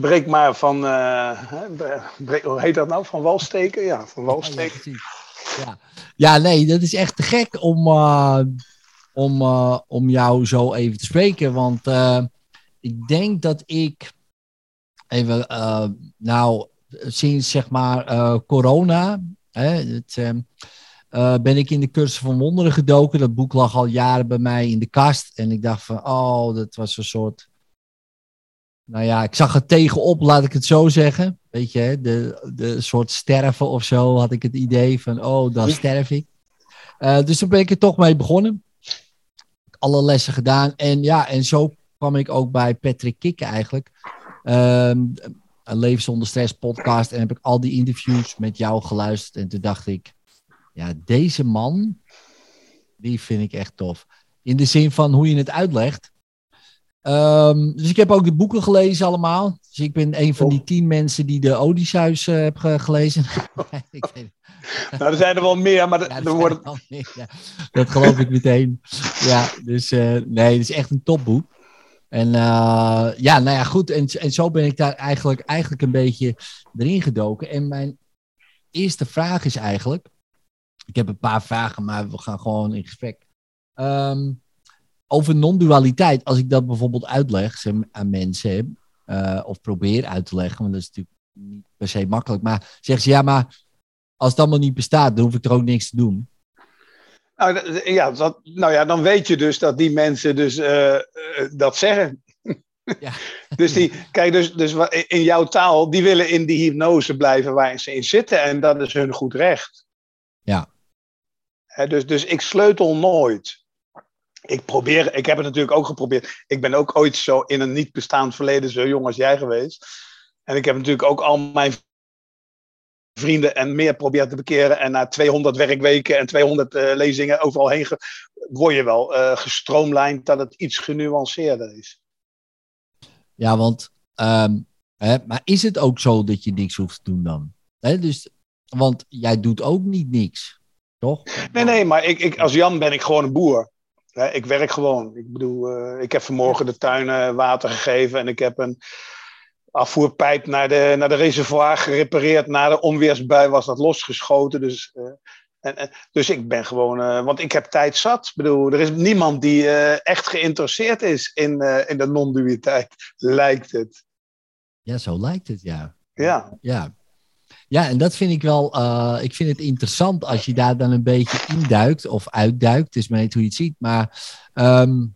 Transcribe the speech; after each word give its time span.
breek 0.00 0.26
maar 0.26 0.54
van, 0.54 0.86
eh, 0.86 1.40
breek- 2.16 2.42
hoe 2.42 2.60
heet 2.60 2.74
dat 2.74 2.88
nou? 2.88 3.04
Van 3.04 3.22
wal 3.22 3.38
steken? 3.38 3.84
Ja, 3.84 4.06
van 4.06 4.24
wal 4.24 4.42
Ja. 4.42 4.92
Ja. 5.56 5.78
ja, 6.16 6.38
nee, 6.38 6.66
dat 6.66 6.82
is 6.82 6.94
echt 6.94 7.16
te 7.16 7.22
gek 7.22 7.62
om, 7.62 7.86
eh, 7.86 8.40
om, 9.12 9.40
eh, 9.40 9.78
om 9.86 10.08
jou 10.08 10.46
zo 10.46 10.74
even 10.74 10.98
te 10.98 11.04
spreken. 11.04 11.52
Want 11.52 11.86
ik 12.80 13.08
denk 13.08 13.42
dat 13.42 13.62
ik 13.66 14.12
even, 15.08 15.46
nou, 16.16 16.66
sinds 16.88 17.50
zeg 17.50 17.70
maar 17.70 18.04
corona, 18.46 19.20
hè, 19.50 19.68
het, 19.70 20.14
ben 21.42 21.56
ik 21.56 21.70
in 21.70 21.80
de 21.80 21.90
cursus 21.90 22.18
van 22.18 22.38
wonderen 22.38 22.72
gedoken. 22.72 23.18
Dat 23.18 23.34
boek 23.34 23.52
lag 23.52 23.76
al 23.76 23.86
jaren 23.86 24.28
bij 24.28 24.38
mij 24.38 24.70
in 24.70 24.78
de 24.78 24.86
kast. 24.86 25.38
En 25.38 25.52
ik 25.52 25.62
dacht 25.62 25.82
van, 25.82 26.06
oh, 26.06 26.54
dat 26.54 26.74
was 26.74 26.96
een 26.96 27.04
soort 27.04 27.48
nou 28.84 29.04
ja, 29.04 29.22
ik 29.22 29.34
zag 29.34 29.52
het 29.52 29.68
tegenop, 29.68 30.20
laat 30.20 30.44
ik 30.44 30.52
het 30.52 30.64
zo 30.64 30.88
zeggen. 30.88 31.38
Weet 31.50 31.72
je, 31.72 31.78
hè, 31.78 32.00
de, 32.00 32.50
de 32.54 32.80
soort 32.80 33.10
sterven 33.10 33.68
of 33.68 33.84
zo 33.84 34.18
had 34.18 34.32
ik 34.32 34.42
het 34.42 34.54
idee 34.54 35.02
van, 35.02 35.24
oh, 35.24 35.54
dan 35.54 35.70
sterf 35.70 36.10
ik. 36.10 36.26
Eh, 36.98 37.22
dus 37.22 37.38
toen 37.38 37.48
ben 37.48 37.60
ik 37.60 37.70
er 37.70 37.78
toch 37.78 37.96
mee 37.96 38.16
begonnen. 38.16 38.62
Alle 39.78 40.02
lessen 40.02 40.32
gedaan. 40.32 40.72
En 40.76 41.02
ja, 41.02 41.28
en 41.28 41.44
zo 41.44 41.74
kwam 41.98 42.16
ik 42.16 42.28
ook 42.28 42.50
bij 42.50 42.74
Patrick 42.74 43.18
Kikken 43.18 43.46
eigenlijk. 43.46 43.90
Ehm, 44.42 44.98
een 45.64 45.78
Leven 45.78 46.02
zonder 46.02 46.28
stress 46.28 46.52
podcast. 46.52 47.12
En 47.12 47.20
heb 47.20 47.30
ik 47.30 47.38
al 47.40 47.60
die 47.60 47.72
interviews 47.72 48.36
met 48.36 48.56
jou 48.56 48.82
geluisterd. 48.82 49.36
En 49.36 49.48
toen 49.48 49.60
dacht 49.60 49.86
ik, 49.86 50.12
ja, 50.72 50.92
deze 51.04 51.44
man, 51.44 51.98
die 52.96 53.20
vind 53.20 53.42
ik 53.42 53.52
echt 53.52 53.76
tof. 53.76 54.06
In 54.42 54.56
de 54.56 54.64
zin 54.64 54.90
van 54.90 55.12
hoe 55.12 55.28
je 55.28 55.36
het 55.36 55.50
uitlegt. 55.50 56.12
Ehm, 57.04 57.72
dus 57.72 57.88
ik 57.90 57.96
heb 57.96 58.10
ook 58.10 58.24
de 58.24 58.32
boeken 58.34 58.62
gelezen 58.62 59.06
allemaal. 59.06 59.58
Dus 59.68 59.78
ik 59.78 59.92
ben 59.92 60.20
een 60.20 60.34
van 60.34 60.48
die 60.48 60.64
tien 60.64 60.86
mensen 60.86 61.26
die 61.26 61.40
de 61.40 61.54
Odysseus 61.56 62.26
eh 62.26 62.34
heb 62.34 62.56
ge- 62.56 62.78
gelezen. 62.78 63.24
ik 63.90 64.06
weet, 64.14 64.30
Nou, 64.98 65.10
er 65.10 65.16
zijn 65.16 65.36
er 65.36 65.42
wel 65.42 65.56
meer, 65.56 65.88
maar 65.88 66.00
ja, 66.08 66.22
er 66.22 66.32
worden, 66.32 66.62
er 66.62 66.84
meer, 66.88 67.12
ja. 67.14 67.26
dat 67.70 67.90
geloof 67.90 68.18
ik 68.18 68.30
meteen. 68.30 68.80
Ja, 69.20 69.48
dus 69.64 69.90
eh, 69.92 70.20
nee, 70.26 70.52
het 70.58 70.68
is 70.68 70.76
echt 70.76 70.90
een 70.90 71.02
topboek. 71.02 71.52
En 72.08 72.34
eh, 72.34 73.10
ja, 73.16 73.38
nou 73.38 73.56
ja, 73.56 73.64
goed. 73.64 73.90
En, 73.90 74.06
en 74.06 74.30
zo 74.32 74.50
ben 74.50 74.64
ik 74.64 74.76
daar 74.76 74.92
eigenlijk, 74.92 75.40
eigenlijk 75.40 75.82
een 75.82 75.90
beetje 75.90 76.36
erin 76.76 77.02
gedoken. 77.02 77.50
En 77.50 77.68
mijn 77.68 77.98
eerste 78.70 79.06
vraag 79.06 79.44
is 79.44 79.56
eigenlijk... 79.56 80.08
Ik 80.86 80.96
heb 80.96 81.08
een 81.08 81.18
paar 81.18 81.42
vragen, 81.42 81.84
maar 81.84 82.10
we 82.10 82.18
gaan 82.18 82.40
gewoon 82.40 82.74
in 82.74 82.84
gesprek. 82.84 83.26
Ehm, 83.74 84.32
over 85.14 85.34
non-dualiteit, 85.34 86.24
als 86.24 86.38
ik 86.38 86.50
dat 86.50 86.66
bijvoorbeeld 86.66 87.06
uitleg 87.06 87.56
zeg, 87.56 87.74
aan 87.90 88.10
mensen, 88.10 88.78
eh, 89.04 89.42
of 89.46 89.60
probeer 89.60 90.06
uit 90.06 90.26
te 90.26 90.34
leggen, 90.34 90.58
want 90.58 90.72
dat 90.72 90.82
is 90.82 90.88
natuurlijk 90.88 91.16
niet 91.32 91.64
per 91.76 91.88
se 91.88 92.06
makkelijk, 92.06 92.42
maar 92.42 92.78
zeggen 92.80 93.04
ze 93.04 93.10
ja, 93.10 93.22
maar 93.22 93.64
als 94.16 94.30
het 94.30 94.40
allemaal 94.40 94.58
niet 94.58 94.74
bestaat, 94.74 95.16
dan 95.16 95.24
hoef 95.24 95.34
ik 95.34 95.44
er 95.44 95.52
ook 95.52 95.62
niks 95.62 95.90
te 95.90 95.96
doen. 95.96 96.28
nou, 97.36 97.80
ja, 97.92 98.10
dat, 98.10 98.40
nou 98.42 98.72
ja, 98.72 98.84
dan 98.84 99.02
weet 99.02 99.26
je 99.26 99.36
dus 99.36 99.58
dat 99.58 99.78
die 99.78 99.90
mensen 99.90 100.36
dus 100.36 100.56
eh, 100.56 100.94
eh, 100.94 101.02
dat 101.52 101.76
zeggen. 101.76 102.22
Ja. 103.00 103.12
Dus 103.56 103.72
die, 103.72 103.92
kijk, 104.10 104.32
dus, 104.32 104.52
dus 104.52 104.74
in 105.06 105.22
jouw 105.22 105.44
taal, 105.44 105.90
die 105.90 106.02
willen 106.02 106.28
in 106.28 106.46
die 106.46 106.64
hypnose 106.64 107.16
blijven 107.16 107.54
waar 107.54 107.78
ze 107.78 107.94
in 107.94 108.04
zitten 108.04 108.42
en 108.42 108.60
dat 108.60 108.80
is 108.80 108.92
hun 108.92 109.12
goed 109.12 109.34
recht. 109.34 109.86
Ja. 110.42 110.68
Dus, 111.88 112.06
dus 112.06 112.24
ik 112.24 112.40
sleutel 112.40 112.96
nooit. 112.96 113.63
Ik 114.46 114.64
probeer, 114.64 115.14
ik 115.14 115.26
heb 115.26 115.36
het 115.36 115.46
natuurlijk 115.46 115.76
ook 115.76 115.86
geprobeerd. 115.86 116.44
Ik 116.46 116.60
ben 116.60 116.74
ook 116.74 116.96
ooit 116.96 117.16
zo 117.16 117.40
in 117.40 117.60
een 117.60 117.72
niet 117.72 117.92
bestaand 117.92 118.34
verleden 118.34 118.70
zo 118.70 118.86
jong 118.86 119.06
als 119.06 119.16
jij 119.16 119.38
geweest. 119.38 119.86
En 120.44 120.56
ik 120.56 120.64
heb 120.64 120.76
natuurlijk 120.76 121.02
ook 121.02 121.20
al 121.20 121.38
mijn 121.38 121.72
vrienden 123.20 123.54
en 123.54 123.74
meer 123.74 123.96
proberen 123.96 124.28
te 124.28 124.36
bekeren. 124.36 124.78
En 124.78 124.90
na 124.90 125.06
200 125.06 125.56
werkweken 125.56 126.18
en 126.18 126.26
200 126.26 126.74
eh, 126.74 126.94
lezingen 126.94 127.40
overal 127.40 127.68
heen 127.68 127.86
word 128.34 128.74
je 128.74 128.82
wel 128.82 129.14
eh 129.14 129.36
gestroomlijnd 129.36 130.26
dat 130.26 130.38
het 130.38 130.54
iets 130.54 130.78
genuanceerder 130.78 131.76
is. 131.76 132.00
Ja, 133.34 133.56
want, 133.56 133.90
ehm, 134.14 134.60
hè, 134.96 135.16
maar 135.26 135.40
is 135.44 135.62
het 135.62 135.78
ook 135.78 135.98
zo 135.98 136.24
dat 136.24 136.44
je 136.44 136.52
niks 136.52 136.74
hoeft 136.74 137.04
te 137.04 137.10
doen 137.10 137.22
dan? 137.22 137.52
Hè, 137.78 137.98
dus, 137.98 138.28
want 138.64 139.04
jij 139.08 139.40
doet 139.40 139.62
ook 139.62 139.82
niet 139.82 140.10
niks, 140.10 140.60
toch? 140.98 141.22
Nee, 141.52 141.64
nee, 141.64 141.84
maar 141.84 142.04
ik, 142.04 142.18
ik, 142.18 142.38
als 142.38 142.52
Jan 142.52 142.78
ben 142.78 142.92
ik 142.92 143.02
gewoon 143.02 143.24
een 143.24 143.32
boer. 143.32 143.72
Ik 144.14 144.46
werk 144.46 144.70
gewoon. 144.70 145.16
Ik 145.16 145.32
bedoel, 145.32 145.68
eh, 145.70 146.02
ik 146.02 146.12
heb 146.12 146.22
vanmorgen 146.22 146.66
de 146.66 146.78
tuin 146.78 147.08
eh, 147.08 147.30
water 147.34 147.68
gegeven 147.70 148.18
en 148.18 148.28
ik 148.28 148.38
heb 148.38 148.58
een 148.58 148.78
afvoerpijp 149.70 150.46
naar 150.46 150.68
de, 150.68 150.94
naar 150.98 151.08
de 151.08 151.14
reservoir 151.14 151.76
gerepareerd. 151.76 152.46
Na 152.46 152.68
de 152.68 152.80
onweersbui 152.80 153.48
was 153.48 153.66
dat 153.66 153.78
losgeschoten. 153.78 154.60
Dus, 154.60 154.90
eh, 154.92 155.04
en, 155.60 155.76
en- 155.76 155.90
dus 156.12 156.30
ik 156.30 156.48
ben 156.48 156.64
gewoon, 156.64 157.24
want 157.24 157.40
ik 157.40 157.52
heb 157.52 157.64
tijd 157.64 157.96
zat. 157.96 158.26
Ik 158.26 158.32
bedoel, 158.34 158.72
er 158.72 158.80
is 158.80 158.90
niemand 158.90 159.42
die 159.42 159.68
echt 159.98 160.26
geïnteresseerd 160.26 161.02
is 161.02 161.30
in, 161.34 161.60
in 161.86 161.98
de 161.98 162.06
non-dualiteit, 162.06 162.94
lijkt 163.16 163.72
het. 163.72 164.04
Ja, 164.82 164.98
zo 164.98 165.20
lijkt 165.20 165.48
het, 165.48 165.62
ja. 165.62 165.96
Ja. 166.14 166.58
Ja. 166.60 166.94
Ja, 167.74 167.88
en 167.88 167.98
dat 167.98 168.16
vind 168.16 168.30
ik 168.30 168.42
wel, 168.42 168.74
eh, 168.74 169.18
ik 169.22 169.34
vind 169.34 169.48
het 169.50 169.58
interessant 169.58 170.24
als 170.24 170.44
je 170.44 170.54
daar 170.54 170.76
dan 170.76 170.90
een 170.90 171.02
beetje 171.02 171.54
induikt 171.54 172.06
of 172.06 172.28
uitduikt, 172.28 172.84
het 172.84 172.96
is 172.96 173.08
maar 173.08 173.20
net 173.20 173.32
hoe 173.32 173.42
je 173.42 173.48
het 173.48 173.56
ziet. 173.56 173.74
Maar 173.78 174.34
ehm, 174.52 175.06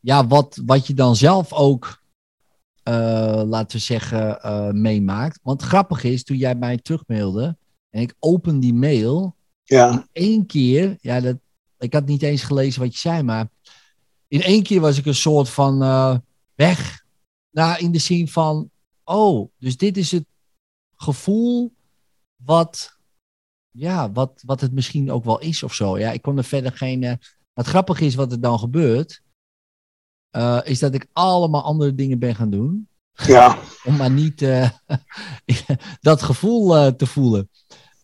ja, 0.00 0.26
wat, 0.26 0.60
wat 0.66 0.86
je 0.86 0.94
dan 0.94 1.16
zelf 1.16 1.52
ook, 1.52 2.02
eh, 2.82 3.42
laten 3.46 3.76
we 3.76 3.82
zeggen, 3.82 4.42
eh, 4.42 4.70
meemaakt. 4.70 5.40
Want 5.42 5.62
grappig 5.62 6.04
is, 6.04 6.24
toen 6.24 6.36
jij 6.36 6.54
mij 6.54 6.76
terugmailde 6.76 7.56
en 7.90 8.02
ik 8.02 8.14
open 8.18 8.60
die 8.60 8.74
mail, 8.74 9.36
Ja. 9.64 9.92
in 9.92 10.06
één 10.12 10.46
keer, 10.46 10.96
ja, 11.00 11.20
dat, 11.20 11.36
ik 11.78 11.92
had 11.92 12.06
niet 12.06 12.22
eens 12.22 12.42
gelezen 12.42 12.80
wat 12.82 12.92
je 12.92 12.98
zei, 12.98 13.22
maar 13.22 13.48
in 14.28 14.42
één 14.42 14.62
keer 14.62 14.80
was 14.80 14.98
ik 14.98 15.06
een 15.06 15.14
soort 15.14 15.48
van 15.48 15.78
weg. 16.54 17.04
Nou, 17.50 17.78
in 17.78 17.92
de 17.92 17.98
zin 17.98 18.28
van, 18.28 18.70
oh, 19.04 19.50
dus 19.58 19.76
dit 19.76 19.96
is 19.96 20.10
het 20.10 20.24
gevoel 21.02 21.74
wat, 22.36 22.98
ja, 23.70 24.12
wat, 24.12 24.42
wat 24.46 24.60
het 24.60 24.72
misschien 24.72 25.10
ook 25.10 25.24
wel 25.24 25.38
is 25.38 25.62
of 25.62 25.74
zo. 25.74 25.98
Ja, 25.98 26.10
ik 26.12 26.22
kon 26.22 26.36
er 26.38 26.44
verder 26.44 26.72
geen. 26.72 27.02
eh, 27.02 27.12
wat 27.52 27.66
grappig 27.66 28.00
is 28.00 28.14
wat 28.14 28.32
er 28.32 28.40
dan 28.40 28.58
gebeurt, 28.58 29.22
eh, 30.30 30.60
is 30.64 30.78
dat 30.78 30.94
ik 30.94 31.06
allemaal 31.12 31.62
andere 31.62 31.94
dingen 31.94 32.18
ben 32.18 32.34
gaan 32.34 32.50
doen. 32.50 32.88
ja. 33.12 33.58
Om 33.84 33.96
maar 33.96 34.10
niet 34.10 34.42
eh, 34.42 34.70
dat 36.00 36.22
gevoel 36.22 36.96
te 36.96 37.06
voelen. 37.06 37.50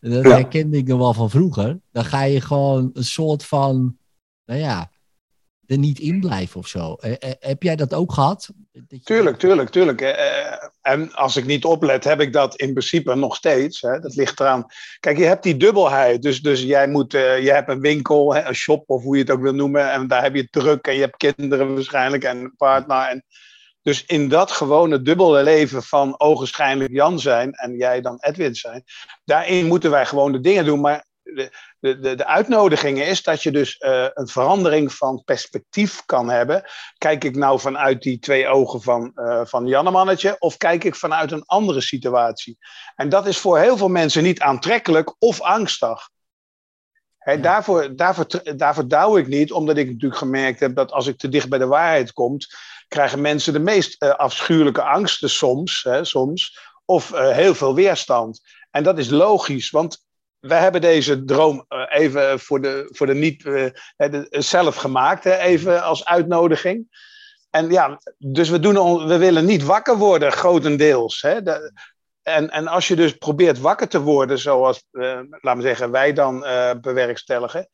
Dat 0.00 0.24
Ja. 0.24 0.30
herkende 0.34 0.76
ik 0.76 0.86
nog 0.86 0.98
wel 0.98 1.14
van 1.14 1.30
vroeger. 1.30 1.80
Dan 1.92 2.04
ga 2.04 2.22
je 2.22 2.40
gewoon 2.40 2.90
een 2.92 3.04
soort 3.04 3.44
van, 3.44 3.98
nou 4.44 4.60
ja, 4.60 4.90
er 5.66 5.78
niet 5.78 5.98
in 5.98 6.20
blijven 6.20 6.60
of 6.60 6.66
zo. 6.68 6.94
Eh, 6.94 7.12
eh, 7.12 7.30
heb 7.40 7.62
jij 7.62 7.76
dat 7.76 7.94
ook 7.94 8.12
gehad? 8.12 8.50
Dat 8.72 9.04
Tuurlijk, 9.04 9.38
tuurlijk, 9.38 9.70
tuurlijk. 9.70 10.00
Eh, 10.00 10.68
En 10.82 11.12
als 11.12 11.36
ik 11.36 11.44
niet 11.46 11.64
oplet, 11.64 12.04
heb 12.04 12.20
ik 12.20 12.32
dat 12.32 12.56
in 12.56 12.70
principe 12.70 13.14
nog 13.14 13.36
steeds. 13.36 13.80
Hè. 13.80 14.00
Dat 14.00 14.14
ligt 14.14 14.40
eraan. 14.40 14.66
Kijk, 15.00 15.18
je 15.18 15.24
hebt 15.24 15.42
die 15.42 15.56
dubbelheid. 15.56 16.22
Dus, 16.22 16.42
dus 16.42 16.62
jij 16.62 16.88
moet, 16.88 17.12
je 17.12 17.50
hebt 17.52 17.68
een 17.68 17.80
winkel, 17.80 18.34
hè, 18.34 18.44
een 18.44 18.54
shop 18.54 18.84
of 18.86 19.02
hoe 19.02 19.16
je 19.16 19.22
het 19.22 19.30
ook 19.30 19.42
wil 19.42 19.54
noemen. 19.54 19.90
En 19.90 20.06
daar 20.06 20.22
heb 20.22 20.34
je 20.34 20.48
druk 20.50 20.86
en 20.86 20.94
je 20.94 21.00
hebt 21.00 21.16
kinderen 21.16 21.74
waarschijnlijk 21.74 22.24
en 22.24 22.36
een 22.36 22.56
partner. 22.56 23.08
En 23.08 23.24
dus 23.84 24.04
in 24.04 24.28
dat 24.28 24.50
gewone 24.50 25.02
dubbele 25.02 25.42
leven 25.42 25.82
van 25.82 26.20
ogenschijnlijk 26.20 26.92
Jan 26.92 27.20
zijn 27.20 27.52
en 27.52 27.76
jij 27.76 28.00
dan 28.00 28.16
Edwin 28.20 28.54
zijn. 28.54 28.84
Daarin 29.24 29.66
moeten 29.66 29.90
wij 29.90 30.06
gewoon 30.06 30.32
de 30.32 30.40
dingen 30.40 30.64
doen. 30.64 30.80
Maar 30.80 31.04
de, 31.92 32.14
de, 32.14 32.26
uitnodiging 32.26 33.02
is 33.02 33.22
dat 33.22 33.42
je 33.42 33.50
dus 33.50 33.76
eh, 33.76 34.06
een 34.14 34.28
verandering 34.28 34.92
van 34.92 35.22
perspectief 35.24 36.02
kan 36.06 36.30
hebben. 36.30 36.64
Kijk 36.98 37.24
ik 37.24 37.36
nou 37.36 37.60
vanuit 37.60 38.02
die 38.02 38.18
twee 38.18 38.48
ogen 38.48 38.82
van, 38.82 39.12
eh 39.14 39.40
van 39.44 39.66
Jannemannetje 39.66 40.36
of 40.38 40.56
kijk 40.56 40.84
ik 40.84 40.94
vanuit 40.94 41.32
een 41.32 41.44
andere 41.46 41.80
situatie? 41.80 42.58
En 42.96 43.08
dat 43.08 43.26
is 43.26 43.38
voor 43.38 43.58
heel 43.58 43.76
veel 43.76 43.88
mensen 43.88 44.22
niet 44.22 44.40
aantrekkelijk 44.40 45.14
of 45.18 45.40
angstig. 45.40 46.08
Ja. 47.24 47.36
daarvoor, 47.36 47.96
daarvoor, 47.96 48.26
daarvoor 48.56 48.88
douw 48.88 49.16
ik 49.16 49.26
niet, 49.26 49.52
omdat 49.52 49.76
ik 49.76 49.86
natuurlijk 49.86 50.20
gemerkt 50.20 50.60
heb 50.60 50.74
dat 50.74 50.92
als 50.92 51.06
ik 51.06 51.18
te 51.18 51.28
dicht 51.28 51.48
bij 51.48 51.58
de 51.58 51.66
waarheid 51.66 52.12
kom, 52.12 52.36
krijgen 52.88 53.20
mensen 53.20 53.52
de 53.52 53.58
meest 53.58 54.02
eh, 54.02 54.10
afschuwelijke 54.10 54.82
angsten 54.82 55.30
soms, 55.30 55.82
hè, 55.82 56.04
soms 56.04 56.58
of 56.84 57.10
heel 57.10 57.54
veel 57.54 57.74
weerstand. 57.74 58.40
En 58.70 58.82
dat 58.82 58.98
is 58.98 59.10
logisch, 59.10 59.70
want 59.70 60.04
wij 60.46 60.60
hebben 60.60 60.80
deze 60.80 61.24
droom 61.24 61.64
eh, 61.68 61.84
even 61.88 62.40
voor 62.40 62.60
de, 62.60 62.88
voor 62.92 63.06
de 63.06 63.14
niet 63.14 63.46
eh, 63.46 63.70
de- 63.96 64.26
zelf 64.30 64.76
gemaakt, 64.76 65.24
hè, 65.24 65.36
even 65.36 65.82
als 65.82 66.04
uitnodiging. 66.04 66.86
En 67.50 67.70
ja, 67.70 68.00
dus 68.18 68.48
we, 68.48 68.58
doen, 68.60 69.06
we 69.06 69.18
willen 69.18 69.44
niet 69.44 69.64
wakker 69.64 69.96
worden, 69.96 70.32
grotendeels. 70.32 71.22
Hè. 71.22 71.40
En, 72.22 72.50
en 72.50 72.66
als 72.66 72.88
je 72.88 72.96
dus 72.96 73.12
probeert 73.12 73.60
wakker 73.60 73.88
te 73.88 74.00
worden, 74.00 74.38
zoals, 74.38 74.84
eh, 74.90 75.20
laten 75.30 75.56
we 75.56 75.66
zeggen, 75.68 75.90
wij 75.90 76.12
dan 76.12 76.44
eh, 76.44 76.70
bewerkstelligen, 76.80 77.68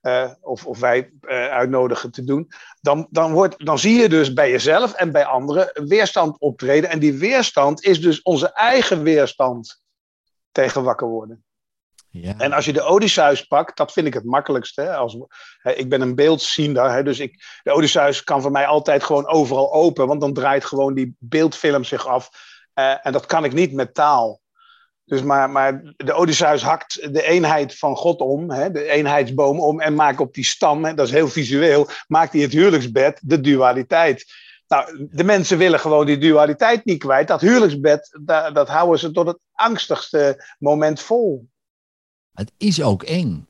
eh, 0.00 0.30
of, 0.40 0.66
of 0.66 0.78
wij 0.78 1.10
eh, 1.20 1.48
uitnodigen 1.48 2.10
te 2.10 2.24
doen, 2.24 2.48
dan, 2.80 3.06
dan, 3.10 3.32
wordt, 3.32 3.64
dan 3.64 3.78
zie 3.78 4.00
je 4.00 4.08
dus 4.08 4.32
bij 4.32 4.50
jezelf 4.50 4.92
en 4.94 5.12
bij 5.12 5.24
anderen 5.24 5.70
weerstand 5.86 6.40
optreden. 6.40 6.90
En 6.90 6.98
die 6.98 7.14
weerstand 7.18 7.84
is 7.84 8.00
dus 8.00 8.22
onze 8.22 8.52
eigen 8.52 9.02
weerstand 9.02 9.82
tegen 10.52 10.82
wakker 10.82 11.06
worden. 11.06 11.45
En 12.22 12.52
als 12.52 12.64
je 12.64 12.72
de 12.72 12.82
Odysseus 12.82 13.42
pakt, 13.42 13.76
dat 13.76 13.92
vind 13.92 14.06
ik 14.06 14.14
het 14.14 14.24
makkelijkste. 14.24 14.80
Hè? 14.80 14.96
Als, 14.96 15.16
hè, 15.58 15.72
ik 15.72 15.88
ben 15.88 16.00
een 16.00 16.14
beeldziender, 16.14 16.90
hè, 16.92 17.02
dus 17.02 17.18
ik, 17.18 17.60
de 17.62 17.72
Odysseus 17.72 18.24
kan 18.24 18.42
voor 18.42 18.50
mij 18.50 18.66
altijd 18.66 19.04
gewoon 19.04 19.26
overal 19.26 19.72
open, 19.72 20.06
want 20.06 20.20
dan 20.20 20.32
draait 20.32 20.64
gewoon 20.64 20.94
die 20.94 21.14
beeldfilm 21.18 21.84
zich 21.84 22.06
af. 22.06 22.28
Eh, 22.72 23.06
en 23.06 23.12
dat 23.12 23.26
kan 23.26 23.44
ik 23.44 23.52
niet 23.52 23.72
met 23.72 23.94
taal. 23.94 24.40
Dus 25.04 25.22
maar, 25.22 25.50
maar 25.50 25.94
de 25.96 26.12
Odysseus 26.12 26.62
hakt 26.62 27.12
de 27.12 27.22
eenheid 27.22 27.78
van 27.78 27.96
God 27.96 28.20
om, 28.20 28.50
hè, 28.50 28.70
de 28.70 28.84
eenheidsboom 28.84 29.60
om, 29.60 29.80
en 29.80 29.94
maakt 29.94 30.20
op 30.20 30.34
die 30.34 30.44
stam, 30.44 30.84
hè, 30.84 30.94
dat 30.94 31.06
is 31.06 31.12
heel 31.12 31.28
visueel, 31.28 31.88
maakt 32.06 32.32
hij 32.32 32.42
het 32.42 32.52
huwelijksbed, 32.52 33.20
de 33.22 33.40
dualiteit. 33.40 34.24
Nou, 34.68 35.06
de 35.10 35.24
mensen 35.24 35.58
willen 35.58 35.80
gewoon 35.80 36.06
die 36.06 36.18
dualiteit 36.18 36.84
niet 36.84 36.98
kwijt. 36.98 37.28
Dat 37.28 37.40
huwelijksbed, 37.40 38.18
dat, 38.22 38.54
dat 38.54 38.68
houden 38.68 38.98
ze 38.98 39.10
tot 39.10 39.26
het 39.26 39.38
angstigste 39.52 40.54
moment 40.58 41.00
vol. 41.00 41.48
Het 42.36 42.52
is 42.56 42.82
ook 42.82 43.02
eng. 43.02 43.46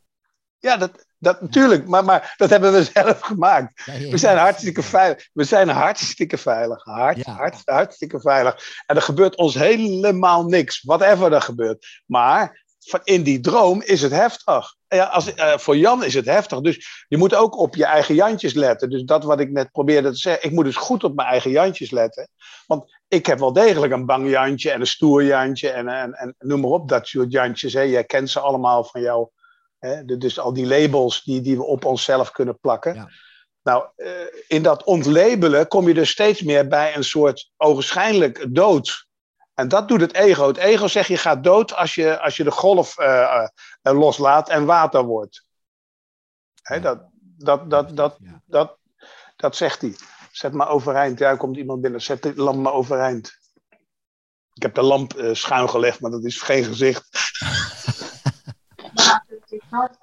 Ja, 0.59 0.77
dat, 0.77 1.07
dat 1.19 1.41
natuurlijk, 1.41 1.87
maar, 1.87 2.05
maar 2.05 2.35
dat 2.37 2.51
hebben 2.51 2.73
we 2.73 2.85
zelf 2.95 3.21
gemaakt. 3.21 3.83
Ja, 3.85 3.93
ja, 3.93 4.11
We 4.11 4.17
zijn 4.17 4.39
hartstikke 4.39 4.83
veilig. 4.83 5.29
We 5.33 5.45
zijn 5.45 5.69
hartstikke 5.69 6.39
veilig. 6.39 6.85
Hart, 6.85 7.17
Ja. 7.25 7.33
hart, 7.33 7.63
hartstikke 7.65 8.21
veilig. 8.21 8.83
En 8.87 8.97
er 8.97 9.03
gebeurt 9.03 9.37
ons 9.37 9.55
helemaal 9.55 10.45
niks, 10.45 10.83
whatever 10.83 11.33
er 11.33 11.43
gebeurt. 11.43 12.03
Maar 12.07 12.65
van 12.79 13.01
in 13.05 13.23
die 13.23 13.41
droom 13.41 13.83
is 13.83 14.03
het 14.03 14.13
heftig. 14.13 14.75
Ja, 14.89 15.05
als, 15.05 15.35
eh, 15.35 15.59
voor 15.59 15.77
Jan 15.77 16.05
is 16.05 16.15
het 16.15 16.25
heftig. 16.25 16.61
Dus 16.61 17.05
je 17.09 17.17
moet 17.17 17.35
ook 17.35 17.59
op 17.59 17.75
je 17.75 17.85
eigen 17.85 18.15
Jantjes 18.15 18.53
letten. 18.53 18.91
Dus 18.91 19.03
dat 19.03 19.25
wat 19.25 19.41
ik 19.41 19.51
net 19.51 19.71
probeerde 19.71 20.11
te 20.11 20.17
zeggen. 20.17 20.45
Ik 20.49 20.55
moet 20.55 20.65
dus 20.65 20.77
goed 20.77 21.05
op 21.05 21.15
mijn 21.15 21.29
eigen 21.29 21.51
Jantjes 21.51 21.91
letten. 21.91 22.29
Want 22.67 22.96
ik 23.09 23.27
heb 23.27 23.39
wel 23.39 23.53
degelijk 23.53 23.93
een 23.93 24.07
bang 24.07 24.29
Jantje 24.29 24.71
en 24.71 24.81
een 24.81 24.87
stoer 24.87 25.25
Jantje. 25.25 25.71
En, 25.71 25.89
en, 25.89 26.13
en 26.13 26.35
noem 26.39 26.61
maar 26.61 26.71
op, 26.71 26.89
dat 26.89 27.07
soort 27.07 27.33
Jantjes. 27.33 27.73
Hè. 27.73 27.81
Jij 27.81 28.05
kent 28.05 28.31
ze 28.31 28.41
allemaal 28.41 28.85
van 28.85 29.01
jou. 29.01 29.29
Hè. 29.79 30.05
Dus 30.05 30.39
al 30.39 30.53
die 30.53 30.67
labels 30.67 31.23
die, 31.23 31.41
die 31.41 31.57
we 31.57 31.65
op 31.65 31.85
onszelf 31.85 32.31
kunnen 32.31 32.59
plakken. 32.59 32.95
Ja. 32.95 33.09
Nou, 33.63 33.89
eh, 33.97 34.11
in 34.47 34.63
dat 34.63 34.85
ontlabelen 34.85 35.69
kom 35.69 35.89
je 35.89 35.95
dus 35.95 36.11
steeds 36.11 36.43
meer 36.43 36.69
bij 36.69 36.97
een 36.97 37.05
soort 37.05 37.51
ogenschijnlijk 37.57 38.55
dood. 38.55 39.07
En 39.55 39.69
dat 39.69 39.89
doet 39.89 40.01
het 40.01 40.15
ego. 40.15 40.47
Het 40.47 40.57
ego 40.57 40.87
zegt 40.87 41.09
je 41.09 41.17
gaat 41.17 41.45
dood 41.45 41.75
als 41.75 41.95
je, 41.95 42.21
als 42.21 42.37
je 42.37 42.45
de 42.45 42.51
golf 42.51 42.99
eh, 42.99 43.47
eh, 43.83 43.93
loslaat 43.93 44.49
en 44.49 44.65
water 44.65 45.05
wordt. 45.05 45.45
Hè, 46.63 46.81
dat, 46.81 46.99
dat, 47.21 47.71
dat, 47.71 47.97
dat, 47.97 48.19
dat, 48.45 48.79
dat 49.37 49.57
zegt 49.57 49.81
hij. 49.81 49.97
Zet 50.37 50.53
maar 50.53 50.69
overeind. 50.69 51.19
Ja, 51.19 51.31
er 51.31 51.37
komt 51.37 51.57
iemand 51.57 51.81
binnen. 51.81 52.03
Zet 52.03 52.23
de 52.23 52.35
lamp 52.35 52.59
maar 52.59 52.73
overeind. 52.73 53.39
Ik 54.53 54.63
heb 54.63 54.75
de 54.75 54.83
lamp 54.83 55.15
eh, 55.15 55.35
schuin 55.35 55.69
gelegd, 55.69 56.01
maar 56.01 56.11
dat 56.11 56.25
is 56.25 56.41
geen 56.41 56.65
gezicht. 56.65 57.09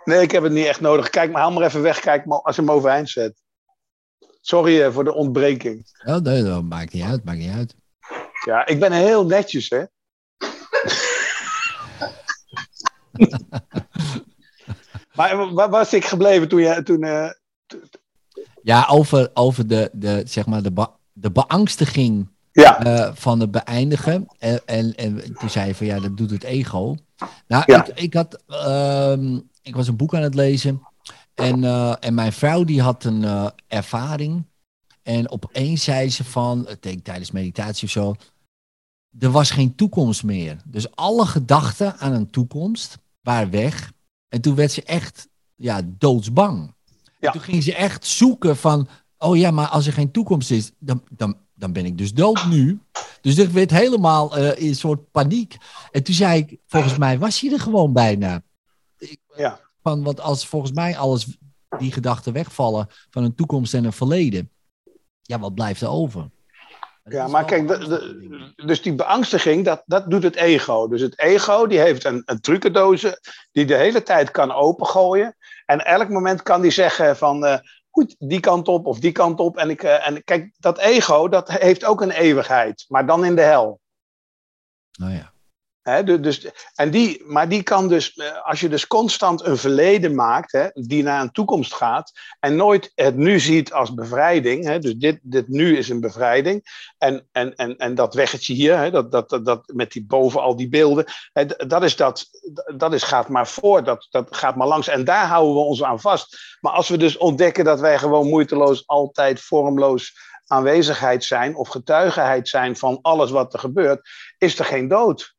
Nee, 0.03 0.21
ik 0.21 0.31
heb 0.31 0.44
het 0.44 0.51
niet 0.51 0.65
echt 0.65 0.81
nodig. 0.81 1.09
Kijk 1.09 1.31
maar, 1.31 1.41
haal 1.41 1.51
maar 1.51 1.63
even 1.63 1.81
weg. 1.81 2.00
Kijk 2.00 2.25
maar 2.25 2.41
als 2.41 2.56
je 2.56 2.62
hem 2.62 2.71
overeind 2.71 3.09
zet. 3.09 3.41
Sorry 4.41 4.81
eh, 4.81 4.94
voor 4.94 5.03
de 5.03 5.13
ontbreking. 5.13 5.85
Oh, 6.06 6.15
nee, 6.15 6.44
dat 6.44 6.63
maakt 6.63 6.94
niet 6.94 7.03
uit, 7.03 7.24
maakt 7.24 7.38
niet 7.38 7.53
uit. 7.53 7.75
Ja, 8.45 8.65
ik 8.65 8.79
ben 8.79 8.91
heel 8.91 9.25
netjes, 9.25 9.69
hè. 9.69 9.83
maar 15.15 15.53
waar 15.53 15.69
was 15.69 15.94
ik 15.94 16.06
gebleven 16.06 16.47
toen 16.47 16.62
je... 16.62 16.83
Toen, 16.83 17.03
eh, 17.03 17.29
Ja, 18.63 18.88
over, 18.89 19.30
over 19.33 19.68
de, 19.68 19.89
de, 19.94 20.24
zeg 20.25 20.45
maar 20.45 20.63
de, 20.63 20.88
de 21.13 21.31
beangstiging 21.31 22.27
ja, 22.51 22.80
eh, 22.80 23.12
van 23.15 23.39
het 23.39 23.51
beëindigen. 23.51 24.27
En, 24.38 24.62
en, 24.65 24.95
en 24.95 25.36
toen 25.39 25.50
zei 25.50 25.68
je 25.68 25.75
van 25.75 25.86
ja, 25.86 26.00
dat 26.00 26.18
doet 26.18 26.30
het 26.30 26.44
ego. 26.44 26.95
Nou, 27.48 27.63
Ja. 27.65 27.86
ik, 27.86 28.00
ik, 28.00 28.13
had, 28.13 28.44
ehm, 28.48 29.39
ik 29.62 29.75
was 29.75 29.88
een 29.88 29.95
boek 29.95 30.15
aan 30.15 30.21
het 30.21 30.36
lezen. 30.36 30.81
En, 31.33 31.63
eh, 31.63 31.94
en 32.00 32.13
mijn 32.13 32.33
vrouw 32.33 32.63
die 32.63 32.81
had 32.81 33.04
een 33.04 33.24
eh, 33.24 33.48
ervaring. 33.68 34.45
En 35.04 35.30
opeens 35.31 35.83
zei 35.83 36.10
ze 36.10 36.24
van, 36.24 36.69
ik 36.69 36.81
denk 36.81 37.04
tijdens 37.04 37.31
meditatie 37.31 37.83
of 37.83 37.92
zo. 37.92 38.15
Er 39.19 39.31
was 39.31 39.51
geen 39.51 39.75
toekomst 39.75 40.24
meer. 40.24 40.57
Dus 40.65 40.95
alle 40.95 41.25
gedachten 41.25 41.98
aan 41.98 42.13
een 42.13 42.30
toekomst 42.30 42.98
waren 43.21 43.50
weg. 43.50 43.92
En 44.30 44.42
toen 44.42 44.56
werd 44.56 44.71
ze 44.71 44.83
echt 44.83 45.27
ja, 45.56 45.81
doodsbang. 45.86 46.73
Ja. 47.24 47.31
Toen 47.31 47.42
ging 47.42 47.64
ze 47.64 47.75
echt 47.75 48.06
zoeken 48.06 48.58
van, 48.58 48.88
oh 49.18 49.38
ja, 49.38 49.52
maar 49.52 49.68
als 49.68 49.88
er 49.88 49.94
geen 49.94 50.12
toekomst 50.12 50.52
is, 50.52 50.72
dan, 50.80 51.04
dan, 51.12 51.38
dan 51.56 51.74
ben 51.74 51.86
ik 51.86 51.98
dus 51.98 52.14
dood 52.14 52.46
nu. 52.46 52.80
Dus 53.22 53.38
ik 53.38 53.50
werd 53.50 53.72
helemaal 53.72 54.38
eh, 54.38 54.62
in 54.62 54.68
een 54.68 54.75
soort 54.75 55.12
paniek. 55.12 55.58
En 55.92 56.04
toen 56.04 56.14
zei 56.16 56.40
ik, 56.40 56.60
volgens 56.68 56.98
mij 56.98 57.20
was 57.20 57.40
je 57.40 57.52
er 57.52 57.60
gewoon 57.60 57.94
bijna. 57.94 58.42
Ik- 58.98 59.20
Ja. 59.36 59.60
Van, 59.84 60.04
want 60.04 60.20
als 60.22 60.48
volgens 60.48 60.72
mij 60.72 60.98
alles, 60.98 61.38
die 61.78 61.92
gedachten 61.92 62.34
wegvallen 62.34 62.88
van 63.10 63.24
een 63.24 63.36
toekomst 63.36 63.74
en 63.74 63.86
een 63.86 63.94
verleden. 63.94 64.50
Ja, 65.22 65.40
wat 65.40 65.54
blijft 65.54 65.81
er 65.81 65.90
over? 65.90 66.30
Dat 67.04 67.14
ja 67.14 67.28
maar 67.28 67.46
kijk, 67.46 67.68
de- 67.68 67.78
de- 67.78 68.54
dus 68.66 68.81
die 68.81 68.96
beangstiging, 68.96 69.66
dat, 69.66 69.84
dat 69.86 70.10
doet 70.10 70.24
het 70.24 70.36
ego. 70.36 70.88
Dus 70.88 71.02
het 71.02 71.20
ego, 71.20 71.68
die 71.68 71.80
heeft 71.80 72.04
een, 72.06 72.22
een 72.25 72.40
trucendoze 72.42 73.20
die 73.52 73.66
de 73.66 73.75
hele 73.75 74.04
tijd 74.04 74.31
kan 74.31 74.52
opengooien. 74.52 75.36
En 75.74 75.86
elk 75.86 76.10
moment 76.10 76.44
kan 76.44 76.62
die 76.62 76.72
zeggen 76.72 77.18
van, 77.18 77.46
eh, 77.46 77.60
goed, 77.90 78.16
die 78.20 78.40
kant 78.40 78.68
op 78.68 78.86
of 78.86 79.00
die 79.00 79.12
kant 79.12 79.40
op. 79.40 79.58
En, 79.58 79.70
ik, 79.70 79.84
eh, 79.84 80.08
en 80.08 80.24
kijk, 80.24 80.56
dat 80.60 80.78
ego, 80.78 81.28
dat 81.28 81.52
heeft 81.52 81.86
ook 81.86 82.02
een 82.02 82.12
eeuwigheid. 82.12 82.86
Maar 82.88 83.06
dan 83.06 83.25
in 83.25 83.36
de 83.36 83.42
hel. 83.42 83.80
Nou 84.92 85.14
ja. 85.14 85.32
Hè, 85.84 86.04
du- 86.04 86.20
dus, 86.20 86.48
en 86.75 86.92
die, 86.92 87.24
maar 87.25 87.50
die 87.50 87.63
kan 87.63 87.88
dus, 87.88 88.13
eh, 88.13 88.46
als 88.46 88.60
je 88.60 88.70
dus 88.70 88.88
constant 88.88 89.46
een 89.46 89.58
verleden 89.58 90.16
maakt, 90.16 90.72
die 90.74 91.04
naar 91.04 91.22
een 91.22 91.32
toekomst 91.32 91.74
gaat, 91.74 92.12
en 92.40 92.56
nooit 92.56 92.92
het 92.96 93.16
nu 93.16 93.40
ziet 93.40 93.74
als 93.74 93.94
bevrijding, 93.94 94.75
dus 94.75 94.96
dit, 94.96 95.20
dit 95.22 95.48
nu 95.48 95.78
is 95.78 95.90
een 95.90 96.00
bevrijding, 96.00 96.63
en, 96.98 97.28
en, 97.32 97.56
en, 97.56 97.78
en 97.78 97.96
dat 97.96 98.13
weggetje 98.13 98.54
hier, 98.54 98.92
dat, 98.92 99.12
dat, 99.12 99.40
dat, 99.44 99.72
met 99.74 99.92
die 99.92 100.06
boven 100.06 100.42
al 100.42 100.56
die 100.56 100.70
beelden, 100.70 101.06
dat, 101.68 101.84
is 101.84 101.96
dat, 101.96 102.25
dat 102.75 102.94
is 102.94 103.04
gaat 103.04 103.30
maar 103.30 103.48
voor, 103.48 103.84
dat, 103.84 104.08
dat 104.10 104.36
gaat 104.36 104.56
maar 104.56 104.68
langs, 104.68 104.88
en 104.88 105.04
daar 105.04 105.28
houden 105.28 105.54
we 105.54 105.60
ons 105.60 105.84
aan 105.84 106.00
vast. 106.00 106.58
Maar 106.60 106.74
als 106.74 106.90
we 106.90 106.98
dus 106.98 107.18
ontdekken 107.18 107.63
dat 107.63 107.80
wij 107.80 107.98
gewoon 108.00 108.28
moeiteloos, 108.28 108.88
altijd 108.88 109.42
vormloos 109.42 110.13
aanwezigheid 110.48 111.24
zijn, 111.24 111.56
of 111.56 111.68
getuigenheid 111.68 112.48
zijn 112.48 112.78
van 112.78 113.00
alles 113.02 113.32
wat 113.32 113.54
er 113.54 113.60
gebeurt, 113.60 114.10
is 114.38 114.60
er 114.60 114.66
geen 114.66 114.88
dood. 114.88 115.36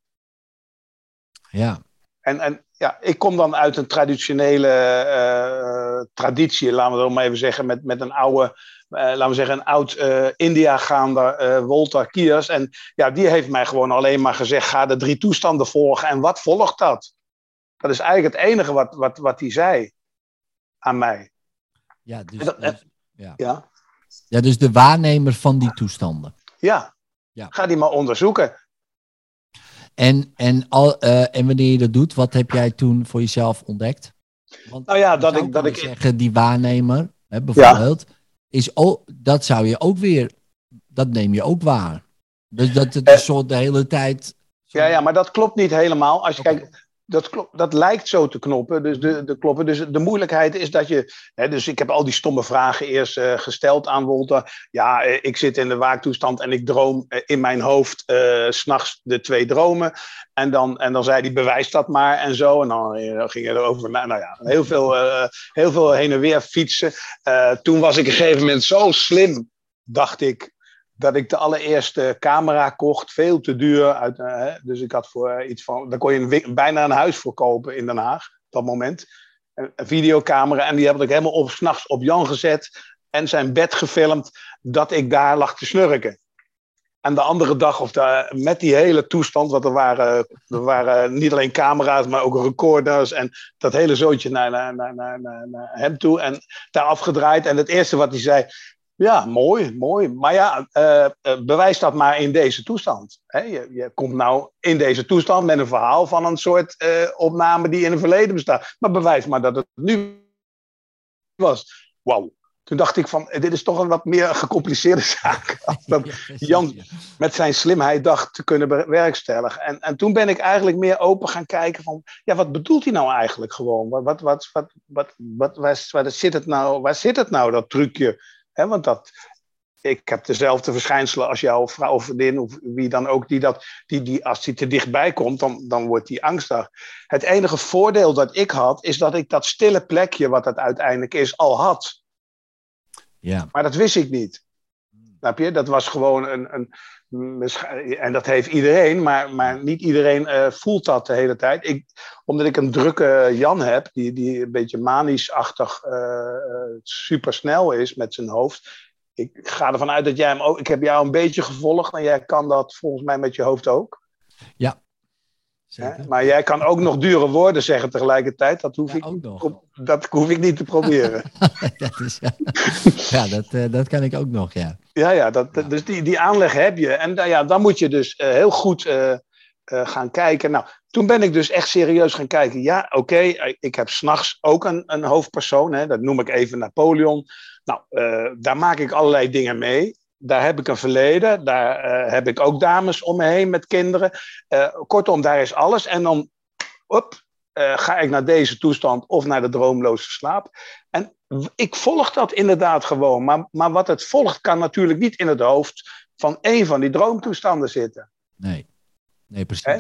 Ja. 1.54 1.78
En, 2.20 2.40
en 2.40 2.64
ja, 2.70 2.96
ik 3.00 3.18
kom 3.18 3.36
dan 3.36 3.56
uit 3.56 3.76
een 3.76 3.86
traditionele 3.86 4.68
eh, 4.68 6.00
traditie, 6.14 6.72
laten 6.72 6.96
we 6.96 7.02
het 7.04 7.12
maar 7.12 7.24
even 7.24 7.36
zeggen, 7.36 7.66
met, 7.66 7.84
met 7.84 8.00
een 8.00 8.12
oude, 8.12 8.44
eh, 8.88 9.02
laten 9.02 9.28
we 9.28 9.34
zeggen, 9.34 9.54
een 9.58 9.64
oud 9.64 9.92
eh, 9.92 10.26
India-gaander, 10.36 11.66
Walter 11.66 12.06
Kiers. 12.06 12.48
En 12.48 12.70
ja, 12.94 13.10
die 13.10 13.26
heeft 13.28 13.48
mij 13.48 13.66
gewoon 13.66 13.90
alleen 13.90 14.20
maar 14.20 14.34
gezegd, 14.34 14.68
ga 14.68 14.86
de 14.86 14.96
drie 14.96 15.18
toestanden 15.18 15.66
volgen. 15.66 16.08
En 16.08 16.20
wat 16.20 16.40
volgt 16.40 16.78
dat? 16.78 17.14
Dat 17.76 17.90
is 17.90 17.98
eigenlijk 17.98 18.34
het 18.34 18.44
enige 18.44 18.72
wat, 18.72 18.94
wat, 18.94 19.18
wat 19.18 19.40
hij 19.40 19.50
zei 19.50 19.92
aan 20.78 20.98
mij. 20.98 21.30
Ja, 22.02 22.22
dus, 22.24 22.44
dat- 22.44 22.60
dus- 22.60 22.84
ja. 23.12 23.32
Ja, 23.36 23.70
ja, 24.28 24.40
dus 24.40 24.58
de 24.58 24.72
waarnemer 24.72 25.32
van 25.32 25.58
die 25.58 25.72
toestanden. 25.72 26.34
ja. 26.58 26.92
Ja. 27.32 27.46
ga 27.50 27.66
die 27.66 27.76
maar 27.76 27.88
onderzoeken. 27.90 28.63
En, 29.94 30.32
en, 30.34 30.66
al, 30.68 30.98
eh, 30.98 31.36
en 31.36 31.46
wanneer 31.46 31.72
je 31.72 31.78
dat 31.78 31.92
doet, 31.92 32.14
wat 32.14 32.32
heb 32.32 32.50
jij 32.50 32.70
toen 32.70 33.06
voor 33.06 33.20
jezelf 33.20 33.62
ontdekt? 33.66 34.12
Want 34.70 34.86
Nou 34.86 34.98
ja, 34.98 35.16
dat 35.16 35.36
ik- 35.36 35.52
dat 35.52 35.66
ik- 35.66 35.76
zeggen, 35.76 36.16
die 36.16 36.32
waarnemer, 36.32 37.10
hè, 37.28 37.42
bijvoorbeeld, 37.42 38.04
is 38.48 38.76
ook, 38.76 39.02
dat 39.14 39.44
zou 39.44 39.66
je 39.66 39.80
ook 39.80 39.98
weer, 39.98 40.30
dat 40.86 41.08
neem 41.08 41.34
je 41.34 41.42
ook 41.42 41.62
waar. 41.62 42.04
Dus 42.48 42.72
dat 42.72 42.94
het 42.94 43.06
Eh. 43.08 43.14
een 43.14 43.20
soort 43.20 43.48
de 43.48 43.54
hele 43.56 43.86
tijd. 43.86 44.34
Ja, 44.64 44.86
ja, 44.86 45.00
maar 45.00 45.12
dat 45.12 45.30
klopt 45.30 45.56
niet 45.56 45.70
helemaal. 45.70 46.26
Als 46.26 46.36
je 46.36 46.42
kijkt, 46.42 46.83
dat, 47.06 47.28
klopt, 47.28 47.58
dat 47.58 47.72
lijkt 47.72 48.08
zo 48.08 48.28
te 48.28 48.38
knoppen, 48.38 48.82
dus 48.82 49.00
de, 49.00 49.24
de 49.24 49.38
kloppen. 49.38 49.66
Dus 49.66 49.86
de 49.88 49.98
moeilijkheid 49.98 50.54
is 50.54 50.70
dat 50.70 50.88
je. 50.88 51.12
Hè, 51.34 51.48
dus 51.48 51.68
ik 51.68 51.78
heb 51.78 51.90
al 51.90 52.04
die 52.04 52.12
stomme 52.12 52.44
vragen 52.44 52.86
eerst 52.86 53.18
uh, 53.18 53.38
gesteld 53.38 53.86
aan 53.86 54.04
Wolter. 54.04 54.66
Ja, 54.70 55.06
uh, 55.06 55.18
ik 55.20 55.36
zit 55.36 55.56
in 55.56 55.68
de 55.68 55.76
waaktoestand 55.76 56.40
en 56.40 56.52
ik 56.52 56.66
droom 56.66 57.06
uh, 57.08 57.20
in 57.26 57.40
mijn 57.40 57.60
hoofd 57.60 58.02
s 58.48 58.58
s'nachts 58.58 59.00
de 59.02 59.20
twee 59.20 59.46
dromen. 59.46 59.92
En 60.32 60.50
dan, 60.50 60.78
en 60.78 60.92
dan 60.92 61.04
zei 61.04 61.20
hij: 61.20 61.32
bewijs 61.32 61.70
dat 61.70 61.88
maar 61.88 62.18
en 62.18 62.34
zo. 62.34 62.62
En 62.62 62.68
dan, 62.68 63.16
dan 63.16 63.30
ging 63.30 63.48
er 63.48 63.58
over. 63.58 63.90
Nou, 63.90 64.06
nou 64.06 64.20
ja, 64.20 64.38
heel 64.38 64.64
veel, 64.64 64.94
heel 65.52 65.72
veel 65.72 65.92
heen 65.92 66.12
en 66.12 66.20
weer 66.20 66.40
fietsen. 66.40 66.92
toen 67.62 67.80
was 67.80 67.96
ik 67.96 68.02
op 68.02 68.10
een 68.10 68.16
gegeven 68.16 68.40
moment 68.40 68.64
zo 68.64 68.90
slim, 68.92 69.50
dacht 69.82 70.20
ik 70.20 70.53
dat 70.96 71.16
ik 71.16 71.28
de 71.28 71.36
allereerste 71.36 72.16
camera 72.18 72.70
kocht, 72.70 73.12
veel 73.12 73.40
te 73.40 73.56
duur. 73.56 73.94
Uit, 73.94 74.18
uh, 74.18 74.54
dus 74.62 74.80
ik 74.80 74.92
had 74.92 75.08
voor 75.08 75.42
uh, 75.42 75.50
iets 75.50 75.64
van, 75.64 75.88
daar 75.88 75.98
kon 75.98 76.12
je 76.12 76.52
bijna 76.54 76.84
een 76.84 76.90
huis 76.90 77.16
voor 77.16 77.34
kopen 77.34 77.76
in 77.76 77.86
Den 77.86 77.96
Haag, 77.96 78.26
op 78.26 78.50
dat 78.50 78.64
moment. 78.64 79.06
Een, 79.54 79.72
videocamera 79.76 80.66
en 80.66 80.76
die 80.76 80.86
heb 80.86 81.02
ik 81.02 81.08
helemaal 81.08 81.32
op, 81.32 81.50
s'nachts 81.50 81.86
op 81.86 82.02
Jan 82.02 82.26
gezet 82.26 82.70
en 83.10 83.28
zijn 83.28 83.52
bed 83.52 83.74
gefilmd 83.74 84.30
dat 84.60 84.92
ik 84.92 85.10
daar 85.10 85.36
lag 85.36 85.56
te 85.56 85.66
snurken. 85.66 86.18
En 87.00 87.14
de 87.14 87.20
andere 87.20 87.56
dag, 87.56 87.80
of 87.80 87.90
met 88.30 88.60
die 88.60 88.74
hele 88.74 89.06
toestand, 89.06 89.50
want 89.50 89.64
er 89.64 89.72
waren, 89.72 90.26
er 90.46 90.62
waren 90.62 91.14
niet 91.14 91.32
alleen 91.32 91.52
camera's, 91.52 92.06
maar 92.06 92.22
ook 92.22 92.42
recorders 92.42 93.12
en 93.12 93.30
dat 93.58 93.72
hele 93.72 93.96
zootje 93.96 94.30
naar, 94.30 94.50
naar, 94.50 94.74
naar, 94.74 94.94
naar, 94.94 95.20
naar 95.20 95.70
hem 95.72 95.98
toe 95.98 96.20
en 96.20 96.38
daar 96.70 96.84
afgedraaid. 96.84 97.46
En 97.46 97.56
het 97.56 97.68
eerste 97.68 97.96
wat 97.96 98.10
hij 98.10 98.20
zei, 98.20 98.46
ja, 98.96 99.24
mooi, 99.24 99.76
mooi. 99.76 100.08
Maar 100.08 100.34
ja, 100.34 100.68
uh, 100.72 101.40
bewijs 101.44 101.78
dat 101.78 101.94
maar 101.94 102.20
in 102.20 102.32
deze 102.32 102.62
toestand. 102.62 103.20
Hè? 103.26 103.40
Je, 103.40 103.68
je, 103.70 103.90
komt 103.94 104.14
nou 104.14 104.48
in 104.60 104.78
deze 104.78 105.04
toestand 105.04 105.46
met 105.46 105.58
een 105.58 105.66
verhaal 105.66 106.06
van 106.06 106.24
een 106.24 106.36
soort 106.36 106.74
uh, 106.78 107.08
opname 107.16 107.68
die 107.68 107.84
in 107.84 107.90
het 107.90 108.00
verleden 108.00 108.34
bestaat. 108.34 108.76
Maar 108.78 108.90
bewijs 108.90 109.26
maar 109.26 109.42
dat 109.42 109.56
het 109.56 109.66
nu 109.74 110.22
was. 111.34 111.92
Wauw. 112.02 112.32
Toen 112.64 112.76
dacht 112.76 112.96
ik 112.96 113.08
van, 113.08 113.28
dit 113.38 113.52
is 113.52 113.62
toch 113.62 113.78
een 113.78 113.88
wat 113.88 114.04
meer 114.04 114.34
gecompliceerde 114.34 115.02
zaak. 115.20 115.58
Dat 115.86 116.08
Jan 116.36 116.74
met 117.18 117.34
zijn 117.34 117.54
slimheid 117.54 118.04
dacht 118.04 118.34
te 118.34 118.44
kunnen 118.44 118.68
bewerkstelligen. 118.68 119.60
En, 119.60 119.80
en 119.80 119.96
toen 119.96 120.12
ben 120.12 120.28
ik 120.28 120.38
eigenlijk 120.38 120.76
meer 120.76 120.98
open 120.98 121.28
gaan 121.28 121.46
kijken 121.46 121.82
van, 121.82 122.02
ja, 122.24 122.34
wat 122.34 122.52
bedoelt 122.52 122.84
hij 122.84 122.92
nou 122.92 123.12
eigenlijk 123.12 123.52
gewoon? 123.52 123.88
Wat, 123.88 124.02
wat, 124.02 124.20
wat, 124.20 124.50
wat, 124.52 124.72
wat, 124.84 125.14
wat, 125.16 125.56
waar, 125.56 125.88
waar, 125.90 126.10
zit 126.10 126.32
het 126.32 126.46
nou, 126.46 126.80
waar 126.80 126.94
zit 126.94 127.16
het 127.16 127.30
nou, 127.30 127.50
dat 127.50 127.70
trucje? 127.70 128.22
He, 128.54 128.66
want 128.66 128.84
dat, 128.84 129.10
ik 129.80 130.08
heb 130.08 130.24
dezelfde 130.24 130.72
verschijnselen 130.72 131.28
als 131.28 131.40
jouw 131.40 131.68
vrouw 131.68 131.92
of 131.92 132.04
vriendin, 132.04 132.38
of 132.38 132.58
wie 132.62 132.88
dan 132.88 133.06
ook, 133.06 133.28
die 133.28 133.40
dat, 133.40 133.64
die, 133.86 134.02
die, 134.02 134.26
als 134.26 134.44
die 134.44 134.54
te 134.54 134.66
dichtbij 134.66 135.12
komt, 135.12 135.40
dan, 135.40 135.68
dan 135.68 135.86
wordt 135.86 136.06
die 136.06 136.24
angstig. 136.24 136.68
Het 137.06 137.22
enige 137.22 137.56
voordeel 137.56 138.14
dat 138.14 138.36
ik 138.36 138.50
had, 138.50 138.84
is 138.84 138.98
dat 138.98 139.14
ik 139.14 139.28
dat 139.28 139.46
stille 139.46 139.86
plekje, 139.86 140.28
wat 140.28 140.44
het 140.44 140.56
uiteindelijk 140.56 141.14
is, 141.14 141.36
al 141.36 141.60
had. 141.60 142.02
Ja. 143.18 143.48
Maar 143.52 143.62
dat 143.62 143.74
wist 143.74 143.96
ik 143.96 144.10
niet. 144.10 144.44
Snap 145.18 145.38
je? 145.38 145.50
Dat 145.50 145.68
was 145.68 145.88
gewoon 145.88 146.28
een, 146.28 146.54
een. 146.54 146.74
En 147.98 148.12
dat 148.12 148.26
heeft 148.26 148.46
iedereen, 148.46 149.02
maar, 149.02 149.34
maar 149.34 149.62
niet 149.62 149.80
iedereen 149.80 150.22
uh, 150.22 150.50
voelt 150.50 150.84
dat 150.84 151.06
de 151.06 151.12
hele 151.12 151.36
tijd. 151.36 151.68
Ik, 151.68 151.84
omdat 152.24 152.46
ik 152.46 152.56
een 152.56 152.70
drukke 152.70 153.30
Jan 153.34 153.60
heb, 153.60 153.88
die, 153.92 154.12
die 154.12 154.42
een 154.42 154.52
beetje 154.52 154.78
manisch-achtig 154.78 155.84
uh, 155.84 155.92
uh, 155.92 156.78
supersnel 156.82 157.72
is 157.72 157.94
met 157.94 158.14
zijn 158.14 158.28
hoofd. 158.28 158.92
Ik 159.14 159.30
ga 159.42 159.72
ervan 159.72 159.90
uit 159.90 160.04
dat 160.04 160.16
jij 160.16 160.28
hem 160.28 160.40
ook. 160.40 160.58
Ik 160.58 160.66
heb 160.66 160.82
jou 160.82 161.04
een 161.04 161.10
beetje 161.10 161.42
gevolgd 161.42 161.94
en 161.94 162.02
jij 162.02 162.24
kan 162.24 162.48
dat 162.48 162.76
volgens 162.76 163.02
mij 163.02 163.18
met 163.18 163.34
je 163.34 163.42
hoofd 163.42 163.68
ook. 163.68 164.02
Ja. 164.56 164.82
Maar 166.08 166.24
jij 166.24 166.42
kan 166.42 166.62
ook 166.62 166.80
nog 166.80 166.96
dure 166.96 167.28
woorden 167.28 167.62
zeggen 167.62 167.90
tegelijkertijd. 167.90 168.60
Dat 168.60 168.76
hoef, 168.76 168.90
Ja, 168.90 168.96
ik, 168.96 169.06
ook 169.06 169.12
niet, 169.12 169.22
nog. 169.22 169.52
dat 169.74 170.06
hoef 170.10 170.30
ik 170.30 170.38
niet 170.38 170.56
te 170.56 170.64
proberen. 170.64 171.22
dat 171.76 172.00
is, 172.00 172.18
ja, 172.20 172.30
ja 173.10 173.26
dat, 173.28 173.46
eh, 173.50 173.64
dat 173.70 173.88
kan 173.88 174.02
ik 174.02 174.14
ook 174.14 174.28
nog, 174.28 174.52
ja. 174.52 174.76
Ja, 174.92 175.10
ja, 175.10 175.30
dat, 175.30 175.54
dus 175.68 175.84
die, 175.84 176.02
die 176.02 176.18
aanleg 176.20 176.52
heb 176.52 176.78
je. 176.78 176.92
En 176.92 177.14
dan- 177.14 177.28
ja, 177.28 177.44
dan 177.44 177.60
moet 177.60 177.78
je 177.78 177.88
dus 177.88 178.14
eh, 178.16 178.28
heel 178.28 178.50
goed 178.50 178.86
eh, 178.86 179.12
gaan 179.64 180.10
kijken. 180.10 180.50
Nou, 180.50 180.64
toen 180.90 181.06
ben 181.06 181.22
ik 181.22 181.32
dus 181.32 181.50
echt 181.50 181.68
serieus 181.68 182.14
gaan 182.14 182.26
kijken. 182.26 182.62
Ja, 182.62 182.86
oké, 182.90 183.18
ik 183.60 183.74
heb 183.74 183.88
s'nachts 183.88 184.38
ook 184.40 184.64
een, 184.64 184.82
een 184.86 185.04
hoofdpersoon. 185.04 185.72
Hè, 185.72 185.86
dat 185.86 186.00
noem 186.00 186.20
ik 186.20 186.28
even 186.28 186.58
Napoleon. 186.58 187.24
Nou, 187.64 187.80
daar 188.40 188.56
maak 188.56 188.78
ik 188.78 188.92
allerlei 188.92 189.30
dingen 189.30 189.58
mee. 189.58 189.96
Daar 190.26 190.44
heb 190.44 190.58
ik 190.58 190.68
een 190.68 190.76
verleden. 190.76 191.44
Daar 191.44 191.78
eh, 191.78 192.12
heb 192.12 192.28
ik 192.28 192.40
ook 192.40 192.60
dames 192.60 193.02
om 193.02 193.16
me 193.16 193.24
heen 193.26 193.50
met 193.50 193.66
kinderen. 193.66 194.10
Eh, 194.48 194.68
kortom, 194.86 195.20
daar 195.20 195.40
is 195.40 195.54
alles. 195.54 195.86
En 195.86 196.02
dan 196.02 196.28
op, 196.86 197.22
ga 197.54 197.98
ik 197.98 198.10
naar 198.10 198.24
deze 198.24 198.58
toestand 198.58 199.06
of 199.06 199.24
naar 199.24 199.40
de 199.40 199.48
droomloze 199.48 200.10
slaap. 200.10 200.50
En 200.90 201.12
ik 201.54 201.74
volg 201.76 202.10
dat 202.12 202.32
inderdaad 202.32 202.84
gewoon. 202.84 203.24
Maar, 203.24 203.48
maar 203.50 203.72
wat 203.72 203.86
het 203.86 204.04
volgt 204.04 204.40
kan 204.40 204.58
natuurlijk 204.58 204.98
niet 204.98 205.18
in 205.18 205.26
het 205.26 205.40
hoofd 205.40 205.90
van 206.16 206.38
één 206.40 206.66
van 206.66 206.80
die 206.80 206.90
droomtoestanden 206.90 207.68
zitten. 207.68 208.10
Nee, 208.36 208.66
nee 209.26 209.44
precies. 209.44 209.64
Hè? 209.64 209.78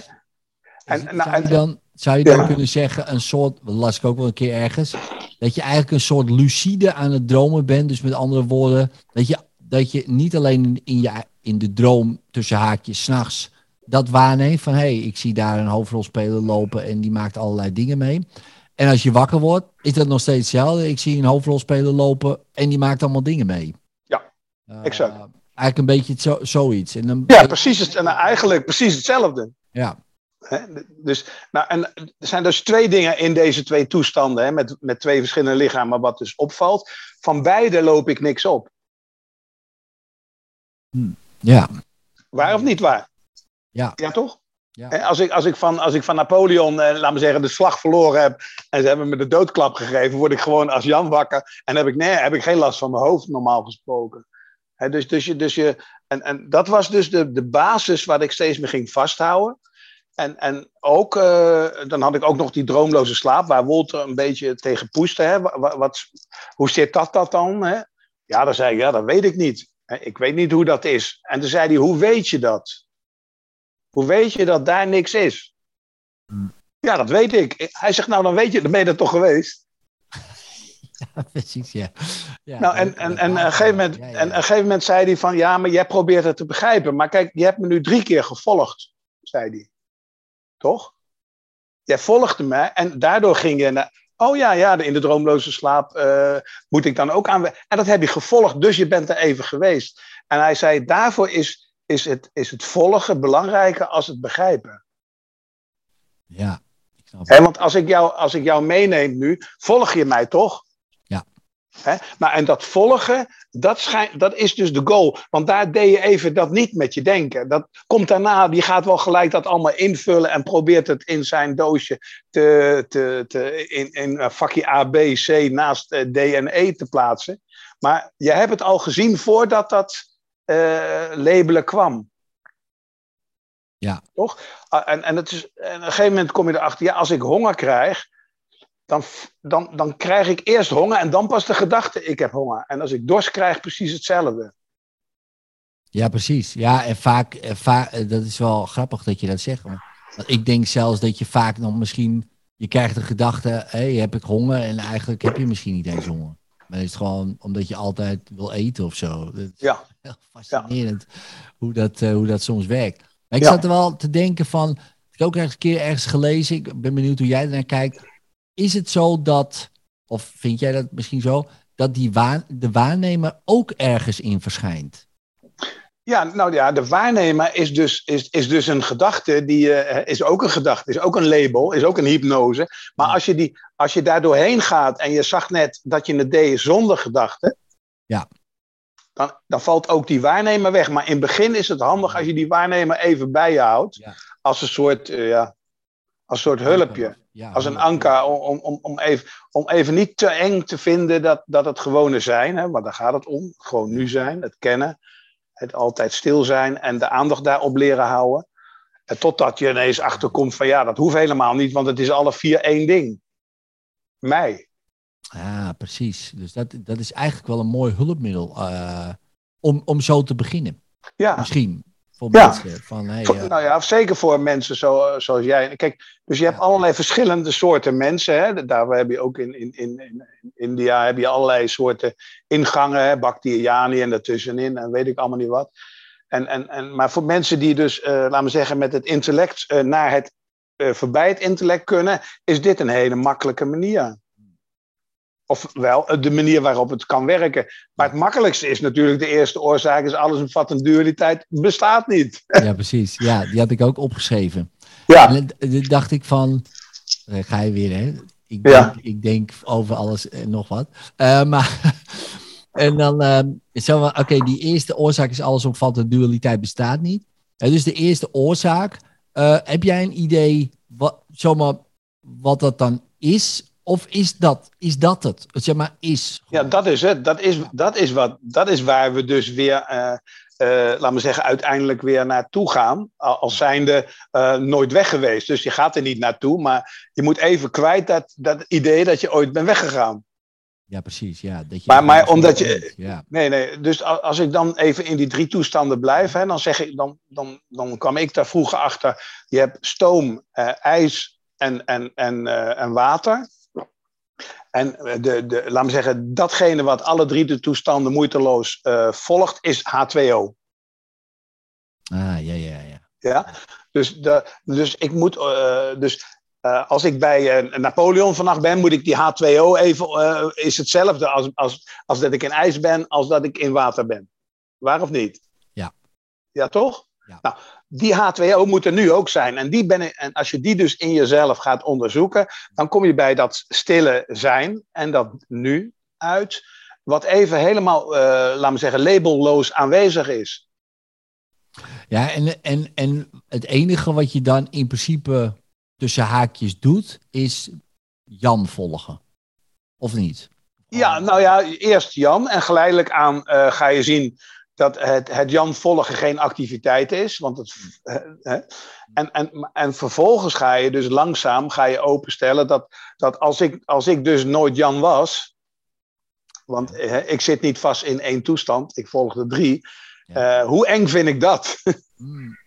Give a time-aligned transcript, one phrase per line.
[0.84, 2.46] En- Is- nou, zou je dan, zou je dan Ja.
[2.46, 4.94] kunnen zeggen, een soort, dat las ik ook wel een keer ergens,
[5.38, 7.88] dat je eigenlijk een soort lucide aan het dromen bent.
[7.88, 12.20] Dus met andere woorden, dat je, dat je niet alleen in, je, in de droom
[12.30, 13.52] tussen haakjes s'nachts
[13.86, 17.72] dat waarneemt van hé, hey, ik zie daar een hoofdrolspeler lopen en die maakt allerlei
[17.72, 18.26] dingen mee.
[18.74, 20.88] En als je wakker wordt, is dat nog steeds hetzelfde.
[20.88, 23.74] Ik zie een hoofdrolspeler lopen en die maakt allemaal dingen mee.
[24.04, 24.32] Ja,
[24.66, 25.14] Eh, exact.
[25.54, 26.94] Eigenlijk een beetje zo, zoiets.
[26.94, 27.78] En dan, Ja, precies.
[27.78, 29.50] Het, en eigenlijk precies hetzelfde.
[29.70, 30.04] Ja?
[30.88, 35.00] Dus, nou, en er zijn dus twee dingen in deze twee toestanden, hè, met, met
[35.00, 36.90] twee verschillende lichamen, wat dus opvalt.
[37.20, 38.70] Van beide loop ik niks op.
[41.38, 41.68] ja,
[42.34, 43.08] Waar of niet waar?
[43.70, 43.92] Ja.
[43.94, 44.38] Ja, toch?
[44.70, 44.88] Ja.
[44.88, 47.48] Hè, Als ik, als, ik van, als ik van Napoleon, eh, laat me zeggen, de
[47.48, 51.08] slag verloren heb en ze hebben me de doodklap gegeven, word ik gewoon als Jan
[51.08, 54.26] wakker en heb ik, nee, heb ik geen last van mijn hoofd, normaal gesproken.
[54.74, 58.22] Hè, dus, dus je, dus je, en, en dat was dus de, de basis waar
[58.22, 59.58] ik steeds meer ging vasthouden.
[60.14, 64.14] En, en ook, eh, dan had ik ook nog die droomloze slaap, waar Wolter een
[64.14, 65.22] beetje tegen poeste.
[65.22, 65.40] Hè?
[65.40, 66.04] Wat, wat,
[66.54, 67.64] hoe zit dat, dat dan?
[67.64, 67.80] Hè?
[68.24, 69.72] Ja, dan zei ik, ja, dat weet ik niet.
[69.86, 71.18] Ik weet niet hoe dat is.
[71.22, 72.86] En toen zei hij, hoe weet je dat?
[73.90, 75.54] Hoe weet je dat daar niks is?
[76.78, 77.68] Ja, dat weet ik.
[77.72, 79.66] Hij zegt, nou, dan weet je, dan ben je er toch geweest?
[81.32, 81.92] precies, ja.
[82.42, 84.34] ja nou, en, en, en, een gegeven moment, Ja, ja, en een ja.
[84.34, 86.96] gegeven moment zei hij van, ja, maar jij probeert het te begrijpen.
[86.96, 89.68] Maar kijk, je hebt me nu drie keer gevolgd, zei hij.
[90.56, 90.94] Toch?
[91.82, 95.94] Jij volgde me en daardoor ging je naar, oh ja, ja, in de droomloze slaap
[95.94, 96.36] eh,
[96.68, 97.46] moet ik dan ook aan.
[97.46, 100.02] En dat heb je gevolgd, dus je bent er even geweest.
[100.26, 104.84] En hij zei, daarvoor is, is, het, is het volgen belangrijker als het begrijpen.
[106.26, 106.60] Ja,
[106.96, 110.64] ik snap want als ik, jou, als ik jou meeneem nu, volg je mij toch?
[112.18, 115.18] Maar en dat volgen, dat, schijn, dat is dus de goal.
[115.30, 117.48] Want daar deed je even dat niet met je denken.
[117.48, 121.54] Dat komt daarna, die gaat wel gelijk dat allemaal invullen en probeert het in zijn
[121.54, 121.98] doosje
[122.30, 126.72] te, te, te, in, in eh, vakje A, B, C naast eh, D en E
[126.72, 127.42] te plaatsen.
[127.78, 130.04] Maar je hebt het al gezien voordat dat
[130.44, 132.10] eh, labelen kwam.
[133.78, 134.02] Ja.
[134.14, 134.38] Toch?
[134.68, 137.10] Ah, En, en, het is, en op een gegeven moment kom je erachter, ja, als
[137.10, 138.06] ik honger krijg,
[138.84, 139.02] dan,
[139.40, 142.64] dan, dan krijg ik eerst honger en dan pas de gedachte, ik heb honger.
[142.66, 144.52] En als ik dorst krijg, precies hetzelfde.
[145.90, 146.52] Ja, precies.
[146.52, 149.62] Ja, en vaak, eh, eh, dat is wel grappig dat je dat zegt.
[149.62, 149.80] Want
[150.26, 154.22] ik denk zelfs dat je vaak nog misschien, je krijgt de gedachte, hé, heb ik
[154.22, 154.60] honger?
[154.60, 156.36] En eigenlijk heb je misschien niet eens honger.
[156.66, 159.30] Maar het is gewoon omdat je altijd wil eten of zo.
[159.30, 159.82] Dat Ja.
[160.00, 161.06] heel fascinerend
[161.56, 163.00] hoe, dat, eh, hoe dat soms werkt.
[163.28, 163.50] Maar ik Ja.
[163.52, 164.70] zat er wel te denken van,
[165.10, 168.02] ik heb ook ergens een keer ergens gelezen, ik ben benieuwd hoe jij ernaar kijkt.
[168.54, 169.70] Is het zo dat,
[170.06, 172.10] of vind jij dat misschien zo, dat die
[172.48, 175.06] de waarnemer ook ergens in verschijnt?
[176.02, 180.22] Ja, nou ja, de waarnemer is dus, is, is dus een gedachte, die eh, is
[180.22, 182.68] ook een gedachte, is ook een label, is ook een hypnose.
[182.94, 186.16] Maar als je, die, als je daar doorheen gaat en je zag net dat je
[186.16, 187.56] het deed zonder gedachte,
[188.06, 188.28] Ja.
[189.12, 190.90] dan, dan valt ook die waarnemer weg.
[190.90, 193.96] Maar in het begin is het handig als je die waarnemer even bij je houdt,
[193.96, 194.14] Ja.
[194.40, 195.54] als een soort, eh, ja,
[196.26, 197.16] als een soort hulpje.
[197.30, 201.22] Ja, Als een anker, om, om, om, even, om even niet te eng te vinden
[201.22, 203.52] dat, dat het gewone zijn, hè, want daar gaat het om.
[203.56, 204.98] Gewoon nu zijn, het kennen,
[205.52, 208.46] het altijd stil zijn en de aandacht daarop leren houden.
[209.04, 212.32] En totdat je ineens achterkomt van ja, dat hoeft helemaal niet, want het is alle
[212.32, 213.20] vier één ding.
[214.18, 214.68] Mij.
[215.20, 216.32] Ja, precies.
[216.36, 219.12] Dus dat, dat is eigenlijk wel een mooi hulpmiddel eh,
[219.60, 220.82] om, om zo te beginnen.
[221.16, 221.93] Ja, Misschien
[222.30, 222.46] voor Ja.
[222.46, 222.82] mensen.
[222.82, 225.76] Van, hey, Voor- eh, nou ja, zeker voor mensen zo, zoals jij.
[225.76, 226.62] Kijk, dus je hebt Ja.
[226.62, 228.42] allerlei verschillende soorten mensen.
[228.44, 228.64] Hè?
[228.64, 232.14] Daar heb je ook in, in, in, in India heb je allerlei soorten
[232.46, 233.18] ingangen, hè?
[233.18, 235.70] Bacteriani en daartussenin en weet ik allemaal niet wat.
[236.28, 239.64] En, en, en, maar voor mensen die dus, eh, laten we zeggen, met het intellect
[239.66, 240.32] eh, naar het
[240.76, 244.16] eh, voorbij het intellect kunnen, is dit een hele makkelijke manier.
[245.46, 247.66] Of wel eh, de manier waarop het kan werken.
[247.94, 252.42] Maar het makkelijkste is natuurlijk de eerste oorzaak, is alles omvattend dualiteit bestaat niet.
[252.64, 253.14] ja, precies.
[253.18, 254.70] Ja, die had ik ook opgeschreven.
[255.06, 255.28] Ja.
[255.28, 256.64] En dan- dan dacht ik van,
[257.24, 258.12] daar ga je weer hè.
[258.46, 258.84] Ik Ja.
[258.84, 260.88] denk, ik denk over alles en nog wat.
[261.16, 261.80] Eh, maar,
[262.72, 263.20] en dan,
[263.72, 267.24] zo van, oké, die eerste oorzaak is allesomvattend, dualiteit bestaat niet.
[267.56, 268.98] Eh, dus de eerste oorzaak,
[269.32, 271.74] eh, heb jij een idee wat, zomaar,
[272.20, 273.72] wat dat dan is?
[273.86, 275.46] Of is dat, is dat het?
[275.52, 276.42] Zeg maar, is.
[276.48, 277.24] Ja, dat is het.
[277.24, 280.12] Dat is, dat is, wat, dat is waar we dus weer, eh
[280.56, 280.68] eh
[281.00, 283.10] laten we zeggen, uiteindelijk weer naartoe gaan.
[283.16, 285.46] Al- Als zijnde eh, nooit weg geweest.
[285.46, 289.20] Dus je gaat er niet naartoe, maar je moet even kwijt dat, dat idee dat
[289.20, 290.24] je ooit bent weggegaan.
[290.84, 291.40] Ja, precies.
[291.40, 293.80] Ja, dat je Maar- maar omdat je- Ja, Nee, nee.
[293.80, 297.18] Dus als ik dan even in die drie toestanden blijf, hè, dan, zeg ik, dan,
[297.26, 299.42] dan, dan kwam ik daar vroeger achter.
[299.46, 300.42] Je hebt stoom,
[300.80, 303.48] ijs en, en, en, en water.
[304.70, 309.12] En eh, de, de, laat me zeggen, datgene wat alle drie de toestanden moeiteloos eh,
[309.12, 310.52] volgt, is H2O.
[312.12, 313.02] ah, ja, ja, ja.
[313.18, 313.46] Ja?
[313.90, 315.36] Dus, de, dus ik moet.
[315.36, 316.24] eh, dus
[316.86, 320.52] als ik bij Napoleon vannacht ben, moet ik die H2O even.
[320.54, 324.06] is hetzelfde als, als, als dat ik in ijs ben, als dat ik in water
[324.06, 324.30] ben.
[324.78, 325.40] Waar of niet?
[325.72, 325.92] Ja.
[326.50, 327.06] Ja, toch?
[327.26, 327.38] Ja.
[327.42, 327.56] Nou,
[327.96, 329.58] die H2O moet er nu ook zijn.
[329.58, 333.04] En, die ben ik, en als je die dus in jezelf gaat onderzoeken, dan kom
[333.04, 336.64] je bij dat stille zijn en dat nu uit.
[337.02, 338.20] Wat even helemaal, eh
[338.56, 340.68] laten we zeggen, labelloos aanwezig is.
[342.08, 345.52] Ja, en, en, en het enige wat je dan in principe
[345.96, 347.70] tussen haakjes doet, is
[348.24, 349.20] Jan volgen.
[349.98, 350.48] Of niet?
[350.88, 352.48] Ja, nou ja, eerst Jan.
[352.48, 354.38] En geleidelijk aan eh, ga je zien
[354.74, 357.38] dat het, het Jan volgen geen activiteit is.
[357.38, 358.58] Want het, eh, hè.
[359.14, 363.82] en, en, en vervolgens ga je dus langzaam ga je openstellen dat, dat als, ik,
[363.84, 365.56] als ik dus nooit Jan was.
[366.66, 369.80] Want eh, ik zit niet vast in één toestand, ik volg de drie.
[370.26, 370.60] Ja.
[370.60, 371.76] Eh, hoe eng vind ik dat?
[372.16, 372.58] Hmm.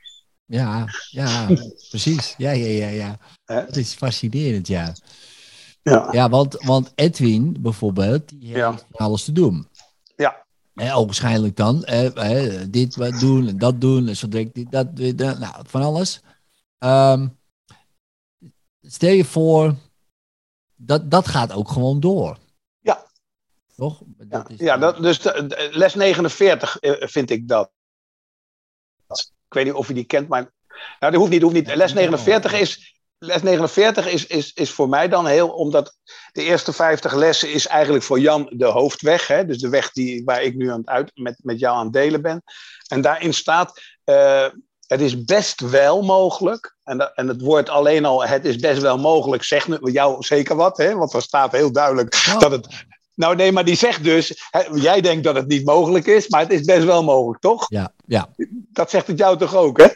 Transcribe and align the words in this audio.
Ja, 0.46 0.86
ja, 1.10 1.48
precies. 1.90 2.34
Ja, 2.38 2.52
ja, 2.52 2.68
ja, 2.68 2.88
ja. 2.88 3.18
Hè? 3.46 3.66
Dat 3.66 3.76
is 3.76 3.94
fascinerend, 3.94 4.68
ja. 4.68 4.94
Ja. 5.82 6.08
Ja, 6.12 6.30
want, 6.30 6.64
want 6.64 6.92
Edwin 6.96 7.58
bijvoorbeeld, 7.60 8.30
die 8.30 8.48
heeft 8.48 8.58
Ja. 8.58 8.78
alles 8.92 9.24
te 9.24 9.32
doen. 9.32 9.68
Ja. 10.78 10.84
Hè, 10.84 10.96
ogenschijnlijk 10.96 11.56
dan. 11.56 11.82
hè, 11.86 12.70
dit 12.70 12.96
wat 12.96 13.20
doen 13.20 13.48
en 13.48 13.58
dat 13.58 13.82
doen. 13.82 14.08
En 14.08 14.16
zo 14.16 14.28
direct 14.28 14.54
dit, 14.54 14.72
dat, 14.72 14.96
dit, 14.96 15.18
dat, 15.18 15.40
nou, 15.40 15.56
van 15.68 15.82
alles. 15.82 16.22
Ehm, 16.78 17.28
stel 18.82 19.10
je 19.12 19.26
voor, 19.26 19.76
dat, 20.76 21.12
dat 21.12 21.28
gaat 21.28 21.52
ook 21.54 21.70
gewoon 21.70 22.00
door. 22.00 22.38
Ja. 22.80 23.06
Toch? 23.76 24.02
Ja, 24.18 24.26
Dat 24.26 24.50
is- 24.50 24.60
ja 24.60 24.78
dat, 24.78 24.98
dus 24.98 25.20
de, 25.20 25.70
les 25.72 25.94
49 25.96 26.78
eh, 26.80 27.08
vind 27.08 27.30
ik 27.30 27.48
dat. 27.48 27.72
Ik 29.48 29.54
weet 29.54 29.66
niet 29.66 29.74
of 29.74 29.88
je 29.88 29.94
die 29.94 30.06
kent, 30.06 30.28
maar. 30.28 30.54
Nou, 31.00 31.12
dat 31.12 31.16
hoeft 31.22 31.32
niet. 31.32 31.42
Hoeft 31.42 31.54
niet. 31.54 31.76
Les 31.76 31.94
49 31.94 32.54
is. 32.54 32.97
Les 33.20 33.42
49 33.42 34.08
is, 34.08 34.26
is, 34.26 34.54
is 34.54 34.72
voor 34.72 34.90
mij 34.90 35.08
dan 35.08 35.28
heel, 35.28 35.50
omdat 35.50 35.98
de 36.32 36.44
eerste 36.44 36.74
50 36.74 37.14
lessen 37.14 37.54
is 37.54 37.68
eigenlijk 37.68 38.04
voor 38.04 38.20
Jan 38.20 38.50
de 38.50 38.66
hoofdweg. 38.66 39.28
Hè? 39.28 39.46
Dus 39.46 39.58
de 39.58 39.70
weg 39.70 39.92
die, 39.92 40.24
waar 40.26 40.44
ik 40.44 40.56
nu 40.56 40.72
aan 40.72 40.80
het 40.80 40.88
uit, 40.88 41.12
met, 41.16 41.40
met 41.44 41.60
jou 41.60 41.78
aan 41.78 41.84
het 41.84 41.94
delen 41.94 42.22
ben. 42.22 42.44
En 42.88 43.02
daarin 43.02 43.34
staat, 43.34 43.82
eh, 44.04 44.48
het 44.88 45.02
is 45.02 45.24
best 45.24 45.62
wel 45.62 46.02
mogelijk. 46.02 46.76
En, 46.84 46.98
dat, 46.98 47.12
en 47.16 47.28
het 47.28 47.42
woord 47.42 47.70
alleen 47.70 48.06
al, 48.06 48.26
het 48.26 48.46
is 48.46 48.56
best 48.56 48.82
wel 48.82 48.98
mogelijk, 48.98 49.44
zegt 49.44 49.68
jou 49.82 50.24
zeker 50.24 50.56
wat. 50.56 50.78
Hè? 50.78 50.96
Want 50.96 51.14
er 51.14 51.22
staat 51.22 51.52
heel 51.52 51.72
duidelijk 51.72 52.26
Oh. 52.28 52.40
dat 52.40 52.52
het 52.52 52.86
nou 53.18 53.36
nee, 53.36 53.52
maar 53.52 53.66
die 53.66 53.76
zegt 53.76 54.04
dus, 54.04 54.48
hè, 54.50 54.60
jij 54.60 55.02
denkt 55.02 55.24
dat 55.24 55.36
het 55.36 55.48
niet 55.48 55.66
mogelijk 55.66 56.06
is, 56.06 56.28
maar 56.28 56.42
het 56.42 56.52
is 56.52 56.62
best 56.62 56.84
wel 56.86 57.04
mogelijk, 57.04 57.42
toch? 57.42 57.66
Ja, 57.70 57.94
ja, 58.06 58.30
Dat 58.72 58.90
zegt 58.90 59.08
het 59.08 59.18
jou 59.18 59.38
toch 59.38 59.56
ook, 59.56 59.78
hè? 59.78 59.88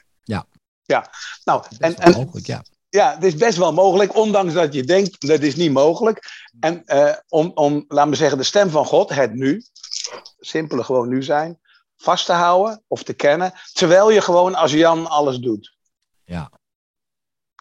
Ja. 0.86 1.10
Nou, 1.44 1.62
Dat 1.62 1.72
is 1.72 1.78
en, 1.78 1.98
en 1.98 2.12
mogelijk, 2.12 2.46
ja. 2.46 2.64
Ja, 2.92 3.14
het 3.14 3.24
is 3.24 3.36
best 3.36 3.58
wel 3.58 3.74
mogelijk, 3.74 4.16
ondanks 4.16 4.54
dat 4.54 4.74
je 4.74 4.84
denkt 4.84 5.28
dat 5.28 5.42
is 5.42 5.56
niet 5.56 5.72
mogelijk. 5.72 6.50
En 6.60 6.86
eh, 6.86 7.14
om, 7.28 7.52
om, 7.56 7.86
laten 7.88 8.12
we 8.12 8.18
zeggen, 8.18 8.38
de 8.38 8.44
stem 8.44 8.70
van 8.70 8.86
God, 8.86 9.10
het 9.10 9.34
nu, 9.34 9.64
simpele 10.40 10.84
gewoon 10.84 11.10
nu 11.10 11.24
zijn, 11.24 11.60
vast 11.98 12.26
te 12.26 12.32
houden 12.32 12.84
of 12.88 13.04
te 13.04 13.14
kennen, 13.14 13.54
terwijl 13.74 14.10
je 14.10 14.22
gewoon 14.22 14.56
als 14.56 14.72
Jan 14.72 15.08
alles 15.08 15.38
doet. 15.38 15.76
Ja. 16.26 16.52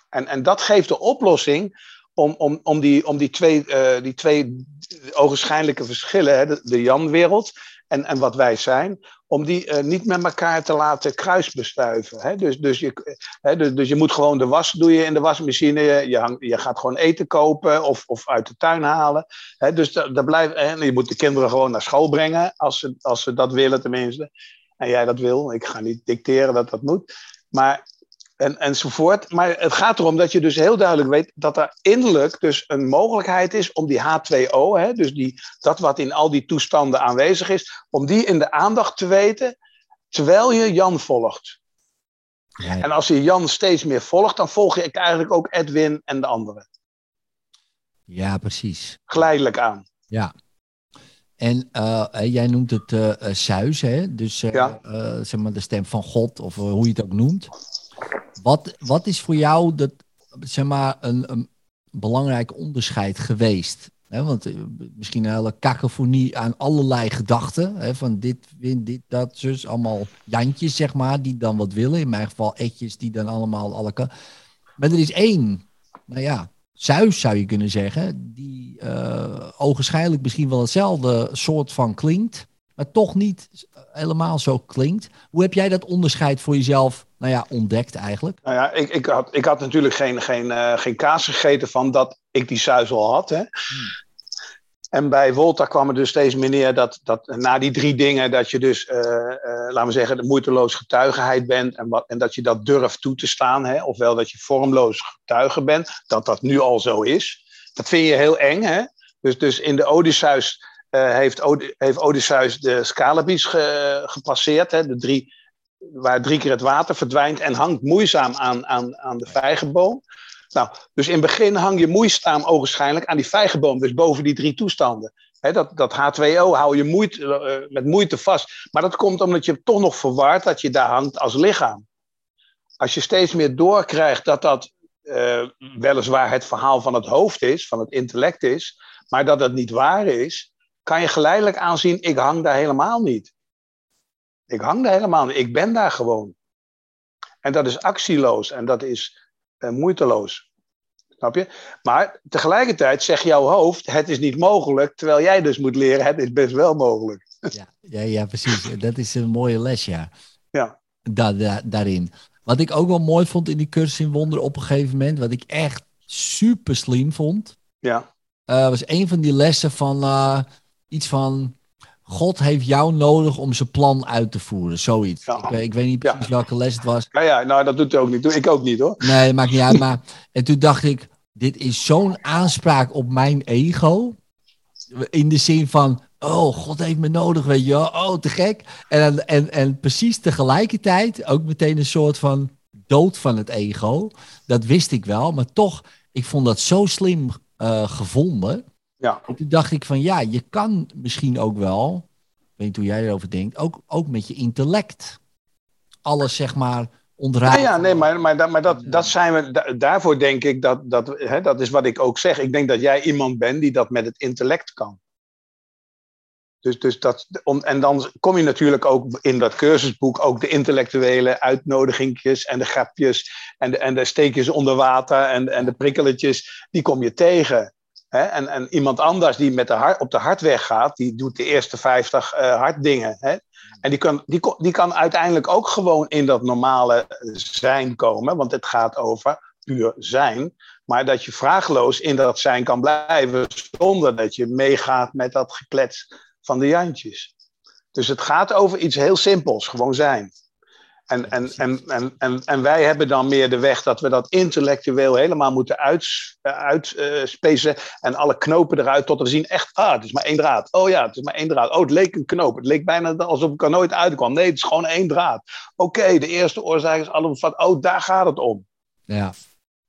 En, 0.08 0.26
en 0.26 0.42
dat 0.42 0.60
geeft 0.60 0.88
de 0.88 0.98
oplossing 0.98 1.88
om, 2.14 2.34
om, 2.38 2.60
om, 2.62 2.80
die, 2.80 3.06
om 3.06 3.16
die 3.16 3.30
twee, 3.30 3.64
eh, 3.66 4.02
die 4.02 4.14
twee 4.14 4.66
ogenschijnlijke 5.12 5.84
verschillen, 5.84 6.38
hè, 6.38 6.46
de, 6.46 6.60
de 6.62 6.82
Jan-wereld 6.82 7.52
en, 7.90 8.04
en 8.04 8.18
wat 8.18 8.34
wij 8.34 8.56
zijn, 8.56 8.98
om 9.26 9.44
die 9.44 9.66
eh, 9.66 9.82
niet 9.82 10.04
met 10.04 10.24
elkaar 10.24 10.62
te 10.62 10.72
laten 10.72 11.14
kruisbestuiven. 11.14 12.20
Hè? 12.20 12.36
Dus, 12.36 12.58
dus, 12.58 12.78
je, 12.78 13.18
hè, 13.40 13.56
dus, 13.56 13.74
dus 13.74 13.88
je 13.88 13.96
moet 13.96 14.12
gewoon 14.12 14.38
de 14.38 14.46
was 14.46 14.72
doe 14.72 14.92
je 14.92 15.04
in 15.04 15.14
de 15.14 15.20
wasmachine, 15.20 15.80
je, 15.80 16.18
hang, 16.18 16.36
je 16.38 16.58
gaat 16.58 16.78
gewoon 16.78 16.96
eten 16.96 17.26
kopen 17.26 17.82
of, 17.82 18.04
of 18.06 18.28
uit 18.28 18.46
de 18.46 18.56
tuin 18.56 18.82
halen. 18.82 19.26
Hè? 19.56 19.72
Dus 19.72 19.92
da, 19.92 20.08
daar 20.08 20.24
blijft, 20.24 20.54
en 20.54 20.80
je 20.80 20.92
moet 20.92 21.08
de 21.08 21.16
kinderen 21.16 21.48
gewoon 21.48 21.70
naar 21.70 21.82
school 21.82 22.08
brengen, 22.08 22.52
als 22.56 22.78
ze, 22.78 22.94
als 23.00 23.22
ze 23.22 23.34
dat 23.34 23.52
willen 23.52 23.80
tenminste. 23.80 24.30
En 24.76 24.88
jij 24.88 25.04
dat 25.04 25.18
wil, 25.18 25.52
ik 25.52 25.64
ga 25.64 25.80
niet 25.80 26.06
dicteren 26.06 26.54
dat 26.54 26.70
dat 26.70 26.82
moet. 26.82 27.14
Maar 27.48 27.86
en, 28.40 28.58
enzovoort. 28.58 29.30
Maar 29.32 29.56
het 29.58 29.72
gaat 29.72 29.98
erom 29.98 30.16
dat 30.16 30.32
je 30.32 30.40
dus 30.40 30.54
heel 30.54 30.76
duidelijk 30.76 31.08
weet 31.08 31.32
dat 31.34 31.56
er 31.56 31.78
innerlijk 31.82 32.40
dus 32.40 32.64
een 32.66 32.88
mogelijkheid 32.88 33.54
is 33.54 33.72
om 33.72 33.86
die 33.86 33.98
H2O, 34.00 34.78
hè, 34.80 34.92
dus 34.92 35.12
die, 35.12 35.40
dat 35.60 35.78
wat 35.78 35.98
in 35.98 36.12
al 36.12 36.30
die 36.30 36.44
toestanden 36.44 37.00
aanwezig 37.00 37.48
is, 37.48 37.84
om 37.90 38.06
die 38.06 38.24
in 38.24 38.38
de 38.38 38.50
aandacht 38.50 38.96
te 38.96 39.06
weten 39.06 39.56
terwijl 40.08 40.52
je 40.52 40.72
Jan 40.72 41.00
volgt. 41.00 41.60
Ja, 42.48 42.74
ja. 42.74 42.82
En 42.82 42.90
als 42.90 43.06
je 43.06 43.22
Jan 43.22 43.48
steeds 43.48 43.84
meer 43.84 44.00
volgt, 44.00 44.36
dan 44.36 44.48
volg 44.48 44.74
je 44.74 44.90
eigenlijk 44.92 45.32
ook 45.32 45.46
Edwin 45.50 46.02
en 46.04 46.20
de 46.20 46.26
anderen. 46.26 46.68
ja, 48.04 48.38
precies. 48.38 48.98
Geleidelijk 49.04 49.58
aan. 49.58 49.84
Ja. 50.06 50.34
En 51.36 51.68
eh, 51.72 52.06
eh, 52.10 52.32
jij 52.32 52.46
noemt 52.46 52.70
het 52.70 53.16
Zeus, 53.36 53.80
hè? 53.80 54.14
Dus 54.14 54.40
Ja. 54.40 54.80
zeg 55.22 55.40
maar 55.40 55.52
de 55.52 55.60
stem 55.60 55.84
van 55.84 56.02
God, 56.02 56.40
of 56.40 56.54
hoe 56.54 56.82
je 56.84 56.88
het 56.90 57.02
ook 57.02 57.12
noemt. 57.12 57.48
Wat, 58.42 58.74
wat 58.78 59.06
is 59.06 59.20
voor 59.20 59.36
jou 59.36 59.74
dat, 59.74 59.92
zeg 60.40 60.64
maar, 60.64 60.96
een, 61.00 61.32
een 61.32 61.48
belangrijk 61.90 62.56
onderscheid 62.56 63.18
geweest? 63.18 63.90
Want 64.08 64.46
eh, 64.46 64.54
misschien 64.94 65.24
een 65.24 65.34
hele 65.34 65.54
kakofonie 65.58 66.38
aan 66.38 66.56
allerlei 66.56 67.10
gedachten. 67.10 67.96
Van 67.96 68.18
dit, 68.18 68.46
win, 68.58 68.84
dit, 68.84 69.00
dat, 69.08 69.38
zus. 69.38 69.66
Allemaal 69.66 70.06
Jantjes, 70.24 70.76
zeg 70.76 70.94
maar, 70.94 71.22
die 71.22 71.36
dan 71.36 71.56
wat 71.56 71.72
willen. 71.72 72.00
In 72.00 72.08
mijn 72.08 72.28
geval 72.28 72.56
Etjes, 72.56 72.96
die 72.96 73.10
dan 73.10 73.26
allemaal 73.26 73.74
alle. 73.74 73.92
Maar 74.76 74.90
er 74.90 74.98
is 74.98 75.12
één, 75.12 75.62
nou 76.04 76.20
ja, 76.20 76.50
Zeus 76.72 77.20
zou 77.20 77.36
je 77.36 77.44
kunnen 77.44 77.70
zeggen. 77.70 78.32
Die 78.34 78.78
eh 78.78 79.48
ogenschijnlijk 79.58 80.22
misschien 80.22 80.48
wel 80.48 80.60
hetzelfde 80.60 81.28
soort 81.32 81.72
van 81.72 81.94
klinkt. 81.94 82.46
Maar 82.80 82.90
toch 82.90 83.14
niet 83.14 83.48
helemaal 83.92 84.38
zo 84.38 84.58
klinkt. 84.58 85.08
Hoe 85.30 85.42
heb 85.42 85.54
jij 85.54 85.68
dat 85.68 85.84
onderscheid 85.84 86.40
voor 86.40 86.56
jezelf, 86.56 87.06
nou 87.18 87.32
ja, 87.32 87.46
ontdekt 87.48 87.94
eigenlijk? 87.94 88.38
Nou 88.42 88.56
ja, 88.56 88.72
ik, 88.72 88.88
ik, 88.88 89.06
had, 89.06 89.34
ik 89.34 89.44
had 89.44 89.60
natuurlijk 89.60 89.94
geen, 89.94 90.22
geen, 90.22 90.50
eh, 90.50 90.78
geen 90.78 90.96
kaas 90.96 91.24
gegeten 91.24 91.68
van 91.68 91.90
dat 91.90 92.18
ik 92.30 92.48
die 92.48 92.58
suis 92.58 92.90
al 92.90 93.12
had. 93.12 93.28
Hè. 93.28 93.42
En 94.90 95.08
bij 95.08 95.32
Volta 95.32 95.64
kwam 95.64 95.88
er 95.88 95.94
dus 95.94 96.08
steeds 96.08 96.34
meer 96.34 96.48
neer 96.48 96.74
dat, 96.74 97.00
dat 97.02 97.26
na 97.26 97.58
die 97.58 97.70
drie 97.70 97.94
dingen, 97.94 98.30
dat 98.30 98.50
je 98.50 98.58
dus, 98.58 98.86
eh, 98.86 98.98
eh, 98.98 99.34
laten 99.68 99.86
we 99.86 99.92
zeggen, 99.92 100.16
de 100.16 100.24
moeiteloos 100.24 100.74
getuigenheid 100.74 101.46
bent 101.46 101.76
en, 101.76 101.88
wat, 101.88 102.04
en 102.06 102.18
dat 102.18 102.34
je 102.34 102.42
dat 102.42 102.64
durft 102.64 103.00
toe 103.00 103.14
te 103.14 103.26
staan, 103.26 103.64
hè, 103.66 103.82
ofwel 103.82 104.14
dat 104.14 104.30
je 104.30 104.38
vormloos 104.38 105.00
getuige 105.00 105.62
bent, 105.62 105.90
dat 106.06 106.26
dat 106.26 106.42
nu 106.42 106.60
al 106.60 106.80
zo 106.80 107.02
is. 107.02 107.44
Dat 107.72 107.88
vind 107.88 108.06
je 108.06 108.14
heel 108.14 108.38
eng, 108.38 108.62
hè? 108.62 108.82
Dus, 109.20 109.38
dus 109.38 109.60
in 109.60 109.76
de 109.76 109.86
Odysseus 109.86 110.69
eh, 110.90 111.12
heeft, 111.12 111.42
heeft 111.76 111.98
Odysseus 111.98 112.58
de 112.58 112.84
Scalabies 112.84 113.44
ge- 113.44 114.02
gepasseerd, 114.06 114.70
hè, 114.70 114.86
de 114.86 114.96
drie, 114.96 115.34
waar 115.92 116.22
drie 116.22 116.38
keer 116.38 116.50
het 116.50 116.60
water 116.60 116.94
verdwijnt 116.94 117.40
en 117.40 117.54
hangt 117.54 117.82
moeizaam 117.82 118.34
aan, 118.34 118.66
aan, 118.66 118.98
aan 118.98 119.18
de 119.18 119.26
vijgenboom. 119.26 120.02
Nou, 120.48 120.68
dus 120.94 121.06
in 121.06 121.12
het 121.12 121.22
begin 121.22 121.54
hang 121.54 121.80
je 121.80 121.86
moeizaam 121.86 122.44
ogenschijnlijk 122.44 123.06
aan 123.06 123.16
die 123.16 123.26
vijgenboom, 123.26 123.78
dus 123.78 123.94
boven 123.94 124.24
die 124.24 124.34
drie 124.34 124.54
toestanden. 124.54 125.12
Dat, 125.40 125.76
dat 125.76 125.94
H2O 125.94 126.50
hou 126.52 126.76
je 126.76 127.08
eh, 127.18 127.68
met 127.68 127.84
moeite 127.84 128.18
vast. 128.18 128.68
Maar 128.70 128.82
dat 128.82 128.96
komt 128.96 129.20
omdat 129.20 129.44
je 129.44 129.62
toch 129.62 129.80
nog 129.80 129.96
verwaart 129.96 130.44
dat 130.44 130.60
je 130.60 130.70
daar 130.70 130.88
hangt 130.88 131.18
als 131.18 131.34
lichaam. 131.34 131.86
Als 132.76 132.94
je 132.94 133.00
steeds 133.00 133.32
meer 133.32 133.56
doorkrijgt 133.56 134.24
dat 134.24 134.42
dat 134.42 134.72
eh, 135.02 135.48
weliswaar 135.78 136.30
het 136.30 136.44
verhaal 136.44 136.80
van 136.80 136.94
het 136.94 137.06
hoofd 137.06 137.42
is, 137.42 137.68
van 137.68 137.78
het 137.78 137.90
intellect 137.90 138.42
is, 138.42 138.80
maar 139.08 139.24
dat 139.24 139.40
het 139.40 139.52
niet 139.52 139.70
waar 139.70 140.06
is, 140.06 140.49
kan 140.90 141.00
je 141.00 141.08
geleidelijk 141.08 141.56
aanzien, 141.56 142.02
ik 142.02 142.16
hang 142.18 142.44
daar 142.44 142.54
helemaal 142.54 143.02
niet. 143.02 143.34
Ik 144.46 144.60
hang 144.60 144.82
daar 144.84 144.92
helemaal 144.92 145.26
niet. 145.26 145.36
Ik 145.36 145.52
ben 145.52 145.72
daar 145.72 145.90
gewoon. 145.90 146.34
En 147.40 147.52
dat 147.52 147.66
is 147.66 147.78
actieloos 147.78 148.50
en 148.50 148.64
dat 148.64 148.82
is 148.82 149.30
eh, 149.58 149.70
moeiteloos. 149.70 150.50
Snap 151.08 151.34
je? 151.34 151.46
Maar 151.82 152.20
tegelijkertijd 152.28 153.02
zegt 153.02 153.22
jouw 153.22 153.42
hoofd, 153.42 153.90
het 153.90 154.08
is 154.08 154.18
niet 154.18 154.38
mogelijk, 154.38 154.96
terwijl 154.96 155.20
jij 155.22 155.42
dus 155.42 155.58
moet 155.58 155.76
leren, 155.76 156.04
het 156.04 156.18
is 156.18 156.32
best 156.32 156.52
wel 156.52 156.74
mogelijk. 156.74 157.28
Ja, 157.58 157.66
ja, 157.80 158.00
ja 158.00 158.26
precies. 158.26 158.78
Dat 158.78 158.98
is 158.98 159.14
een 159.14 159.28
mooie 159.28 159.58
les, 159.58 159.84
ja. 159.84 160.10
Ja. 160.50 160.80
Da- 161.02 161.32
da- 161.32 161.62
daarin. 161.64 162.12
Wat 162.42 162.60
ik 162.60 162.70
ook 162.70 162.88
wel 162.88 162.98
mooi 162.98 163.26
vond 163.26 163.48
in 163.48 163.56
die 163.56 163.68
cursus 163.68 164.00
in 164.00 164.12
wonderen 164.12 164.44
op 164.44 164.56
een 164.56 164.62
gegeven 164.62 164.98
moment, 164.98 165.18
wat 165.18 165.32
ik 165.32 165.42
echt 165.46 165.82
super 166.06 166.76
slim 166.76 167.12
vond, 167.12 167.58
Ja, 167.78 168.14
eh, 168.44 168.68
was 168.68 168.88
een 168.88 169.08
van 169.08 169.20
die 169.20 169.32
lessen 169.32 169.70
van 169.70 170.02
eh, 170.02 170.42
iets 170.90 171.06
van 171.06 171.54
God 172.02 172.38
heeft 172.38 172.66
jou 172.66 172.92
nodig 172.92 173.38
om 173.38 173.52
zijn 173.52 173.70
plan 173.70 174.06
uit 174.06 174.32
te 174.32 174.38
voeren. 174.38 174.78
Zoiets. 174.78 175.24
Ja. 175.24 175.36
Ik, 175.44 175.48
weet- 175.50 175.62
ik 175.62 175.74
weet 175.74 175.86
niet 175.86 175.98
precies 175.98 176.28
welke 176.28 176.56
les 176.56 176.74
het 176.74 176.84
was. 176.84 177.08
ja, 177.10 177.20
ja 177.20 177.42
nou 177.42 177.64
dat 177.64 177.76
doet 177.76 177.92
hij 177.92 178.00
ook 178.00 178.10
niet. 178.10 178.22
Doe 178.22 178.34
ik 178.34 178.46
ook 178.46 178.62
niet 178.62 178.78
hoor. 178.80 178.94
Nee, 178.98 179.32
maakt 179.32 179.50
niet 179.50 179.60
uit. 179.60 179.78
Maar, 179.78 180.00
en 180.32 180.44
toen 180.44 180.58
dacht 180.58 180.82
ik, 180.84 181.08
dit 181.32 181.56
is 181.56 181.84
zo'n 181.84 182.24
aanspraak 182.24 182.94
op 182.94 183.12
mijn 183.12 183.40
ego. 183.42 184.14
In 185.10 185.28
de 185.28 185.36
zin 185.36 185.68
van, 185.68 186.02
oh, 186.18 186.54
God 186.56 186.78
heeft 186.78 186.98
me 186.98 187.08
nodig, 187.08 187.44
weet 187.44 187.64
je. 187.64 187.76
Oh, 187.76 188.14
te 188.18 188.28
gek. 188.28 188.64
En, 188.88 189.26
en, 189.26 189.52
en 189.52 189.80
precies 189.80 190.18
tegelijkertijd 190.18 191.24
ook 191.24 191.42
meteen 191.42 191.78
een 191.78 191.86
soort 191.86 192.18
van 192.18 192.50
dood 192.86 193.18
van 193.18 193.36
het 193.36 193.48
ego. 193.48 194.10
Dat 194.46 194.64
wist 194.64 194.92
ik 194.92 195.04
wel, 195.04 195.32
maar 195.32 195.52
toch, 195.52 195.84
ik 196.12 196.24
vond 196.24 196.44
dat 196.46 196.60
zo 196.60 196.86
slim 196.86 197.30
eh, 197.56 197.88
gevonden. 197.90 198.64
Ja. 199.00 199.22
En 199.26 199.34
toen 199.34 199.48
dacht 199.48 199.72
ik 199.72 199.84
van, 199.84 200.00
ja, 200.00 200.20
je 200.20 200.40
kan 200.50 200.90
misschien 200.94 201.38
ook 201.38 201.56
wel, 201.58 202.08
ik 202.38 202.46
weet 202.56 202.66
niet 202.66 202.76
hoe 202.76 202.84
jij 202.84 203.04
erover 203.06 203.30
denkt, 203.30 203.56
ook, 203.56 203.80
ook 203.86 204.08
met 204.08 204.26
je 204.28 204.34
intellect 204.34 205.18
alles 206.02 206.36
zeg 206.36 206.54
maar 206.54 206.80
Ja, 206.80 206.88
onderuit. 207.16 207.60
ja 207.60 207.76
nee, 207.76 207.94
maar, 207.94 208.20
maar, 208.20 208.36
dat, 208.36 208.50
maar 208.50 208.62
dat, 208.62 208.82
dat 208.84 209.06
zijn 209.06 209.34
we, 209.34 209.50
da- 209.50 209.72
daarvoor 209.72 210.18
denk 210.18 210.44
ik 210.44 210.62
dat, 210.62 210.90
dat, 210.90 211.08
hè, 211.18 211.40
dat 211.40 211.60
is 211.60 211.70
wat 211.70 211.86
ik 211.86 211.98
ook 211.98 212.18
zeg. 212.18 212.38
Ik 212.38 212.52
denk 212.52 212.68
dat 212.68 212.80
jij 212.80 213.02
iemand 213.02 213.38
bent 213.38 213.60
die 213.60 213.72
dat 213.72 213.90
met 213.90 214.04
het 214.04 214.18
intellect 214.18 214.72
kan. 214.72 215.00
Dus, 216.60 216.78
dus 216.78 216.98
dat, 217.00 217.26
om, 217.44 217.60
en 217.62 217.80
dan 217.80 218.10
kom 218.20 218.36
je 218.36 218.42
natuurlijk 218.42 218.84
ook 218.84 219.18
in 219.20 219.38
dat 219.38 219.54
cursusboek 219.54 220.24
ook 220.24 220.40
de 220.40 220.48
intellectuele 220.48 221.40
uitnodigingjes 221.40 222.44
en 222.44 222.58
de 222.58 222.64
grapjes 222.64 223.30
en 223.58 223.70
de, 223.70 223.78
en 223.78 223.94
de 223.94 224.04
steekjes 224.04 224.48
onder 224.48 224.74
water 224.74 225.22
en, 225.22 225.48
en 225.48 225.64
de 225.64 225.72
prikkeletjes, 225.72 226.66
die 226.70 226.82
kom 226.82 227.02
je 227.02 227.14
tegen. 227.14 227.74
En, 228.10 228.48
en 228.48 228.66
iemand 228.74 229.00
anders 229.00 229.36
die 229.36 229.52
met 229.52 229.66
de 229.66 229.96
op 229.98 230.10
de 230.10 230.18
hartweg 230.18 230.66
gaat, 230.66 230.96
die 230.96 231.14
doet 231.14 231.36
de 231.36 231.44
eerste 231.44 231.76
50 231.76 232.32
eh 232.32 232.56
hartdingen. 232.56 233.16
Hè? 233.20 233.36
En 233.80 233.90
die 233.90 233.98
kan, 233.98 234.22
die, 234.26 234.40
die 234.56 234.72
kan 234.72 234.94
uiteindelijk 234.94 235.48
ook 235.48 235.68
gewoon 235.68 236.08
in 236.08 236.26
dat 236.26 236.42
normale 236.42 237.04
zijn 237.32 237.96
komen, 237.96 238.36
want 238.36 238.50
het 238.50 238.66
gaat 238.66 238.96
over 238.96 239.54
puur 239.64 239.94
zijn. 239.96 240.54
Maar 240.84 241.04
dat 241.04 241.24
je 241.24 241.32
vraagloos 241.32 242.00
in 242.00 242.16
dat 242.16 242.38
zijn 242.38 242.64
kan 242.64 242.80
blijven 242.80 243.46
zonder 243.78 244.16
dat 244.16 244.34
je 244.34 244.46
meegaat 244.46 245.12
met 245.12 245.32
dat 245.32 245.52
geklets 245.52 246.14
van 246.40 246.58
de 246.58 246.66
Jantjes. 246.66 247.34
Dus 247.90 248.08
het 248.08 248.20
gaat 248.20 248.52
over 248.52 248.78
iets 248.78 248.96
heel 248.96 249.16
simpels, 249.16 249.68
gewoon 249.68 249.94
zijn. 249.94 250.32
En, 251.10 251.30
en, 251.30 251.50
en, 251.56 251.80
en, 251.86 252.14
en, 252.18 252.42
en 252.44 252.62
wij 252.62 252.84
hebben 252.84 253.08
dan 253.08 253.28
meer 253.28 253.50
de 253.50 253.58
weg 253.58 253.82
dat 253.82 254.00
we 254.00 254.08
dat 254.08 254.28
intellectueel 254.28 255.14
helemaal 255.14 255.52
moeten 255.52 255.78
uitspacen 256.42 257.76
en 258.00 258.14
alle 258.14 258.38
knopen 258.38 258.78
eruit 258.78 259.06
tot 259.06 259.20
we 259.20 259.28
zien 259.28 259.46
echt, 259.46 259.68
ah, 259.72 259.92
het 259.92 260.04
is 260.04 260.12
maar 260.12 260.24
één 260.24 260.36
draad. 260.36 260.72
Oh 260.72 260.88
ja, 260.88 261.06
het 261.06 261.16
is 261.16 261.22
maar 261.22 261.34
één 261.34 261.48
draad. 261.48 261.70
Oh, 261.70 261.80
het 261.80 261.90
leek 261.90 262.14
een 262.14 262.24
knoop. 262.24 262.56
Het 262.56 262.66
leek 262.66 262.84
bijna 262.84 263.14
alsof 263.14 263.52
ik 263.52 263.62
er 263.62 263.70
nooit 263.70 263.92
uitkwam. 263.92 264.32
Nee, 264.32 264.46
het 264.46 264.54
is 264.54 264.62
gewoon 264.62 264.86
één 264.86 265.08
draad. 265.08 265.42
Oké, 265.76 266.18
de 266.18 266.28
eerste 266.28 266.62
oorzaak 266.62 267.00
is 267.00 267.10
allemaal 267.10 267.36
van, 267.36 267.58
oh, 267.62 267.80
daar 267.80 268.00
gaat 268.00 268.26
het 268.26 268.38
om. 268.38 268.66
Ja, 269.04 269.32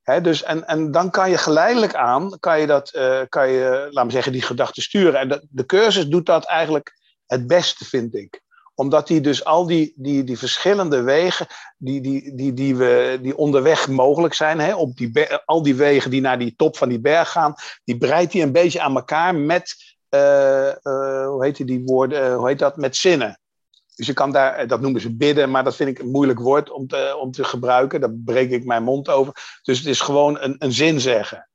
Hè, 0.02 0.22
dus, 0.22 0.44
en, 0.44 0.68
en 0.68 0.92
dan 0.92 1.10
kan 1.10 1.30
je 1.30 1.38
geleidelijk 1.38 1.96
aan, 1.96 2.40
kan 2.40 2.60
je, 2.60 2.68
dat, 2.68 2.90
eh, 2.90 3.22
kan 3.30 3.50
je 3.50 3.88
laten 3.90 4.06
we 4.06 4.12
zeggen, 4.12 4.32
die 4.32 4.42
gedachten 4.42 4.84
sturen. 4.84 5.20
En 5.20 5.28
de, 5.28 5.48
de 5.50 5.66
cursus 5.66 6.08
doet 6.08 6.26
dat 6.26 6.46
eigenlijk 6.46 6.94
het 7.26 7.48
beste, 7.48 7.86
vind 7.86 8.16
ik. 8.16 8.42
Omdat 8.82 9.08
die 9.08 9.22
dus 9.22 9.46
al 9.46 9.66
die, 9.66 9.94
die, 9.96 10.24
die 10.24 10.38
verschillende 10.38 11.02
wegen 11.02 11.48
die, 11.78 12.02
die, 12.02 12.36
die, 12.36 12.54
die, 12.54 12.76
we, 12.76 13.20
die 13.22 13.38
onderweg 13.38 13.88
mogelijk 13.88 14.34
zijn, 14.34 14.60
hè, 14.60 14.76
op 14.76 14.98
die, 14.98 15.12
al 15.46 15.62
die 15.62 15.76
wegen 15.76 16.12
die 16.12 16.22
naar 16.22 16.40
die 16.40 16.54
top 16.56 16.78
van 16.78 16.90
die 16.90 17.00
berg 17.00 17.32
gaan, 17.32 17.54
die 17.84 17.98
breidt 17.98 18.34
hij 18.34 18.42
een 18.42 18.52
beetje 18.52 18.82
aan 18.82 18.96
elkaar 18.96 19.36
met, 19.36 19.76
eh, 20.10 20.70
eh, 20.70 21.28
hoe 21.28 21.44
heet 21.44 21.68
die, 21.68 21.82
woorden, 21.86 22.24
eh, 22.26 22.36
hoe 22.36 22.48
heet 22.48 22.60
dat, 22.60 22.78
met 22.78 22.96
zinnen. 22.96 23.40
Dus 23.96 24.08
je 24.08 24.14
kan 24.14 24.32
daar, 24.32 24.68
dat 24.68 24.82
noemen 24.82 25.02
ze 25.02 25.16
bidden, 25.16 25.52
maar 25.52 25.64
dat 25.64 25.76
vind 25.76 25.90
ik 25.90 26.00
een 26.00 26.12
moeilijk 26.12 26.40
woord 26.40 26.72
om 26.72 26.88
te, 26.88 27.18
om 27.20 27.32
te 27.32 27.44
gebruiken. 27.44 28.02
Daar 28.02 28.14
breek 28.14 28.52
ik 28.52 28.66
mijn 28.66 28.84
mond 28.84 29.10
over. 29.10 29.60
Dus 29.64 29.78
het 29.78 29.88
is 29.88 30.00
gewoon 30.00 30.40
een, 30.40 30.56
een 30.60 30.72
zin 30.74 31.00
zeggen. 31.00 31.50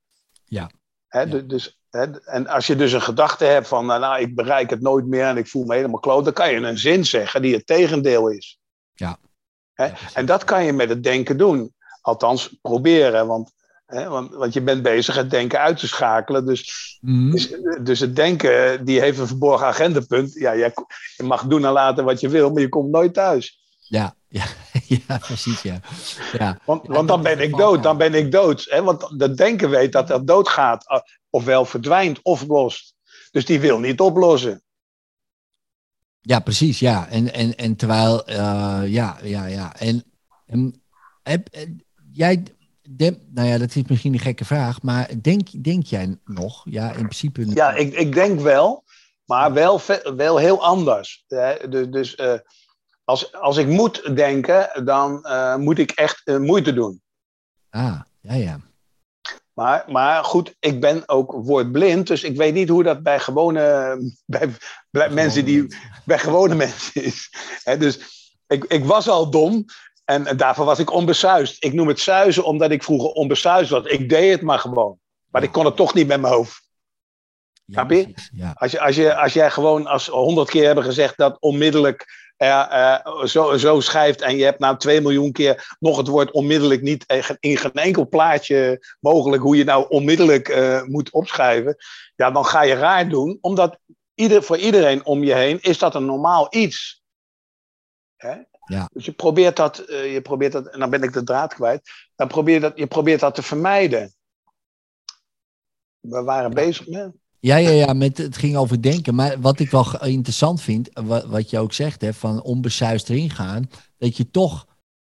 Ja. 0.45 0.71
Hè, 1.09 1.21
Ja. 1.21 1.27
du- 1.27 1.47
Dus, 1.47 1.81
en 2.25 2.47
als 2.47 2.67
je 2.67 2.77
dus 2.77 2.93
een 2.93 3.03
gedachte 3.03 3.45
hebt 3.45 3.69
van, 3.69 3.87
nou, 3.87 4.01
nou, 4.01 4.21
ik 4.21 4.35
bereik 4.35 4.71
het 4.71 4.81
nooit 4.81 5.07
meer 5.07 5.25
en 5.25 5.37
ik 5.37 5.49
voel 5.49 5.65
me 5.65 5.75
helemaal 5.75 6.01
kloot, 6.01 6.25
dan 6.25 6.33
kan 6.33 6.51
je 6.51 6.57
een 6.57 6.79
zin 6.79 7.05
zeggen 7.05 7.43
die 7.43 7.55
het 7.55 7.67
tegendeel 7.67 8.29
is. 8.29 8.59
Ja. 8.95 9.19
En 10.15 10.27
dat 10.27 10.45
kan 10.45 10.65
je 10.65 10.73
met 10.73 10.89
het 10.89 11.03
denken 11.03 11.37
doen. 11.37 11.75
Althans, 12.01 12.59
proberen, 12.63 13.27
want, 13.27 13.53
hè, 13.87 14.09
want, 14.09 14.35
want 14.35 14.53
je 14.53 14.63
bent 14.63 14.83
bezig 14.83 15.15
het 15.15 15.31
denken 15.31 15.61
uit 15.61 15.79
te 15.79 15.89
schakelen. 15.89 16.47
Dus 16.47 16.97
Mhm. 17.07 17.31
dus, 17.31 17.55
dus 17.83 18.01
het 18.01 18.17
denken, 18.17 18.85
die 18.85 19.01
heeft 19.01 19.19
een 19.19 19.27
verborgen 19.27 19.67
agendapunt. 19.67 20.33
Ja, 20.33 20.57
jij, 20.57 20.73
je 21.17 21.23
mag 21.23 21.47
doen 21.47 21.65
en 21.65 21.73
laten 21.73 22.05
wat 22.05 22.21
je 22.21 22.29
wil, 22.29 22.51
maar 22.51 22.63
je 22.63 22.69
komt 22.69 22.91
nooit 22.91 23.15
thuis. 23.15 23.61
Ja, 23.89 24.15
ja, 24.37 24.47
ja, 25.07 25.19
precies, 25.19 25.63
ja. 25.63 25.81
ja. 26.33 26.59
Want, 26.65 26.87
want 26.87 27.09
dan 27.09 27.23
ben 27.23 27.41
ik 27.41 27.57
dood, 27.57 27.83
dan 27.83 27.97
ben 27.97 28.15
ik 28.15 28.33
dood. 28.33 28.67
Hè? 28.69 28.83
Want 28.83 29.19
dat 29.19 29.37
denken 29.37 29.71
weet 29.71 29.93
dat 29.93 30.09
dat 30.09 30.27
doodgaat. 30.27 30.87
ah, 30.87 31.03
Ofwel 31.31 31.65
verdwijnt 31.65 32.23
of 32.23 32.47
lost. 32.47 32.95
Dus 33.31 33.45
die 33.45 33.61
wil 33.61 33.79
niet 33.79 34.01
oplossen. 34.01 34.63
Ja, 36.21 36.41
precies, 36.41 36.79
ja. 36.79 37.09
En, 37.09 37.33
en, 37.33 37.57
en 37.57 37.77
terwijl, 37.77 38.27
eh, 38.27 38.83
ja, 38.87 39.19
ja, 39.23 39.47
ja. 39.47 39.77
En, 39.77 40.05
en 40.47 40.83
heb, 41.23 41.49
eh, 41.49 41.63
jij, 42.13 42.43
de, 42.83 43.19
nou 43.29 43.49
ja, 43.49 43.59
dat 43.59 43.75
is 43.75 43.83
misschien 43.83 44.13
een 44.13 44.19
gekke 44.19 44.45
vraag, 44.45 44.83
maar 44.83 45.11
denk, 45.23 45.65
denk 45.65 45.87
jij 45.87 46.19
nog, 46.25 46.65
ja, 46.65 46.89
in 46.89 47.03
principe... 47.03 47.47
Ja, 47.55 47.75
ik, 47.75 47.95
ik 47.95 48.15
denk 48.15 48.41
wel, 48.41 48.85
maar 49.25 49.53
wel, 49.53 49.81
wel 50.17 50.37
heel 50.37 50.65
anders. 50.65 51.25
Hè? 51.29 51.69
Dus, 51.69 51.87
dus 51.91 52.15
eh, 52.15 52.39
als, 53.07 53.33
als 53.33 53.57
ik 53.57 53.67
moet 53.67 54.17
denken, 54.17 54.85
dan 54.85 55.25
eh, 55.25 55.57
moet 55.57 55.79
ik 55.79 55.91
echt 55.91 56.21
eh, 56.25 56.37
moeite 56.37 56.73
doen. 56.73 57.03
Ah, 57.71 58.01
ja, 58.21 58.35
ja. 58.35 58.61
Maar, 59.53 59.85
maar 59.89 60.25
goed, 60.25 60.55
ik 60.59 60.81
ben 60.81 61.09
ook 61.09 61.33
woordblind, 61.33 62.07
dus 62.07 62.23
ik 62.23 62.37
weet 62.37 62.55
niet 62.55 62.69
hoe 62.69 62.83
dat 62.83 63.03
bij 63.03 63.21
gewone 63.21 63.97
bij, 64.27 64.51
bij 64.91 65.11
mensen 65.11 65.45
die 65.45 65.77
bij 66.05 66.19
gewone 66.19 66.55
mensen 66.65 67.05
is. 67.05 67.31
Dus 67.79 67.99
ik, 68.47 68.65
ik 68.65 68.85
was 68.85 69.09
al 69.09 69.31
dom 69.31 69.65
en 70.05 70.37
daarvoor 70.37 70.65
was 70.65 70.79
ik 70.79 70.93
onbesuisd. 70.93 71.65
Ik 71.65 71.73
noem 71.73 71.89
het 71.89 72.01
suizen 72.01 72.45
omdat 72.45 72.71
ik 72.71 72.83
vroeger 72.83 73.11
onbesuisd 73.11 73.71
was. 73.71 73.85
Ik 73.85 74.09
deed 74.09 74.33
het 74.33 74.43
maar 74.43 74.59
gewoon. 74.59 74.99
Maar 75.31 75.43
ik 75.43 75.53
kon 75.53 75.65
het 75.65 75.77
toch 75.77 75.95
niet 75.95 76.07
met 76.07 76.21
mijn 76.21 76.33
hoofd. 76.33 76.65
Ja, 77.65 77.73
Snap 77.73 77.91
je? 77.91 78.03
precies, 78.03 78.31
Ja, 78.35 78.55
Als, 78.55 78.71
je, 78.71 78.81
als, 78.81 78.97
je, 78.97 79.15
als 79.17 79.33
jij 79.33 79.51
gewoon 79.51 79.87
als 79.87 80.07
honderd 80.07 80.51
keer 80.51 80.67
hebben 80.67 80.85
gezegd 80.85 81.17
dat 81.17 81.41
onmiddellijk 81.41 82.26
eh, 82.37 83.25
zo, 83.25 83.57
zo 83.57 83.81
schrijft 83.81 84.21
en 84.21 84.37
je 84.37 84.45
hebt 84.45 84.59
nou 84.59 84.77
twee 84.77 85.01
miljoen 85.01 85.33
keer 85.33 85.77
nog 85.79 85.97
het 85.97 86.07
woord 86.07 86.31
onmiddellijk 86.31 86.83
niet 86.83 87.05
in 87.41 87.57
geen 87.57 87.73
enkel 87.73 88.09
plaatje 88.09 88.87
mogelijk 89.01 89.43
hoe 89.43 89.57
je 89.57 89.65
nou 89.65 89.87
onmiddellijk 89.89 90.49
eh, 90.49 90.83
moet 90.83 91.11
opschrijven, 91.11 91.77
ja, 92.17 92.31
dan 92.31 92.45
ga 92.45 92.63
je 92.63 92.75
raar 92.75 93.09
doen, 93.09 93.39
omdat 93.41 93.79
ieder, 94.15 94.43
voor 94.43 94.59
iedereen 94.59 95.05
om 95.05 95.25
je 95.25 95.35
heen 95.35 95.61
is 95.61 95.79
dat 95.79 95.95
een 95.95 96.05
normaal 96.05 96.47
iets. 96.51 97.03
Hè? 98.17 98.35
Ja. 98.67 98.89
Dus 98.93 99.05
je 99.05 99.13
probeert 99.13 99.57
dat, 99.57 99.79
eh, 99.79 100.13
je 100.13 100.21
probeert 100.21 100.53
dat, 100.53 100.67
en 100.67 100.79
dan 100.79 100.91
ben 100.91 101.03
ik 101.03 101.13
de 101.13 101.25
draad 101.25 101.55
kwijt, 101.55 101.91
dan 102.15 102.29
probeer 102.29 102.55
je, 102.55 102.61
dat, 102.61 102.79
je 102.79 102.87
probeert 102.87 103.21
dat 103.21 103.35
te 103.35 103.43
vermijden. 103.43 104.15
We 106.01 106.23
waren 106.23 106.55
bezig 106.55 106.87
met. 106.87 107.13
Ja, 107.47 107.57
ja, 107.57 107.71
ja, 107.71 107.93
met, 107.93 108.19
het 108.19 108.37
ging 108.37 108.57
over 108.57 108.83
denken. 108.83 109.15
Maar 109.15 109.41
wat 109.41 109.59
ik 109.59 109.71
wel 109.71 110.05
interessant 110.05 110.61
vind, 110.61 110.89
wat, 110.93 111.25
wat 111.25 111.51
je 111.51 111.59
ook 111.59 111.73
zegt, 111.73 112.01
hè, 112.01 112.15
van 112.15 112.43
onbesuisd 112.43 113.09
erin 113.11 113.31
gaan, 113.31 113.71
dat 113.99 114.17
je 114.17 114.31
toch, 114.31 114.67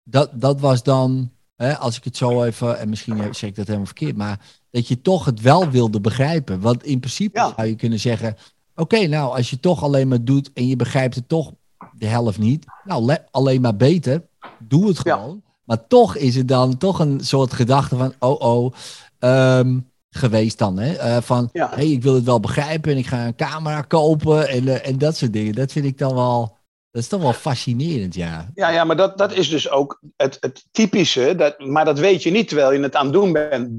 dat, 0.04 0.30
dat 0.34 0.60
was 0.60 0.84
dan, 0.84 1.32
hè, 1.56 1.78
als 1.78 1.98
ik 1.98 2.04
het 2.04 2.18
zo 2.18 2.44
even, 2.44 2.80
en 2.80 2.90
misschien 2.90 3.18
zeg 3.18 3.50
ik 3.50 3.56
dat 3.56 3.66
helemaal 3.66 3.86
verkeerd, 3.86 4.18
maar 4.18 4.40
dat 4.70 4.88
je 4.88 5.02
toch 5.02 5.26
het 5.26 5.42
wel 5.42 5.70
wilde 5.70 6.02
begrijpen. 6.02 6.60
Want 6.60 6.84
in 6.84 7.00
principe 7.00 7.40
Ja. 7.40 7.54
zou 7.56 7.68
je 7.68 7.76
kunnen 7.76 8.00
zeggen, 8.00 8.36
oké, 8.76 9.08
nou, 9.08 9.36
als 9.38 9.50
je 9.50 9.60
toch 9.60 9.84
alleen 9.84 10.08
maar 10.08 10.24
doet 10.24 10.50
en 10.54 10.68
je 10.68 10.76
begrijpt 10.76 11.16
het 11.16 11.28
toch 11.30 11.52
de 11.98 12.08
helft 12.08 12.38
niet, 12.40 12.66
nou, 12.84 13.04
le- 13.04 13.26
alleen 13.32 13.62
maar 13.62 13.76
beter, 13.76 14.24
doe 14.60 14.88
het 14.88 15.00
Ja. 15.04 15.14
gewoon. 15.16 15.42
Maar 15.64 15.88
toch 15.88 16.16
is 16.16 16.36
het 16.36 16.48
dan 16.48 16.78
toch 16.78 17.00
een 17.00 17.20
soort 17.20 17.54
gedachte 17.54 17.98
van, 17.98 18.14
oh 18.20 18.42
oh, 18.42 18.74
ehm, 19.20 19.80
geweest 20.16 20.58
dan. 20.58 20.80
Hè? 20.80 20.94
Eh, 20.94 21.22
van, 21.22 21.50
Ja. 21.54 21.70
hey, 21.76 21.88
ik 21.88 22.04
wil 22.04 22.14
het 22.14 22.24
wel 22.24 22.40
begrijpen 22.40 22.92
en 22.92 22.98
ik 22.98 23.08
ga 23.08 23.26
een 23.26 23.36
camera 23.36 23.82
kopen 23.82 24.48
en, 24.48 24.68
eh, 24.68 24.88
en 24.88 24.98
dat 24.98 25.18
soort 25.18 25.34
dingen. 25.34 25.54
Dat 25.56 25.72
vind 25.72 25.86
ik 25.86 25.98
dan 25.98 26.16
wel, 26.16 26.58
dat 26.92 27.02
is 27.02 27.08
toch 27.08 27.22
wel 27.22 27.34
fascinerend, 27.34 28.16
ja. 28.16 28.50
Ja, 28.54 28.70
ja 28.70 28.84
maar 28.84 28.96
dat, 28.98 29.18
dat 29.18 29.34
is 29.34 29.50
dus 29.50 29.70
ook 29.70 30.02
het, 30.16 30.38
het 30.40 30.66
typische. 30.72 31.36
Dat, 31.36 31.60
maar 31.60 31.86
dat 31.86 32.00
weet 32.00 32.24
je 32.24 32.32
niet 32.32 32.48
terwijl 32.48 32.72
je 32.74 32.80
het 32.80 32.96
aan 32.96 33.04
het 33.06 33.14
doen 33.14 33.32
bent. 33.32 33.70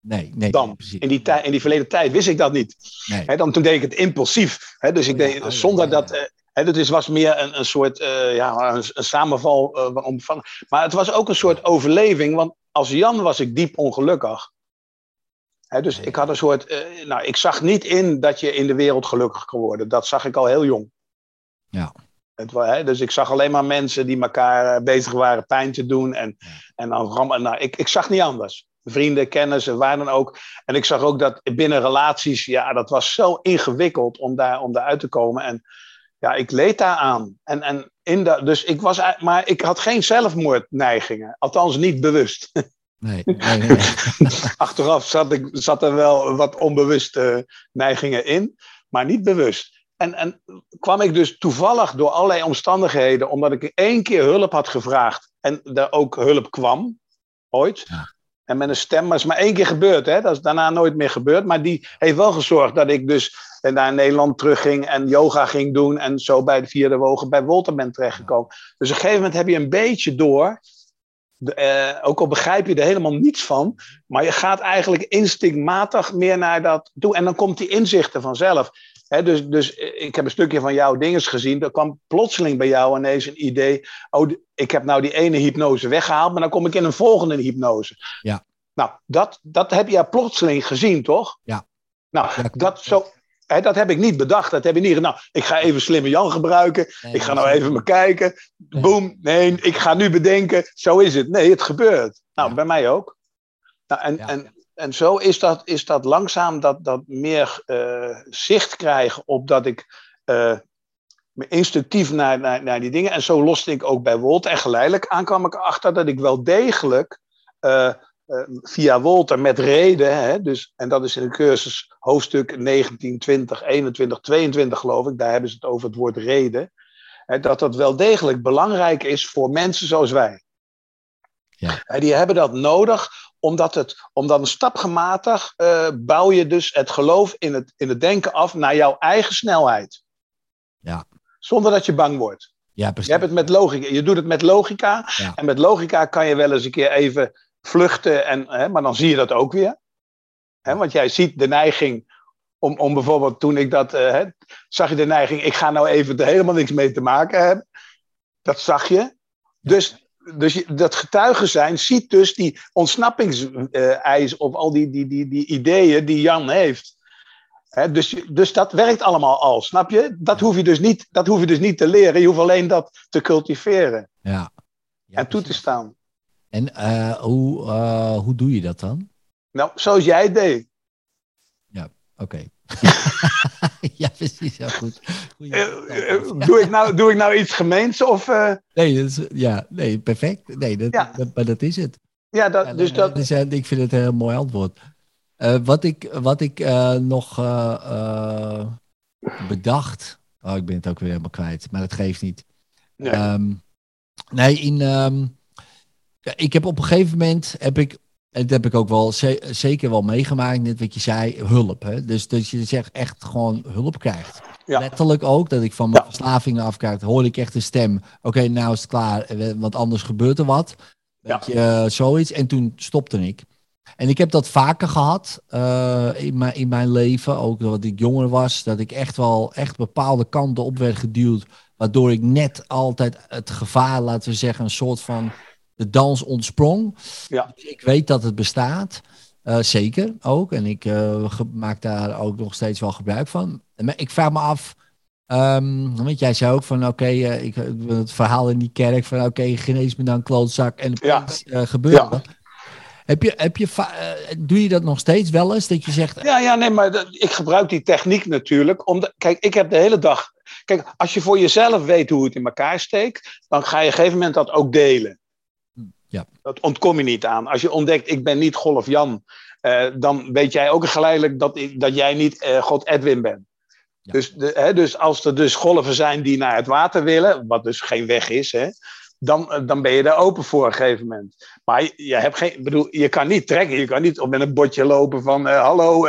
Nee, 0.00 0.32
nee. 0.34 0.50
Dan. 0.50 0.76
In 0.98 1.08
die, 1.08 1.22
in 1.42 1.50
die 1.50 1.60
verleden 1.60 1.88
tijd 1.88 2.12
wist 2.12 2.28
ik 2.28 2.38
dat 2.38 2.52
niet. 2.52 2.76
Nee. 3.26 3.36
Dan, 3.36 3.52
toen 3.52 3.62
deed 3.62 3.74
ik 3.74 3.82
het 3.82 3.94
impulsief. 3.94 4.74
Hè, 4.78 4.92
dus 4.92 5.06
ik 5.08 5.12
Oh 5.12 5.18
deed 5.18 5.36
oh 5.36 5.42
ja, 5.42 5.50
zonder 5.50 5.84
ja, 5.84 5.90
dat. 5.90 6.30
hè, 6.52 6.64
dat 6.64 6.76
is, 6.76 6.88
was 6.88 7.06
meer 7.08 7.40
een, 7.40 7.58
een 7.58 7.64
soort 7.64 8.00
eh, 8.00 8.34
ja, 8.34 8.74
een, 8.74 8.84
een 8.92 9.04
samenval. 9.04 9.70
waarom 9.92 10.20
van, 10.20 10.42
maar 10.68 10.82
het 10.82 10.92
was 10.92 11.12
ook 11.12 11.28
een 11.28 11.34
soort 11.36 11.64
overleving. 11.64 12.34
Want 12.34 12.54
als 12.72 12.90
Jan 12.90 13.22
was 13.22 13.40
ik 13.40 13.56
diep 13.56 13.78
ongelukkig. 13.78 14.50
Dus 15.68 16.00
ik 16.00 16.16
had 16.16 16.28
een 16.28 16.36
soort. 16.36 16.66
eh, 16.66 17.06
nou, 17.06 17.24
ik 17.24 17.36
zag 17.36 17.60
niet 17.60 17.84
in 17.84 18.20
dat 18.20 18.40
je 18.40 18.52
in 18.54 18.66
de 18.66 18.74
wereld 18.74 19.06
gelukkig 19.06 19.44
kon 19.44 19.60
worden. 19.60 19.88
Dat 19.88 20.06
zag 20.06 20.24
ik 20.24 20.36
al 20.36 20.46
heel 20.46 20.64
jong. 20.64 20.90
Ja. 21.68 21.94
Het, 22.34 22.86
dus 22.86 23.00
ik 23.00 23.10
zag 23.10 23.30
alleen 23.30 23.50
maar 23.50 23.64
mensen 23.64 24.06
die 24.06 24.22
elkaar 24.22 24.76
eh, 24.76 24.82
bezig 24.82 25.12
waren 25.12 25.46
pijn 25.46 25.72
te 25.72 25.86
doen. 25.86 26.14
En, 26.14 26.36
en 26.74 26.88
dan 26.88 27.42
nou, 27.42 27.56
ik, 27.56 27.76
ik 27.76 27.88
zag 27.88 28.10
niet 28.10 28.20
anders. 28.20 28.66
Vrienden, 28.84 29.28
kennissen, 29.28 29.78
waar 29.78 29.96
dan 29.96 30.08
ook. 30.08 30.38
En 30.64 30.74
ik 30.74 30.84
zag 30.84 31.00
ook 31.00 31.18
dat 31.18 31.40
binnen 31.42 31.80
relaties, 31.80 32.44
ja, 32.44 32.72
dat 32.72 32.90
was 32.90 33.14
zo 33.14 33.34
ingewikkeld 33.34 34.18
om 34.18 34.36
daar, 34.36 34.60
om 34.60 34.72
daar 34.72 34.84
uit 34.84 35.00
te 35.00 35.08
komen. 35.08 35.44
En 35.44 35.62
ja, 36.18 36.32
ik 36.34 36.50
leed 36.50 36.78
daar 36.78 36.96
aan. 36.96 37.38
En, 37.44 37.62
en 37.62 37.90
in 38.02 38.24
de, 38.24 38.40
dus 38.44 38.64
ik 38.64 38.80
was, 38.80 38.98
ei- 38.98 39.16
maar 39.18 39.48
ik 39.48 39.60
had 39.60 39.78
geen 39.78 40.02
zelfmoordneigingen. 40.02 41.36
Althans, 41.38 41.76
niet 41.76 42.00
bewust. 42.00 42.50
Nee, 43.06 43.22
nee. 43.24 43.76
Achteraf 44.56 45.06
zat, 45.06 45.32
ik, 45.32 45.48
zat 45.52 45.82
er 45.82 45.94
wel 45.94 46.36
wat 46.36 46.58
onbewuste 46.58 47.46
neigingen 47.72 48.26
in, 48.26 48.56
maar 48.88 49.04
niet 49.04 49.22
bewust. 49.22 49.84
En, 49.96 50.14
en 50.14 50.42
kwam 50.78 51.00
ik 51.00 51.14
dus 51.14 51.38
toevallig 51.38 51.92
door 51.92 52.10
allerlei 52.10 52.42
omstandigheden, 52.42 53.30
omdat 53.30 53.52
ik 53.52 53.72
één 53.74 54.02
keer 54.02 54.22
hulp 54.22 54.52
had 54.52 54.68
gevraagd 54.68 55.30
en 55.40 55.60
er 55.74 55.92
ook 55.92 56.14
hulp 56.14 56.50
kwam, 56.50 56.98
ooit. 57.50 57.84
Ja. 57.86 58.14
En 58.44 58.56
met 58.56 58.68
een 58.68 58.76
stem, 58.76 59.02
maar 59.02 59.12
het 59.12 59.20
is 59.20 59.26
maar 59.26 59.36
één 59.36 59.54
keer 59.54 59.66
gebeurd, 59.66 60.06
hè? 60.06 60.20
dat 60.20 60.32
is 60.32 60.40
daarna 60.40 60.70
nooit 60.70 60.96
meer 60.96 61.10
gebeurd. 61.10 61.44
Maar 61.44 61.62
die 61.62 61.86
heeft 61.98 62.16
wel 62.16 62.32
gezorgd 62.32 62.74
dat 62.74 62.90
ik 62.90 63.08
dus 63.08 63.36
eh, 63.60 63.72
naar 63.72 63.92
Nederland 63.92 64.38
terugging 64.38 64.86
en 64.86 65.08
yoga 65.08 65.46
ging 65.46 65.74
doen 65.74 65.98
en 65.98 66.18
zo 66.18 66.44
bij 66.44 66.60
de 66.60 66.66
vierde 66.66 66.96
wogen 66.96 67.30
bij 67.30 67.42
Wolter 67.44 67.74
ben 67.74 67.92
terechtgekomen. 67.92 68.48
Dus 68.78 68.90
op 68.90 68.94
een 68.94 69.00
gegeven 69.00 69.16
moment 69.16 69.34
heb 69.34 69.48
je 69.48 69.56
een 69.56 69.68
beetje 69.68 70.14
door 70.14 70.60
de, 71.46 71.54
eh, 71.54 72.08
ook 72.08 72.20
al 72.20 72.26
begrijp 72.26 72.66
je 72.66 72.74
er 72.74 72.84
helemaal 72.84 73.12
niets 73.12 73.44
van, 73.44 73.78
maar 74.06 74.24
je 74.24 74.32
gaat 74.32 74.60
eigenlijk 74.60 75.02
instinctmatig 75.02 76.14
meer 76.14 76.38
naar 76.38 76.62
dat 76.62 76.90
toe. 76.98 77.16
En 77.16 77.24
dan 77.24 77.34
komt 77.34 77.58
die 77.58 77.68
inzichten 77.68 78.22
vanzelf. 78.22 78.70
Dus, 79.24 79.48
dus 79.48 79.74
ik 79.74 80.14
heb 80.14 80.24
een 80.24 80.30
stukje 80.30 80.60
van 80.60 80.74
jouw 80.74 80.96
dinges 80.96 81.26
gezien. 81.26 81.62
Er 81.62 81.70
kwam 81.70 82.00
plotseling 82.06 82.58
bij 82.58 82.68
jou 82.68 82.98
ineens 82.98 83.26
een 83.26 83.46
idee. 83.46 83.88
Oh, 84.10 84.30
ik 84.54 84.70
heb 84.70 84.84
nou 84.84 85.02
die 85.02 85.12
ene 85.12 85.36
hypnose 85.36 85.88
weggehaald, 85.88 86.32
maar 86.32 86.40
dan 86.40 86.50
kom 86.50 86.66
ik 86.66 86.74
in 86.74 86.84
een 86.84 86.92
volgende 86.92 87.36
hypnose. 87.36 87.96
Ja. 88.20 88.44
Nou, 88.74 88.90
dat, 89.04 89.38
dat 89.42 89.70
heb 89.70 89.88
je 89.88 90.04
plotseling 90.04 90.66
gezien, 90.66 91.02
toch? 91.02 91.38
Ja. 91.42 91.66
Nou, 92.10 92.28
Ja, 92.36 92.48
dat, 92.52 92.82
zo, 92.82 93.06
hè, 93.46 93.60
dat 93.60 93.74
heb 93.74 93.90
ik 93.90 93.98
niet 93.98 94.16
bedacht. 94.16 94.50
Dat 94.50 94.64
heb 94.64 94.74
je 94.74 94.80
niet 94.80 94.94
gedaan. 94.94 95.12
Nou, 95.12 95.24
ik 95.32 95.44
ga 95.44 95.60
even 95.60 95.80
slimme 95.80 96.08
Jan 96.08 96.30
gebruiken. 96.30 96.86
Nee, 97.02 97.14
Ik 97.14 97.22
ga 97.22 97.32
nou 97.34 97.48
even 97.48 97.72
me 97.72 97.82
kijken. 97.82 98.34
Boom. 98.56 99.16
Nee, 99.20 99.52
ik 99.60 99.76
ga 99.76 99.94
nu 99.94 100.10
bedenken. 100.10 100.64
Zo 100.74 100.98
is 100.98 101.14
het. 101.14 101.28
Nee, 101.28 101.50
het 101.50 101.62
gebeurt. 101.62 102.20
Nou, 102.34 102.48
Ja. 102.48 102.54
bij 102.54 102.64
mij 102.64 102.90
ook. 102.90 103.16
Nou, 103.86 104.02
en, 104.02 104.16
Ja. 104.16 104.28
en, 104.28 104.54
en 104.74 104.92
zo 104.92 105.16
is 105.16 105.38
dat, 105.38 105.60
is 105.64 105.84
dat 105.84 106.04
langzaam 106.04 106.60
dat, 106.60 106.84
dat 106.84 107.02
meer 107.06 107.62
eh, 107.64 108.16
zicht 108.24 108.76
krijgen 108.76 109.22
op 109.26 109.48
dat 109.48 109.66
ik 109.66 109.86
eh, 110.24 110.58
me 111.32 111.48
instinctief 111.48 112.12
naar, 112.12 112.38
naar, 112.38 112.62
naar 112.62 112.80
die 112.80 112.90
dingen. 112.90 113.10
En 113.12 113.22
zo 113.22 113.44
loste 113.44 113.70
ik 113.70 113.84
ook 113.84 114.02
bij 114.02 114.16
Wolter. 114.18 114.50
En 114.50 114.58
geleidelijk 114.58 115.06
aan 115.06 115.24
kwam 115.24 115.46
ik 115.46 115.54
erachter 115.54 115.94
dat 115.94 116.06
ik 116.06 116.20
wel 116.20 116.44
degelijk 116.44 117.18
eh, 117.58 117.92
via 118.62 119.00
Wolter 119.00 119.38
met 119.38 119.58
reden, 119.58 120.16
hè, 120.16 120.42
dus, 120.42 120.72
en 120.76 120.88
dat 120.88 121.04
is 121.04 121.16
in 121.16 121.22
de 121.22 121.28
cursus 121.28 121.94
hoofdstuk 121.98 122.58
19, 122.58 123.18
20, 123.18 123.62
21, 123.62 124.20
22 124.20 124.78
geloof 124.78 125.06
ik, 125.06 125.18
daar 125.18 125.30
hebben 125.30 125.50
ze 125.50 125.54
het 125.54 125.64
over 125.64 125.88
het 125.88 125.96
woord 125.96 126.16
reden. 126.16 126.72
hè, 127.26 127.40
dat 127.40 127.58
dat 127.58 127.76
wel 127.76 127.96
degelijk 127.96 128.42
belangrijk 128.42 129.02
is 129.02 129.28
voor 129.28 129.50
mensen 129.50 129.86
zoals 129.86 130.10
wij. 130.10 130.44
Ja. 131.48 131.82
Die 131.98 132.14
hebben 132.14 132.36
dat 132.36 132.52
nodig, 132.52 133.08
omdat, 133.38 133.74
het, 133.74 133.94
omdat 134.12 134.48
stapgematig 134.48 135.52
eh, 135.56 135.88
bouw 135.94 136.32
je 136.32 136.46
dus 136.46 136.74
het 136.74 136.90
geloof 136.90 137.34
in 137.38 137.54
het, 137.54 137.72
in 137.76 137.88
het 137.88 138.00
denken 138.00 138.32
af 138.32 138.54
naar 138.54 138.76
jouw 138.76 138.96
eigen 138.98 139.34
snelheid. 139.34 140.02
Ja. 140.78 141.04
Zonder 141.38 141.70
dat 141.70 141.86
je 141.86 141.94
bang 141.94 142.18
wordt. 142.18 142.54
Ja, 142.72 142.86
Je, 142.86 142.92
precies. 142.92 143.10
hebt 143.12 143.22
het 143.22 143.32
met 143.32 143.48
logica. 143.48 143.88
je 143.88 144.02
doet 144.02 144.16
het 144.16 144.26
met 144.26 144.42
logica. 144.42 145.08
Ja. 145.16 145.32
En 145.34 145.44
met 145.44 145.58
logica 145.58 146.04
kan 146.04 146.26
je 146.26 146.34
wel 146.34 146.52
eens 146.52 146.64
een 146.64 146.70
keer 146.70 146.90
even 146.90 147.32
vluchten. 147.66 148.26
En, 148.26 148.44
hè, 148.48 148.68
maar 148.68 148.82
dan 148.82 148.94
zie 148.94 149.08
je 149.08 149.16
dat 149.16 149.32
ook 149.32 149.52
weer. 149.52 149.76
Hè, 150.60 150.76
want 150.76 150.92
jij 150.92 151.08
ziet 151.08 151.38
de 151.38 151.48
neiging 151.48 152.14
om, 152.58 152.78
om 152.78 152.94
bijvoorbeeld 152.94 153.40
toen 153.40 153.56
ik 153.56 153.70
dat. 153.70 153.94
eh, 153.94 154.10
hè, 154.10 154.24
zag 154.68 154.88
je 154.88 154.96
de 154.96 155.06
neiging, 155.06 155.42
ik 155.42 155.54
ga 155.54 155.70
nou 155.70 155.86
even 155.86 156.18
er 156.18 156.26
helemaal 156.26 156.54
niks 156.54 156.72
mee 156.72 156.92
te 156.92 157.00
maken 157.00 157.46
hebben. 157.46 157.66
Dat 158.42 158.60
zag 158.60 158.88
je. 158.88 159.14
Dus, 159.60 160.08
dus 160.36 160.54
je, 160.54 160.64
dat 160.74 160.94
getuigen 160.94 161.48
zijn 161.48 161.78
ziet 161.78 162.10
dus 162.10 162.34
die 162.34 162.58
ontsnappingseis 162.72 164.36
of 164.36 164.54
al 164.54 164.72
die, 164.72 164.90
die, 164.90 165.06
die, 165.06 165.28
die 165.28 165.46
ideeën 165.46 166.04
die 166.04 166.20
Jan 166.20 166.50
heeft. 166.50 166.94
Dus, 167.90 168.08
dus 168.28 168.52
dat 168.52 168.72
werkt 168.72 169.02
allemaal 169.02 169.40
al, 169.40 169.62
snap 169.62 169.90
je? 169.90 170.16
Dat 170.18 170.40
hoef 170.40 170.56
je, 170.56 170.62
dus 170.62 170.78
niet, 170.80 171.06
dat 171.10 171.26
hoef 171.26 171.40
je 171.40 171.46
dus 171.46 171.58
niet 171.58 171.78
te 171.78 171.86
leren. 171.88 172.20
Je 172.20 172.26
hoeft 172.26 172.38
alleen 172.38 172.66
dat 172.68 173.06
te 173.08 173.20
cultiveren 173.20 174.10
Ja. 174.20 174.50
Ja, 175.04 175.18
en 175.18 175.28
toe 175.28 175.42
te 175.42 175.52
staan. 175.52 175.94
En 176.48 176.74
eh, 176.74 177.12
hoe, 177.12 177.66
eh, 177.66 178.18
hoe 178.18 178.34
doe 178.34 178.54
je 178.54 178.60
dat 178.60 178.80
dan? 178.80 179.08
Nou, 179.50 179.70
zoals 179.74 180.04
jij 180.04 180.22
het 180.22 180.34
deed. 180.34 180.66
Oké. 182.18 182.44
ja, 184.02 184.08
precies. 184.16 184.56
Ja, 184.56 184.68
goed. 184.68 185.00
Eh, 185.38 186.46
doe, 186.46 186.60
ik 186.60 186.70
nou, 186.70 186.96
doe 186.96 187.10
ik 187.10 187.16
nou 187.16 187.34
iets 187.36 187.52
gemeens? 187.52 188.02
Of, 188.02 188.26
Nee, 188.74 188.94
dat 188.94 189.04
is, 189.04 189.20
ja, 189.34 189.66
nee, 189.68 189.98
perfect. 189.98 190.56
Nee, 190.58 190.76
dat, 190.76 190.92
Ja. 190.92 191.12
dat- 191.16 191.34
maar 191.34 191.44
dat 191.44 191.62
is 191.62 191.76
het. 191.76 191.98
ja, 192.28 192.48
dat, 192.48 192.66
Ja, 192.66 192.74
dus 192.74 192.92
dat, 192.92 193.14
dus, 193.14 193.30
ik 193.30 193.66
vind 193.66 193.80
het 193.80 193.92
een 193.92 194.00
heel 194.00 194.12
mooi 194.12 194.36
antwoord. 194.36 194.80
Wat 195.64 195.84
ik, 195.84 196.08
wat 196.12 196.40
ik 196.40 196.58
nog 197.00 197.34
bedacht. 199.48 200.18
Oh, 200.40 200.56
ik 200.56 200.64
ben 200.64 200.76
het 200.76 200.86
ook 200.86 200.98
weer 200.98 201.08
helemaal 201.08 201.30
kwijt, 201.30 201.70
maar 201.70 201.80
dat 201.80 201.92
geeft 201.92 202.22
niet. 202.22 202.44
nee. 202.96 203.10
Ehm, 203.12 203.52
nee, 204.30 204.56
in, 204.58 204.80
ehm, 204.80 205.26
ja, 206.26 206.32
ik 206.36 206.52
heb 206.52 206.64
op 206.64 206.78
een 206.78 206.84
gegeven 206.84 207.18
moment, 207.18 207.54
heb 207.58 207.78
ik, 207.78 207.92
en 208.30 208.40
dat 208.42 208.50
heb 208.50 208.66
ik 208.66 208.74
ook 208.74 208.88
wel 208.88 209.12
ze- 209.12 209.42
zeker 209.50 209.90
wel 209.90 210.02
meegemaakt, 210.02 210.62
net 210.62 210.80
wat 210.80 210.94
je 210.94 211.00
zei, 211.00 211.36
hulp. 211.44 211.82
Hè? 211.82 212.04
Dus 212.04 212.28
dat 212.28 212.48
je 212.48 212.64
zegt 212.64 212.90
echt 212.92 213.24
gewoon 213.24 213.64
hulp 213.68 213.98
krijgt. 213.98 214.40
Ja. 214.66 214.78
Letterlijk 214.78 215.22
ook, 215.22 215.48
dat 215.48 215.62
ik 215.62 215.72
van 215.72 215.90
mijn 215.90 216.02
Ja. 216.02 216.08
verslavingen 216.10 216.64
afkijk, 216.64 217.02
hoorde 217.02 217.28
ik 217.28 217.36
echt 217.36 217.54
een 217.54 217.62
stem. 217.62 218.00
Oké, 218.22 218.48
nou 218.48 218.72
is 218.72 218.80
het 218.80 218.88
klaar, 218.90 219.20
eh, 219.22 219.52
want 219.56 219.74
anders 219.74 220.02
gebeurt 220.02 220.38
er 220.38 220.44
wat. 220.44 220.74
Weet 221.20 221.46
je, 221.46 221.52
eh, 221.60 221.84
zoiets. 221.88 222.32
En 222.32 222.46
toen 222.46 222.72
stopte 222.76 223.26
ik. 223.26 223.42
En 223.96 224.08
ik 224.08 224.18
heb 224.18 224.30
dat 224.30 224.48
vaker 224.48 224.88
gehad 224.88 225.42
eh, 225.48 226.08
in, 226.16 226.38
mijn, 226.38 226.54
in 226.54 226.68
mijn 226.68 226.90
leven, 226.92 227.38
ook 227.38 227.60
dat 227.60 227.84
ik 227.84 227.98
jonger 227.98 228.28
was, 228.28 228.62
dat 228.62 228.78
ik 228.78 228.92
echt 228.92 229.16
wel 229.16 229.52
echt 229.54 229.76
bepaalde 229.76 230.24
kanten 230.28 230.64
op 230.64 230.78
werd 230.78 230.96
geduwd, 230.96 231.46
waardoor 231.76 232.12
ik 232.12 232.22
net 232.22 232.68
altijd 232.68 233.16
het 233.28 233.50
gevaar, 233.50 234.00
laten 234.00 234.30
we 234.30 234.36
zeggen, 234.36 234.64
een 234.64 234.70
soort 234.70 235.00
van 235.00 235.30
de 235.76 235.90
dans 235.90 236.22
ontsprong. 236.22 236.96
Ja. 237.28 237.52
Dus 237.54 237.64
ik 237.64 237.80
weet 237.80 238.06
dat 238.06 238.22
het 238.22 238.34
bestaat, 238.34 239.00
eh, 239.42 239.58
zeker 239.60 240.14
ook, 240.22 240.52
en 240.52 240.66
ik 240.66 240.84
eh, 240.84 241.30
maak 241.52 241.82
daar 241.82 242.20
ook 242.20 242.36
nog 242.38 242.54
steeds 242.54 242.80
wel 242.80 242.92
gebruik 242.92 243.28
van. 243.28 243.62
Maar 243.76 243.94
ik 243.96 244.10
vraag 244.10 244.32
me 244.32 244.38
af, 244.38 244.74
ehm, 245.26 245.94
want 245.96 246.18
jij 246.18 246.34
zei 246.34 246.52
ook 246.52 246.62
van, 246.62 246.86
oké, 246.86 247.04
eh, 247.04 247.42
ik 247.44 247.54
het 247.88 248.12
verhaal 248.12 248.50
in 248.50 248.58
die 248.58 248.70
kerk 248.72 249.04
van, 249.04 249.24
oké, 249.24 249.56
genees 249.56 249.96
me 249.96 250.04
dan 250.04 250.22
klootzak 250.22 250.78
en 250.78 250.92
Ja. 251.02 251.24
het. 251.24 251.44
Heb 253.04 253.22
je, 253.22 253.32
heb 253.36 253.56
je, 253.56 253.66
doe 254.38 254.62
je 254.62 254.68
dat 254.68 254.82
nog 254.82 254.98
steeds 254.98 255.30
wel 255.30 255.54
eens? 255.54 255.68
Dat 255.68 255.84
je 255.84 255.92
zegt, 255.92 256.22
Ja, 256.22 256.38
ja, 256.38 256.54
nee, 256.54 256.70
maar 256.70 256.90
dat- 256.92 257.06
ik 257.10 257.30
gebruik 257.30 257.68
die 257.68 257.82
techniek 257.82 258.26
natuurlijk. 258.26 258.88
Omdat, 258.88 259.14
kijk, 259.18 259.38
ik 259.38 259.54
heb 259.54 259.70
de 259.70 259.76
hele 259.76 259.98
dag. 259.98 260.30
Kijk, 260.64 260.94
als 260.96 261.14
je 261.14 261.20
voor 261.20 261.38
jezelf 261.38 261.84
weet 261.84 262.10
hoe 262.10 262.24
het 262.24 262.34
in 262.34 262.44
elkaar 262.44 262.80
steekt, 262.80 263.40
dan 263.48 263.62
ga 263.62 263.78
je 263.80 263.84
op 263.86 263.90
een 263.90 263.96
gegeven 263.96 264.18
moment 264.18 264.34
dat 264.34 264.50
ook 264.50 264.72
delen. 264.72 265.18
Ja. 266.08 266.26
Dat 266.42 266.60
ontkom 266.60 266.98
je 266.98 267.04
niet 267.04 267.26
aan. 267.26 267.46
Als 267.46 267.60
je 267.60 267.70
ontdekt, 267.70 268.10
ik 268.10 268.24
ben 268.24 268.38
niet 268.38 268.54
Golf 268.54 268.86
Jan, 268.86 269.24
eh, 269.60 269.86
dan 269.94 270.32
weet 270.32 270.52
jij 270.52 270.70
ook 270.70 270.86
geleidelijk 270.86 271.38
dat, 271.38 271.56
ik, 271.56 271.80
dat 271.80 271.94
jij 271.94 272.14
niet 272.14 272.42
eh, 272.42 272.62
God 272.62 272.86
Edwin 272.86 273.22
bent. 273.22 273.40
Ja. 274.00 274.12
Dus, 274.12 274.32
de, 274.32 274.50
hè, 274.54 274.74
dus 274.74 274.98
als 274.98 275.24
er 275.24 275.34
dus 275.34 275.54
golven 275.54 275.94
zijn 275.94 276.22
die 276.22 276.36
naar 276.36 276.56
het 276.56 276.66
water 276.66 277.04
willen, 277.04 277.46
wat 277.46 277.64
dus 277.64 277.80
geen 277.80 278.06
weg 278.06 278.28
is, 278.28 278.52
hè, 278.52 278.68
dan, 279.18 279.52
eh, 279.52 279.60
dan 279.66 279.82
ben 279.82 279.92
je 279.92 280.02
daar 280.02 280.16
open 280.16 280.44
voor 280.44 280.60
op 280.60 280.66
een 280.66 280.76
gegeven 280.76 281.06
moment. 281.06 281.60
Maar 281.64 281.82
je, 281.82 281.92
je, 281.96 282.14
hebt 282.14 282.36
geen, 282.36 282.56
bedoel, 282.62 282.86
je 282.90 283.08
kan 283.08 283.28
niet 283.28 283.46
trekken, 283.46 283.78
je 283.78 283.86
kan 283.86 284.02
niet 284.02 284.20
op 284.20 284.30
met 284.30 284.40
een 284.40 284.54
bordje 284.54 284.84
lopen 284.84 285.22
van 285.22 285.46
hallo, 285.46 286.06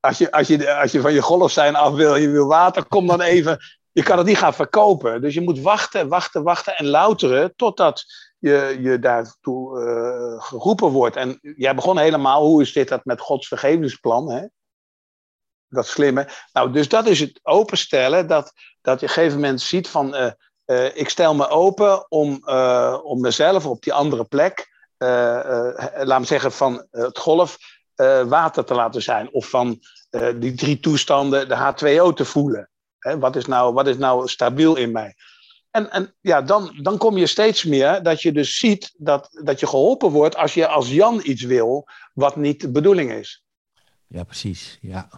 als, 0.00 0.18
je, 0.18 0.30
als, 0.30 0.46
je, 0.46 0.74
als 0.74 0.92
je 0.92 1.00
van 1.00 1.12
je 1.12 1.22
golfzijn 1.22 1.74
af 1.74 1.94
wil, 1.94 2.16
je 2.16 2.30
wil 2.30 2.46
water, 2.46 2.84
kom 2.84 3.06
dan 3.06 3.20
even. 3.20 3.58
Je 3.92 4.02
kan 4.02 4.18
het 4.18 4.26
niet 4.26 4.38
gaan 4.38 4.54
verkopen. 4.54 5.20
Dus 5.20 5.34
je 5.34 5.40
moet 5.40 5.60
wachten, 5.60 6.08
wachten, 6.08 6.42
wachten 6.42 6.76
en 6.76 6.86
louteren 6.86 7.52
totdat 7.56 8.04
je, 8.38 8.78
je 8.80 8.98
daartoe 8.98 9.80
eh, 9.80 10.42
geroepen 10.42 10.88
wordt. 10.88 11.16
En 11.16 11.38
jij 11.56 11.74
begon 11.74 11.98
helemaal, 11.98 12.44
hoe 12.44 12.62
is 12.62 12.72
dit 12.72 12.88
dat 12.88 13.04
met 13.04 13.20
Gods 13.20 13.48
vergevingsplan? 13.48 14.30
Hè? 14.30 14.46
Dat 15.68 15.86
slimme. 15.86 16.28
Nou, 16.52 16.72
dus 16.72 16.88
dat 16.88 17.06
is 17.06 17.20
het 17.20 17.40
openstellen, 17.42 18.26
dat, 18.26 18.52
dat 18.80 19.00
je 19.00 19.06
op 19.06 19.12
een 19.12 19.22
gegeven 19.22 19.40
moment 19.40 19.60
ziet 19.60 19.88
van, 19.88 20.14
eh, 20.14 20.30
eh, 20.64 20.96
ik 20.96 21.08
stel 21.08 21.34
me 21.34 21.48
open 21.48 22.10
om, 22.10 22.48
om 23.02 23.20
mezelf 23.20 23.66
op 23.66 23.82
die 23.82 23.92
andere 23.92 24.24
plek, 24.24 24.74
laat 24.98 26.18
me 26.18 26.24
zeggen, 26.24 26.52
van 26.52 26.86
het 26.90 27.18
golf 27.18 27.58
water 28.26 28.64
te 28.64 28.74
laten 28.74 29.02
zijn. 29.02 29.32
Of 29.32 29.48
van 29.48 29.80
die 30.36 30.54
drie 30.54 30.80
toestanden, 30.80 31.48
de 31.48 31.54
H2O 31.54 32.14
te 32.14 32.24
voelen. 32.24 32.70
Hè, 32.98 33.18
wat, 33.18 33.36
is 33.36 33.46
nou, 33.46 33.72
wat 33.72 33.86
is 33.86 33.96
nou 33.96 34.28
stabiel 34.28 34.76
in 34.76 34.92
mij? 34.92 35.14
En, 35.76 35.90
en 35.90 36.14
ja, 36.20 36.42
dan, 36.42 36.78
dan 36.82 36.98
kom 36.98 37.16
je 37.16 37.26
steeds 37.26 37.64
meer 37.64 38.02
dat 38.02 38.22
je 38.22 38.32
dus 38.32 38.58
ziet 38.58 38.94
dat, 38.96 39.28
dat 39.44 39.60
je 39.60 39.66
geholpen 39.66 40.10
wordt 40.10 40.36
als 40.36 40.54
je 40.54 40.68
als 40.68 40.90
Jan 40.90 41.20
iets 41.22 41.42
wil 41.42 41.88
wat 42.14 42.36
niet 42.36 42.60
de 42.60 42.70
bedoeling 42.70 43.12
is. 43.12 43.44
ja 44.06 44.24
precies, 44.24 44.78
ja. 44.80 45.08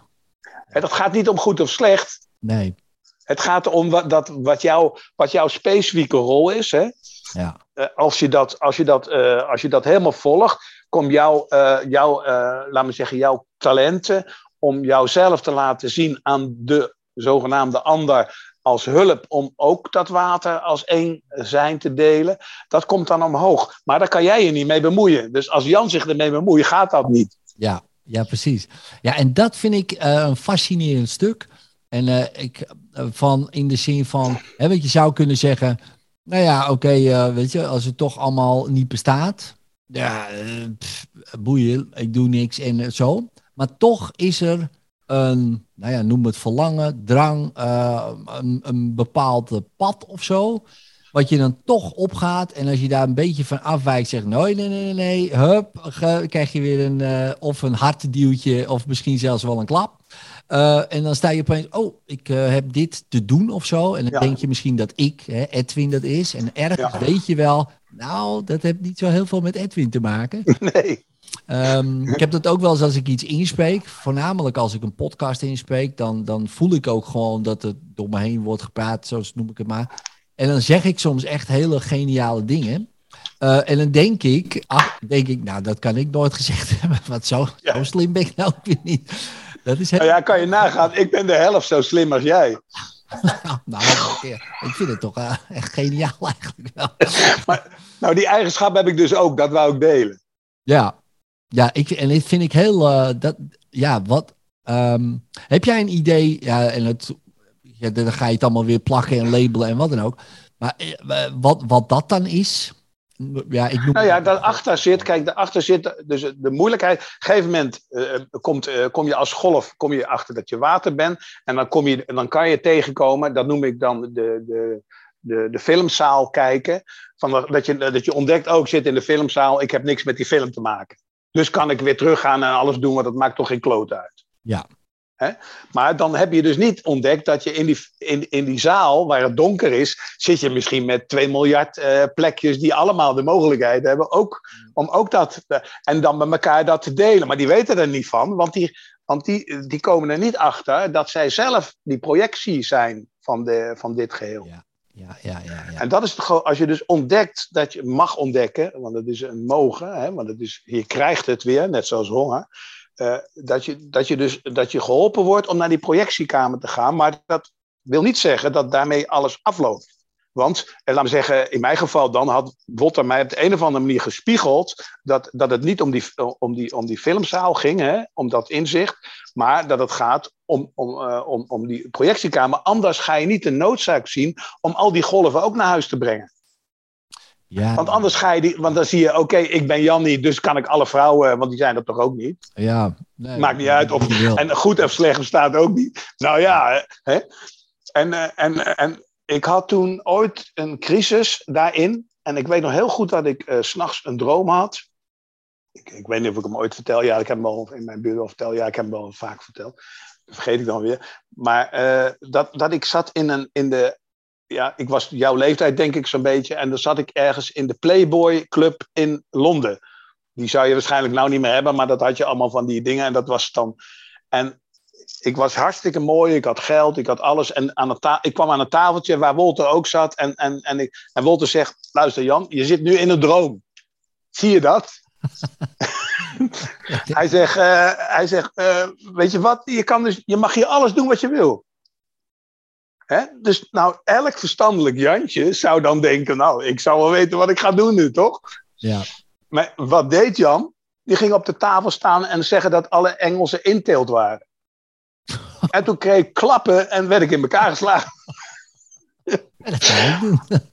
Hè, 0.41 0.81
dat 0.81 0.91
gaat 0.91 1.11
niet 1.11 1.29
om 1.29 1.37
goed 1.37 1.59
of 1.59 1.69
slecht. 1.69 2.27
Nee, 2.39 2.75
Het 3.23 3.39
gaat 3.39 3.67
om 3.67 3.89
wat, 3.89 4.09
dat, 4.09 4.27
wat, 4.27 4.61
jou, 4.61 4.99
wat 5.15 5.31
jouw 5.31 5.47
specifieke 5.47 6.17
rol 6.17 6.49
is. 6.49 6.71
Hè? 6.71 6.89
ja, 7.31 7.57
Eh, 7.79 7.85
als, 7.95 8.19
je 8.19 8.27
dat, 8.27 8.59
als, 8.59 8.77
je 8.77 8.83
dat, 8.83 9.07
eh, 9.07 9.49
als 9.49 9.61
je 9.61 9.67
dat 9.67 9.83
helemaal 9.83 10.11
volgt, 10.11 10.85
komt 10.89 11.11
jouw, 11.11 11.47
eh, 11.47 11.77
jouw, 11.87 12.23
laat 12.71 12.85
me 12.85 12.91
zeggen, 12.91 13.17
jouw 13.17 13.45
talenten 13.57 14.33
om 14.59 14.83
jouzelf 14.83 15.41
te 15.41 15.51
laten 15.51 15.89
zien 15.89 16.19
aan 16.21 16.55
de 16.57 16.95
zogenaamde 17.13 17.81
ander 17.81 18.48
als 18.69 18.85
hulp 18.85 19.25
om 19.27 19.53
ook 19.55 19.91
dat 19.91 20.07
water 20.07 20.59
als 20.59 20.83
één 20.83 21.21
zijn 21.29 21.77
te 21.77 21.93
delen, 21.93 22.37
dat 22.67 22.85
komt 22.85 23.07
dan 23.07 23.23
omhoog. 23.23 23.81
Maar 23.83 23.99
daar 23.99 24.07
kan 24.07 24.23
jij 24.23 24.45
je 24.45 24.51
niet 24.51 24.67
mee 24.67 24.81
bemoeien. 24.81 25.31
Dus 25.31 25.49
als 25.49 25.65
Jan 25.65 25.89
zich 25.89 26.07
ermee 26.07 26.31
bemoeit, 26.31 26.65
gaat 26.65 26.91
dat 26.91 27.09
niet. 27.09 27.37
ja, 27.55 27.83
ja, 28.03 28.23
precies. 28.23 28.67
Ja, 29.01 29.15
en 29.15 29.33
dat 29.33 29.55
vind 29.55 29.73
ik 29.73 29.91
eh, 29.91 30.13
een 30.13 30.35
fascinerend 30.35 31.09
stuk. 31.09 31.47
En 31.89 32.07
eh, 32.07 32.43
ik, 32.43 32.73
eh, 32.91 33.05
van 33.11 33.47
in 33.49 33.67
de 33.67 33.75
zin 33.75 34.05
van, 34.05 34.39
hè, 34.57 34.67
je 34.67 34.87
zou 34.87 35.13
kunnen 35.13 35.37
zeggen, 35.37 35.79
nou 36.23 36.43
ja, 36.43 36.71
oké, 36.71 37.33
weet 37.33 37.51
je, 37.51 37.67
als 37.67 37.85
het 37.85 37.97
toch 37.97 38.17
allemaal 38.17 38.65
niet 38.65 38.87
bestaat, 38.87 39.55
ja, 39.85 40.27
boeien, 41.39 41.91
ik 41.93 42.13
doe 42.13 42.27
niks 42.27 42.59
en 42.59 42.91
zo. 42.91 43.27
Maar 43.53 43.77
toch 43.77 44.11
is 44.15 44.41
er 44.41 44.69
een, 45.09 45.65
nou 45.75 45.93
ja, 45.93 46.01
noem 46.01 46.25
het 46.25 46.37
verlangen, 46.37 47.01
drang, 47.05 47.49
eh, 47.53 48.07
een, 48.39 48.59
een 48.63 48.95
bepaald 48.95 49.61
pad 49.77 50.05
of 50.05 50.23
zo. 50.23 50.63
Wat 51.11 51.29
je 51.29 51.37
dan 51.37 51.57
toch 51.65 51.91
opgaat. 51.91 52.51
En 52.51 52.67
als 52.67 52.79
je 52.81 52.87
daar 52.87 53.03
een 53.07 53.13
beetje 53.13 53.45
van 53.45 53.61
afwijkt, 53.63 54.09
zegt 54.09 54.25
nee, 54.25 54.55
nee, 54.55 54.67
nee, 54.69 54.83
nee, 54.83 54.93
nee. 54.93 55.35
Hup, 55.35 55.69
ge- 55.81 56.25
krijg 56.27 56.51
je 56.51 56.61
weer 56.61 56.85
een, 56.85 57.01
eh, 57.01 57.31
of 57.39 57.61
een 57.61 57.73
hartduwtje, 57.73 58.69
of 58.69 58.87
misschien 58.87 59.19
zelfs 59.19 59.43
wel 59.43 59.59
een 59.59 59.65
klap. 59.65 60.01
Eh, 60.47 60.93
en 60.93 61.03
dan 61.03 61.15
sta 61.15 61.29
je 61.29 61.41
opeens, 61.41 61.67
oh, 61.69 61.95
ik 62.05 62.27
heb 62.27 62.73
dit 62.73 63.05
te 63.07 63.25
doen 63.25 63.49
of 63.49 63.65
zo. 63.65 63.93
En 63.95 64.03
dan 64.03 64.13
Ja. 64.13 64.19
denk 64.19 64.37
je 64.37 64.47
misschien 64.47 64.75
dat 64.75 64.91
ik, 64.95 65.23
hè, 65.25 65.43
Edwin, 65.49 65.89
dat 65.89 66.03
is. 66.03 66.33
En 66.35 66.49
ergens 66.53 66.93
Ja. 66.93 66.99
weet 66.99 67.25
je 67.25 67.35
wel, 67.35 67.69
nou, 67.89 68.43
dat 68.43 68.61
heeft 68.61 68.79
niet 68.81 68.97
zo 68.97 69.07
heel 69.07 69.25
veel 69.25 69.41
met 69.41 69.55
Edwin 69.55 69.89
te 69.89 69.99
maken. 69.99 70.43
Nee. 70.73 71.05
Ehm, 71.45 72.07
ik 72.07 72.19
heb 72.19 72.31
dat 72.31 72.47
ook 72.47 72.59
wel 72.61 72.71
eens 72.71 72.81
als 72.81 72.95
ik 72.95 73.07
iets 73.07 73.23
inspreek. 73.23 73.85
Voornamelijk 73.87 74.57
als 74.57 74.73
ik 74.73 74.83
een 74.83 74.95
podcast 74.95 75.41
inspreek. 75.41 75.97
Dan, 75.97 76.25
dan 76.25 76.47
voel 76.47 76.73
ik 76.73 76.87
ook 76.87 77.05
gewoon 77.05 77.43
dat 77.43 77.61
het 77.61 77.75
door 77.81 78.09
me 78.09 78.19
heen 78.19 78.41
wordt 78.43 78.61
gepraat. 78.63 79.07
Zo 79.07 79.21
noem 79.33 79.49
ik 79.49 79.57
het 79.57 79.67
maar. 79.67 80.01
En 80.35 80.47
dan 80.47 80.61
zeg 80.61 80.83
ik 80.83 80.99
soms 80.99 81.23
echt 81.23 81.47
hele 81.47 81.79
geniale 81.79 82.45
dingen. 82.45 82.89
Eh, 83.37 83.69
en 83.69 83.77
dan 83.77 83.91
denk 83.91 84.23
ik, 84.23 84.63
ach, 84.67 84.99
denk 85.07 85.27
ik, 85.27 85.43
nou, 85.43 85.61
dat 85.61 85.79
kan 85.79 85.97
ik 85.97 86.09
nooit 86.11 86.33
gezegd 86.33 86.69
hebben. 86.79 86.99
Want 87.07 87.25
zo, 87.25 87.47
Ja. 87.61 87.73
zo 87.75 87.83
slim 87.83 88.13
ben 88.13 88.21
ik 88.21 88.35
nou 88.35 88.51
weer 88.63 88.79
niet. 88.83 89.11
Dat 89.63 89.79
is 89.79 89.91
heel... 89.91 89.99
Nou 89.99 90.11
ja, 90.11 90.21
kan 90.21 90.39
je 90.39 90.45
nagaan, 90.45 90.95
ik 90.95 91.11
ben 91.11 91.27
de 91.27 91.33
helft 91.33 91.67
zo 91.67 91.81
slim 91.81 92.13
als 92.13 92.23
jij. 92.23 92.49
nou, 93.65 93.83
nog 93.83 94.11
een 94.23 94.29
keer. 94.29 94.57
ik 94.61 94.73
vind 94.75 94.89
het 94.89 94.99
toch 94.99 95.17
eh, 95.17 95.35
echt 95.49 95.73
geniaal 95.73 96.17
eigenlijk 96.19 96.69
wel. 96.73 96.89
Nou, 97.99 98.15
die 98.15 98.27
eigenschap 98.27 98.75
heb 98.75 98.87
ik 98.87 98.97
dus 98.97 99.13
ook, 99.15 99.37
dat 99.37 99.49
wou 99.51 99.73
ik 99.73 99.79
delen. 99.79 100.21
Ja, 100.63 100.95
ja 101.49 101.69
ik, 101.73 101.89
en 101.89 102.07
dit 102.07 102.23
vind 102.23 102.41
ik 102.41 102.51
heel. 102.51 102.89
eh, 102.89 103.09
dat, 103.19 103.35
ja, 103.69 104.01
wat. 104.01 104.35
ehm, 104.63 105.17
heb 105.47 105.63
jij 105.63 105.79
een 105.79 105.93
idee? 105.93 106.37
Ja, 106.39 106.67
en 106.67 106.85
het, 106.85 107.13
ja, 107.61 107.89
dan 107.89 108.11
ga 108.11 108.25
je 108.25 108.33
het 108.33 108.43
allemaal 108.43 108.65
weer 108.65 108.79
plakken 108.79 109.19
en 109.19 109.29
labelen 109.29 109.67
en 109.67 109.77
wat 109.77 109.89
dan 109.89 110.01
ook. 110.01 110.17
Maar 110.57 110.73
eh, 110.77 111.31
wat, 111.39 111.63
wat 111.67 111.89
dat 111.89 112.09
dan 112.09 112.25
is. 112.25 112.73
Ja, 113.49 113.67
ik 113.67 113.83
noem 113.83 113.93
Nou 113.93 114.05
ja, 114.05 114.21
daarachter 114.21 114.77
zit, 114.77 115.03
kijk, 115.03 115.25
daarachter 115.25 115.61
zit 115.61 116.03
dus 116.05 116.21
de 116.21 116.51
moeilijkheid. 116.51 116.97
Op 116.97 117.03
een 117.03 117.15
gegeven 117.19 117.49
moment 117.49 117.85
eh, 117.89 118.19
komt, 118.41 118.91
kom 118.91 119.07
je 119.07 119.15
als 119.15 119.33
golf 119.33 119.73
kom 119.77 119.93
je 119.93 120.07
achter 120.07 120.35
dat 120.35 120.49
je 120.49 120.57
water 120.57 120.95
bent. 120.95 121.19
En 121.43 121.55
dan, 121.55 121.67
kom 121.67 121.87
je, 121.87 122.05
en 122.05 122.15
dan 122.15 122.27
kan 122.27 122.49
je 122.49 122.59
tegenkomen, 122.59 123.33
dat 123.33 123.47
noem 123.47 123.63
ik 123.63 123.79
dan 123.79 124.01
de, 124.01 124.43
de, 124.47 124.81
de, 125.19 125.47
de 125.51 125.59
filmzaal 125.59 126.29
kijken. 126.29 126.83
Van 127.15 127.31
dat, 127.31 127.65
je, 127.65 127.77
dat 127.77 128.05
je 128.05 128.13
ontdekt, 128.13 128.47
ook 128.47 128.67
zit 128.67 128.85
in 128.85 128.93
de 128.93 129.01
filmzaal, 129.01 129.61
ik 129.61 129.71
heb 129.71 129.83
niks 129.83 130.03
met 130.03 130.17
die 130.17 130.25
film 130.25 130.51
te 130.51 130.61
maken. 130.61 130.97
Dus 131.31 131.49
kan 131.49 131.69
ik 131.69 131.79
weer 131.79 131.97
teruggaan 131.97 132.43
en 132.43 132.49
alles 132.49 132.77
doen, 132.77 132.93
want 132.93 133.05
dat 133.05 133.15
maakt 133.15 133.35
toch 133.35 133.47
geen 133.47 133.59
kloot 133.59 133.93
uit. 133.93 134.25
Ja. 134.41 134.65
Hè? 135.15 135.31
Maar 135.71 135.95
dan 135.95 136.15
heb 136.15 136.33
je 136.33 136.41
dus 136.41 136.57
niet 136.57 136.83
ontdekt 136.83 137.25
dat 137.25 137.43
je 137.43 137.53
in 137.53 137.65
die, 137.65 137.77
in, 137.97 138.29
in 138.29 138.45
die 138.45 138.59
zaal, 138.59 139.07
waar 139.07 139.21
het 139.21 139.37
donker 139.37 139.71
is, 139.71 140.13
zit 140.17 140.39
je 140.39 140.49
misschien 140.49 140.85
met 140.85 141.09
2 141.09 141.29
miljard 141.29 141.77
eh, 141.77 142.03
plekjes 142.13 142.59
die 142.59 142.73
allemaal 142.73 143.13
de 143.13 143.23
mogelijkheid 143.23 143.83
hebben 143.83 144.11
ook, 144.11 144.41
om 144.73 144.89
ook 144.89 145.11
dat, 145.11 145.43
eh, 145.47 145.59
en 145.83 146.01
dan 146.01 146.17
met 146.17 146.31
elkaar 146.31 146.65
dat 146.65 146.81
te 146.81 146.93
delen. 146.93 147.27
Maar 147.27 147.37
die 147.37 147.47
weten 147.47 147.77
er 147.77 147.87
niet 147.87 148.07
van, 148.07 148.35
want 148.35 148.53
die, 148.53 148.77
want 149.05 149.25
die, 149.25 149.67
die 149.67 149.79
komen 149.79 150.09
er 150.09 150.17
niet 150.17 150.37
achter 150.37 150.91
dat 150.91 151.09
zij 151.09 151.29
zelf 151.29 151.75
die 151.83 151.99
projectie 151.99 152.63
zijn 152.63 153.09
van, 153.19 153.43
de, 153.43 153.75
van 153.77 153.95
dit 153.95 154.13
geheel. 154.13 154.45
Ja. 154.45 154.65
Ja, 155.21 155.41
ja. 155.43 155.79
En 155.79 155.89
dat 155.89 156.03
is 156.03 156.19
als 156.29 156.57
je 156.57 156.67
dus 156.67 156.85
ontdekt 156.85 157.47
dat 157.49 157.73
je 157.73 157.83
mag 157.83 158.15
ontdekken, 158.15 158.81
want 158.81 158.95
het 158.95 159.07
is 159.07 159.21
een 159.21 159.45
mogen, 159.45 160.01
hè, 160.01 160.13
want 160.13 160.27
het 160.27 160.39
is, 160.39 160.61
je 160.63 160.85
krijgt 160.85 161.25
het 161.25 161.43
weer, 161.43 161.69
net 161.69 161.87
zoals 161.87 162.07
honger. 162.09 162.47
eh, 162.95 163.17
dat, 163.33 163.65
je, 163.65 163.89
dat, 163.89 164.07
je 164.07 164.17
dus, 164.17 164.41
dat 164.41 164.71
je 164.71 164.81
geholpen 164.81 165.23
wordt 165.23 165.47
om 165.47 165.57
naar 165.57 165.69
die 165.69 165.77
projectiekamer 165.77 166.59
te 166.59 166.67
gaan. 166.67 166.95
Maar 166.95 167.21
dat 167.25 167.51
wil 167.81 168.01
niet 168.01 168.17
zeggen 168.17 168.51
dat 168.51 168.71
daarmee 168.71 169.09
alles 169.09 169.39
afloopt. 169.41 169.98
Want, 170.31 170.75
en 170.83 170.93
laten 170.93 171.11
we 171.11 171.15
zeggen, 171.15 171.51
in 171.51 171.59
mijn 171.59 171.77
geval 171.77 172.11
dan 172.11 172.27
had 172.27 172.55
Wotter 172.65 173.05
mij 173.05 173.21
op 173.21 173.29
de 173.29 173.43
een 173.43 173.53
of 173.53 173.61
andere 173.61 173.85
manier 173.85 174.01
gespiegeld 174.01 174.83
dat, 175.03 175.29
dat 175.31 175.49
het 175.49 175.63
niet 175.63 175.81
om 175.81 175.91
die, 175.91 176.03
om 176.37 176.55
die, 176.55 176.75
om 176.75 176.85
die 176.85 176.97
filmzaal 176.97 177.53
ging, 177.53 177.79
hè, 177.79 178.01
om 178.13 178.29
dat 178.29 178.49
inzicht, 178.49 178.97
maar 179.33 179.67
dat 179.67 179.79
het 179.79 179.91
gaat 179.91 180.31
om, 180.45 180.71
om, 180.75 181.01
eh, 181.01 181.27
om, 181.27 181.45
om 181.47 181.67
die 181.67 181.89
projectiekamer. 181.89 182.59
Anders 182.59 182.99
ga 182.99 183.15
je 183.15 183.25
niet 183.25 183.43
de 183.43 183.51
noodzaak 183.51 184.07
zien 184.07 184.37
om 184.61 184.71
al 184.71 184.91
die 184.91 185.03
golven 185.03 185.43
ook 185.43 185.55
naar 185.55 185.67
huis 185.67 185.87
te 185.87 185.97
brengen. 185.97 186.31
ja, 187.47 187.75
Want 187.75 187.89
anders 187.89 188.15
ga 188.15 188.31
je 188.31 188.41
die, 188.41 188.55
want 188.57 188.75
dan 188.75 188.85
zie 188.85 188.99
je, 188.99 189.17
oké, 189.17 189.37
ik 189.37 189.67
ben 189.67 189.81
Jan 189.81 190.03
niet, 190.03 190.23
dus 190.23 190.39
kan 190.39 190.57
ik 190.57 190.67
alle 190.67 190.87
vrouwen, 190.87 191.37
want 191.37 191.49
die 191.49 191.59
zijn 191.59 191.75
dat 191.75 191.85
toch 191.85 191.99
ook 191.99 192.15
niet. 192.15 192.51
ja. 192.53 192.95
Nee, 193.15 193.39
Maakt 193.39 193.57
niet 193.57 193.67
uit 193.67 193.91
of, 193.91 194.35
en 194.35 194.55
goed 194.55 194.83
of 194.83 194.91
slecht 194.91 195.19
bestaat 195.19 195.55
ook 195.55 195.73
niet. 195.73 196.13
Nou 196.17 196.41
ja, 196.41 196.85
hè. 197.03 197.19
En, 197.91 198.13
eh, 198.13 198.29
en, 198.35 198.75
en 198.77 199.03
ik 199.29 199.43
had 199.45 199.67
toen 199.67 200.05
ooit 200.05 200.51
een 200.53 200.79
crisis 200.79 201.41
daarin. 201.45 202.09
En 202.21 202.37
ik 202.37 202.47
weet 202.47 202.61
nog 202.61 202.71
heel 202.71 202.89
goed 202.89 203.09
dat 203.09 203.25
ik 203.25 203.43
eh, 203.43 203.61
s 203.61 203.69
s'nachts 203.69 204.05
een 204.05 204.17
droom 204.17 204.49
had. 204.49 204.89
Ik, 205.71 205.89
ik 205.89 206.07
weet 206.07 206.21
niet 206.21 206.29
of 206.29 206.37
ik 206.37 206.43
hem 206.43 206.57
ooit 206.57 206.75
vertel. 206.75 207.03
Ja, 207.03 207.17
ik 207.17 207.27
heb 207.27 207.37
hem 207.37 207.45
wel 207.45 207.73
in 207.73 207.83
mijn 207.83 208.01
wel 208.01 208.27
verteld. 208.27 208.55
Ja, 208.55 208.65
ik 208.65 208.75
heb 208.75 208.85
hem 208.85 208.93
wel 208.93 209.11
vaak 209.11 209.43
verteld. 209.43 209.75
Dat 210.25 210.35
vergeet 210.35 210.59
ik 210.59 210.65
dan 210.65 210.81
weer. 210.81 211.23
Maar 211.27 211.69
eh, 211.69 212.11
dat, 212.19 212.53
dat 212.53 212.73
ik 212.73 212.85
zat 212.85 213.09
in, 213.11 213.29
een, 213.29 213.49
in 213.51 213.69
de... 213.69 213.99
Ja, 214.45 214.73
ik 214.77 214.89
was 214.89 215.09
jouw 215.09 215.35
leeftijd 215.35 215.77
denk 215.77 215.95
ik 215.95 216.07
zo'n 216.07 216.21
beetje. 216.21 216.55
En 216.55 216.69
dan 216.69 216.77
zat 216.77 216.97
ik 216.97 217.09
ergens 217.09 217.51
in 217.51 217.67
de 217.67 217.73
Playboy 217.73 218.45
Club 218.47 218.87
in 218.93 219.23
Londen. 219.29 219.79
Die 220.33 220.47
zou 220.47 220.67
je 220.67 220.73
waarschijnlijk 220.73 221.13
nou 221.13 221.29
niet 221.29 221.41
meer 221.41 221.53
hebben. 221.53 221.75
Maar 221.75 221.87
dat 221.87 222.01
had 222.01 222.17
je 222.17 222.25
allemaal 222.25 222.49
van 222.49 222.65
die 222.65 222.81
dingen. 222.81 223.05
En 223.05 223.13
dat 223.13 223.27
was 223.27 223.51
dan... 223.51 223.75
En 224.29 224.61
ik 225.19 225.35
was 225.35 225.55
hartstikke 225.55 225.99
mooi, 225.99 226.35
ik 226.35 226.45
had 226.45 226.59
geld, 226.59 226.97
ik 226.97 227.07
had 227.07 227.19
alles. 227.19 227.53
En 227.53 227.77
aan 227.77 227.89
het 227.89 228.19
ik 228.21 228.33
kwam 228.33 228.51
aan 228.51 228.59
een 228.59 228.69
tafeltje 228.69 229.17
waar 229.17 229.35
Wolter 229.35 229.67
ook 229.67 229.87
zat. 229.87 230.15
En, 230.15 230.35
en, 230.35 230.61
en, 230.61 230.79
ik, 230.79 231.09
en 231.13 231.23
Wolter 231.23 231.47
zegt, 231.47 231.89
luister 231.91 232.23
Jan, 232.23 232.45
je 232.49 232.65
zit 232.65 232.81
nu 232.81 232.97
in 232.97 233.09
een 233.09 233.19
droom. 233.19 233.63
Zie 234.29 234.49
je 234.49 234.61
dat? 234.61 234.99
hij 237.17 237.27
zegt, 237.27 237.57
eh, 237.57 237.91
hij 237.95 238.27
zegt 238.27 238.51
eh, 238.53 238.87
weet 239.13 239.31
je 239.31 239.39
wat, 239.39 239.61
je, 239.65 239.83
kan 239.83 240.03
dus, 240.03 240.21
je 240.25 240.37
mag 240.37 240.53
hier 240.53 240.65
alles 240.65 240.93
doen 240.93 241.07
wat 241.07 241.19
je 241.19 241.27
wil. 241.27 241.65
Hè? 242.97 243.23
Dus 243.41 243.67
nou, 243.71 243.95
elk 244.03 244.37
verstandelijk 244.37 244.97
Jantje 244.97 245.53
zou 245.53 245.81
dan 245.81 246.01
denken, 246.01 246.37
nou, 246.37 246.65
ik 246.65 246.79
zou 246.79 246.99
wel 246.99 247.11
weten 247.11 247.37
wat 247.37 247.49
ik 247.49 247.59
ga 247.59 247.71
doen 247.71 247.95
nu, 247.95 248.11
toch? 248.11 248.39
Ja. 248.75 249.01
Maar 249.47 249.73
wat 249.75 250.09
deed 250.09 250.37
Jan? 250.37 250.73
Die 251.03 251.17
ging 251.17 251.33
op 251.33 251.45
de 251.45 251.57
tafel 251.57 251.91
staan 251.91 252.25
en 252.25 252.45
zeggen 252.45 252.71
dat 252.71 252.89
alle 252.89 253.09
Engelsen 253.09 253.63
inteelt 253.63 254.09
waren. 254.09 254.47
En 255.69 255.83
toen 255.83 255.97
kreeg 255.97 256.25
ik 256.25 256.33
klappen 256.33 256.89
en 256.89 257.07
werd 257.07 257.21
ik 257.21 257.31
in 257.31 257.41
elkaar 257.41 257.69
geslagen. 257.69 258.11
Ja, 259.23 259.37
dat 259.57 259.77
kan 259.77 260.13
ik 260.13 260.19
doen. 260.19 260.41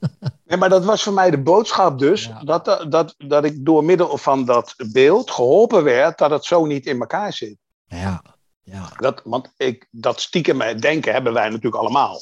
Nee, 0.45 0.57
maar 0.57 0.69
dat 0.69 0.85
was 0.85 1.03
voor 1.03 1.13
mij 1.13 1.29
de 1.31 1.41
boodschap 1.41 1.99
dus. 1.99 2.25
Ja. 2.25 2.43
Dat, 2.43 2.65
dat, 2.89 3.15
dat 3.17 3.45
ik 3.45 3.65
door 3.65 3.83
middel 3.83 4.17
van 4.17 4.45
dat 4.45 4.73
beeld 4.91 5.31
geholpen 5.31 5.83
werd 5.83 6.17
dat 6.17 6.31
het 6.31 6.45
zo 6.45 6.65
niet 6.65 6.85
in 6.85 6.99
elkaar 6.99 7.33
zit. 7.33 7.57
Ja, 7.85 8.21
ja, 8.61 8.89
Dat, 8.97 9.21
want 9.23 9.53
ik, 9.57 9.87
dat 9.91 10.21
stiekem 10.21 10.79
denken 10.79 11.13
hebben 11.13 11.33
wij 11.33 11.49
natuurlijk 11.49 11.75
allemaal. 11.75 12.19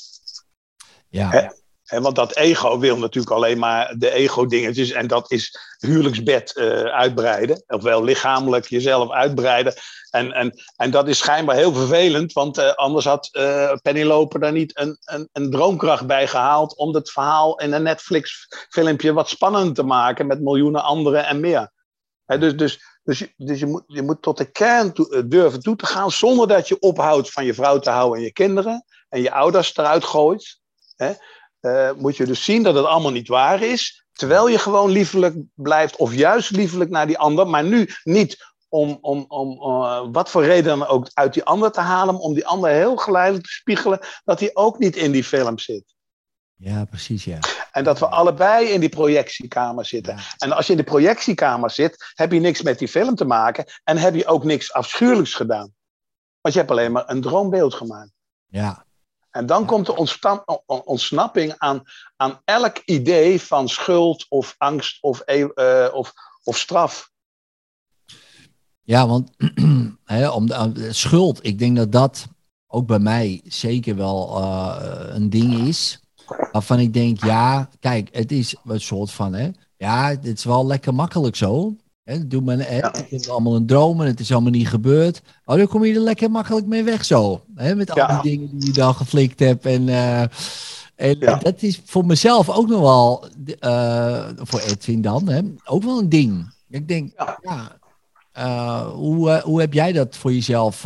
ja. 1.10 1.30
Hè? 1.30 1.48
Want 1.86 2.16
dat 2.16 2.36
ego 2.36 2.80
wil 2.80 2.98
natuurlijk 2.98 3.36
alleen 3.36 3.60
maar 3.60 3.94
de 3.98 4.12
ego-dingetjes. 4.12 4.92
En 4.92 5.08
dat 5.08 5.32
is 5.32 5.58
huwelijksbed 5.78 6.56
eh, 6.56 6.84
uitbreiden. 6.84 7.64
Ofwel 7.68 8.04
lichamelijk 8.04 8.66
jezelf 8.66 9.12
uitbreiden. 9.12 9.74
En, 10.10 10.32
en, 10.32 10.54
en 10.76 10.92
dat 10.92 11.08
is 11.08 11.18
schijnbaar 11.18 11.56
heel 11.56 11.74
vervelend. 11.74 12.34
Want 12.34 12.58
eh, 12.58 12.74
anders 12.74 13.06
had 13.06 13.30
eh 13.32 13.74
Penny 13.82 14.04
Loper 14.04 14.40
daar 14.40 14.52
niet 14.52 14.80
een, 14.80 14.98
een, 15.04 15.30
een 15.32 15.52
droomkracht 15.52 16.08
bij 16.08 16.28
gehaald. 16.28 16.78
Om 16.78 16.96
het 16.96 17.12
verhaal 17.12 17.60
in 17.60 17.74
een 17.74 17.84
Netflix-filmpje 17.84 19.14
wat 19.14 19.30
spannend 19.30 19.76
te 19.76 19.84
maken. 19.84 20.28
Met 20.28 20.42
miljoenen 20.42 20.84
anderen 20.84 21.26
en 21.26 21.40
meer. 21.40 21.72
Dus 22.26 22.56
dus, 22.56 22.80
dus, 23.04 23.28
dus 23.38 23.60
je, 23.60 23.66
moet, 23.66 23.84
je 23.88 24.02
moet 24.02 24.22
tot 24.22 24.38
de 24.38 24.52
kern 24.52 24.94
eh, 24.94 25.22
durven 25.26 25.60
toe 25.60 25.76
te 25.76 25.86
gaan. 25.86 26.12
Zonder 26.12 26.48
dat 26.48 26.68
je 26.68 26.80
ophoudt 26.80 27.32
van 27.32 27.46
je 27.46 27.54
vrouw 27.54 27.80
te 27.80 27.90
houden 27.90 28.18
en 28.18 28.24
je 28.24 28.32
kinderen. 28.32 28.86
En 29.10 29.22
je 29.22 29.32
ouders 29.32 29.78
eruit 29.78 30.04
gooit. 30.04 30.60
Hè 30.96 31.14
eh, 31.66 31.92
moet 31.98 32.18
je 32.18 32.26
dus 32.26 32.44
zien 32.44 32.64
dat 32.64 32.76
het 32.76 32.86
allemaal 32.86 33.12
niet 33.12 33.28
waar 33.28 33.62
is. 33.62 34.06
Terwijl 34.12 34.48
je 34.48 34.58
gewoon 34.58 34.90
liefelijk 34.90 35.36
blijft, 35.54 35.96
of 35.96 36.14
juist 36.14 36.52
liefelijk 36.52 36.90
naar 36.90 37.08
die 37.08 37.18
ander. 37.18 37.48
Maar 37.48 37.64
nu 37.64 37.90
niet 38.04 38.38
om, 38.70 38.98
om, 39.02 39.26
om 39.28 39.52
eh, 39.62 40.08
wat 40.12 40.30
voor 40.30 40.44
reden 40.44 40.80
dan 40.80 40.88
ook 40.88 41.10
uit 41.14 41.34
die 41.34 41.44
ander 41.44 41.72
te 41.72 41.80
halen. 41.80 42.14
maar 42.14 42.24
Om 42.24 42.34
die 42.34 42.48
ander 42.48 42.70
heel 42.70 42.96
geleidelijk 42.96 43.44
te 43.44 43.52
spiegelen 43.52 44.00
dat 44.24 44.40
hij 44.40 44.50
ook 44.54 44.80
niet 44.80 44.96
in 44.96 45.12
die 45.12 45.24
film 45.24 45.60
zit. 45.60 45.84
Ja, 46.58 46.86
precies, 46.86 47.24
ja. 47.24 47.40
En 47.72 47.84
dat 47.84 48.00
we 48.00 48.08
allebei 48.08 48.68
in 48.68 48.80
die 48.80 48.90
projectiekamer 48.90 49.86
zitten. 49.86 50.16
Ja. 50.16 50.24
En 50.38 50.52
als 50.52 50.66
je 50.66 50.72
in 50.72 50.78
de 50.78 50.84
projectiekamer 50.84 51.72
zit, 51.72 52.12
heb 52.14 52.32
je 52.32 52.40
niks 52.40 52.62
met 52.62 52.80
die 52.80 52.88
film 52.88 53.16
te 53.16 53.26
maken. 53.26 53.66
En 53.84 53.98
heb 53.98 54.16
je 54.16 54.26
ook 54.26 54.44
niks 54.44 54.74
afschuwelijks 54.74 55.34
gedaan. 55.34 55.74
Want 56.42 56.54
je 56.54 56.60
hebt 56.60 56.72
alleen 56.72 56.92
maar 56.92 57.10
een 57.10 57.22
droombeeld 57.22 57.74
gemaakt. 57.74 58.12
Ja, 58.46 58.85
En 59.36 59.46
dan 59.46 59.66
komt 59.66 59.86
de 59.86 59.96
ontsnapping 60.86 61.54
aan, 61.58 61.84
aan 62.16 62.42
elk 62.46 62.78
idee 62.86 63.42
van 63.42 63.70
schuld 63.70 64.26
of 64.30 64.56
angst 64.58 64.98
of, 65.02 65.22
e- 65.26 65.48
eh, 65.54 65.94
of, 65.94 66.14
of 66.44 66.58
straf. 66.58 67.12
ja 68.82 69.08
want 69.08 69.32
om 70.38 70.48
de, 70.48 70.54
eh, 70.54 70.92
schuld, 70.92 71.46
ik 71.46 71.60
denk 71.60 71.76
dat 71.76 71.92
dat 71.92 72.28
ook 72.68 72.88
bij 72.88 73.00
mij 73.00 73.42
zeker 73.44 73.96
wel 73.96 74.38
eh, 74.38 75.16
een 75.16 75.30
ding 75.30 75.54
is. 75.54 76.00
Waarvan 76.52 76.80
ik 76.80 76.94
denk, 76.94 77.24
ja, 77.24 77.70
kijk, 77.80 78.10
het 78.12 78.32
is 78.32 78.56
een 78.66 78.82
soort 78.82 79.12
van, 79.12 79.34
hè, 79.34 79.52
ja, 79.78 80.10
het 80.10 80.26
is 80.26 80.44
wel 80.44 80.66
lekker 80.66 80.94
makkelijk 80.94 81.36
zo. 81.36 81.76
Doe 82.06 82.56
Ja. 82.58 82.92
Het 82.92 83.12
is 83.12 83.30
allemaal 83.30 83.56
een 83.56 83.66
droom 83.66 84.02
en 84.02 84.08
het 84.08 84.20
is 84.20 84.32
allemaal 84.32 84.52
niet 84.52 84.68
gebeurd. 84.68 85.22
Oh, 85.46 85.56
dan 85.58 85.68
kom 85.68 85.86
je 85.86 85.94
er 85.94 86.00
lekker 86.00 86.32
makkelijk 86.32 86.66
mee 86.66 86.84
weg 86.84 87.06
zo. 87.06 87.44
Hè, 87.56 87.76
met 87.76 87.92
al 87.92 87.98
Ja. 87.98 88.22
die 88.22 88.32
dingen 88.38 88.58
die 88.60 88.68
je 88.68 88.74
dan 88.74 88.96
geflikt 88.96 89.40
hebt. 89.40 89.66
En, 89.66 89.90
eh, 89.90 90.22
en 90.96 91.20
Ja. 91.20 91.36
dat 91.36 91.62
is 91.62 91.82
voor 91.86 92.06
mezelf 92.06 92.50
ook 92.50 92.68
nog 92.68 92.82
wel, 92.82 93.26
eh, 93.60 94.28
voor 94.36 94.60
Edwin 94.60 95.02
dan, 95.02 95.28
hè, 95.28 95.42
ook 95.66 95.84
wel 95.84 96.00
een 96.00 96.10
ding. 96.10 96.54
Ik 96.70 96.88
denk, 96.88 97.14
Ja. 97.42 97.78
eh, 98.32 98.88
hoe, 98.92 99.42
hoe 99.44 99.60
heb 99.60 99.74
jij 99.74 99.92
dat 99.92 100.16
voor 100.16 100.34
jezelf 100.34 100.86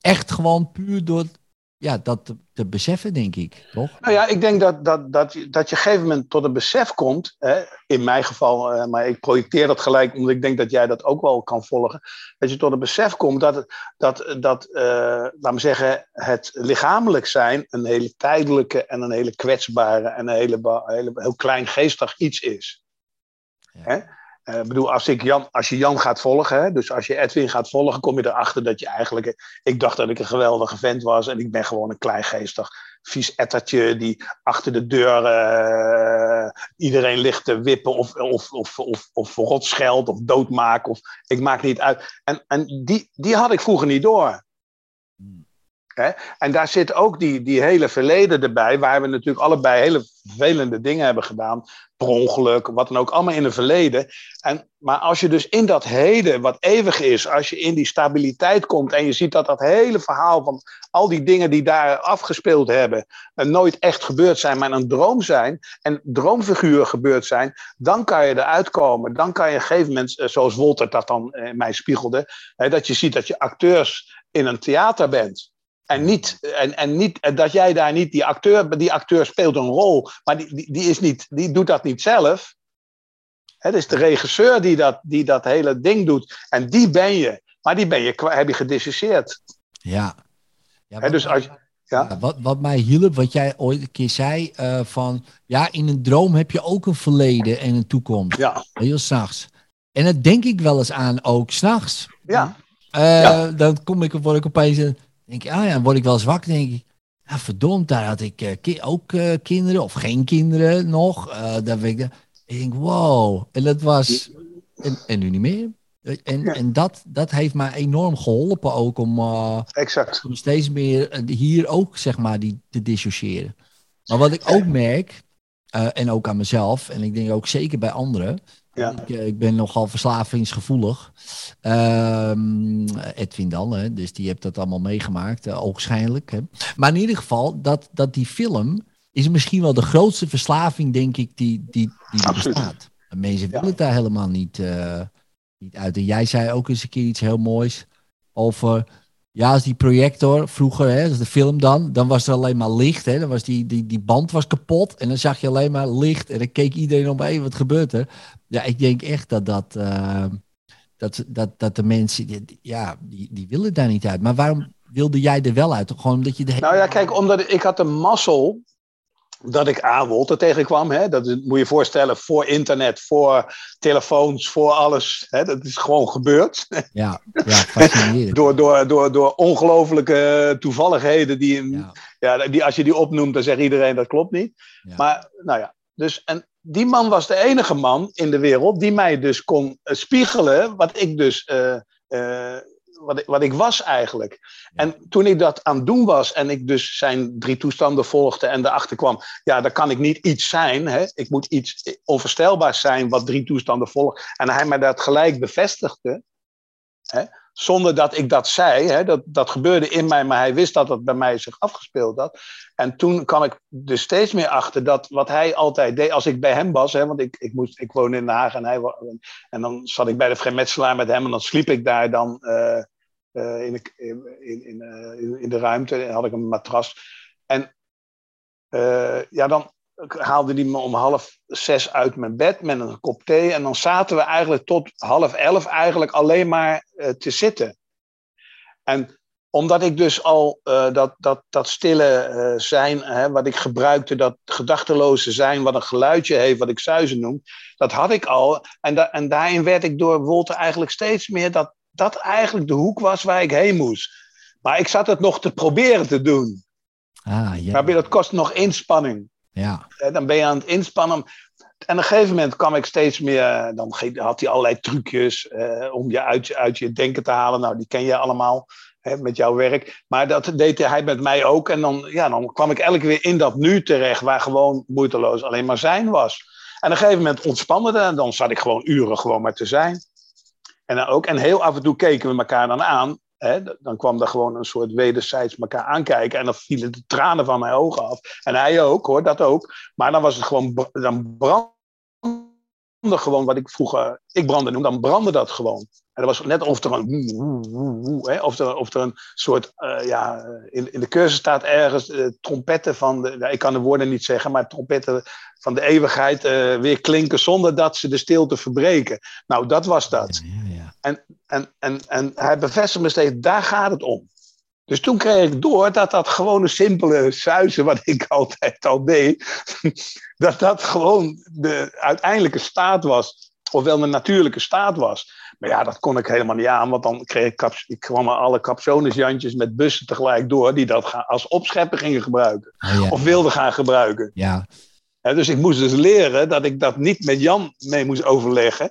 echt 0.00 0.32
gewoon 0.32 0.72
puur 0.72 1.04
door 1.04 1.24
ja, 1.84 1.98
dat 1.98 2.24
te, 2.24 2.36
te 2.52 2.66
beseffen, 2.66 3.12
denk 3.14 3.36
ik. 3.36 3.68
Toch? 3.72 4.00
Nou 4.00 4.12
ja, 4.12 4.26
ik 4.26 4.40
denk 4.40 4.60
dat, 4.60 4.84
dat, 4.84 5.12
dat, 5.12 5.32
je- 5.32 5.50
dat 5.50 5.68
je 5.70 5.76
op 5.76 5.82
een 5.82 5.84
gegeven 5.84 6.02
moment 6.08 6.30
tot 6.30 6.44
een 6.44 6.52
besef 6.52 6.92
komt. 6.94 7.36
Hè, 7.38 7.62
in 7.86 8.04
mijn 8.04 8.24
geval, 8.24 8.72
eh, 8.72 8.86
maar 8.86 9.08
ik 9.08 9.20
projecteer 9.20 9.66
dat 9.66 9.80
gelijk, 9.80 10.14
omdat 10.14 10.30
ik 10.30 10.42
denk 10.42 10.58
dat 10.58 10.70
jij 10.70 10.86
dat 10.86 11.04
ook 11.04 11.20
wel 11.20 11.42
kan 11.42 11.64
volgen. 11.64 12.00
Dat 12.38 12.50
je 12.50 12.56
tot 12.56 12.72
een 12.72 12.78
besef 12.78 13.16
komt 13.16 13.40
dat, 13.40 13.66
dat, 13.96 14.36
dat 14.40 14.64
eh, 14.64 15.26
laat 15.40 15.52
me 15.52 15.60
zeggen, 15.60 16.08
het 16.12 16.50
lichamelijk 16.52 17.26
zijn 17.26 17.66
een 17.68 17.84
hele 17.86 18.14
tijdelijke 18.16 18.84
en 18.86 19.00
een 19.02 19.12
hele 19.12 19.36
kwetsbare 19.36 20.08
en 20.08 20.28
een 20.28 20.34
hele, 20.34 20.82
hele 20.86 21.10
heel 21.14 21.34
kleingeestig 21.34 22.18
iets 22.18 22.40
is. 22.40 22.84
Ja. 23.72 23.80
Hè? 23.82 24.00
Eh, 24.44 24.58
Ik 24.58 24.68
bedoel, 24.68 24.92
als, 24.92 25.08
ik 25.08 25.22
Jan, 25.22 25.48
als 25.50 25.68
je 25.68 25.76
Jan 25.76 26.00
gaat 26.00 26.20
volgen, 26.20 26.62
hè, 26.62 26.72
dus 26.72 26.92
als 26.92 27.06
je 27.06 27.18
Edwin 27.18 27.48
gaat 27.48 27.70
volgen, 27.70 28.00
kom 28.00 28.16
je 28.16 28.26
erachter 28.26 28.64
dat 28.64 28.80
je 28.80 28.86
eigenlijk. 28.86 29.58
Ik 29.62 29.80
dacht 29.80 29.96
dat 29.96 30.08
ik 30.08 30.18
een 30.18 30.26
geweldige 30.26 30.76
vent 30.76 31.02
was 31.02 31.26
en 31.26 31.38
ik 31.38 31.50
ben 31.50 31.64
gewoon 31.64 31.90
een 31.90 31.98
kleingeestig, 31.98 32.70
vies 33.02 33.34
ettertje 33.34 33.96
die 33.96 34.24
achter 34.42 34.72
de 34.72 34.86
deur 34.86 35.24
eh, 35.24 36.50
iedereen 36.76 37.18
ligt 37.18 37.44
te 37.44 37.60
wippen 37.60 37.94
of, 37.96 38.14
of, 38.14 38.52
of, 38.52 38.78
of, 38.78 39.10
of 39.12 39.38
of 39.78 40.20
doodmaakt. 40.22 40.88
Of, 40.88 41.00
ik 41.26 41.40
maak 41.40 41.62
niet 41.62 41.80
uit. 41.80 42.20
En, 42.24 42.44
en 42.46 42.82
die, 42.84 43.10
die 43.12 43.36
had 43.36 43.52
ik 43.52 43.60
vroeger 43.60 43.86
niet 43.86 44.02
door. 44.02 44.44
En 46.38 46.52
daar 46.52 46.68
zit 46.68 46.94
ook 46.94 47.20
die, 47.20 47.42
die 47.42 47.62
hele 47.62 47.88
verleden 47.88 48.42
erbij, 48.42 48.78
waar 48.78 49.02
we 49.02 49.06
natuurlijk 49.06 49.44
allebei 49.44 49.80
hele 49.80 50.04
vervelende 50.22 50.80
dingen 50.80 51.04
hebben 51.04 51.24
gedaan. 51.24 51.64
Per 51.96 52.06
ongeluk, 52.06 52.66
wat 52.66 52.88
dan 52.88 52.96
ook, 52.96 53.10
allemaal 53.10 53.34
in 53.34 53.44
het 53.44 53.54
verleden. 53.54 54.06
En, 54.40 54.68
maar 54.78 54.98
als 54.98 55.20
je 55.20 55.28
dus 55.28 55.48
in 55.48 55.66
dat 55.66 55.84
heden, 55.84 56.40
wat 56.40 56.56
eeuwig 56.60 57.00
is, 57.00 57.28
als 57.28 57.50
je 57.50 57.60
in 57.60 57.74
die 57.74 57.86
stabiliteit 57.86 58.66
komt 58.66 58.92
en 58.92 59.04
je 59.04 59.12
ziet 59.12 59.32
dat 59.32 59.46
dat 59.46 59.60
hele 59.60 60.00
verhaal 60.00 60.44
van 60.44 60.62
al 60.90 61.08
die 61.08 61.22
dingen 61.22 61.50
die 61.50 61.62
daar 61.62 61.98
afgespeeld 61.98 62.68
hebben, 62.68 63.06
nooit 63.34 63.78
echt 63.78 64.04
gebeurd 64.04 64.38
zijn, 64.38 64.58
maar 64.58 64.72
een 64.72 64.88
droom 64.88 65.22
zijn 65.22 65.58
en 65.82 66.00
droomfiguren 66.02 66.86
gebeurd 66.86 67.26
zijn, 67.26 67.52
dan 67.76 68.04
kan 68.04 68.26
je 68.26 68.34
eruit 68.34 68.70
komen. 68.70 69.14
Dan 69.14 69.32
kan 69.32 69.50
je 69.50 69.54
op 69.54 69.60
een 69.60 69.66
gegeven 69.66 69.88
moment, 69.88 70.18
eh, 70.18 70.28
zoals 70.28 70.54
Wolter 70.54 70.90
dat 70.90 71.06
dan 71.06 71.32
eh, 71.32 71.52
mij 71.52 71.72
spiegelde, 71.72 72.26
dat 72.56 72.86
je 72.86 72.94
ziet 72.94 73.12
dat 73.12 73.26
je 73.26 73.38
acteurs 73.38 74.22
in 74.30 74.46
een 74.46 74.58
theater 74.58 75.08
bent. 75.08 75.52
En, 75.86 76.04
niet, 76.04 76.38
en, 76.40 76.76
en 76.76 76.96
niet, 76.96 77.20
en 77.20 77.34
dat 77.34 77.52
jij 77.52 77.72
daar 77.72 77.92
niet, 77.92 78.12
die 78.12 78.24
acteur, 78.24 78.78
die 78.78 78.92
acteur 78.92 79.26
speelt 79.26 79.56
een 79.56 79.66
rol, 79.66 80.08
maar 80.24 80.36
die, 80.36 80.54
die, 80.54 80.72
die, 80.72 80.90
is 80.90 81.00
niet, 81.00 81.26
die 81.28 81.52
doet 81.52 81.66
dat 81.66 81.84
niet 81.84 82.02
zelf. 82.02 82.54
Het 83.58 83.74
is 83.74 83.86
de 83.86 83.96
regisseur 83.96 84.60
die 84.60 84.76
dat, 84.76 85.00
die 85.02 85.24
dat 85.24 85.44
hele 85.44 85.80
ding 85.80 86.06
doet. 86.06 86.46
En 86.48 86.70
die 86.70 86.90
ben 86.90 87.12
je. 87.12 87.42
Maar 87.62 87.76
die 87.76 87.86
ben 87.86 88.00
je, 88.00 88.14
heb 88.16 88.48
je 88.48 88.54
gedissocieerd. 88.54 89.40
Ja. 89.72 90.14
ja 90.86 91.08
dus 91.08 91.26
als, 91.26 91.48
ja? 91.84 92.18
Wat, 92.18 92.36
wat 92.40 92.60
mij 92.60 92.76
hielp, 92.76 93.14
wat 93.14 93.32
jij 93.32 93.54
ooit 93.56 93.80
een 93.80 93.90
keer 93.90 94.10
zei, 94.10 94.50
eh, 94.54 94.84
van 94.84 95.24
ja, 95.46 95.68
in 95.72 95.88
een 95.88 96.02
droom 96.02 96.34
heb 96.34 96.50
je 96.50 96.62
ook 96.62 96.86
een 96.86 96.94
verleden 96.94 97.58
en 97.58 97.74
een 97.74 97.86
toekomst. 97.86 98.38
Ja, 98.38 98.64
Heel 98.72 98.98
s'nachts. 98.98 99.48
En 99.92 100.04
dat 100.04 100.22
denk 100.22 100.44
ik 100.44 100.60
wel 100.60 100.78
eens 100.78 100.92
aan, 100.92 101.24
ook 101.24 101.50
s'nachts. 101.50 102.08
ja, 102.26 102.56
Eh 102.90 103.22
Ja. 103.22 103.50
Dan 103.50 103.82
kom 103.84 104.02
ik, 104.02 104.12
word 104.12 104.36
ik 104.36 104.46
opeens, 104.46 104.78
eh, 104.78 104.90
denk 105.24 105.44
ik, 105.44 105.50
ah 105.50 105.64
ja, 105.64 105.72
dan 105.72 105.82
word 105.82 105.96
ik 105.96 106.04
wel 106.04 106.20
wakker, 106.20 106.52
denk 106.52 106.72
ik, 106.72 106.84
ja, 107.26 107.38
verdomd, 107.38 107.88
daar 107.88 108.04
had 108.06 108.20
ik 108.20 108.40
eh, 108.40 108.56
ki- 108.60 108.82
ook 108.82 109.12
eh, 109.12 109.32
kinderen 109.42 109.82
of 109.82 109.92
geen 109.92 110.24
kinderen 110.24 110.88
nog. 110.88 111.30
Eh 111.30 111.56
daar 111.64 111.78
ben 111.78 111.84
ik, 111.90 112.00
ik 112.46 112.58
denk, 112.58 112.74
wow. 112.74 113.42
En 113.52 113.62
dat 113.62 113.82
was, 113.82 114.30
en, 114.76 114.98
en 115.06 115.18
nu 115.18 115.30
niet 115.30 115.40
meer. 115.40 115.68
En, 116.22 116.40
Ja. 116.42 116.52
en 116.54 116.72
dat, 116.72 117.02
dat 117.06 117.30
heeft 117.30 117.54
mij 117.54 117.72
enorm 117.72 118.16
geholpen 118.16 118.74
ook 118.74 118.98
om, 118.98 119.18
exact. 119.70 120.24
om 120.24 120.34
steeds 120.34 120.70
meer 120.70 121.22
hier 121.26 121.66
ook, 121.66 121.96
zeg 121.96 122.18
maar, 122.18 122.38
die 122.38 122.60
te 122.70 122.82
dissociëren. 122.82 123.56
Maar 124.06 124.18
wat 124.18 124.32
ik 124.32 124.42
ook 124.50 124.64
merk, 124.66 125.22
en 125.92 126.10
ook 126.10 126.28
aan 126.28 126.36
mezelf, 126.36 126.88
en 126.88 127.02
ik 127.02 127.14
denk 127.14 127.30
ook 127.30 127.46
zeker 127.46 127.78
bij 127.78 127.90
anderen, 127.90 128.38
Ja. 128.74 128.90
ik, 128.90 129.10
eh, 129.10 129.26
ik 129.26 129.38
ben 129.38 129.54
nogal 129.54 129.86
verslavingsgevoelig. 129.86 131.12
Ehm, 131.60 132.86
Edwin 133.14 133.48
dan, 133.48 133.72
hè, 133.72 133.92
dus 133.92 134.12
die 134.12 134.26
heeft 134.26 134.42
dat 134.42 134.58
allemaal 134.58 134.80
meegemaakt, 134.80 135.46
uh, 135.46 135.64
oogschijnlijk. 135.64 136.30
Hè. 136.30 136.38
Maar 136.76 136.88
in 136.88 137.00
ieder 137.00 137.16
geval, 137.16 137.60
dat, 137.62 137.88
dat 137.92 138.14
die 138.14 138.26
film 138.26 138.82
is 139.14 139.28
misschien 139.28 139.62
wel 139.62 139.74
de 139.74 139.82
grootste 139.82 140.28
verslaving, 140.28 140.92
denk 140.92 141.16
ik, 141.16 141.36
die, 141.36 141.64
die, 141.70 141.90
die 142.10 142.26
er 142.26 142.34
bestaat. 142.34 142.90
En 143.08 143.20
mensen 143.20 143.50
willen 143.50 143.66
het 143.66 143.78
daar 143.78 143.92
helemaal 143.92 144.28
niet, 144.28 144.58
eh, 144.58 145.00
niet 145.58 145.76
uit. 145.76 145.96
En 145.96 146.04
jij 146.04 146.24
zei 146.24 146.50
ook 146.50 146.68
eens 146.68 146.82
een 146.82 146.88
keer 146.88 147.04
iets 147.04 147.20
heel 147.20 147.36
moois 147.36 147.86
over... 148.32 148.84
Ja, 149.36 149.52
als 149.52 149.62
die 149.62 149.74
projector 149.74 150.48
vroeger, 150.48 150.88
hè, 150.88 151.08
als 151.08 151.18
de 151.18 151.26
film 151.26 151.60
dan, 151.60 151.92
dan 151.92 152.08
was 152.08 152.26
er 152.26 152.34
alleen 152.34 152.56
maar 152.56 152.70
licht. 152.70 153.04
Hè, 153.04 153.18
dan 153.18 153.28
was 153.28 153.42
die, 153.42 153.66
die, 153.66 153.86
die 153.86 154.00
band 154.00 154.30
was 154.30 154.46
kapot 154.46 154.94
en 154.94 155.08
dan 155.08 155.18
zag 155.18 155.40
je 155.40 155.48
alleen 155.48 155.70
maar 155.70 155.88
licht. 155.88 156.30
En 156.30 156.38
dan 156.38 156.52
keek 156.52 156.74
iedereen 156.74 157.08
om, 157.08 157.20
hé, 157.20 157.40
wat 157.40 157.54
gebeurt 157.54 157.92
er? 157.92 158.08
Ja, 158.46 158.62
ik 158.62 158.78
denk 158.78 159.02
echt 159.02 159.28
dat 159.28 159.46
dat, 159.46 159.76
eh, 159.76 160.24
dat, 160.96 161.24
dat, 161.26 161.58
dat 161.58 161.76
de 161.76 161.82
mensen, 161.82 162.26
die, 162.26 162.58
ja, 162.62 162.96
die, 163.00 163.28
die 163.32 163.48
willen 163.48 163.74
daar 163.74 163.88
niet 163.88 164.06
uit. 164.06 164.22
Maar 164.22 164.34
waarom 164.34 164.72
wilde 164.92 165.20
jij 165.20 165.42
er 165.42 165.54
wel 165.54 165.74
uit? 165.74 165.92
Gewoon 165.96 166.16
omdat 166.16 166.36
je 166.36 166.44
de 166.44 166.52
Nou 166.60 166.76
ja, 166.76 166.86
kijk, 166.86 167.16
omdat 167.16 167.52
ik, 167.52 167.62
had 167.62 167.78
een 167.78 167.94
mazzel 167.94 168.60
dat 169.46 169.68
ik 169.68 169.84
A. 169.84 170.06
Wolter 170.06 170.38
tegenkwam. 170.38 170.90
Hè? 170.90 171.08
Dat 171.08 171.26
is- 171.26 171.34
moet 171.34 171.52
je 171.52 171.58
je 171.58 171.66
voorstellen, 171.66 172.16
voor 172.16 172.46
internet, 172.46 173.00
voor 173.00 173.54
telefoons, 173.78 174.48
voor 174.48 174.70
alles. 174.72 175.26
Hè? 175.30 175.44
Dat 175.44 175.64
is 175.64 175.76
gewoon 175.76 176.08
gebeurd. 176.08 176.66
Ja, 176.92 177.20
ja 177.44 177.54
fascinerend. 177.76 178.36
Door, 178.36 178.56
door, 178.56 178.88
door, 178.88 179.12
door 179.12 179.34
ongelofelijke 179.34 180.56
toevalligheden 180.60 181.38
die, 181.38 181.70
Ja, 181.70 181.92
ja, 182.18 182.48
die, 182.48 182.64
als 182.64 182.76
je 182.76 182.84
die 182.84 182.94
opnoemt, 182.96 183.34
dan 183.34 183.42
zegt 183.42 183.60
iedereen 183.60 183.96
dat 183.96 184.06
klopt 184.06 184.32
niet. 184.32 184.52
Ja. 184.82 184.96
Maar, 184.96 185.30
nou 185.44 185.58
ja, 185.60 185.74
dus, 185.94 186.24
en 186.24 186.46
die 186.66 186.86
man 186.86 187.08
was 187.08 187.26
de 187.26 187.36
enige 187.36 187.74
man 187.74 188.10
in 188.12 188.30
de 188.30 188.38
wereld 188.38 188.80
die 188.80 188.92
mij 188.92 189.18
dus 189.18 189.44
kon 189.44 189.78
eh, 189.82 189.94
spiegelen 189.94 190.76
wat 190.76 191.00
ik 191.00 191.16
dus, 191.16 191.44
eh, 191.44 191.74
eh, 192.06 192.60
wat, 193.00 193.18
ik, 193.18 193.26
wat 193.26 193.42
ik 193.42 193.52
was 193.52 193.82
eigenlijk. 193.82 194.38
En 194.74 195.08
toen 195.08 195.26
ik 195.26 195.38
dat 195.38 195.64
aan 195.64 195.76
het 195.76 195.86
doen 195.86 196.04
was 196.04 196.32
en 196.32 196.50
ik 196.50 196.68
dus 196.68 196.96
zijn 196.96 197.38
drie 197.38 197.56
toestanden 197.56 198.04
volgde 198.04 198.46
en 198.46 198.66
erachter 198.66 198.96
kwam, 198.96 199.18
ja, 199.44 199.60
dan 199.60 199.72
kan 199.72 199.90
ik 199.90 199.98
niet 199.98 200.16
iets 200.16 200.48
zijn, 200.48 200.86
hè? 200.86 201.04
ik 201.14 201.30
moet 201.30 201.46
iets 201.46 201.98
onvoorstelbaars 202.04 202.80
zijn 202.80 203.08
wat 203.08 203.26
drie 203.26 203.44
toestanden 203.44 203.88
volgt. 203.88 204.34
En 204.36 204.50
hij 204.50 204.64
mij 204.64 204.78
dat 204.78 205.00
gelijk 205.00 205.40
bevestigde, 205.40 206.22
hè? 207.02 207.24
Zonder 207.54 207.94
dat 207.94 208.16
ik 208.16 208.28
dat 208.28 208.48
zei. 208.48 208.88
Hè? 208.88 209.04
Dat, 209.04 209.22
dat 209.24 209.50
gebeurde 209.50 209.88
in 209.88 210.06
mij, 210.06 210.24
maar 210.24 210.38
hij 210.38 210.54
wist 210.54 210.74
dat 210.74 210.88
het 210.88 211.04
bij 211.04 211.14
mij 211.14 211.38
zich 211.38 211.58
afgespeeld 211.58 212.18
had. 212.18 212.38
En 212.74 212.96
toen 212.96 213.24
kwam 213.24 213.42
ik 213.42 213.60
dus 213.68 214.02
steeds 214.02 214.32
meer 214.32 214.48
achter 214.48 214.84
dat 214.84 215.08
wat 215.08 215.28
hij 215.28 215.54
altijd 215.54 215.96
deed, 215.96 216.10
als 216.10 216.26
ik 216.26 216.40
bij 216.40 216.52
hem 216.52 216.72
was, 216.72 216.92
hè, 216.92 217.06
want 217.06 217.20
ik, 217.20 217.36
ik, 217.38 217.52
moest, 217.52 217.80
ik 217.80 217.92
woonde 217.92 218.16
in 218.16 218.26
Den 218.26 218.34
Haag 218.34 218.54
en, 218.54 218.64
hij, 218.64 218.80
en 219.50 219.60
dan 219.60 219.86
zat 219.86 220.08
ik 220.08 220.16
bij 220.16 220.28
de 220.28 220.36
vrijmetselaar 220.36 220.96
met 220.96 221.08
hem 221.08 221.24
en 221.24 221.30
dan 221.30 221.40
sliep 221.40 221.68
ik 221.68 221.84
daar 221.84 222.10
dan 222.10 222.38
eh, 222.40 222.82
eh, 223.34 223.66
in, 223.66 223.72
de, 223.72 223.92
in, 223.96 224.64
in, 224.64 224.80
eh, 224.80 225.20
in, 225.22 225.40
in 225.40 225.48
de 225.48 225.58
ruimte, 225.58 226.04
en 226.04 226.12
had 226.12 226.24
ik 226.24 226.32
een 226.32 226.48
matras. 226.48 226.96
En 227.46 227.74
eh, 228.68 229.22
ja, 229.30 229.46
dan 229.46 229.72
haalde 230.06 230.54
hij 230.54 230.64
me 230.64 230.78
om 230.78 230.94
half 230.94 231.38
zes 231.46 231.92
uit 231.92 232.16
mijn 232.16 232.36
bed 232.36 232.60
met 232.60 232.80
een 232.80 233.00
kop 233.00 233.24
thee 233.24 233.52
en 233.52 233.62
dan 233.62 233.74
zaten 233.74 234.16
we 234.16 234.22
eigenlijk 234.22 234.66
tot 234.66 234.90
half 234.96 235.32
elf 235.32 235.66
eigenlijk 235.66 236.10
alleen 236.10 236.48
maar 236.48 236.86
eh, 236.96 237.08
te 237.08 237.30
zitten. 237.30 237.76
En 238.82 239.18
omdat 239.50 239.82
ik 239.82 239.96
dus 239.96 240.22
al 240.22 240.60
eh, 240.62 240.92
dat, 240.92 241.14
dat, 241.18 241.42
dat 241.50 241.68
stille 241.68 242.16
eh, 242.16 242.58
zijn, 242.58 243.02
hè, 243.02 243.30
wat 243.30 243.46
ik 243.46 243.56
gebruikte, 243.56 244.16
dat 244.16 244.36
gedachteloze 244.44 245.32
zijn, 245.32 245.62
wat 245.62 245.74
een 245.74 245.82
geluidje 245.82 246.36
heeft, 246.36 246.58
wat 246.58 246.68
ik 246.68 246.78
zuizen 246.78 247.20
noem, 247.20 247.42
dat 247.76 247.92
had 247.92 248.10
ik 248.10 248.24
al. 248.24 248.64
En, 248.80 248.94
da 248.94 249.10
en 249.10 249.28
daarin 249.28 249.64
werd 249.64 249.84
ik 249.84 249.98
door 249.98 250.20
Wolter 250.20 250.54
eigenlijk 250.54 250.90
steeds 250.90 251.28
meer 251.28 251.50
dat 251.50 251.74
dat 251.90 252.16
eigenlijk 252.16 252.66
de 252.66 252.74
hoek 252.74 253.00
was 253.00 253.22
waar 253.22 253.42
ik 253.42 253.50
heen 253.50 253.76
moest. 253.76 254.10
Maar 254.60 254.78
ik 254.78 254.88
zat 254.88 255.06
het 255.06 255.20
nog 255.20 255.40
te 255.40 255.52
proberen 255.52 256.08
te 256.08 256.22
doen. 256.22 256.64
ah, 257.22 257.64
ja. 257.64 257.72
Maar 257.72 257.86
dat 257.86 258.08
kost 258.08 258.32
nog 258.32 258.52
inspanning. 258.52 259.28
Ja. 259.54 259.86
Hè, 259.96 260.10
Dan 260.10 260.26
ben 260.26 260.36
je 260.36 260.44
aan 260.44 260.58
het 260.58 260.66
inspannen. 260.66 261.16
En 261.86 261.96
op 261.98 262.02
een 262.02 262.08
gegeven 262.08 262.34
moment 262.34 262.56
kwam 262.56 262.74
ik 262.74 262.84
steeds 262.84 263.20
meer. 263.20 263.72
Dan 263.74 263.94
ge- 263.94 264.20
had 264.20 264.40
hij 264.40 264.48
allerlei 264.48 264.80
trucjes 264.80 265.48
eh, 265.48 265.94
om 265.94 266.10
je 266.10 266.22
uit, 266.22 266.54
uit 266.54 266.78
je 266.78 266.92
denken 266.92 267.22
te 267.22 267.30
halen. 267.30 267.60
Nou, 267.60 267.76
die 267.76 267.86
ken 267.86 268.02
je 268.02 268.16
allemaal 268.16 268.66
hè, 269.00 269.16
met 269.16 269.36
jouw 269.36 269.54
werk. 269.54 270.04
Maar 270.08 270.28
dat 270.28 270.52
deed 270.54 270.78
hij 270.78 271.02
met 271.02 271.20
mij 271.20 271.44
ook. 271.44 271.68
En 271.68 271.80
dan, 271.80 272.06
ja, 272.10 272.28
dan 272.28 272.52
kwam 272.52 272.70
ik 272.70 272.78
elke 272.78 273.06
weer 273.06 273.24
in 273.24 273.38
dat 273.38 273.54
nu 273.56 273.82
terecht, 273.82 274.20
waar 274.20 274.40
gewoon 274.40 274.84
moeiteloos 274.86 275.42
alleen 275.42 275.64
maar 275.64 275.78
zijn 275.78 276.10
was. 276.10 276.44
En 276.80 276.90
op 276.90 276.96
een 276.96 277.00
gegeven 277.02 277.22
moment 277.22 277.46
ontspande 277.46 277.92
het. 277.92 278.02
En 278.02 278.16
dan 278.16 278.32
zat 278.32 278.50
ik 278.50 278.58
gewoon 278.58 278.82
uren 278.84 279.18
gewoon 279.18 279.42
maar 279.42 279.54
te 279.54 279.66
zijn. 279.66 280.04
En, 280.86 280.96
dan 280.96 281.06
ook, 281.06 281.26
en 281.26 281.36
heel 281.36 281.62
af 281.64 281.76
en 281.76 281.82
toe 281.82 281.96
keken 281.96 282.30
we 282.30 282.38
elkaar 282.38 282.68
dan 282.68 282.82
aan. 282.82 283.18
Hè, 283.44 283.60
dan 283.78 283.96
kwam 283.96 284.20
er 284.20 284.28
gewoon 284.28 284.56
een 284.56 284.64
soort 284.64 284.92
wederzijds 284.92 285.56
elkaar 285.56 285.84
aankijken. 285.84 286.38
En 286.38 286.44
dan 286.44 286.54
vielen 286.54 286.92
de 286.92 287.02
tranen 287.06 287.44
van 287.44 287.60
mijn 287.60 287.74
ogen 287.74 288.08
af. 288.08 288.20
En 288.42 288.54
hij 288.54 288.82
ook, 288.82 289.06
hoor, 289.06 289.22
dat 289.22 289.40
ook. 289.40 289.74
Maar 289.94 290.12
dan 290.12 290.22
was 290.22 290.34
het 290.34 290.44
gewoon, 290.44 290.88
dan 290.92 291.36
brandde 291.38 291.72
gewoon 293.00 293.44
wat 293.44 293.56
ik 293.56 293.70
vroeger, 293.70 294.20
ik 294.32 294.46
brandde 294.46 294.70
noem, 294.70 294.82
dan 294.82 295.00
brandde 295.00 295.32
dat 295.32 295.50
gewoon. 295.50 295.86
En 296.12 296.24
dat 296.24 296.36
was 296.36 296.46
net 296.46 296.62
of 296.62 296.84
er 296.84 296.92
een, 296.92 298.20
hè, 298.22 298.40
of 298.40 298.58
er, 298.94 299.00
een 299.00 299.14
soort, 299.34 299.72
eh, 299.76 300.06
ja, 300.06 300.44
in, 300.70 300.92
in 300.92 301.00
de 301.00 301.08
cursus 301.08 301.38
staat 301.38 301.62
ergens 301.62 302.08
uh, 302.08 302.26
trompetten 302.40 302.94
van, 302.94 303.22
de, 303.22 303.36
ja, 303.38 303.48
ik 303.48 303.58
kan 303.58 303.72
de 303.72 303.78
woorden 303.78 304.08
niet 304.08 304.24
zeggen, 304.24 304.50
maar 304.50 304.68
trompetten 304.68 305.22
van 305.60 305.74
de 305.74 305.80
eeuwigheid 305.80 306.44
uh, 306.44 306.76
weer 306.76 307.00
klinken 307.00 307.38
zonder 307.38 307.74
dat 307.74 307.96
ze 307.96 308.08
de 308.08 308.16
stilte 308.16 308.56
verbreken. 308.56 309.18
Nou, 309.46 309.66
dat 309.66 309.86
was 309.86 310.08
dat. 310.08 310.42
Ja. 310.44 310.73
En, 311.04 311.24
en, 311.46 311.72
en, 311.78 312.00
en 312.08 312.32
hij 312.34 312.58
bevestigt 312.58 313.02
me 313.02 313.08
steeds, 313.08 313.34
daar 313.36 313.62
gaat 313.62 313.90
het 313.90 314.02
om. 314.02 314.28
Dus 314.84 315.00
toen 315.00 315.18
kreeg 315.18 315.52
ik 315.52 315.62
door 315.62 315.92
dat 315.92 316.10
dat 316.10 316.28
gewoon 316.28 316.62
een 316.62 316.68
simpele 316.68 317.30
suizen, 317.30 317.84
wat 317.84 318.00
ik 318.02 318.24
altijd 318.38 318.86
al 318.86 319.04
deed, 319.04 319.44
dat 320.36 320.58
dat 320.58 320.82
gewoon 320.82 321.38
de 321.52 321.96
uiteindelijke 322.00 322.58
staat 322.58 323.04
was, 323.04 323.52
ofwel 323.70 323.98
de 323.98 324.06
natuurlijke 324.06 324.60
staat 324.60 324.96
was. 324.96 325.32
Maar 325.58 325.70
ja, 325.70 325.84
dat 325.84 325.98
kon 325.98 326.18
ik 326.18 326.26
helemaal 326.26 326.56
niet 326.56 326.66
aan, 326.66 326.90
want 326.90 327.02
dan 327.02 327.24
kreeg 327.24 327.52
ik, 327.52 327.84
ik 327.86 328.00
kwam 328.00 328.28
alle 328.28 328.60
capsonesjantjes 328.60 329.54
met 329.54 329.76
bussen 329.76 330.06
tegelijk 330.06 330.48
door, 330.48 330.74
die 330.74 330.86
dat 330.86 331.26
als 331.26 331.48
opschepper 331.48 331.98
gingen 331.98 332.22
gebruiken. 332.22 332.74
Ja. 332.78 333.08
Of 333.08 333.22
wilden 333.22 333.52
gaan 333.52 333.72
gebruiken. 333.72 334.30
ja. 334.34 334.66
Dus 335.20 335.48
ik 335.48 335.56
moest 335.56 335.78
dus 335.78 335.92
leren 335.92 336.48
dat 336.48 336.64
ik 336.64 336.80
dat 336.80 336.96
niet 336.96 337.24
met 337.24 337.40
Jan 337.40 337.74
mee 337.78 338.04
moest 338.04 338.24
overleggen. 338.24 338.90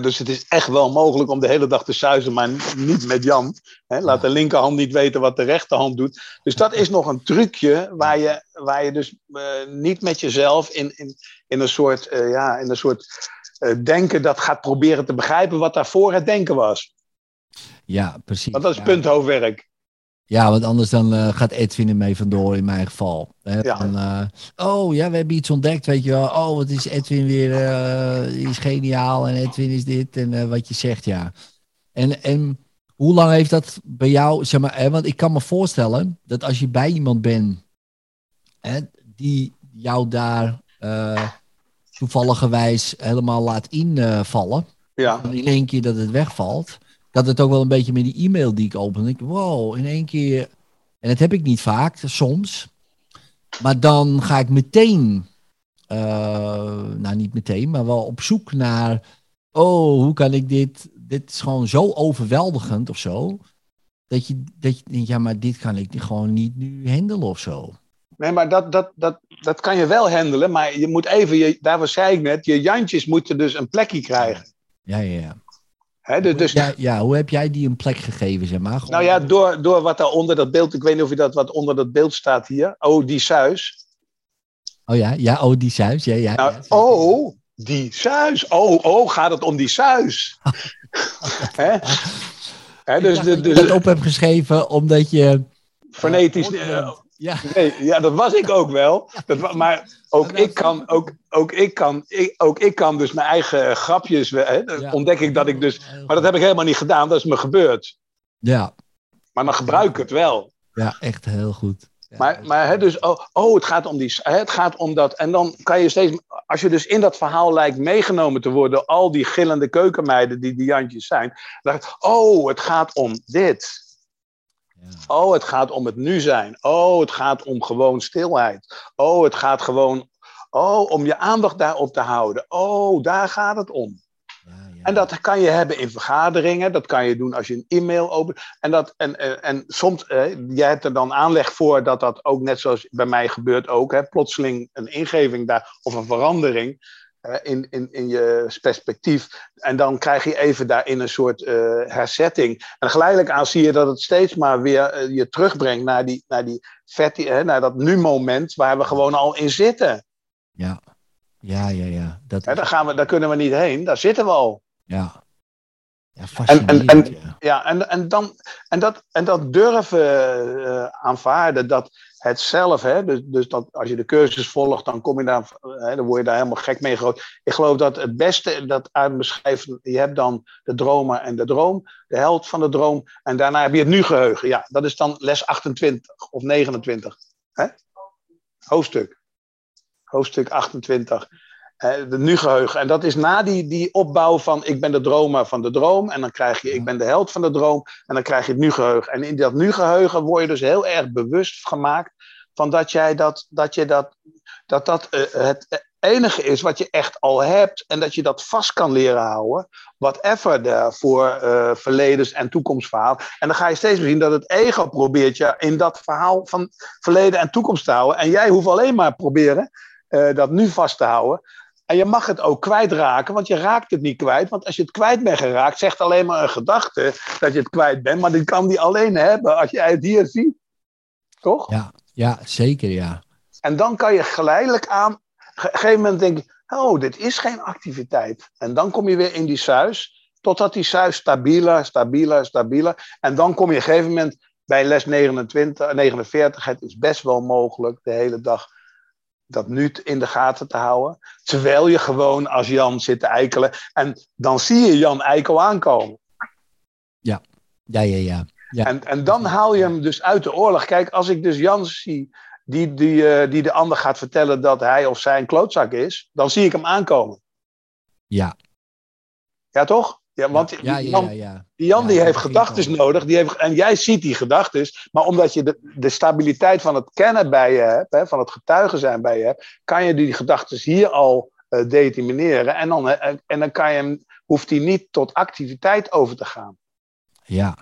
Dus 0.00 0.18
het 0.18 0.28
is 0.28 0.44
echt 0.48 0.68
wel 0.68 0.92
mogelijk 0.92 1.30
om 1.30 1.40
de 1.40 1.48
hele 1.48 1.66
dag 1.66 1.84
te 1.84 1.92
suizen, 1.92 2.32
maar 2.32 2.48
niet 2.76 3.06
met 3.06 3.24
Jan. 3.24 3.54
Laat 3.86 4.20
de 4.20 4.28
linkerhand 4.28 4.76
niet 4.76 4.92
weten 4.92 5.20
wat 5.20 5.36
de 5.36 5.42
rechterhand 5.42 5.96
doet. 5.96 6.22
Dus 6.42 6.54
dat 6.54 6.74
is 6.74 6.90
nog 6.90 7.06
een 7.06 7.22
trucje 7.22 7.90
waar 7.96 8.18
je, 8.18 8.42
waar 8.52 8.84
je 8.84 8.92
dus 8.92 9.14
eh, 9.32 9.42
niet 9.68 10.00
met 10.00 10.20
jezelf 10.20 10.68
in, 10.68 10.96
in, 10.96 11.14
in 11.46 11.60
een 11.60 11.68
soort, 11.68 12.08
eh, 12.08 12.30
ja, 12.30 12.58
in 12.58 12.70
een 12.70 12.76
soort 12.76 13.30
eh, 13.58 13.74
denken 13.84 14.22
dat 14.22 14.40
gaat 14.40 14.60
proberen 14.60 15.04
te 15.04 15.14
begrijpen 15.14 15.58
wat 15.58 15.74
daarvoor 15.74 16.12
het 16.12 16.26
denken 16.26 16.54
was. 16.54 16.94
ja, 17.84 18.16
precies. 18.24 18.52
Want 18.52 18.64
dat 18.64 18.72
is 18.72 18.78
ja. 18.78 18.84
punthoofdwerk. 18.84 19.70
Ja, 20.32 20.50
want 20.50 20.64
anders 20.64 20.90
dan 20.90 21.14
eh, 21.14 21.28
gaat 21.28 21.50
Edwin 21.50 21.88
ermee 21.88 22.16
vandoor 22.16 22.56
in 22.56 22.64
mijn 22.64 22.86
geval. 22.86 23.34
Hè? 23.42 23.60
Ja. 23.60 23.80
Eh, 23.80 24.66
oh 24.66 24.94
ja, 24.94 25.10
we 25.10 25.16
hebben 25.16 25.36
iets 25.36 25.50
ontdekt, 25.50 25.86
weet 25.86 26.04
je 26.04 26.10
wel. 26.10 26.24
Oh, 26.24 26.56
wat 26.56 26.68
is 26.68 26.84
Edwin 26.84 27.26
weer, 27.26 27.50
die 28.32 28.48
is 28.48 28.58
geniaal 28.58 29.28
en 29.28 29.34
Edwin 29.34 29.70
is 29.70 29.84
dit 29.84 30.16
en 30.16 30.48
wat 30.48 30.68
je 30.68 30.74
zegt, 30.74 31.04
ja. 31.04 31.32
En, 31.92 32.22
en 32.22 32.58
hoe 32.94 33.14
lang 33.14 33.30
heeft 33.30 33.50
dat 33.50 33.80
bij 33.82 34.10
jou, 34.10 34.44
zeg 34.44 34.60
maar, 34.60 34.76
hè, 34.76 34.90
want 34.90 35.06
ik 35.06 35.16
kan 35.16 35.32
me 35.32 35.40
voorstellen 35.40 36.18
dat 36.24 36.44
als 36.44 36.58
je 36.58 36.68
bij 36.68 36.90
iemand 36.90 37.20
bent 37.20 37.64
hè, 38.60 38.80
die 39.16 39.52
jou 39.72 40.08
daar 40.08 40.60
toevalligerwijs 41.90 42.94
helemaal 42.98 43.42
laat 43.42 43.66
invallen, 43.66 44.66
Ja, 44.94 45.20
en 45.22 45.32
in 45.32 45.46
één 45.46 45.66
keer 45.66 45.82
dat 45.82 45.96
het 45.96 46.10
wegvalt. 46.10 46.78
Dat 47.12 47.26
het 47.26 47.40
ook 47.40 47.50
wel 47.50 47.60
een 47.60 47.68
beetje 47.68 47.92
met 47.92 48.04
die 48.04 48.26
e-mail 48.26 48.54
die 48.54 48.66
ik 48.66 48.74
open. 48.76 49.06
Ik, 49.06 49.20
wow, 49.20 49.76
in 49.76 49.86
één 49.86 50.04
keer. 50.04 50.48
En 51.00 51.08
dat 51.08 51.18
heb 51.18 51.32
ik 51.32 51.42
niet 51.42 51.60
vaak, 51.60 51.96
soms. 52.04 52.68
Maar 53.62 53.80
dan 53.80 54.22
ga 54.22 54.38
ik 54.38 54.48
meteen. 54.48 55.26
eh, 55.86 56.82
nou, 56.96 57.16
niet 57.16 57.34
meteen, 57.34 57.70
maar 57.70 57.86
wel 57.86 58.04
op 58.04 58.20
zoek 58.20 58.52
naar. 58.52 59.02
Oh, 59.52 60.02
hoe 60.02 60.12
kan 60.12 60.32
ik 60.32 60.48
dit. 60.48 60.88
Dit 60.94 61.30
is 61.30 61.40
gewoon 61.40 61.68
zo 61.68 61.92
overweldigend 61.92 62.90
of 62.90 62.98
zo. 62.98 63.38
Dat 64.06 64.26
je, 64.26 64.42
dat 64.58 64.78
je 64.78 64.84
denkt, 64.90 65.08
ja, 65.08 65.18
maar 65.18 65.38
dit 65.38 65.58
kan 65.58 65.76
ik 65.76 65.92
gewoon 65.96 66.32
niet 66.32 66.56
nu 66.56 66.90
handelen 66.90 67.28
of 67.28 67.38
zo. 67.38 67.74
Nee, 68.16 68.32
maar 68.32 68.48
dat, 68.48 68.72
dat, 68.72 68.92
dat, 68.94 69.20
dat 69.40 69.60
kan 69.60 69.76
je 69.76 69.86
wel 69.86 70.10
handelen. 70.10 70.50
Maar 70.50 70.78
je 70.78 70.88
moet 70.88 71.06
even, 71.06 71.36
je, 71.36 71.58
daarvoor 71.60 71.88
zei 71.88 72.16
ik 72.16 72.22
net, 72.22 72.44
je 72.44 72.60
jantjes 72.60 73.06
moeten 73.06 73.38
dus 73.38 73.54
een 73.54 73.68
plekje 73.68 74.00
krijgen. 74.00 74.52
Ja, 74.82 74.98
ja, 74.98 75.20
ja. 75.20 75.36
Dus, 76.02 76.36
dus, 76.36 76.52
ja, 76.52 76.72
ja. 76.76 77.00
Hoe 77.00 77.16
heb 77.16 77.28
jij 77.28 77.50
die 77.50 77.68
een 77.68 77.76
plek 77.76 77.96
gegeven, 77.96 78.46
zeg 78.46 78.58
maar? 78.58 78.82
Nou 78.86 79.04
ja, 79.04 79.18
door, 79.18 79.62
door 79.62 79.82
wat 79.82 79.98
daar 79.98 80.10
onder 80.10 80.36
dat 80.36 80.50
beeld, 80.50 80.74
ik 80.74 80.82
weet 80.82 80.94
niet 80.94 81.02
of 81.02 81.08
je 81.10 81.16
dat 81.16 81.34
wat 81.34 81.50
onder 81.50 81.76
dat 81.76 81.92
beeld 81.92 82.14
staat 82.14 82.46
hier. 82.46 82.74
Oh, 82.78 83.06
die 83.06 83.18
suis. 83.18 83.86
Oh 84.84 84.96
ja, 84.96 85.14
ja, 85.16 85.40
oh, 85.40 85.54
die 85.58 85.70
suis. 85.70 86.04
Ja, 86.04 86.14
ja, 86.14 86.34
Nou, 86.34 86.52
ja, 86.52 86.60
oh, 86.68 87.36
die 87.54 87.92
suis. 87.92 88.48
Oh, 88.48 88.84
oh, 88.84 89.10
gaat 89.10 89.30
het 89.30 89.42
om 89.42 89.56
die 89.56 89.68
suis. 89.68 90.38
Hè? 91.56 91.76
Hè, 92.84 92.96
Ik 92.96 93.02
dus 93.02 93.14
dacht 93.14 93.26
de, 93.26 93.40
dat 93.40 93.56
dat 93.56 93.70
op 93.70 93.84
hebt 93.84 94.02
geschreven 94.02 94.70
omdat 94.70 95.10
je... 95.10 95.42
fonetisch. 95.90 96.50
eh. 96.50 96.90
Ja, 97.22 97.36
Nee, 97.54 97.74
ja, 97.78 98.00
dat 98.00 98.12
was 98.14 98.32
ik 98.32 98.50
ook 98.50 98.70
wel. 98.70 99.10
Dat, 99.26 99.54
maar 99.54 99.88
ook 100.08 100.32
ik 100.32 100.54
kan, 100.54 100.88
ook, 100.88 101.12
ook, 101.28 101.52
ik 101.52 101.74
kan, 101.74 102.04
ik, 102.06 102.34
ook 102.36 102.58
ik 102.58 102.74
kan 102.74 102.98
dus 102.98 103.12
mijn 103.12 103.26
eigen 103.26 103.76
grapjes. 103.76 104.30
Hè, 104.30 104.56
Ja. 104.56 104.92
ontdek 104.92 105.20
ik 105.20 105.34
dat 105.34 105.46
ik 105.46 105.60
dus. 105.60 105.80
Maar 106.06 106.16
dat 106.16 106.24
heb 106.24 106.34
ik 106.34 106.40
helemaal 106.40 106.64
niet 106.64 106.76
gedaan, 106.76 107.08
dat 107.08 107.18
is 107.18 107.24
me 107.24 107.36
gebeurd. 107.36 107.98
Ja, 108.38 108.74
Maar 109.32 109.44
dan 109.44 109.54
gebruik 109.54 109.90
ik 109.90 109.96
het 109.96 110.10
wel. 110.10 110.52
ja, 110.74 110.96
echt 111.00 111.24
heel 111.24 111.52
goed. 111.52 111.90
Ja, 111.98 112.16
Maar, 112.18 112.40
maar 112.44 112.66
hè, 112.66 112.78
dus, 112.78 112.98
oh, 112.98 113.18
oh, 113.32 113.54
het 113.54 113.64
gaat 113.64 113.86
om 113.86 113.98
die. 113.98 114.14
Hè, 114.16 114.38
het 114.38 114.50
gaat 114.50 114.76
om 114.76 114.94
dat. 114.94 115.14
En 115.14 115.30
dan 115.30 115.54
kan 115.62 115.80
je 115.80 115.88
steeds. 115.88 116.20
Als 116.46 116.60
je 116.60 116.68
dus 116.68 116.86
in 116.86 117.00
dat 117.00 117.16
verhaal 117.16 117.52
lijkt 117.52 117.78
meegenomen 117.78 118.40
te 118.40 118.50
worden, 118.50 118.86
al 118.86 119.10
die 119.10 119.24
gillende 119.24 119.68
keukenmeiden 119.68 120.40
die 120.40 120.54
die 120.54 120.66
Jantjes 120.66 121.06
zijn. 121.06 121.32
Dan 121.60 121.80
oh, 121.98 122.48
het 122.48 122.60
gaat 122.60 122.94
om 122.94 123.20
dit. 123.24 123.81
Ja. 124.82 125.14
Oh, 125.14 125.32
het 125.32 125.44
gaat 125.44 125.70
om 125.70 125.86
het 125.86 125.96
nu 125.96 126.20
zijn. 126.20 126.58
Oh, 126.60 127.00
het 127.00 127.10
gaat 127.10 127.42
om 127.42 127.62
gewoon 127.62 128.00
stilheid. 128.00 128.90
Oh, 128.96 129.24
het 129.24 129.34
gaat 129.34 129.62
gewoon. 129.62 130.10
Oh, 130.50 130.90
om 130.90 131.04
je 131.04 131.18
aandacht 131.18 131.58
daarop 131.58 131.92
te 131.92 132.00
houden. 132.00 132.44
Oh, 132.48 133.02
daar 133.02 133.28
gaat 133.28 133.56
het 133.56 133.70
om. 133.70 134.00
Ja, 134.44 134.52
ja. 134.74 134.82
En 134.82 134.94
dat 134.94 135.20
kan 135.20 135.40
je 135.40 135.48
hebben 135.48 135.78
in 135.78 135.90
vergaderingen. 135.90 136.72
Dat 136.72 136.86
kan 136.86 137.04
je 137.04 137.16
doen 137.16 137.34
als 137.34 137.46
je 137.46 137.54
een 137.54 137.64
e-mail 137.68 138.12
opent. 138.12 138.40
En, 138.60 138.70
dat, 138.70 138.94
en, 138.96 139.18
en, 139.18 139.42
en 139.42 139.64
soms, 139.66 140.06
eh, 140.06 140.48
jij 140.48 140.68
hebt 140.68 140.84
er 140.84 140.92
dan 140.92 141.12
aanleg 141.12 141.52
voor 141.52 141.82
dat 141.82 142.00
dat 142.00 142.24
ook 142.24 142.40
net 142.40 142.60
zoals 142.60 142.86
bij 142.90 143.06
mij 143.06 143.28
gebeurt 143.28 143.68
ook. 143.68 143.92
Hè, 143.92 144.02
plotseling 144.02 144.70
een 144.72 144.92
ingeving 144.92 145.46
daar 145.46 145.78
of 145.82 145.94
een 145.94 146.06
verandering 146.06 146.70
eh, 146.70 147.01
in, 147.42 147.66
in, 147.70 147.88
in 147.92 148.08
je 148.08 148.56
perspectief. 148.60 149.28
En 149.54 149.76
dan 149.76 149.98
krijg 149.98 150.24
je 150.24 150.38
even 150.38 150.66
daarin 150.66 151.00
een 151.00 151.08
soort 151.08 151.42
eh, 151.44 151.54
herzetting. 151.86 152.74
En 152.78 152.90
geleidelijk 152.90 153.30
aan 153.30 153.46
zie 153.46 153.62
je 153.62 153.72
dat 153.72 153.86
het 153.86 154.00
steeds 154.00 154.34
maar 154.34 154.62
weer 154.62 154.84
eh, 154.84 155.08
je 155.14 155.28
terugbrengt 155.28 155.84
naar, 155.84 156.04
die, 156.04 156.24
naar, 156.28 156.44
die 156.44 156.60
vetti, 156.84 157.28
hè, 157.28 157.44
naar 157.44 157.60
dat 157.60 157.74
nu-moment 157.74 158.54
waar 158.54 158.78
we 158.78 158.84
gewoon 158.84 159.14
al 159.14 159.36
in 159.36 159.50
zitten. 159.50 160.04
ja, 160.52 160.80
ja, 161.38 161.68
ja, 161.68 161.84
ja. 161.84 162.20
Dat 162.26 162.44
Hè, 162.44 162.54
daar, 162.54 162.66
gaan 162.66 162.86
we, 162.86 162.94
daar 162.94 163.06
kunnen 163.06 163.28
we 163.28 163.36
niet 163.36 163.52
heen, 163.52 163.84
daar 163.84 163.96
zitten 163.96 164.24
we 164.24 164.30
al. 164.30 164.62
ja. 164.84 165.22
Ja, 166.14 166.24
en- 166.46 166.86
en- 166.86 167.10
ja. 167.10 167.36
Ja, 167.38 167.64
en, 167.64 167.88
en, 167.88 168.08
dan, 168.08 168.40
en, 168.68 168.78
dat, 168.78 169.04
en 169.10 169.24
dat 169.24 169.52
durven 169.52 170.64
eh, 170.64 170.84
aanvaarden, 170.84 171.68
dat 171.68 171.90
het 172.22 172.40
zelf, 172.40 172.82
hè, 172.82 173.04
dus, 173.04 173.20
dus 173.24 173.48
dat 173.48 173.68
als 173.72 173.88
je 173.88 173.96
de 173.96 174.04
cursus 174.04 174.48
volgt, 174.48 174.84
dan, 174.84 175.00
kom 175.00 175.18
je 175.18 175.24
daar, 175.24 175.50
hè, 175.60 175.96
dan 175.96 176.06
word 176.06 176.18
je 176.18 176.24
daar 176.24 176.36
helemaal 176.36 176.62
gek 176.62 176.80
mee 176.80 176.96
groot. 176.96 177.40
Ik 177.42 177.52
geloof 177.52 177.76
dat 177.76 177.96
het 177.96 178.16
beste 178.16 178.66
dat 178.66 178.88
uit 178.92 179.16
beschrijft, 179.16 179.66
je 179.82 179.98
hebt 179.98 180.16
dan 180.16 180.42
de 180.62 180.74
dromer 180.74 181.20
en 181.20 181.36
de 181.36 181.44
droom, 181.44 181.82
de 182.08 182.16
held 182.16 182.48
van 182.48 182.60
de 182.60 182.68
droom, 182.68 183.02
en 183.22 183.36
daarna 183.36 183.62
heb 183.62 183.72
je 183.72 183.78
het 183.78 183.88
nu-geheugen. 183.88 184.48
Ja, 184.48 184.64
dat 184.68 184.84
is 184.84 184.96
dan 184.96 185.14
les 185.18 185.46
28 185.46 186.30
of 186.30 186.42
29. 186.42 187.16
Hè? 187.52 187.66
Hoofdstuk. 188.58 189.20
Hoofdstuk 190.04 190.48
28. 190.48 191.28
Hè, 191.82 192.08
de 192.08 192.18
nu-geheugen. 192.18 192.80
En 192.80 192.86
dat 192.86 193.04
is 193.04 193.14
na 193.14 193.42
die, 193.42 193.66
die 193.66 193.94
opbouw 193.94 194.38
van 194.38 194.64
ik 194.64 194.80
ben 194.80 194.92
de 194.92 195.00
dromer 195.00 195.46
van 195.46 195.62
de 195.62 195.70
droom. 195.70 196.10
En 196.10 196.20
dan 196.20 196.30
krijg 196.30 196.60
je 196.60 196.72
ik 196.72 196.84
ben 196.84 196.98
de 196.98 197.04
held 197.04 197.30
van 197.30 197.42
de 197.42 197.50
droom. 197.50 197.82
En 198.06 198.14
dan 198.14 198.22
krijg 198.22 198.46
je 198.46 198.52
het 198.52 198.60
nu-geheugen. 198.60 199.12
En 199.12 199.22
in 199.22 199.36
dat 199.36 199.54
nu-geheugen 199.54 200.22
word 200.22 200.42
je 200.42 200.48
dus 200.48 200.60
heel 200.60 200.86
erg 200.86 201.12
bewust 201.12 201.68
gemaakt 201.68 202.10
van 202.54 202.70
dat 202.70 202.92
jij 202.92 203.14
dat, 203.14 203.46
dat, 203.48 203.74
je 203.74 203.84
dat, 203.84 204.16
dat, 204.66 204.86
dat 204.86 205.08
eh, 205.10 205.20
het 205.32 205.86
enige 205.98 206.42
is 206.42 206.60
wat 206.60 206.78
je 206.78 206.88
echt 206.90 207.20
al 207.20 207.42
hebt. 207.42 207.84
En 207.86 208.00
dat 208.00 208.14
je 208.14 208.22
dat 208.22 208.44
vast 208.44 208.72
kan 208.72 208.92
leren 208.92 209.22
houden. 209.22 209.68
Whatever 209.98 210.62
daarvoor 210.62 211.28
eh 211.28 211.74
verledens- 211.74 212.32
en 212.32 212.48
toekomstverhaal. 212.48 213.18
En 213.38 213.48
dan 213.48 213.56
ga 213.56 213.68
je 213.68 213.74
steeds 213.74 214.00
zien 214.00 214.18
dat 214.18 214.32
het 214.32 214.50
ego 214.50 214.88
probeert 214.88 215.36
je 215.36 215.54
in 215.58 215.76
dat 215.76 216.00
verhaal 216.04 216.46
van 216.46 216.68
verleden 217.00 217.40
en 217.40 217.50
toekomst 217.50 217.84
te 217.84 217.92
houden. 217.92 218.18
En 218.18 218.30
jij 218.30 218.48
hoeft 218.48 218.66
alleen 218.66 218.94
maar 218.94 219.14
proberen 219.14 219.70
eh, 220.08 220.34
dat 220.34 220.50
nu 220.50 220.68
vast 220.68 220.96
te 220.96 221.04
houden. 221.04 221.40
En 221.92 221.98
je 221.98 222.04
mag 222.04 222.26
het 222.26 222.40
ook 222.40 222.60
kwijtraken, 222.60 223.34
want 223.34 223.46
je 223.46 223.56
raakt 223.56 223.90
het 223.90 224.00
niet 224.00 224.16
kwijt. 224.16 224.48
Want 224.48 224.64
als 224.64 224.76
je 224.76 224.82
het 224.82 224.90
kwijt 224.90 225.22
bent 225.22 225.38
geraakt, 225.38 225.78
zegt 225.78 226.00
alleen 226.00 226.26
maar 226.26 226.42
een 226.42 226.48
gedachte 226.48 227.12
dat 227.40 227.52
je 227.52 227.58
het 227.58 227.68
kwijt 227.68 228.02
bent. 228.02 228.20
Maar 228.20 228.32
die 228.32 228.44
kan 228.44 228.68
die 228.68 228.80
alleen 228.80 229.16
hebben 229.16 229.58
als 229.58 229.70
jij 229.70 229.90
het 229.90 230.02
hier 230.02 230.26
ziet. 230.26 230.54
Toch? 231.40 231.70
Ja, 231.70 231.92
ja, 232.12 232.38
zeker, 232.44 232.90
ja. 232.90 233.22
En 233.60 233.76
dan 233.76 233.96
kan 233.96 234.14
je 234.14 234.22
geleidelijk 234.22 234.86
aan. 234.86 235.12
Op 235.12 235.20
een 235.54 235.78
gegeven 235.78 236.00
moment 236.00 236.20
denk 236.20 236.38
je, 236.38 236.44
oh, 236.66 237.00
dit 237.00 237.18
is 237.18 237.38
geen 237.38 237.62
activiteit. 237.62 238.50
En 238.58 238.74
dan 238.74 238.90
kom 238.90 239.08
je 239.08 239.16
weer 239.16 239.34
in 239.34 239.46
die 239.46 239.56
suis. 239.56 240.30
Totdat 240.40 240.72
die 240.72 240.82
suis 240.82 241.16
stabieler, 241.16 241.84
stabieler, 241.84 242.44
stabieler. 242.44 243.16
En 243.20 243.34
dan 243.34 243.54
kom 243.54 243.70
je 243.70 243.76
op 243.76 243.82
een 243.82 243.92
gegeven 243.92 244.08
moment 244.08 244.36
bij 244.64 244.84
les 244.84 245.04
29, 245.04 245.92
49. 245.92 246.64
Het 246.64 246.82
is 246.82 246.98
best 246.98 247.22
wel 247.22 247.40
mogelijk 247.40 247.98
de 248.02 248.12
hele 248.12 248.40
dag 248.40 248.68
dat 249.46 249.68
nu 249.68 249.92
in 250.04 250.18
de 250.18 250.26
gaten 250.26 250.68
te 250.68 250.76
houden. 250.76 251.18
Terwijl 251.44 251.88
je 251.88 251.98
gewoon 251.98 252.46
als 252.46 252.68
Jan 252.68 253.00
zit 253.00 253.20
te 253.20 253.26
eikelen. 253.26 253.70
En 253.92 254.20
dan 254.34 254.60
zie 254.60 254.86
je 254.86 254.98
Jan 254.98 255.22
Eikel 255.22 255.62
aankomen. 255.62 256.18
Ja, 257.18 257.40
ja, 257.84 258.00
ja. 258.00 258.46
ja. 258.70 258.84
En, 258.84 259.04
en 259.04 259.24
dan 259.24 259.44
haal 259.44 259.74
je 259.74 259.82
hem 259.82 260.02
dus 260.02 260.22
uit 260.22 260.42
de 260.42 260.52
oorlog. 260.52 260.84
Kijk, 260.84 261.08
als 261.08 261.28
ik 261.28 261.42
dus 261.42 261.56
Jan 261.56 261.86
zie 261.86 262.30
die, 262.64 262.94
die, 262.94 263.28
eh, 263.28 263.50
die 263.50 263.62
de 263.62 263.72
ander 263.72 263.96
gaat 263.96 264.18
vertellen 264.18 264.60
dat 264.60 264.80
hij 264.80 265.06
of 265.06 265.18
zij 265.18 265.38
een 265.38 265.46
klootzak 265.46 265.92
is, 265.92 266.30
dan 266.32 266.50
zie 266.50 266.64
ik 266.64 266.72
hem 266.72 266.86
aankomen. 266.86 267.40
Ja. 268.26 268.56
Ja, 269.70 269.84
toch? 269.84 270.21
Ja, 270.34 270.50
want 270.50 270.68
die 270.68 270.78
ja, 270.82 271.00
Jan, 271.00 271.24
ja, 271.24 271.30
ja. 271.30 271.64
die, 271.76 271.86
Jan 271.86 272.08
heeft 272.08 272.56
al. 272.56 272.94
nodig. 272.96 273.24
Die 273.24 273.36
heeft, 273.36 273.56
en 273.56 273.74
jij 273.74 273.96
ziet 273.96 274.22
die 274.22 274.34
gedachtes. 274.34 275.08
Maar 275.12 275.24
omdat 275.24 275.54
je 275.54 275.62
de, 275.62 275.78
de 275.94 276.08
stabiliteit 276.08 276.82
van 276.82 276.94
het 276.94 277.10
kennen 277.14 277.50
bij 277.50 277.72
je 277.72 277.78
hebt, 277.80 278.12
hè, 278.12 278.26
van 278.26 278.38
het 278.38 278.50
getuigen 278.50 278.98
zijn 278.98 279.22
bij 279.22 279.38
je 279.38 279.44
hebt, 279.44 279.80
kan 279.84 280.04
je 280.04 280.14
die 280.14 280.32
gedachtes 280.32 280.84
hier 280.84 281.08
al 281.08 281.50
eh, 281.68 281.88
determineren. 281.88 282.76
En 282.76 282.88
dan, 282.88 283.08
eh, 283.08 283.34
en 283.46 283.58
dan 283.58 283.70
kan 283.70 283.90
je 283.90 283.96
hem, 283.96 284.24
hoeft 284.44 284.70
hij 284.70 284.78
niet 284.78 285.06
tot 285.10 285.34
activiteit 285.34 286.12
over 286.12 286.36
te 286.36 286.44
gaan. 286.44 286.76
Ja. 287.44 287.76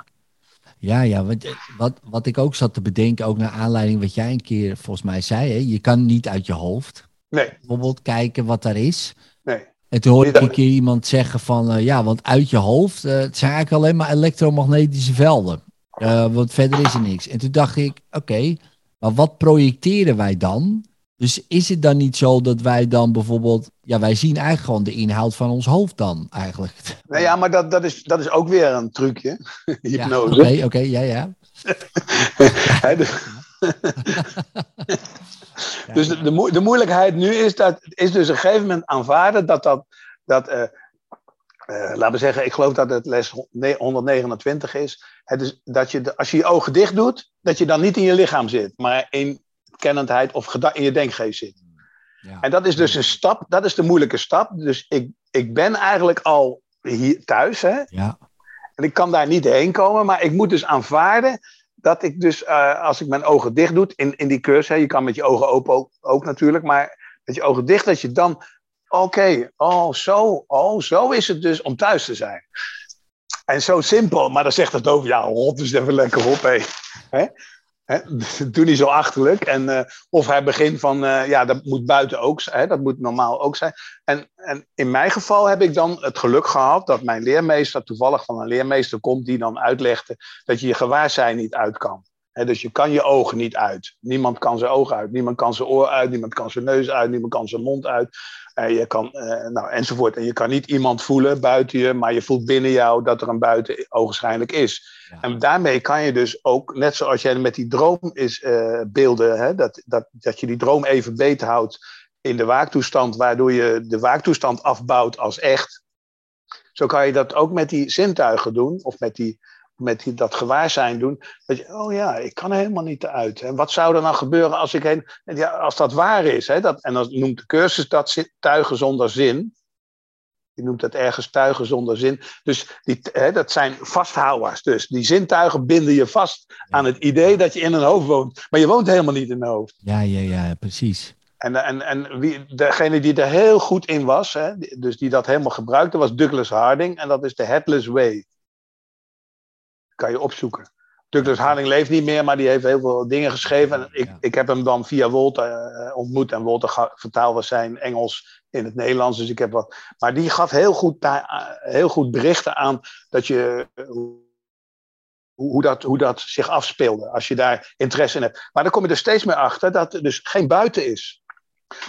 Ja, 0.78 1.02
ja. 1.02 1.24
Wat, 1.24 1.46
wat, 1.76 2.00
wat 2.02 2.26
ik 2.26 2.38
ook 2.38 2.54
zat 2.54 2.74
te 2.74 2.80
bedenken, 2.80 3.26
ook 3.26 3.38
naar 3.38 3.50
aanleiding 3.50 4.00
wat 4.00 4.14
jij 4.14 4.30
een 4.30 4.42
keer 4.42 4.76
volgens 4.76 5.06
mij 5.06 5.20
zei. 5.20 5.52
Hè? 5.52 5.58
Je 5.66 5.78
kan 5.78 6.06
niet 6.06 6.28
uit 6.28 6.46
je 6.46 6.52
hoofd 6.52 7.08
Nee, 7.30 7.48
bijvoorbeeld 7.58 8.02
kijken 8.02 8.44
wat 8.44 8.62
daar 8.62 8.76
is. 8.76 9.14
En 9.90 10.00
toen 10.00 10.12
hoorde 10.12 10.28
ik 10.30 10.36
Ja. 10.36 10.42
een 10.42 10.50
keer 10.50 10.68
iemand 10.68 11.06
zeggen 11.06 11.40
van, 11.40 11.72
eh, 11.72 11.84
ja, 11.84 12.04
want 12.04 12.22
uit 12.24 12.50
je 12.50 12.56
hoofd, 12.56 13.04
eh, 13.04 13.12
het 13.18 13.36
zijn 13.36 13.52
eigenlijk 13.52 13.82
alleen 13.82 13.96
maar 13.96 14.10
elektromagnetische 14.10 15.14
velden. 15.14 15.62
Eh, 15.90 16.26
want 16.32 16.52
verder 16.52 16.80
is 16.86 16.94
er 16.94 17.00
niks. 17.00 17.28
En 17.28 17.38
toen 17.38 17.50
dacht 17.50 17.76
ik, 17.76 18.00
oké, 18.10 18.56
maar 18.98 19.14
wat 19.14 19.38
projecteren 19.38 20.16
wij 20.16 20.36
dan? 20.36 20.84
Dus 21.16 21.42
is 21.48 21.68
het 21.68 21.82
dan 21.82 21.96
niet 21.96 22.16
zo 22.16 22.40
dat 22.40 22.60
wij 22.60 22.88
dan 22.88 23.12
bijvoorbeeld, 23.12 23.70
ja, 23.80 23.98
wij 23.98 24.14
zien 24.14 24.34
eigenlijk 24.36 24.64
gewoon 24.64 24.82
de 24.84 24.92
inhoud 24.94 25.34
van 25.36 25.50
ons 25.50 25.66
hoofd 25.66 25.96
dan 25.96 26.26
eigenlijk. 26.30 26.72
Nou 27.08 27.22
ja, 27.22 27.36
maar 27.36 27.50
dat, 27.50 27.70
dat, 27.70 27.84
is, 27.84 28.02
dat 28.02 28.20
is 28.20 28.30
ook 28.30 28.48
weer 28.48 28.66
een 28.72 28.90
trucje. 28.90 29.38
Ja, 29.82 29.90
Hypnose. 29.90 30.40
Oké, 30.40 30.64
oké, 30.64 30.78
ja, 30.78 31.00
ja. 31.00 31.34
Dus 35.92 36.08
de, 36.08 36.22
de, 36.22 36.48
de 36.52 36.60
moeilijkheid 36.60 37.14
nu 37.14 37.34
is, 37.34 37.54
dat, 37.54 37.78
is 37.80 38.12
dus 38.12 38.28
op 38.28 38.34
een 38.34 38.40
gegeven 38.40 38.66
moment 38.66 38.86
aanvaarden 38.86 39.46
dat 39.46 39.62
dat, 39.62 39.84
dat 40.24 40.48
eh, 40.48 40.62
eh, 40.62 40.68
laten 41.94 42.12
we 42.12 42.18
zeggen, 42.18 42.44
ik 42.44 42.52
geloof 42.52 42.72
dat 42.72 42.90
het 42.90 43.06
les 43.06 43.34
129 43.78 44.74
is. 44.74 45.04
Het 45.24 45.40
is 45.40 45.60
dat 45.64 45.90
je, 45.90 46.00
de- 46.00 46.16
als 46.16 46.30
je 46.30 46.36
je 46.36 46.44
ogen 46.44 46.72
dicht 46.72 46.94
doet, 46.94 47.32
dat 47.40 47.58
je 47.58 47.66
dan 47.66 47.80
niet 47.80 47.96
in 47.96 48.02
je 48.02 48.14
lichaam 48.14 48.48
zit, 48.48 48.72
maar 48.76 49.06
in 49.10 49.44
kennendheid 49.76 50.32
of 50.32 50.54
in 50.54 50.82
je 50.82 50.92
denkgeest 50.92 51.38
zit. 51.38 51.62
Ja. 52.20 52.40
En 52.40 52.50
dat 52.50 52.66
is 52.66 52.76
dus 52.76 52.94
een 52.94 53.04
stap, 53.04 53.44
dat 53.48 53.64
is 53.64 53.74
de 53.74 53.82
moeilijke 53.82 54.16
stap. 54.16 54.50
Dus 54.54 54.86
ik, 54.88 55.10
ik 55.30 55.54
ben 55.54 55.74
eigenlijk 55.74 56.20
al 56.20 56.62
hier 56.80 57.24
thuis, 57.24 57.60
hè? 57.60 57.82
ja. 57.86 58.18
En 58.74 58.84
ik 58.84 58.94
kan 58.94 59.10
daar 59.10 59.26
niet 59.26 59.44
heen 59.44 59.72
komen, 59.72 60.06
maar 60.06 60.22
ik 60.22 60.32
moet 60.32 60.50
dus 60.50 60.64
aanvaarden 60.64 61.40
dat 61.80 62.02
ik 62.02 62.20
dus, 62.20 62.44
eh, 62.44 62.82
als 62.82 63.00
ik 63.00 63.08
mijn 63.08 63.24
ogen 63.24 63.54
dicht 63.54 63.74
doe, 63.74 63.88
in, 63.96 64.16
in 64.16 64.28
die 64.28 64.40
cursus, 64.40 64.68
hè, 64.68 64.74
je 64.74 64.86
kan 64.86 65.04
met 65.04 65.14
je 65.14 65.22
ogen 65.22 65.48
open 65.48 65.88
ook, 66.00 66.24
natuurlijk, 66.24 66.64
maar 66.64 67.18
met 67.24 67.34
je 67.34 67.42
ogen 67.42 67.64
dicht, 67.64 67.84
dat 67.84 68.00
je 68.00 68.12
dan, 68.12 68.42
oké, 68.88 69.50
oh 69.56 69.92
zo, 69.92 70.44
oh 70.46 70.80
zo 70.80 71.10
is 71.10 71.28
het 71.28 71.42
dus 71.42 71.62
om 71.62 71.76
thuis 71.76 72.04
te 72.04 72.14
zijn. 72.14 72.44
En 73.44 73.62
zo 73.62 73.80
simpel, 73.80 74.28
maar 74.28 74.42
dan 74.42 74.52
zegt 74.52 74.72
het 74.72 74.88
over, 74.88 75.08
ja, 75.08 75.20
rot 75.20 75.56
dus 75.56 75.72
even 75.72 75.94
lekker 75.94 76.26
op, 76.26 76.42
hé. 76.42 76.62
Hè? 77.10 77.26
Hè? 77.90 77.98
Doe 78.50 78.64
niet 78.64 78.76
zo 78.76 78.86
achterlijk. 78.86 79.44
En, 79.44 79.68
eh, 79.68 79.84
of 80.10 80.26
hij 80.26 80.44
begint 80.44 80.80
van, 80.80 81.04
eh, 81.04 81.28
ja, 81.28 81.44
dat 81.44 81.64
moet 81.64 81.86
buiten 81.86 82.20
ook 82.20 82.40
zijn, 82.40 82.68
dat 82.68 82.80
moet 82.80 83.00
normaal 83.00 83.42
ook 83.42 83.56
zijn. 83.56 83.72
En, 84.04 84.30
en 84.34 84.66
in 84.74 84.90
mijn 84.90 85.10
geval 85.10 85.46
heb 85.46 85.62
ik 85.62 85.74
dan 85.74 85.96
het 86.00 86.18
geluk 86.18 86.46
gehad 86.46 86.86
dat 86.86 87.02
mijn 87.02 87.22
leermeester 87.22 87.82
toevallig 87.82 88.24
van 88.24 88.40
een 88.40 88.46
leermeester 88.46 89.00
komt 89.00 89.26
die 89.26 89.38
dan 89.38 89.58
uitlegde 89.58 90.16
dat 90.44 90.60
je 90.60 90.66
je 90.66 90.74
gewaarzijn 90.74 91.36
niet 91.36 91.54
uit 91.54 91.78
kan. 91.78 92.02
Hè, 92.32 92.44
dus 92.44 92.62
je 92.62 92.70
kan 92.70 92.90
je 92.90 93.02
ogen 93.02 93.36
niet 93.36 93.56
uit. 93.56 93.96
Niemand 94.00 94.38
kan 94.38 94.58
zijn 94.58 94.70
ogen 94.70 94.96
uit. 94.96 95.12
Niemand 95.12 95.36
kan 95.36 95.54
zijn 95.54 95.68
oor 95.68 95.88
uit. 95.88 96.10
Niemand 96.10 96.34
kan 96.34 96.50
zijn 96.50 96.64
neus 96.64 96.90
uit. 96.90 97.10
Niemand 97.10 97.32
kan 97.32 97.48
zijn 97.48 97.62
mond 97.62 97.86
uit. 97.86 98.16
En 98.54 98.72
je 98.72 98.86
kan, 98.86 99.12
eh, 99.12 99.48
nou, 99.48 99.70
enzovoort. 99.70 100.16
En 100.16 100.24
je 100.24 100.32
kan 100.32 100.48
niet 100.48 100.66
iemand 100.66 101.02
voelen 101.02 101.40
buiten 101.40 101.78
je, 101.78 101.92
maar 101.92 102.12
je 102.12 102.22
voelt 102.22 102.44
binnen 102.44 102.70
jou 102.70 103.04
dat 103.04 103.22
er 103.22 103.28
een 103.28 103.38
buiten 103.38 103.86
ogenschijnlijk 103.88 104.52
is. 104.52 104.98
Ja. 105.10 105.18
En 105.20 105.38
daarmee 105.38 105.80
kan 105.80 106.02
je 106.02 106.12
dus 106.12 106.44
ook, 106.44 106.74
net 106.74 106.94
zoals 106.94 107.22
jij 107.22 107.34
met 107.34 107.54
die 107.54 107.68
droom 107.68 108.10
is 108.12 108.40
eh, 108.40 108.80
beelden, 108.86 109.38
hè, 109.38 109.54
dat, 109.54 109.82
dat, 109.86 110.08
dat 110.10 110.40
je 110.40 110.46
die 110.46 110.56
droom 110.56 110.84
even 110.84 111.16
beet 111.16 111.40
houdt 111.40 111.78
in 112.20 112.36
de 112.36 112.44
waaktoestand, 112.44 113.16
waardoor 113.16 113.52
je 113.52 113.84
de 113.86 113.98
waaktoestand 113.98 114.62
afbouwt 114.62 115.18
als 115.18 115.38
echt. 115.38 115.82
Zo 116.72 116.86
kan 116.86 117.06
je 117.06 117.12
dat 117.12 117.34
ook 117.34 117.52
met 117.52 117.68
die 117.68 117.90
zintuigen 117.90 118.54
doen, 118.54 118.78
of 118.82 118.98
met, 118.98 119.14
die, 119.14 119.38
met 119.80 120.02
die, 120.02 120.14
dat 120.14 120.34
gewaarzijn 120.34 120.98
doen. 120.98 121.22
Dat 121.46 121.56
je, 121.56 121.74
oh 121.74 121.92
ja, 121.92 122.16
ik 122.16 122.34
kan 122.34 122.52
er 122.52 122.58
helemaal 122.58 122.84
niet 122.84 123.06
uit. 123.06 123.40
En 123.40 123.56
wat 123.56 123.70
zou 123.70 123.96
er 123.96 124.02
dan 124.02 124.14
gebeuren 124.14 124.58
als, 124.58 124.74
ik 124.74 124.82
heen, 124.82 125.06
en 125.24 125.36
ja, 125.36 125.50
als 125.50 125.76
dat 125.76 125.92
waar 125.92 126.24
is? 126.24 126.46
Hè, 126.46 126.60
dat, 126.60 126.82
en 126.82 126.94
dan 126.94 127.08
noemt 127.10 127.38
de 127.38 127.46
cursus 127.46 127.88
dat 127.88 128.24
tuigen 128.38 128.76
zonder 128.76 129.10
zin. 129.10 129.54
Je 130.52 130.62
noemt 130.62 130.80
dat 130.80 130.94
ergens 130.94 131.30
tuigen 131.30 131.66
zonder 131.66 131.96
zin. 131.96 132.20
Dus 132.42 132.78
die, 132.82 133.00
hè, 133.12 133.32
dat 133.32 133.52
zijn 133.52 133.76
vasthouders. 133.80 134.62
Dus 134.62 134.86
die 134.86 135.04
zintuigen 135.04 135.66
binden 135.66 135.94
je 135.94 136.06
vast 136.06 136.54
aan 136.68 136.84
het 136.84 136.96
idee 136.96 137.36
dat 137.36 137.52
je 137.52 137.60
in 137.60 137.72
een 137.72 137.82
hoofd 137.82 138.06
woont. 138.06 138.46
Maar 138.50 138.60
je 138.60 138.66
woont 138.66 138.86
helemaal 138.86 139.14
niet 139.14 139.30
in 139.30 139.42
een 139.42 139.48
hoofd. 139.48 139.74
Ja, 139.76 140.00
ja, 140.00 140.20
ja, 140.20 140.54
precies. 140.54 141.14
En, 141.36 141.56
en, 141.56 141.82
en 141.82 142.18
wie, 142.18 142.44
degene 142.54 143.00
die 143.00 143.14
er 143.14 143.28
heel 143.28 143.58
goed 143.58 143.86
in 143.86 144.04
was, 144.04 144.32
hè, 144.32 144.56
dus 144.78 144.96
die 144.96 145.08
dat 145.08 145.26
helemaal 145.26 145.50
gebruikte, 145.50 145.98
was 145.98 146.14
Douglas 146.14 146.48
Harding. 146.48 146.98
En 146.98 147.08
dat 147.08 147.24
is 147.24 147.34
de 147.34 147.44
Headless 147.44 147.86
Way. 147.86 148.24
Kan 150.00 150.10
je 150.10 150.20
opzoeken. 150.20 150.72
Douglas 151.08 151.38
Harding 151.38 151.68
leeft 151.68 151.90
niet 151.90 152.04
meer, 152.04 152.24
maar 152.24 152.36
die 152.36 152.48
heeft 152.48 152.64
heel 152.64 152.80
veel 152.80 153.08
dingen 153.08 153.30
geschreven. 153.30 153.76
En 153.82 153.88
ik, 153.92 154.06
Ja. 154.06 154.16
ik 154.20 154.34
heb 154.34 154.46
hem 154.46 154.64
dan 154.64 154.84
via 154.84 155.10
Walter 155.10 155.52
eh, 155.52 155.96
ontmoet. 155.96 156.32
En 156.32 156.42
Walter 156.42 156.68
ga- 156.68 156.92
vertaalde 156.94 157.42
zijn 157.42 157.78
Engels 157.78 158.42
in 158.50 158.64
het 158.64 158.74
Nederlands. 158.74 159.18
Dus 159.18 159.28
ik 159.28 159.38
heb 159.38 159.52
wat. 159.52 159.74
Maar 159.98 160.14
die 160.14 160.30
gaf 160.30 160.50
heel 160.50 160.72
goed, 160.72 161.02
eh, 161.04 161.16
heel 161.60 161.88
goed 161.88 162.10
berichten 162.10 162.56
aan 162.56 162.80
dat 163.08 163.26
je. 163.26 163.68
hoe, 163.86 164.18
hoe, 165.34 165.62
dat, 165.62 165.82
hoe 165.82 165.98
dat 165.98 166.20
zich 166.20 166.48
afspeelde, 166.48 167.08
als 167.08 167.28
je 167.28 167.34
daar 167.34 167.74
interesse 167.76 168.16
in 168.16 168.22
hebt. 168.22 168.48
Maar 168.52 168.62
dan 168.62 168.72
kom 168.72 168.84
je 168.84 168.90
er 168.90 168.96
steeds 168.96 169.24
meer 169.24 169.36
achter 169.36 169.72
dat 169.72 169.94
er 169.94 170.02
dus 170.02 170.20
geen 170.22 170.48
buiten 170.48 170.86
is. 170.86 171.19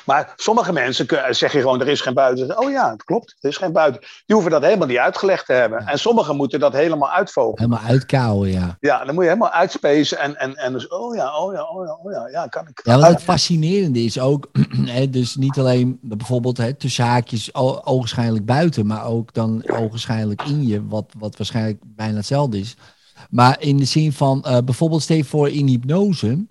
Maar 0.06 0.34
sommige 0.36 0.74
mensen 0.74 1.06
zeggen 1.30 1.62
gewoon, 1.62 1.82
er 1.82 1.88
is 1.88 2.02
geen 2.02 2.14
buiten. 2.14 2.60
Oh 2.60 2.72
ja, 2.72 2.92
het 2.92 3.04
klopt, 3.04 3.36
er 3.40 3.50
is 3.50 3.58
geen 3.58 3.72
buiten. 3.72 4.02
Die 4.02 4.36
hoeven 4.36 4.52
dat 4.52 4.62
helemaal 4.64 4.88
niet 4.88 4.98
uitgelegd 4.98 5.46
te 5.46 5.54
hebben. 5.54 5.82
Ja. 5.82 5.92
En 5.92 6.00
sommigen 6.00 6.36
moeten 6.36 6.60
dat 6.60 6.74
helemaal 6.74 7.12
uitvogelen. 7.12 7.70
Helemaal 7.70 7.90
uitkouwen, 7.90 8.50
ja. 8.52 8.78
Ja, 8.80 9.06
dan 9.06 9.14
moet 9.14 9.24
je 9.24 9.30
helemaal 9.30 9.52
uitspacen 9.52 10.20
en, 10.20 10.36
en, 10.36 10.56
en 10.56 10.74
dus, 10.74 10.88
oh 10.88 11.16
ja, 11.16 11.38
oh 11.38 11.54
ja, 11.54 11.64
oh 11.64 11.86
ja, 11.86 11.94
oh 12.04 12.12
ja, 12.12 12.28
ja, 12.28 12.48
kan 12.48 12.68
ik. 12.68 12.82
Ja, 12.84 13.00
want 13.00 13.14
het 13.14 13.24
fascinerende 13.24 14.04
is 14.04 14.20
ook, 14.20 14.50
hè, 14.86 15.10
dus 15.10 15.36
niet 15.36 15.58
alleen 15.58 16.00
bijvoorbeeld 16.02 16.58
hè, 16.58 16.74
tussen 16.74 17.06
haakjes 17.06 17.54
ogenschijnlijk 17.84 18.46
buiten, 18.46 18.86
maar 18.88 19.06
ook 19.06 19.34
dan 19.34 19.64
ogenschijnlijk 19.68 20.42
in 20.42 20.68
je, 20.68 20.88
wat, 20.88 21.06
wat 21.18 21.38
waarschijnlijk 21.38 21.80
bijna 21.86 22.16
hetzelfde 22.16 22.60
is. 22.60 22.76
Maar 23.30 23.62
in 23.62 23.78
de 23.78 23.86
zin 23.86 24.14
van, 24.14 24.44
eh, 24.44 24.58
bijvoorbeeld 24.66 25.02
steeds 25.02 25.28
voor 25.28 25.50
in 25.50 25.68
hypnose, 25.68 26.46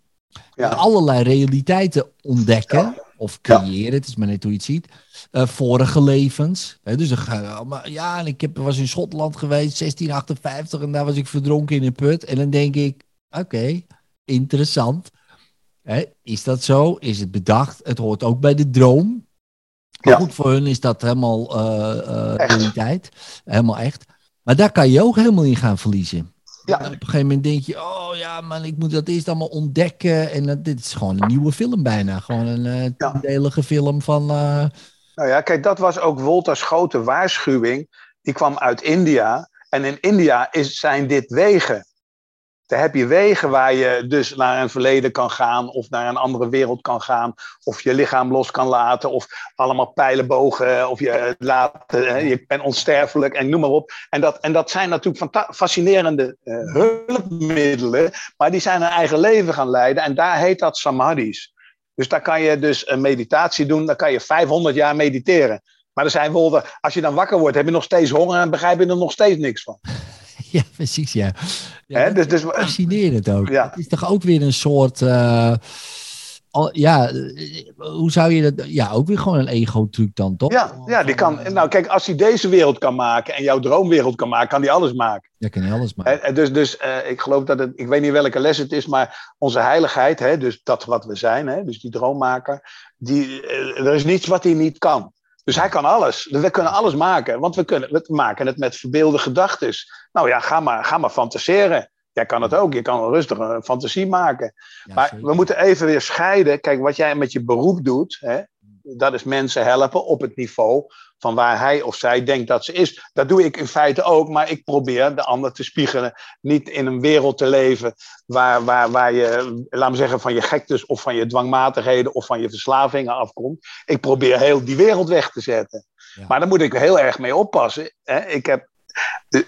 Ja. 0.55 0.69
allerlei 0.69 1.23
realiteiten 1.23 2.07
ontdekken. 2.23 2.95
Of 3.21 3.41
creëren, 3.41 3.93
het 3.93 4.07
is 4.07 4.17
maar 4.17 4.27
net 4.29 4.43
hoe 4.43 4.53
je 4.53 4.57
het 4.59 4.67
ziet, 4.67 4.89
eh, 5.31 5.47
vorige 5.47 6.03
levens. 6.03 6.79
Hè, 6.83 6.97
dus 6.97 7.09
je 7.09 7.17
allemaal- 7.27 7.89
ja, 7.89 8.19
en 8.19 8.27
ik 8.27 8.41
heb, 8.41 8.57
was 8.57 8.79
in 8.79 8.89
Schotland 8.89 9.37
geweest, 9.37 9.77
1658, 9.77 10.81
en 10.81 10.93
daar 10.93 11.05
was 11.05 11.15
ik 11.17 11.27
verdronken 11.27 11.77
in 11.77 11.83
een 11.85 11.93
put. 11.93 12.25
En 12.25 12.37
dan 12.37 12.51
denk 12.51 12.75
ik, 12.77 13.03
oké, 13.31 13.83
interessant. 14.25 15.11
Hè, 15.83 16.05
is 16.23 16.45
dat 16.45 16.63
zo? 16.63 16.95
Is 16.95 17.21
het 17.21 17.31
bedacht? 17.31 17.81
Het 17.83 17.99
hoort 17.99 18.23
ook 18.23 18.41
bij 18.41 18.55
de 18.55 18.71
droom. 18.71 19.27
Maar 20.01 20.13
Ja. 20.13 20.19
goed, 20.21 20.35
voor 20.35 20.51
hun 20.51 20.67
is 20.67 20.81
dat 20.81 21.03
helemaal 21.03 21.59
Echt. 22.39 22.51
realiteit. 22.51 23.09
Helemaal 23.45 23.79
echt. 23.79 24.05
Maar 24.43 24.57
daar 24.57 24.73
kan 24.73 24.91
je 24.91 25.03
ook 25.03 25.17
helemaal 25.17 25.45
in 25.45 25.57
gaan 25.57 25.79
verliezen. 25.79 26.30
Ja. 26.65 26.79
En 26.81 26.87
op 26.87 26.93
een 26.93 26.99
gegeven 27.01 27.27
moment 27.27 27.45
denk 27.45 27.63
je, 27.63 27.77
oh 27.81 28.11
ja, 28.15 28.41
man, 28.41 28.65
ik 28.65 28.77
moet 28.79 28.91
dat 28.91 29.09
eerst 29.09 29.29
allemaal 29.29 29.47
ontdekken. 29.49 30.31
En 30.33 30.47
dat, 30.47 30.65
dit 30.65 30.79
is 30.81 30.93
gewoon 30.95 31.23
een 31.23 31.29
nieuwe 31.29 31.53
film 31.53 31.83
bijna. 31.83 32.21
Gewoon 32.21 32.47
een 32.47 32.67
eh 32.67 32.83
Ja. 32.97 33.11
tiendelige 33.11 33.63
film 33.63 34.03
van... 34.03 34.23
eh, 34.31 34.65
Nou 35.15 35.29
ja, 35.29 35.41
kijk, 35.41 35.63
dat 35.63 35.79
was 35.79 35.99
ook 35.99 36.21
Wolters 36.21 36.63
grote 36.63 37.03
waarschuwing. 37.03 37.89
Die 38.23 38.35
kwam 38.35 38.59
uit 38.59 38.83
India. 38.83 39.49
En 39.69 39.85
in 39.85 40.01
India 40.01 40.53
is, 40.53 40.79
zijn 40.79 41.07
dit 41.07 41.31
wegen. 41.31 41.87
Daar 42.71 42.81
heb 42.81 42.95
je 42.95 43.07
wegen 43.07 43.51
waar 43.51 43.75
je 43.75 44.05
dus 44.07 44.35
naar 44.35 44.63
een 44.63 44.71
verleden 44.71 45.13
kan 45.13 45.31
gaan, 45.31 45.69
of 45.69 45.91
naar 45.91 46.09
een 46.09 46.17
andere 46.17 46.49
wereld 46.49 46.81
kan 46.81 47.01
gaan, 47.01 47.35
of 47.65 47.83
je 47.83 47.95
lichaam 47.95 48.33
los 48.33 48.51
kan 48.51 48.67
laten, 48.67 49.11
of 49.11 49.27
allemaal 49.55 49.93
pijlenbogen, 49.93 50.91
of 50.91 51.01
je, 51.01 51.35
laat, 51.39 51.85
je 51.89 52.45
bent 52.47 52.63
onsterfelijk 52.63 53.35
en 53.35 53.49
noem 53.49 53.61
maar 53.61 53.71
op. 53.71 53.93
En 54.09 54.21
dat, 54.21 54.39
en 54.39 54.53
dat 54.53 54.71
zijn 54.71 54.89
natuurlijk 54.89 55.47
fascinerende 55.55 56.37
eh, 56.43 56.73
hulpmiddelen, 56.73 58.11
maar 58.37 58.51
die 58.51 58.61
zijn 58.61 58.83
een 58.83 58.89
eigen 58.89 59.19
leven 59.19 59.55
gaan 59.55 59.71
leiden 59.71 60.03
en 60.03 60.15
daar 60.15 60.39
heet 60.39 60.59
dat 60.59 60.77
samadhis. 60.77 61.53
Dus 61.95 62.09
daar 62.09 62.23
kan 62.23 62.43
je 62.43 62.59
dus 62.59 62.89
een 62.89 63.01
meditatie 63.01 63.67
doen, 63.67 63.87
dan 63.87 63.97
kan 63.97 64.13
je 64.13 64.21
500 64.21 64.75
jaar 64.75 64.97
mediteren. 64.97 65.63
Maar 65.93 66.05
er 66.05 66.11
zijn 66.11 66.33
wolven, 66.33 66.63
als 66.81 66.95
je 66.95 67.01
dan 67.01 67.15
wakker 67.15 67.39
wordt, 67.39 67.57
heb 67.57 67.65
je 67.65 67.73
nog 67.73 67.85
steeds 67.85 68.11
honger 68.11 68.41
en 68.41 68.51
begrijp 68.51 68.79
je 68.81 68.87
er 68.87 68.97
nog 68.97 69.13
steeds 69.13 69.39
niks 69.39 69.63
van. 69.63 69.79
Ja, 70.59 70.63
precies, 70.77 71.13
ja. 71.13 71.33
ja 71.87 72.11
dus, 72.11 72.29
dus, 72.29 72.43
fascinerend 72.43 73.31
ook. 73.31 73.49
Ja. 73.49 73.69
Het 73.71 73.79
is 73.79 73.89
toch 73.89 74.11
ook 74.11 74.23
weer 74.23 74.43
een 74.43 74.53
soort... 74.53 75.03
eh, 75.03 75.53
al- 76.51 76.79
ja, 76.79 77.09
eh, 77.09 77.15
hoe 77.77 78.11
zou 78.11 78.33
je 78.33 78.53
dat... 78.53 78.67
Ja, 78.69 78.91
ook 78.91 79.07
weer 79.07 79.19
gewoon 79.19 79.39
een 79.39 79.49
ego-truc 79.49 80.11
dan, 80.15 80.37
toch? 80.37 80.53
ja, 80.53 80.73
ja, 80.87 81.03
die 81.03 81.15
kan. 81.15 81.39
Nou, 81.53 81.69
kijk, 81.69 81.87
als 81.87 82.07
hij 82.07 82.15
deze 82.17 82.49
wereld 82.49 82.79
kan 82.79 82.95
maken 82.95 83.35
en 83.35 83.43
jouw 83.43 83.59
droomwereld 83.59 84.17
kan 84.17 84.29
maken, 84.29 84.49
kan 84.49 84.63
hij 84.63 84.71
alles 84.71 84.93
maken. 84.93 85.31
Ja, 85.39 85.49
kan 85.49 85.63
je 85.67 85.73
alles 85.73 85.95
maar. 85.95 86.07
En- 86.07 86.35
dus 86.35 86.53
dus 86.53 86.77
eh, 86.77 87.11
ik 87.11 87.21
geloof 87.21 87.45
dat 87.45 87.59
het, 87.59 87.73
ik 87.75 87.89
weet 87.89 88.01
niet 88.03 88.13
welke 88.13 88.41
les 88.41 88.59
het 88.59 88.73
is, 88.73 88.87
maar 88.87 89.35
onze 89.39 89.61
heiligheid, 89.61 90.19
hè, 90.19 90.39
dus 90.39 90.61
dat 90.63 90.85
wat 90.85 91.05
we 91.05 91.17
zijn, 91.17 91.47
hè, 91.47 91.65
dus 91.65 91.81
die 91.81 91.91
droommaker, 91.91 92.63
die, 92.97 93.47
eh, 93.47 93.87
er 93.87 93.95
is 93.95 94.05
niets 94.05 94.27
wat 94.27 94.45
hij 94.45 94.53
niet 94.55 94.79
kan. 94.79 95.13
Dus 95.45 95.57
hij 95.57 95.69
kan 95.69 95.85
alles. 95.85 96.29
We 96.31 96.51
kunnen 96.51 96.73
alles 96.73 96.95
maken, 96.95 97.41
want 97.41 97.57
we, 97.57 97.65
kunnen, 97.65 97.91
we 97.93 98.05
maken 98.07 98.47
het 98.47 98.59
met 98.59 98.77
verbeelde 98.77 99.19
gedachten. 99.19 99.73
Nou 100.13 100.29
ja, 100.29 100.41
ga 100.41 100.61
maar, 100.61 100.85
ga 100.85 100.99
maar 100.99 101.11
fantaseren. 101.11 101.91
Jij 102.13 102.27
kan 102.27 102.43
het 102.43 102.55
ook, 102.55 102.73
je 102.73 102.83
kan 102.83 103.13
rustig 103.13 103.39
een 103.39 103.63
fantasie 103.63 104.07
maken. 104.07 104.53
Ja, 104.85 104.95
Maar 104.95 105.09
zeker. 105.09 105.27
we 105.27 105.35
moeten 105.35 105.59
even 105.59 105.87
weer 105.87 106.01
scheiden. 106.01 106.61
Kijk, 106.61 106.81
wat 106.81 106.97
jij 106.97 107.15
met 107.15 107.33
je 107.33 107.45
beroep 107.45 107.85
doet, 107.85 108.17
hè, 108.21 108.41
dat 108.83 109.15
is 109.15 109.25
mensen 109.25 109.65
helpen 109.65 110.05
op 110.05 110.21
het 110.21 110.37
niveau 110.37 110.85
van 111.19 111.35
waar 111.35 111.59
hij 111.59 111.83
of 111.83 111.97
zij 111.97 112.25
denkt 112.25 112.49
dat 112.49 112.65
ze 112.65 112.73
is. 112.73 113.11
Dat 113.13 113.29
doe 113.29 113.45
ik 113.45 113.57
in 113.57 113.67
feite 113.67 114.03
ook, 114.03 114.29
maar 114.29 114.51
ik 114.51 114.65
probeer 114.65 115.15
de 115.15 115.25
ander 115.25 115.53
te 115.53 115.65
spiegelen. 115.65 116.13
Niet 116.41 116.69
in 116.69 116.87
een 116.87 117.01
wereld 117.01 117.39
te 117.39 117.47
leven 117.47 117.95
waar, 118.27 118.65
waar, 118.65 118.91
waar 118.91 119.13
je, 119.13 119.63
laat 119.71 119.91
me 119.91 119.97
zeggen, 119.97 120.21
van 120.21 120.35
je 120.35 120.43
gektes 120.43 120.87
of 120.87 121.03
van 121.03 121.15
je 121.15 121.27
dwangmatigheden 121.27 122.15
of 122.15 122.27
van 122.27 122.41
je 122.41 122.51
verslavingen 122.51 123.15
afkomt. 123.15 123.67
Ik 123.85 124.01
probeer 124.01 124.39
heel 124.39 124.65
die 124.65 124.77
wereld 124.77 125.09
weg 125.09 125.31
te 125.31 125.41
zetten. 125.41 125.85
Ja. 126.15 126.25
Maar 126.29 126.39
daar 126.41 126.49
moet 126.49 126.61
ik 126.63 126.73
heel 126.73 126.99
erg 127.01 127.19
mee 127.19 127.37
oppassen. 127.37 127.93
Hè. 128.05 128.27
Ik 128.27 128.47
heb. 128.47 128.69
eh, 129.29 129.45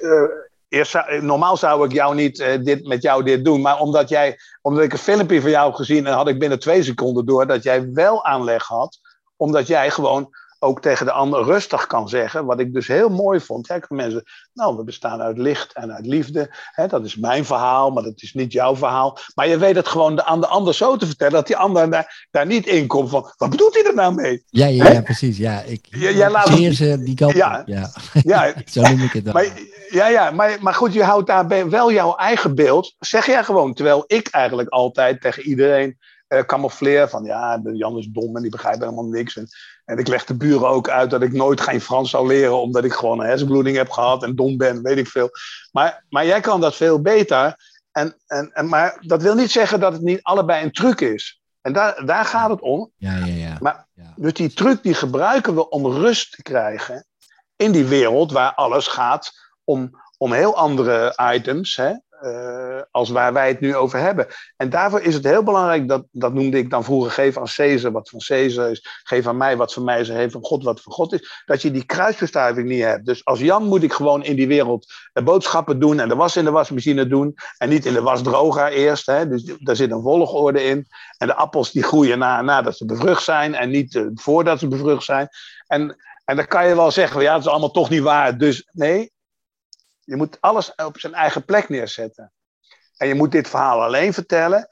Eerst 0.69 0.95
normaal 1.21 1.57
zou 1.57 1.85
ik 1.85 1.93
jou 1.93 2.15
niet 2.15 2.41
eh, 2.41 2.63
dit, 2.65 2.87
met 2.87 3.03
jou 3.03 3.25
dit 3.25 3.45
doen, 3.45 3.61
maar 3.61 3.81
omdat, 3.81 4.09
jij, 4.09 4.39
omdat 4.63 4.83
ik 4.85 4.93
een 4.93 4.99
filmpje 4.99 5.41
van 5.41 5.51
jou 5.51 5.67
heb 5.67 5.75
gezien 5.75 6.07
en 6.07 6.13
had 6.13 6.29
ik 6.29 6.39
binnen 6.39 6.59
twee 6.59 6.83
seconden 6.83 7.27
door 7.27 7.47
dat 7.47 7.63
jij 7.63 7.93
wel 7.93 8.25
aanleg 8.25 8.67
had, 8.67 8.99
omdat 9.43 9.67
jij 9.67 9.91
gewoon 9.91 10.31
ook 10.59 10.81
tegen 10.81 11.07
de 11.07 11.13
ander 11.13 11.45
rustig 11.45 11.87
kan 11.87 12.09
zeggen, 12.09 12.45
wat 12.45 12.61
ik 12.61 12.73
dus 12.75 12.87
heel 12.87 13.09
mooi 13.09 13.41
vond. 13.41 13.69
Hè, 13.69 13.77
mensen, 13.89 14.23
nou, 14.55 14.77
we 14.77 14.85
bestaan 14.85 15.21
uit 15.23 15.39
licht 15.39 15.73
en 15.73 15.93
uit 15.95 16.07
liefde. 16.07 16.55
Hè, 16.73 16.87
dat 16.87 17.05
is 17.05 17.17
mijn 17.17 17.45
verhaal, 17.45 17.91
maar 17.91 18.03
dat 18.03 18.23
is 18.23 18.33
niet 18.35 18.53
jouw 18.53 18.77
verhaal. 18.77 19.19
Maar 19.35 19.49
je 19.49 19.59
weet 19.59 19.77
het 19.77 19.89
gewoon 19.89 20.17
de, 20.17 20.25
aan 20.25 20.41
de 20.41 20.47
ander 20.47 20.75
zo 20.75 20.97
te 20.97 21.07
vertellen, 21.07 21.33
dat 21.33 21.47
die 21.47 21.57
ander 21.57 21.91
daar, 21.91 22.27
daar 22.31 22.47
niet 22.47 22.67
in 22.67 22.87
komt 22.87 23.11
van, 23.11 23.33
wat 23.37 23.51
bedoelt 23.51 23.75
hij 23.75 23.85
er 23.85 23.95
nou 23.95 24.15
mee? 24.15 24.43
Ja, 24.47 24.67
ja, 24.67 24.91
ja, 24.91 25.01
precies. 25.01 25.37
Ja, 25.37 25.61
ik 25.63 25.87
jij 25.91 26.31
laat- 26.31 26.49
ze 26.49 27.03
die 27.05 27.15
kant 27.15 27.33
Ja. 27.35 27.61
op. 27.61 27.67
Ja. 27.67 27.91
Ja, 28.23 28.55
Zo 28.65 28.83
noem 28.83 29.03
ik 29.03 29.13
het 29.13 29.25
dan. 29.25 29.35
Maar, 29.35 29.49
ja, 29.91 30.07
ja 30.09 30.31
maar, 30.31 30.57
maar 30.61 30.75
goed, 30.75 30.93
je 30.93 31.03
houdt 31.05 31.27
daarbij 31.27 31.69
wel 31.69 31.93
jouw 31.93 32.15
eigen 32.17 32.55
beeld. 32.55 32.95
Zeg 32.99 33.27
jij 33.27 33.45
gewoon. 33.45 33.75
Terwijl 33.75 34.05
ik 34.07 34.29
eigenlijk 34.29 34.69
altijd 34.69 35.21
tegen 35.21 35.43
iedereen 35.43 35.99
camoufleer 36.47 37.09
van 37.09 37.25
ja, 37.25 37.61
Jan 37.73 37.99
is 37.99 38.07
dom 38.07 38.37
en 38.37 38.43
die 38.43 38.51
begrijpt 38.51 38.81
helemaal 38.81 39.05
niks. 39.05 39.37
En, 39.37 39.49
en 39.85 39.99
ik 39.99 40.09
leg 40.09 40.25
de 40.25 40.35
buren 40.35 40.69
ook 40.69 40.89
uit 40.89 41.11
dat 41.11 41.23
ik 41.23 41.33
nooit 41.33 41.61
geen 41.61 41.81
Frans 41.81 42.11
zou 42.11 42.27
leren, 42.27 42.61
omdat 42.61 42.85
ik 42.85 42.93
gewoon 42.93 43.21
een 43.21 43.27
hersenbloeding 43.27 43.77
heb 43.77 43.91
gehad 43.91 44.23
en 44.23 44.37
dom 44.37 44.57
ben, 44.57 44.83
weet 44.83 44.99
ik 44.99 45.09
veel. 45.09 45.31
Maar, 45.73 46.05
maar 46.09 46.27
jij 46.27 46.41
kan 46.41 46.61
dat 46.61 46.75
veel 46.75 47.01
beter. 47.01 47.57
En, 47.93 48.17
en, 48.27 48.51
en, 48.53 48.69
maar 48.69 48.99
dat 49.01 49.23
wil 49.23 49.35
niet 49.35 49.51
zeggen 49.51 49.81
dat 49.81 49.93
het 49.93 50.03
niet 50.03 50.23
allebei 50.23 50.65
een 50.65 50.73
truc 50.73 51.01
is. 51.01 51.41
En 51.61 51.73
daar, 51.73 52.07
daar 52.07 52.25
gaat 52.25 52.51
het 52.51 52.61
om. 52.61 52.91
Ja, 52.97 53.17
ja, 53.17 53.25
ja. 53.27 53.57
Maar- 53.61 53.87
ja. 53.95 54.13
Dus 54.17 54.33
die 54.33 54.53
truc 54.53 54.83
die 54.83 54.95
gebruiken 54.95 55.55
we 55.55 55.69
om 55.69 55.87
rust 55.87 56.33
te 56.33 56.43
krijgen 56.43 57.07
in 57.57 57.73
die 57.73 57.85
wereld 57.85 58.33
waar 58.33 58.55
alles 58.55 58.87
gaat 58.87 59.33
om, 59.65 59.91
om 60.19 60.33
heel 60.33 60.57
andere 60.57 61.19
items, 61.35 61.77
hè, 61.77 61.93
eh, 62.23 62.81
als 62.91 63.11
waar 63.11 63.33
wij 63.33 63.49
het 63.49 63.61
nu 63.61 63.77
over 63.77 63.99
hebben. 63.99 64.27
En 64.57 64.71
daarvoor 64.71 65.01
is 65.01 65.15
het 65.15 65.25
heel 65.25 65.43
belangrijk, 65.43 65.89
dat, 65.89 66.05
dat 66.11 66.33
noemde 66.35 66.59
ik 66.59 66.71
dan 66.71 66.85
vroeger, 66.85 67.11
geef 67.11 67.39
aan 67.39 67.49
Caesar 67.55 67.93
wat 67.93 68.09
van 68.09 68.21
Caesar 68.27 68.71
is, 68.71 68.87
geef 69.03 69.27
aan 69.27 69.37
mij 69.37 69.57
wat 69.57 69.73
van 69.73 69.85
mij 69.85 70.01
is, 70.01 70.09
geef 70.09 70.35
aan 70.35 70.45
God 70.45 70.65
wat 70.65 70.81
van 70.81 70.93
God 70.93 71.13
is, 71.13 71.43
dat 71.45 71.63
je 71.63 71.71
die 71.71 71.85
kruisbestuiving 71.85 72.69
niet 72.69 72.83
hebt. 72.83 73.07
Dus 73.07 73.25
als 73.25 73.41
Jan 73.41 73.65
moet 73.65 73.83
ik 73.83 73.93
gewoon 73.93 74.25
in 74.25 74.37
die 74.37 74.47
wereld 74.47 74.93
eh, 75.13 75.25
boodschappen 75.25 75.79
doen 75.79 76.01
en 76.01 76.09
de 76.09 76.15
was 76.15 76.37
in 76.37 76.45
de 76.45 76.51
wasmachine 76.51 77.07
doen 77.07 77.35
en 77.59 77.69
niet 77.69 77.87
in 77.87 77.93
de 77.93 78.03
wasdroger 78.03 78.69
eerst, 78.69 79.07
hè, 79.07 79.29
dus 79.29 79.55
daar 79.59 79.77
zit 79.77 79.91
een 79.91 80.03
volgorde 80.03 80.65
in. 80.65 80.87
En 81.19 81.27
de 81.27 81.35
appels 81.35 81.73
die 81.73 81.83
groeien 81.83 82.19
na, 82.19 82.43
nadat 82.43 82.77
ze 82.77 82.85
bevrucht 82.85 83.23
zijn 83.23 83.55
en 83.55 83.71
niet 83.71 83.95
eh, 83.95 84.03
voordat 84.15 84.59
ze 84.59 84.69
bevrucht 84.69 85.05
zijn. 85.05 85.29
En, 85.67 85.97
en 86.25 86.37
dan 86.37 86.47
kan 86.47 86.69
je 86.69 86.75
wel 86.75 86.91
zeggen, 86.91 87.23
ja, 87.23 87.33
dat 87.33 87.41
is 87.41 87.49
allemaal 87.49 87.71
toch 87.71 87.91
niet 87.91 88.03
waar. 88.03 88.39
Dus 88.39 88.69
nee, 88.73 89.13
je 90.05 90.17
moet 90.17 90.41
alles 90.41 90.75
op 90.75 90.99
zijn 90.99 91.15
eigen 91.15 91.45
plek 91.45 91.69
neerzetten. 91.69 92.33
En 92.97 93.09
je 93.09 93.15
moet 93.15 93.33
dit 93.33 93.49
verhaal 93.49 93.83
alleen 93.83 94.13
vertellen 94.13 94.69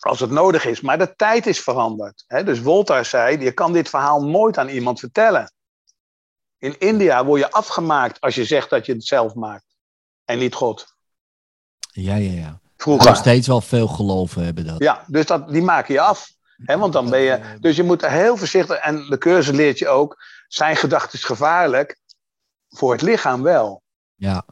als 0.00 0.20
het 0.20 0.30
nodig 0.30 0.64
is. 0.64 0.80
Maar 0.80 0.98
de 0.98 1.14
tijd 1.16 1.46
is 1.46 1.60
veranderd. 1.60 2.24
Hè? 2.26 2.44
Dus 2.44 2.58
Voltaire 2.58 3.04
zei, 3.04 3.38
je 3.38 3.52
kan 3.52 3.72
dit 3.72 3.88
verhaal 3.88 4.24
nooit 4.24 4.58
aan 4.58 4.68
iemand 4.68 5.00
vertellen. 5.00 5.52
In 6.58 6.78
India 6.78 7.24
word 7.24 7.40
je 7.40 7.50
afgemaakt 7.50 8.20
als 8.20 8.34
je 8.34 8.44
zegt 8.44 8.70
dat 8.70 8.86
je 8.86 8.92
het 8.92 9.04
zelf 9.04 9.34
maakt. 9.34 9.76
En 10.24 10.38
niet 10.38 10.54
God. 10.54 10.86
ja, 11.92 12.14
ja, 12.14 12.32
ja. 12.32 12.60
Vroeger. 12.76 13.06
Nog 13.06 13.16
steeds 13.16 13.46
wel 13.46 13.60
veel 13.60 13.88
geloven 13.88 14.44
hebben 14.44 14.66
dat. 14.66 14.78
Ja, 14.78 15.04
dus 15.06 15.26
dat, 15.26 15.48
die 15.48 15.62
maken 15.62 15.94
je 15.94 16.00
af. 16.00 16.32
Hè, 16.56 16.78
want 16.78 16.92
dan 16.92 17.10
ben 17.10 17.20
je. 17.20 17.56
Dus 17.60 17.76
je 17.76 17.82
moet 17.82 18.02
er 18.02 18.10
heel 18.10 18.36
voorzichtig. 18.36 18.76
En 18.76 19.06
de 19.08 19.18
cursus 19.18 19.54
leert 19.54 19.78
je 19.78 19.88
ook. 19.88 20.16
Zijn 20.48 20.76
gedachten 20.76 21.18
is 21.18 21.24
gevaarlijk. 21.24 22.00
Voor 22.68 22.92
het 22.92 23.02
lichaam 23.02 23.42
wel. 23.42 23.82
Ja, 24.24 24.44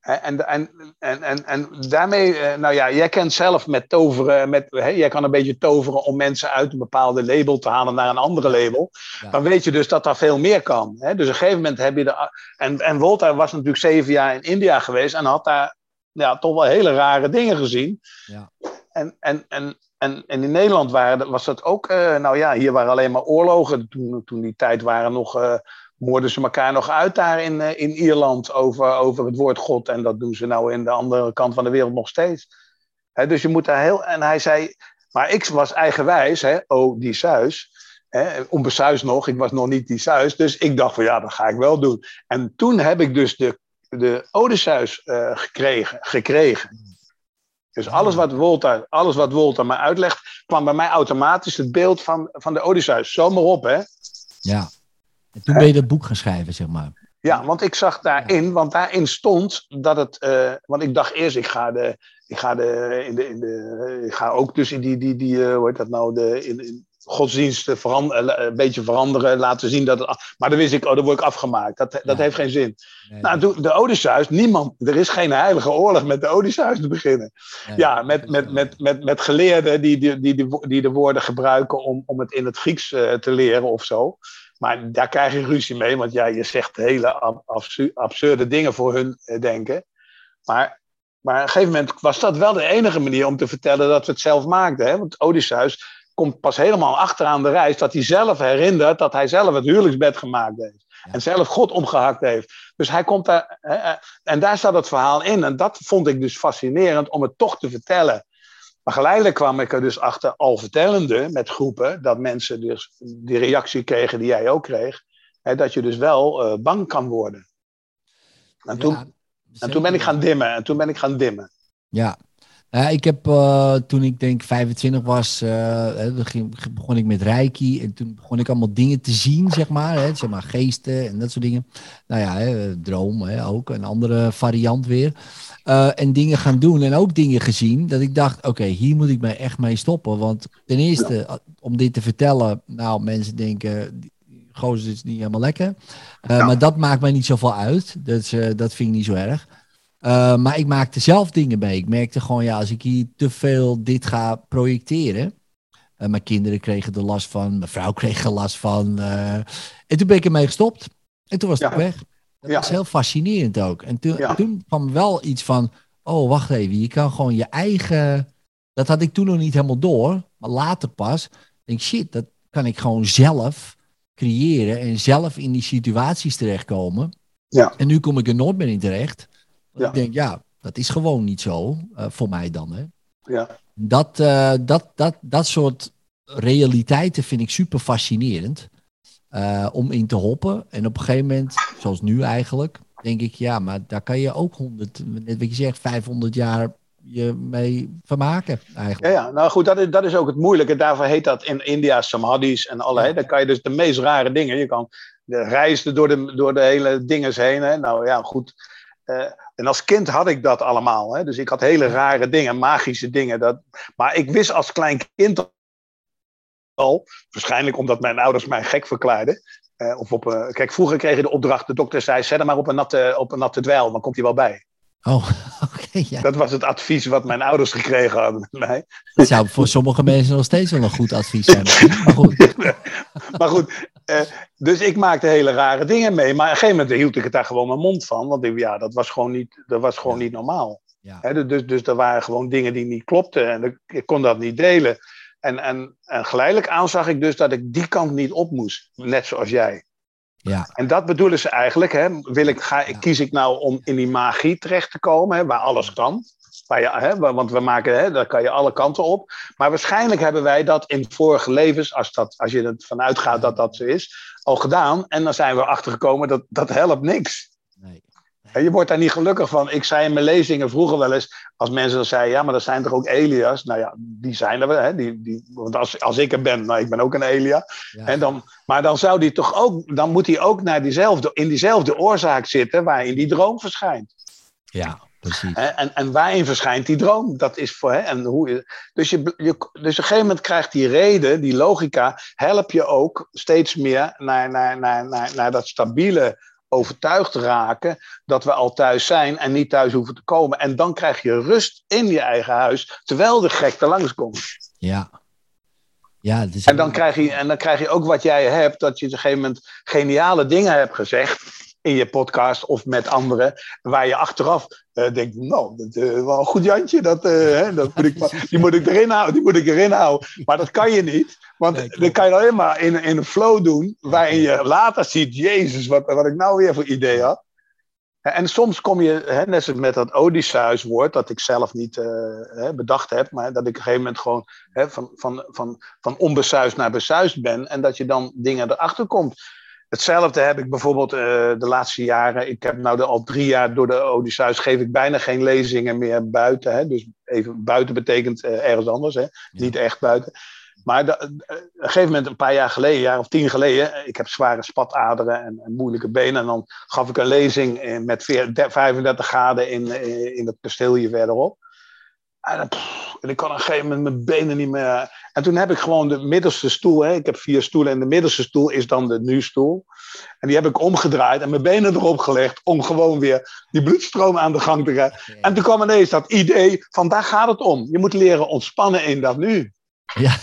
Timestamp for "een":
5.24-5.30, 6.72-6.78, 8.08-8.16, 11.32-11.38, 68.46-68.54, 91.42-91.48, 133.70-133.84, 190.98-191.04, 222.68-222.74, 223.32-223.38, 230.82-230.90, 236.52-236.58, 277.14-277.22, 289.82-289.92, 309.12-309.18, 316.38-316.44, 323.16-323.24, 333.76-333.82, 351.30-351.62, 352.26-352.36, 352.96-353.02, 357.16-357.26, 363.54-363.60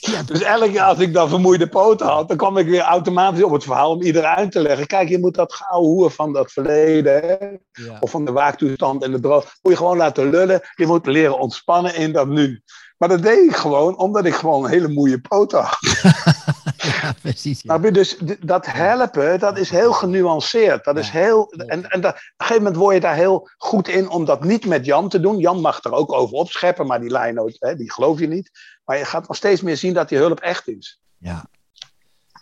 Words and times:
Ja, 0.00 0.22
Dus 0.22 0.42
elke 0.42 0.70
keer 0.70 0.82
als 0.82 0.98
ik 0.98 1.12
dan 1.12 1.28
vermoeide 1.28 1.68
poten 1.68 2.06
had, 2.06 2.28
dan 2.28 2.36
kwam 2.36 2.56
ik 2.56 2.66
weer 2.66 2.80
automatisch 2.80 3.42
op 3.42 3.52
het 3.52 3.64
verhaal 3.64 3.90
om 3.90 4.02
iedereen 4.02 4.28
uit 4.28 4.52
te 4.52 4.60
leggen. 4.60 4.86
Kijk, 4.86 5.08
je 5.08 5.18
moet 5.18 5.34
dat 5.34 5.52
gauw 5.52 5.80
hoer 5.80 6.10
van 6.10 6.32
dat 6.32 6.52
verleden, 6.52 7.60
ja. 7.72 7.96
of 8.00 8.10
van 8.10 8.24
de 8.24 8.32
waaktoestand 8.32 9.02
en 9.02 9.12
de 9.12 9.20
droom, 9.20 9.42
moet 9.62 9.72
je 9.72 9.78
gewoon 9.78 9.96
laten 9.96 10.30
lullen. 10.30 10.60
Je 10.74 10.86
moet 10.86 11.06
leren 11.06 11.38
ontspannen 11.38 11.94
in 11.94 12.12
dat 12.12 12.28
nu. 12.28 12.62
Maar 13.00 13.08
dat 13.08 13.22
deed 13.22 13.50
ik 13.50 13.56
gewoon 13.56 13.96
omdat 13.96 14.24
ik 14.24 14.34
gewoon 14.34 14.64
een 14.64 14.70
hele 14.70 14.88
moeie 14.88 15.20
poten 15.20 15.60
had. 15.62 15.78
ja, 16.92 17.14
precies. 17.22 17.62
Ja. 17.62 17.78
Je? 17.82 17.92
Dus 17.92 18.16
dat 18.40 18.66
helpen, 18.66 19.38
dat 19.38 19.58
is 19.58 19.70
heel 19.70 19.92
genuanceerd. 19.92 20.84
Dat 20.84 20.98
is 20.98 21.10
heel, 21.10 21.52
en, 21.52 21.90
en 21.90 22.00
dat, 22.00 22.12
op 22.12 22.18
een 22.20 22.46
gegeven 22.46 22.62
moment 22.62 22.76
word 22.80 22.94
je 22.94 23.00
daar 23.00 23.14
heel 23.14 23.48
goed 23.56 23.88
in 23.88 24.08
om 24.08 24.24
dat 24.24 24.44
niet 24.44 24.66
met 24.66 24.84
Jan 24.84 25.08
te 25.08 25.20
doen. 25.20 25.38
Jan 25.38 25.60
mag 25.60 25.84
er 25.84 25.92
ook 25.92 26.12
over 26.12 26.36
opscheppen, 26.36 26.86
maar 26.86 27.00
die 27.00 27.10
lijn 27.10 27.54
hè, 27.58 27.76
die 27.76 27.92
geloof 27.92 28.18
je 28.18 28.28
niet. 28.28 28.50
Maar 28.84 28.98
je 28.98 29.04
gaat 29.04 29.28
nog 29.28 29.36
steeds 29.36 29.60
meer 29.60 29.76
zien 29.76 29.94
dat 29.94 30.08
die 30.08 30.18
hulp 30.18 30.40
echt 30.40 30.68
is. 30.68 31.00
Ja, 31.18 31.44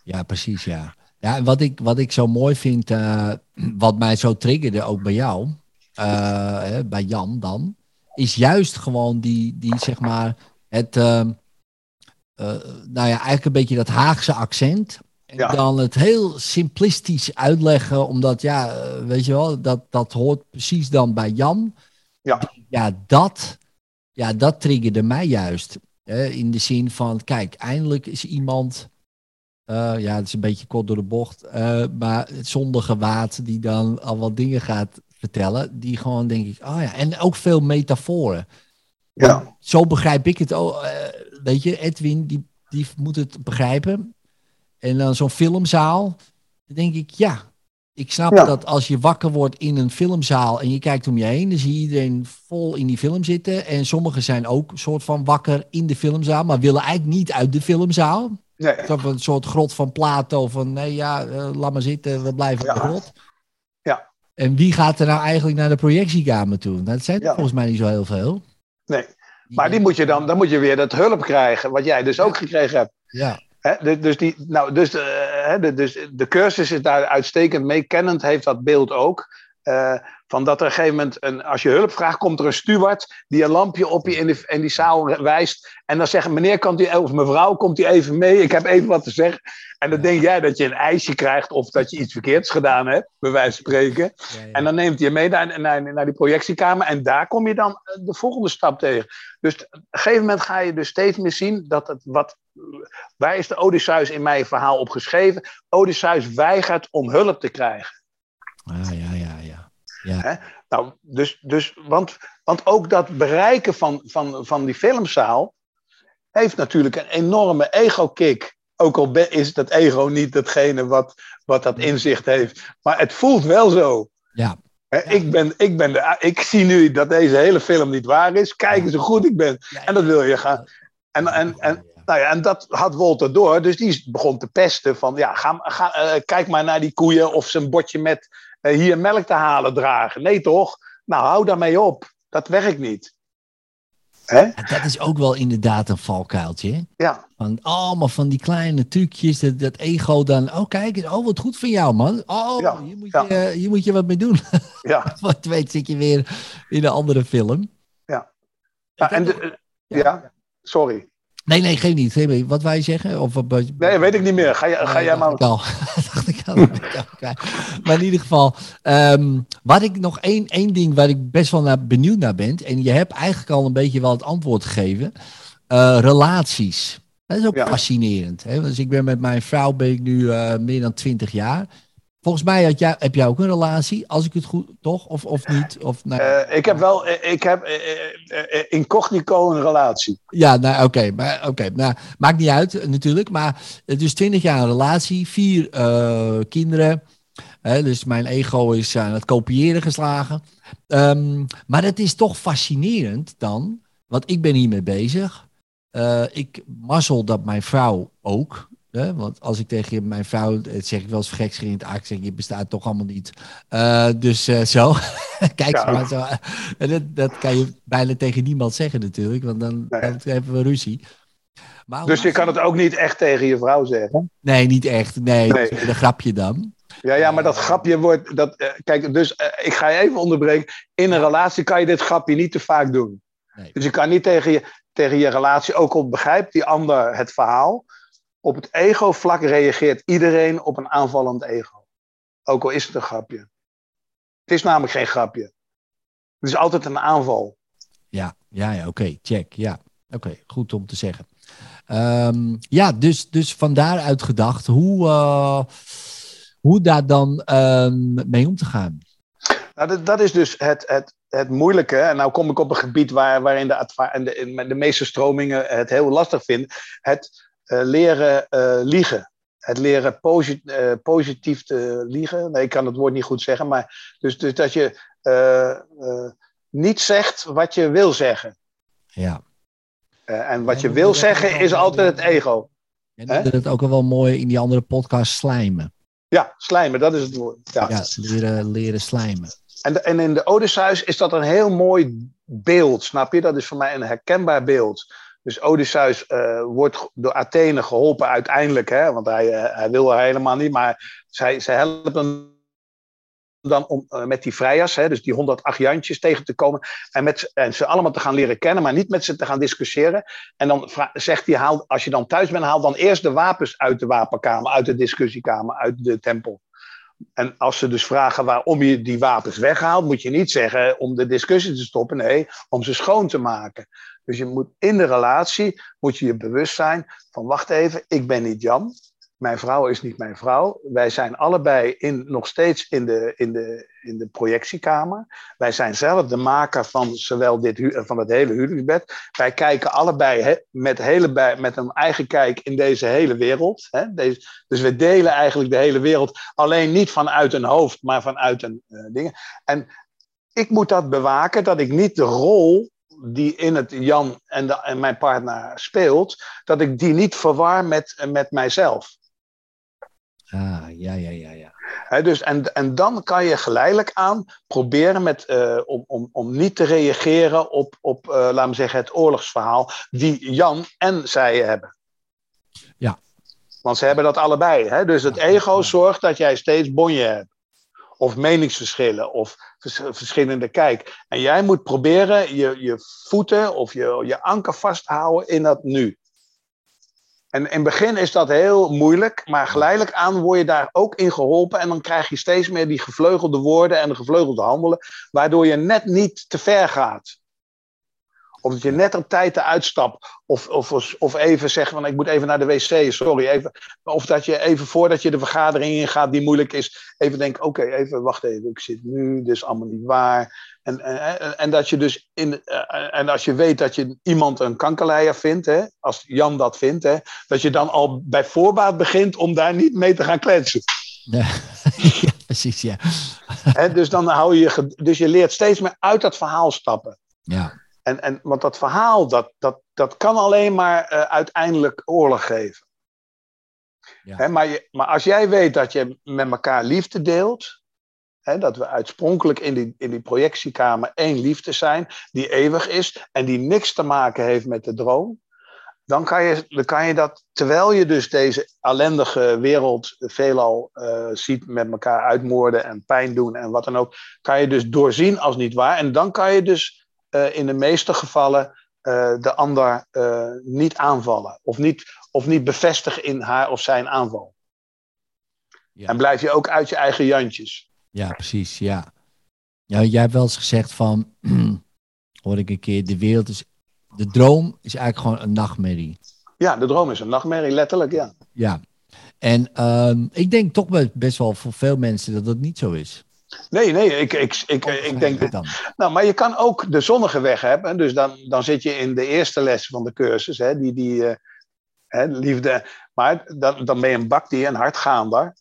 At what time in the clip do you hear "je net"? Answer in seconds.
395.66-396.04, 398.82-399.14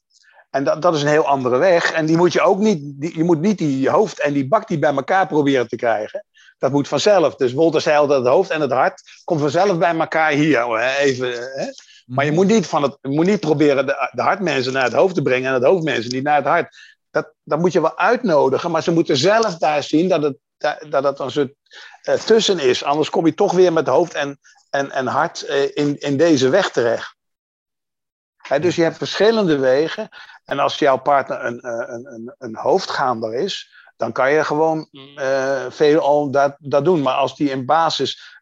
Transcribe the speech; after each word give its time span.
En 0.50 0.64
dat, 0.64 0.82
dat 0.82 0.96
is 0.96 1.02
een 1.02 1.08
heel 1.08 1.28
andere 1.28 1.58
weg. 1.58 1.92
En 1.92 2.06
die 2.06 2.18
moet 2.18 2.34
je 2.34 2.42
ook 2.42 2.60
niet, 2.60 3.02
die, 3.02 3.18
je 3.18 3.24
moet 3.24 3.42
niet 3.42 3.58
die 3.58 3.90
hoofd 3.90 4.20
en 4.20 4.34
die 4.34 4.48
bakdier 4.48 4.80
bij 4.80 4.94
elkaar 4.94 5.28
proberen 5.28 5.68
te 5.68 5.76
krijgen. 5.76 6.26
Dat 6.58 6.72
moet 6.72 6.88
vanzelf. 6.88 7.36
Dus 7.36 7.54
Wolter 7.54 7.82
zei 7.82 8.08
dat 8.08 8.18
het 8.18 8.28
hoofd 8.28 8.50
en 8.50 8.62
het 8.62 8.72
hart 8.72 9.02
komt 9.24 9.42
vanzelf 9.42 9.78
bij 9.78 9.96
elkaar 9.96 10.32
hier. 10.32 10.80
Hè, 10.80 10.98
even, 10.98 11.32
hè. 11.32 11.66
Maar 12.06 12.26
je 12.26 12.32
moet 12.32 12.48
niet, 12.48 12.68
van 12.68 12.84
het, 12.84 12.98
moet 13.02 13.26
niet 13.26 13.40
proberen 13.40 13.86
de, 13.86 14.10
de 14.12 14.22
hartmensen 14.22 14.74
naar 14.74 14.84
het 14.84 14.94
hoofd 14.94 15.16
te 15.16 15.22
brengen 15.22 15.48
en 15.48 15.54
het 15.54 15.64
hoofdmensen 15.64 16.12
niet 16.12 16.24
naar 16.24 16.36
het 16.36 16.46
hart. 16.46 16.97
Dat, 17.22 17.34
dat 17.44 17.60
moet 17.60 17.72
je 17.72 17.82
wel 17.82 17.98
uitnodigen, 17.98 18.72
maar 18.72 18.84
ze 18.84 18.92
moeten 18.92 19.18
zelf 19.18 19.58
daar 19.58 19.84
zien 19.84 20.10
dat 20.10 20.24
het, 20.24 20.38
dat 20.90 21.04
het 21.04 21.20
een 21.20 21.32
soort 21.32 21.54
eh, 22.02 22.14
tussen 22.14 22.60
is. 22.60 22.84
Anders 22.84 23.10
kom 23.10 23.26
je 23.26 23.34
toch 23.34 23.52
weer 23.52 23.74
met 23.74 23.88
hoofd 23.88 24.14
en, 24.14 24.40
en, 24.70 24.92
en 24.92 25.08
hart 25.08 25.42
eh, 25.42 25.76
in, 25.76 26.00
in 26.00 26.18
deze 26.18 26.50
weg 26.50 26.70
terecht. 26.70 27.16
Dus 28.60 28.76
je 28.76 28.84
hebt 28.84 28.98
verschillende 28.98 29.58
wegen. 29.58 30.10
En 30.46 30.60
als 30.60 30.80
jouw 30.80 30.98
partner 30.98 31.46
een, 31.46 31.60
eh, 31.60 31.72
een, 31.72 32.06
een, 32.14 32.36
een 32.38 32.56
hoofdgaander 32.56 33.34
is, 33.34 33.76
dan 33.98 34.12
kan 34.12 34.32
je 34.32 34.44
gewoon 34.44 34.90
eh, 35.16 35.66
veel 35.70 36.00
al 36.00 36.32
dat, 36.32 36.56
dat 36.60 36.86
doen. 36.86 37.02
Maar 37.02 37.16
als 37.16 37.36
die 37.36 37.50
in 37.50 37.66
basis 37.66 38.36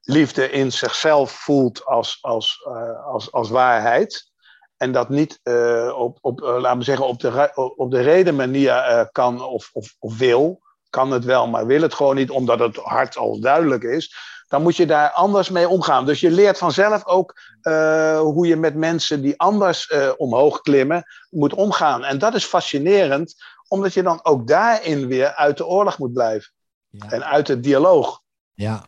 liefde 0.00 0.50
in 0.50 0.72
zichzelf 0.72 1.30
voelt 1.30 1.84
als, 1.84 2.18
als, 2.20 2.66
als, 3.04 3.32
als 3.32 3.48
waarheid. 3.48 4.30
En 4.76 4.92
dat 4.92 5.08
niet 5.08 5.40
eh, 5.42 5.94
op, 5.96 6.18
op 6.20 6.42
eh, 6.42 6.58
laten 6.60 6.78
we 6.78 6.84
zeggen, 6.84 7.06
op 7.06 7.20
de, 7.20 7.52
op 7.76 7.90
de 7.90 8.00
reden 8.00 8.36
manier 8.36 8.72
eh, 8.72 9.04
kan 9.12 9.42
of, 9.42 9.70
of, 9.72 9.96
of 9.98 10.18
wil. 10.18 10.64
Kan 10.90 11.10
het 11.10 11.24
wel, 11.24 11.46
maar 11.46 11.66
wil 11.66 11.82
het 11.82 11.94
gewoon 11.94 12.16
niet, 12.16 12.30
omdat 12.30 12.58
het 12.58 12.76
hart 12.76 13.16
al 13.16 13.40
duidelijk 13.40 13.82
is. 13.82 14.16
Dan 14.48 14.62
moet 14.62 14.76
je 14.76 14.86
daar 14.86 15.10
anders 15.10 15.50
mee 15.50 15.68
omgaan. 15.68 16.06
Dus 16.06 16.20
je 16.20 16.30
leert 16.30 16.58
vanzelf 16.58 17.06
ook 17.06 17.40
hoe 18.18 18.46
je 18.46 18.56
met 18.56 18.74
mensen 18.74 19.22
die 19.22 19.38
anders 19.40 19.92
omhoog 20.16 20.60
klimmen 20.60 21.04
moet 21.30 21.54
omgaan. 21.54 22.04
En 22.04 22.18
dat 22.18 22.34
is 22.34 22.44
fascinerend, 22.44 23.34
omdat 23.68 23.94
je 23.94 24.02
dan 24.02 24.20
ook 24.22 24.46
daarin 24.46 25.06
weer 25.06 25.34
uit 25.34 25.56
de 25.56 25.66
oorlog 25.66 25.98
moet 25.98 26.12
blijven. 26.12 26.52
Ja, 26.88 27.10
En 27.10 27.24
uit 27.24 27.48
het 27.48 27.62
dialoog. 27.62 28.20
ja, 28.54 28.84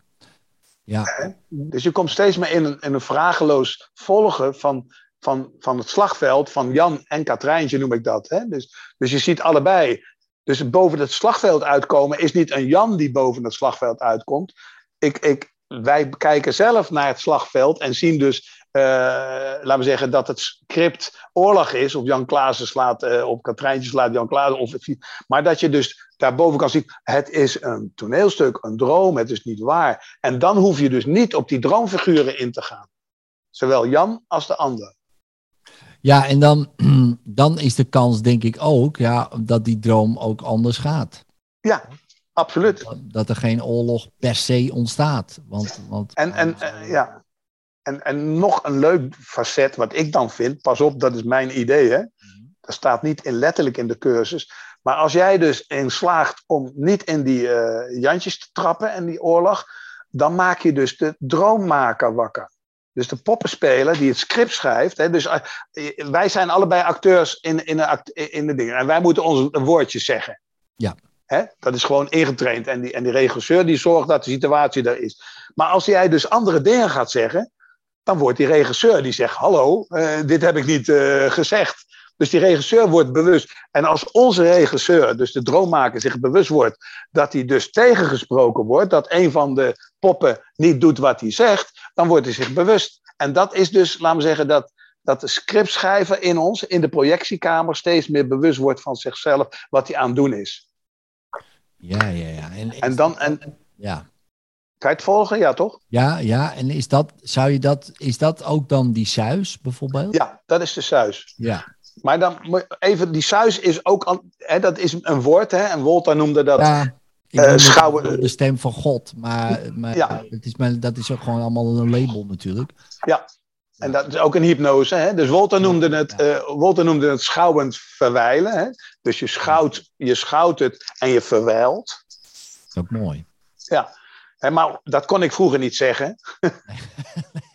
ja, 0.89 1.35
Dus 1.49 1.83
je 1.83 1.91
komt 1.91 2.11
steeds 2.11 2.37
meer 2.37 2.51
in 2.51 2.65
een, 2.65 2.81
in 2.81 2.95
een 2.95 3.01
vrageloos 3.01 3.91
volgen 3.95 4.55
van, 4.55 4.87
van, 5.21 5.53
van 5.59 5.79
het 5.79 5.89
slagveld 5.89 6.51
van 6.51 6.73
Jan 6.73 7.01
en 7.05 7.25
Katrijntje, 7.25 7.79
noem 7.79 7.93
ik 7.93 8.05
dat. 8.05 8.29
Hè? 8.29 8.45
Dus, 8.45 8.95
dus 8.99 9.11
je 9.11 9.19
ziet 9.19 9.41
allebei. 9.41 10.05
Dus 10.43 10.71
boven 10.71 10.99
het 10.99 11.13
slagveld 11.13 11.63
uitkomen 11.63 12.19
is 12.19 12.33
niet 12.33 12.51
een 12.51 12.67
Jan 12.67 12.97
die 12.97 13.11
boven 13.11 13.45
het 13.45 13.53
slagveld 13.53 14.01
uitkomt. 14.01 14.53
Ik, 14.99 15.19
ik, 15.19 15.53
wij 15.67 16.09
kijken 16.09 16.55
zelf 16.55 16.91
naar 16.91 17.07
het 17.07 17.21
slagveld 17.21 17.81
en 17.81 17.95
zien 17.95 18.19
dus 18.19 18.59
eh, 18.71 18.83
laten 19.63 19.79
we 19.79 19.85
zeggen, 19.85 20.11
dat 20.11 20.27
het 20.27 20.39
script 20.39 21.29
oorlog 21.33 21.73
is, 21.73 21.95
of 21.95 22.05
Jan 22.05 22.27
Klaassen 22.27 22.67
slaat 22.67 23.03
eh, 23.03 23.29
op 23.29 23.43
Katrijntje 23.43 23.91
slaat 23.91 24.13
Jan 24.13 24.29
Klaassen, 24.29 24.59
of, 24.59 24.75
maar 25.27 25.43
dat 25.43 25.61
je 25.61 25.69
dus 25.69 26.13
daarboven 26.17 26.59
kan 26.59 26.71
zien, 26.71 26.85
het 27.03 27.29
is 27.29 27.63
een 27.63 27.93
toneelstuk, 27.95 28.59
een 28.61 28.77
droom, 28.77 29.17
het 29.17 29.31
is 29.31 29.45
niet 29.45 29.61
waar. 29.61 30.19
En 30.21 30.39
dan 30.39 30.57
hoef 30.57 30.81
je 30.81 30.91
dus 30.91 31.07
niet 31.07 31.35
op 31.35 31.49
die 31.49 31.59
droomfiguren 31.59 32.39
in 32.39 32.53
te 32.53 32.63
gaan. 32.63 32.89
Zowel 33.51 33.87
Jan 33.87 34.25
als 34.27 34.47
de 34.47 34.57
ander. 34.57 34.95
Ja, 36.01 36.27
en 36.27 36.39
dan, 36.39 36.73
dan 37.25 37.59
is 37.59 37.75
de 37.75 37.85
kans 37.85 38.23
denk 38.23 38.43
ik 38.43 38.57
ook 38.61 38.97
ja, 38.97 39.31
dat 39.41 39.65
die 39.65 39.79
droom 39.79 40.19
ook 40.19 40.41
anders 40.41 40.79
gaat. 40.79 41.25
Ja, 41.61 41.89
absoluut. 42.33 42.85
Dat, 42.85 42.99
dat 43.03 43.29
er 43.29 43.37
geen 43.37 43.63
oorlog 43.63 44.09
per 44.19 44.35
se 44.35 44.71
ontstaat. 44.73 45.41
Want, 45.47 45.81
want, 45.89 46.15
En, 46.15 46.33
en, 46.33 46.61
eh, 46.61 46.91
ja. 46.91 47.25
en, 47.83 48.05
en 48.05 48.39
nog 48.39 48.65
een 48.65 48.79
leuk 48.79 49.15
facet 49.15 49.77
wat 49.77 49.95
ik 49.95 50.13
dan 50.13 50.31
vind, 50.31 50.61
pas 50.63 50.81
op, 50.81 51.01
dat 51.01 51.15
is 51.15 51.23
mijn 51.23 51.59
idee, 51.59 51.91
hè? 51.91 52.03
dat 52.61 52.75
staat 52.75 53.03
niet 53.03 53.25
in, 53.25 53.33
letterlijk 53.33 53.77
in 53.77 53.89
de 53.89 53.99
cursus. 53.99 54.53
Maar 54.83 54.95
als 54.95 55.13
jij 55.13 55.39
dus 55.39 55.67
in 55.67 55.91
slaagt 55.91 56.43
om 56.47 56.73
niet 56.75 57.05
in 57.05 57.23
die 57.23 57.53
eh, 57.53 58.01
Jantjes 58.01 58.39
te 58.39 58.49
trappen 58.53 58.93
en 58.93 59.07
die 59.07 59.23
oorlog, 59.23 59.67
dan 60.11 60.35
maak 60.35 60.59
je 60.59 60.73
dus 60.73 60.97
de 60.97 61.15
droommaker 61.19 62.15
wakker. 62.15 62.51
Dus 62.99 63.09
de 63.09 63.17
poppenspeler 63.17 63.99
die 63.99 64.09
het 64.09 64.19
script 64.19 64.53
schrijft. 64.53 64.97
Hè, 64.97 65.11
dus 65.11 65.27
eh, 65.27 65.41
wij 66.11 66.29
zijn 66.29 66.51
allebei 66.51 66.83
acteurs 66.83 67.39
in, 67.41 67.65
in, 67.65 67.77
de, 67.77 68.13
in 68.13 68.47
de 68.47 68.55
dingen. 68.55 68.77
En 68.77 68.87
wij 68.87 69.01
moeten 69.01 69.25
ons 69.25 69.49
woordjes 69.53 70.05
zeggen. 70.05 70.41
Ja. 70.77 70.95
Hè, 71.27 71.43
dat 71.59 71.75
is 71.75 71.85
gewoon 71.85 72.09
ingetraind. 72.09 72.67
En 72.67 72.81
die, 72.81 72.93
en 72.93 73.03
die 73.03 73.13
regisseur 73.13 73.67
die 73.67 73.77
zorgt 73.77 74.09
dat 74.09 74.25
de 74.25 74.31
situatie 74.31 74.89
er 74.89 75.03
is. 75.03 75.23
Maar 75.55 75.69
als 75.69 75.85
jij 75.85 76.09
dus 76.09 76.31
andere 76.31 76.61
dingen 76.61 76.91
gaat 76.91 77.11
zeggen. 77.11 77.51
Dan 78.03 78.19
wordt 78.19 78.39
die 78.39 78.47
regisseur 78.47 79.03
die 79.03 79.13
zegt: 79.13 79.35
Hallo, 79.35 79.85
eh, 79.89 80.19
dit 80.27 80.43
heb 80.43 80.57
ik 80.57 80.67
niet 80.67 80.89
eh, 80.89 81.31
gezegd. 81.31 81.85
Dus 82.17 82.31
die 82.31 82.41
regisseur 82.41 82.89
wordt 82.89 83.13
bewust. 83.13 83.53
En 83.71 83.85
als 83.85 84.11
onze 84.11 84.43
regisseur, 84.43 85.17
dus 85.17 85.33
de 85.33 85.43
droommaker, 85.43 86.01
zich 86.01 86.21
bewust 86.21 86.49
wordt 86.49 86.77
dat 87.11 87.33
hij 87.33 87.45
dus 87.45 87.71
tegengesproken 87.71 88.65
wordt, 88.65 88.91
dat 88.91 89.13
een 89.13 89.31
van 89.31 89.55
de 89.55 89.75
poppen 89.99 90.41
niet 90.55 90.81
doet 90.81 90.99
wat 90.99 91.21
hij 91.21 91.33
zegt, 91.33 91.78
dan 91.99 92.09
wordt 92.09 92.25
hij 92.25 92.35
zich 92.35 92.53
bewust. 92.53 93.01
En 93.17 93.33
dat 93.33 93.55
is 93.55 93.71
dus, 93.71 93.99
laten 93.99 94.19
we 94.19 94.25
zeggen, 94.25 94.49
dat, 94.49 94.73
dat 95.03 95.21
de 95.21 95.27
scriptschrijver 95.27 96.23
in 96.23 96.39
ons, 96.39 96.65
in 96.65 96.81
de 96.81 96.89
projectiekamer, 96.89 97.77
steeds 97.77 98.09
meer 98.09 98.29
bewust 98.29 98.59
wordt 98.59 98.81
van 98.81 98.97
zichzelf, 98.97 99.67
wat 99.71 99.89
hij 99.89 99.97
aan 99.97 100.07
het 100.07 100.17
doen 100.17 100.33
is. 100.33 100.69
ja, 101.77 102.07
ja, 102.07 102.29
ja. 102.29 102.51
En, 102.51 102.71
En 102.71 102.97
dan, 102.97 103.19
en, 103.19 103.57
ja. 103.77 104.11
kan 104.79 104.91
je 104.91 104.97
het 104.97 105.05
volgen? 105.05 105.39
Ja, 105.39 105.53
toch? 105.53 105.81
Ja, 105.87 106.19
ja, 106.19 106.55
en 106.55 106.71
is 106.71 106.89
dat, 106.89 107.13
zou 107.23 107.51
je 107.51 107.59
dat, 107.59 107.91
is 107.97 108.19
dat 108.19 108.45
ook 108.45 108.69
dan 108.69 108.93
die 108.93 109.07
suis 109.07 109.61
bijvoorbeeld? 109.61 110.15
Ja, 110.15 110.43
dat 110.47 110.61
is 110.61 110.73
de 110.73 110.81
suis. 110.81 111.35
Ja, 111.37 111.77
Maar 112.03 112.19
dan 112.19 112.63
even, 112.79 113.13
die 113.13 113.23
suis 113.23 113.59
is 113.59 113.85
ook, 113.85 114.23
hè, 114.37 114.61
dat 114.61 114.79
is 114.79 114.97
een 115.01 115.21
woord, 115.21 115.51
hè, 115.51 115.63
en 115.63 115.81
Wolter 115.81 116.17
noemde 116.17 116.43
dat. 116.43 116.61
ja 116.61 116.98
ik 117.31 117.41
Eh, 117.41 117.57
schouwen- 117.57 118.21
de 118.21 118.29
stem 118.29 118.59
van 118.59 118.73
God, 118.73 119.13
maar, 119.17 119.61
maar 119.75 119.97
Ja. 119.97 120.25
het 120.31 120.45
is, 120.45 120.53
dat 120.81 120.97
is 120.97 121.11
ook 121.11 121.23
gewoon 121.23 121.41
allemaal 121.41 121.79
een 121.79 121.91
label 121.91 122.25
natuurlijk. 122.25 122.71
Ja, 123.07 123.25
en 123.79 123.93
dat 123.93 124.07
is 124.07 124.17
ook 124.19 124.35
een 124.35 124.43
hypnose. 124.43 124.95
Hè? 124.95 125.15
Dus 125.15 125.29
Wolter 125.29 125.61
noemde 125.61 125.97
het, 125.97 126.15
Ja. 126.17 126.25
eh, 126.25 126.47
Wolter 126.47 126.85
noemde 126.85 127.11
het 127.11 127.21
schouwend 127.23 127.77
verwijlen. 127.77 128.53
Hè? 128.53 128.67
Dus 129.03 129.19
je 129.19 129.27
schouwt, 129.27 129.91
je 129.97 130.15
schouwt 130.15 130.59
het 130.59 130.93
en 130.99 131.09
je 131.09 131.21
verwijlt. 131.21 132.05
Dat 132.07 132.67
is 132.69 132.77
ook 132.77 132.91
mooi. 132.91 133.27
Ja. 133.57 133.97
Hè, 134.39 134.51
maar 134.51 134.81
dat 134.85 135.05
kon 135.05 135.23
ik 135.23 135.33
vroeger 135.33 135.59
niet 135.59 135.77
zeggen. 135.77 136.17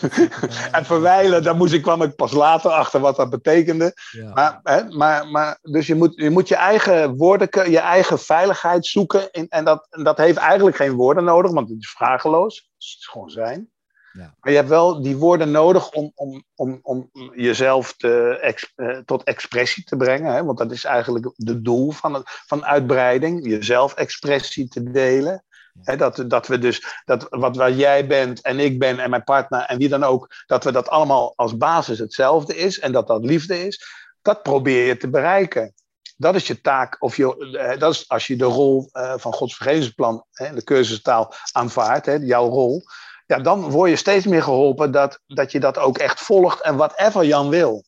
en 0.76 0.84
verwijlen, 0.84 1.42
daar 1.42 1.56
moest 1.56 1.72
ik, 1.72 1.82
kwam 1.82 2.02
ik 2.02 2.16
pas 2.16 2.32
later 2.32 2.70
achter 2.70 3.00
wat 3.00 3.16
dat 3.16 3.30
betekende. 3.30 3.92
Ja. 4.10 4.32
Maar, 4.32 4.60
hè, 4.62 4.84
maar, 4.88 5.26
maar 5.26 5.58
dus 5.62 5.86
je 5.86 5.94
moet, 5.94 6.12
je 6.14 6.30
moet 6.30 6.48
je 6.48 6.56
eigen 6.56 7.16
woorden, 7.16 7.70
je 7.70 7.78
eigen 7.78 8.18
veiligheid 8.18 8.86
zoeken. 8.86 9.30
In, 9.30 9.48
en 9.48 9.64
dat, 9.64 9.86
en 9.90 10.04
dat 10.04 10.18
heeft 10.18 10.38
eigenlijk 10.38 10.76
geen 10.76 10.94
woorden 10.94 11.24
nodig, 11.24 11.52
want 11.52 11.68
het 11.68 11.78
is 11.80 11.90
vrageloos. 11.90 12.56
Het 12.56 12.72
is 12.76 13.08
gewoon 13.10 13.30
zijn. 13.30 13.70
Ja. 14.12 14.34
Maar 14.40 14.50
je 14.50 14.58
hebt 14.58 14.68
wel 14.68 15.02
die 15.02 15.16
woorden 15.16 15.50
nodig 15.50 15.90
om, 15.90 16.12
om, 16.14 16.44
om, 16.54 16.78
om 16.82 17.10
jezelf 17.34 17.96
te, 17.96 18.38
ex- 18.40 18.72
eh, 18.74 18.98
tot 18.98 19.22
expressie 19.22 19.84
te 19.84 19.96
brengen. 19.96 20.34
Hè? 20.34 20.44
Want 20.44 20.58
dat 20.58 20.72
is 20.72 20.84
eigenlijk 20.84 21.30
het 21.36 21.64
doel 21.64 21.90
van, 21.90 22.14
het, 22.14 22.22
van 22.46 22.64
uitbreiding. 22.64 23.46
Jezelf 23.46 23.94
expressie 23.94 24.68
te 24.68 24.90
delen. 24.90 25.44
Hè, 25.82 25.96
dat, 25.96 26.24
dat 26.26 26.46
we 26.46 26.58
dus, 26.58 27.02
dat 27.04 27.26
wat 27.30 27.56
waar 27.56 27.72
jij 27.72 28.06
bent 28.06 28.40
en 28.40 28.58
ik 28.58 28.78
ben 28.78 28.98
en 28.98 29.10
mijn 29.10 29.24
partner 29.24 29.60
en 29.60 29.78
wie 29.78 29.88
dan 29.88 30.04
ook, 30.04 30.34
dat 30.46 30.64
we 30.64 30.72
dat 30.72 30.88
allemaal 30.88 31.32
als 31.36 31.56
basis 31.56 31.98
hetzelfde 31.98 32.56
is 32.56 32.78
en 32.78 32.92
dat 32.92 33.06
dat 33.06 33.24
liefde 33.24 33.66
is, 33.66 33.84
dat 34.22 34.42
probeer 34.42 34.86
je 34.86 34.96
te 34.96 35.08
bereiken. 35.08 35.74
Dat 36.16 36.34
is 36.34 36.46
je 36.46 36.60
taak, 36.60 36.96
of 36.98 37.16
je, 37.16 37.56
eh, 37.58 37.78
dat 37.78 37.92
is 37.92 38.08
als 38.08 38.26
je 38.26 38.36
de 38.36 38.44
rol 38.44 38.88
eh, 38.92 39.14
van 39.16 39.32
Gods 39.32 39.56
vergevingsplan, 39.56 40.24
de 40.32 40.64
cursustaal 40.64 41.34
aanvaardt, 41.52 42.06
jouw 42.20 42.48
rol, 42.48 42.82
ja, 43.26 43.38
dan 43.38 43.70
word 43.70 43.90
je 43.90 43.96
steeds 43.96 44.26
meer 44.26 44.42
geholpen 44.42 44.90
dat, 44.90 45.20
dat 45.26 45.52
je 45.52 45.60
dat 45.60 45.78
ook 45.78 45.98
echt 45.98 46.20
volgt 46.20 46.60
en 46.60 46.76
whatever 46.76 47.24
Jan 47.24 47.48
wil. 47.48 47.84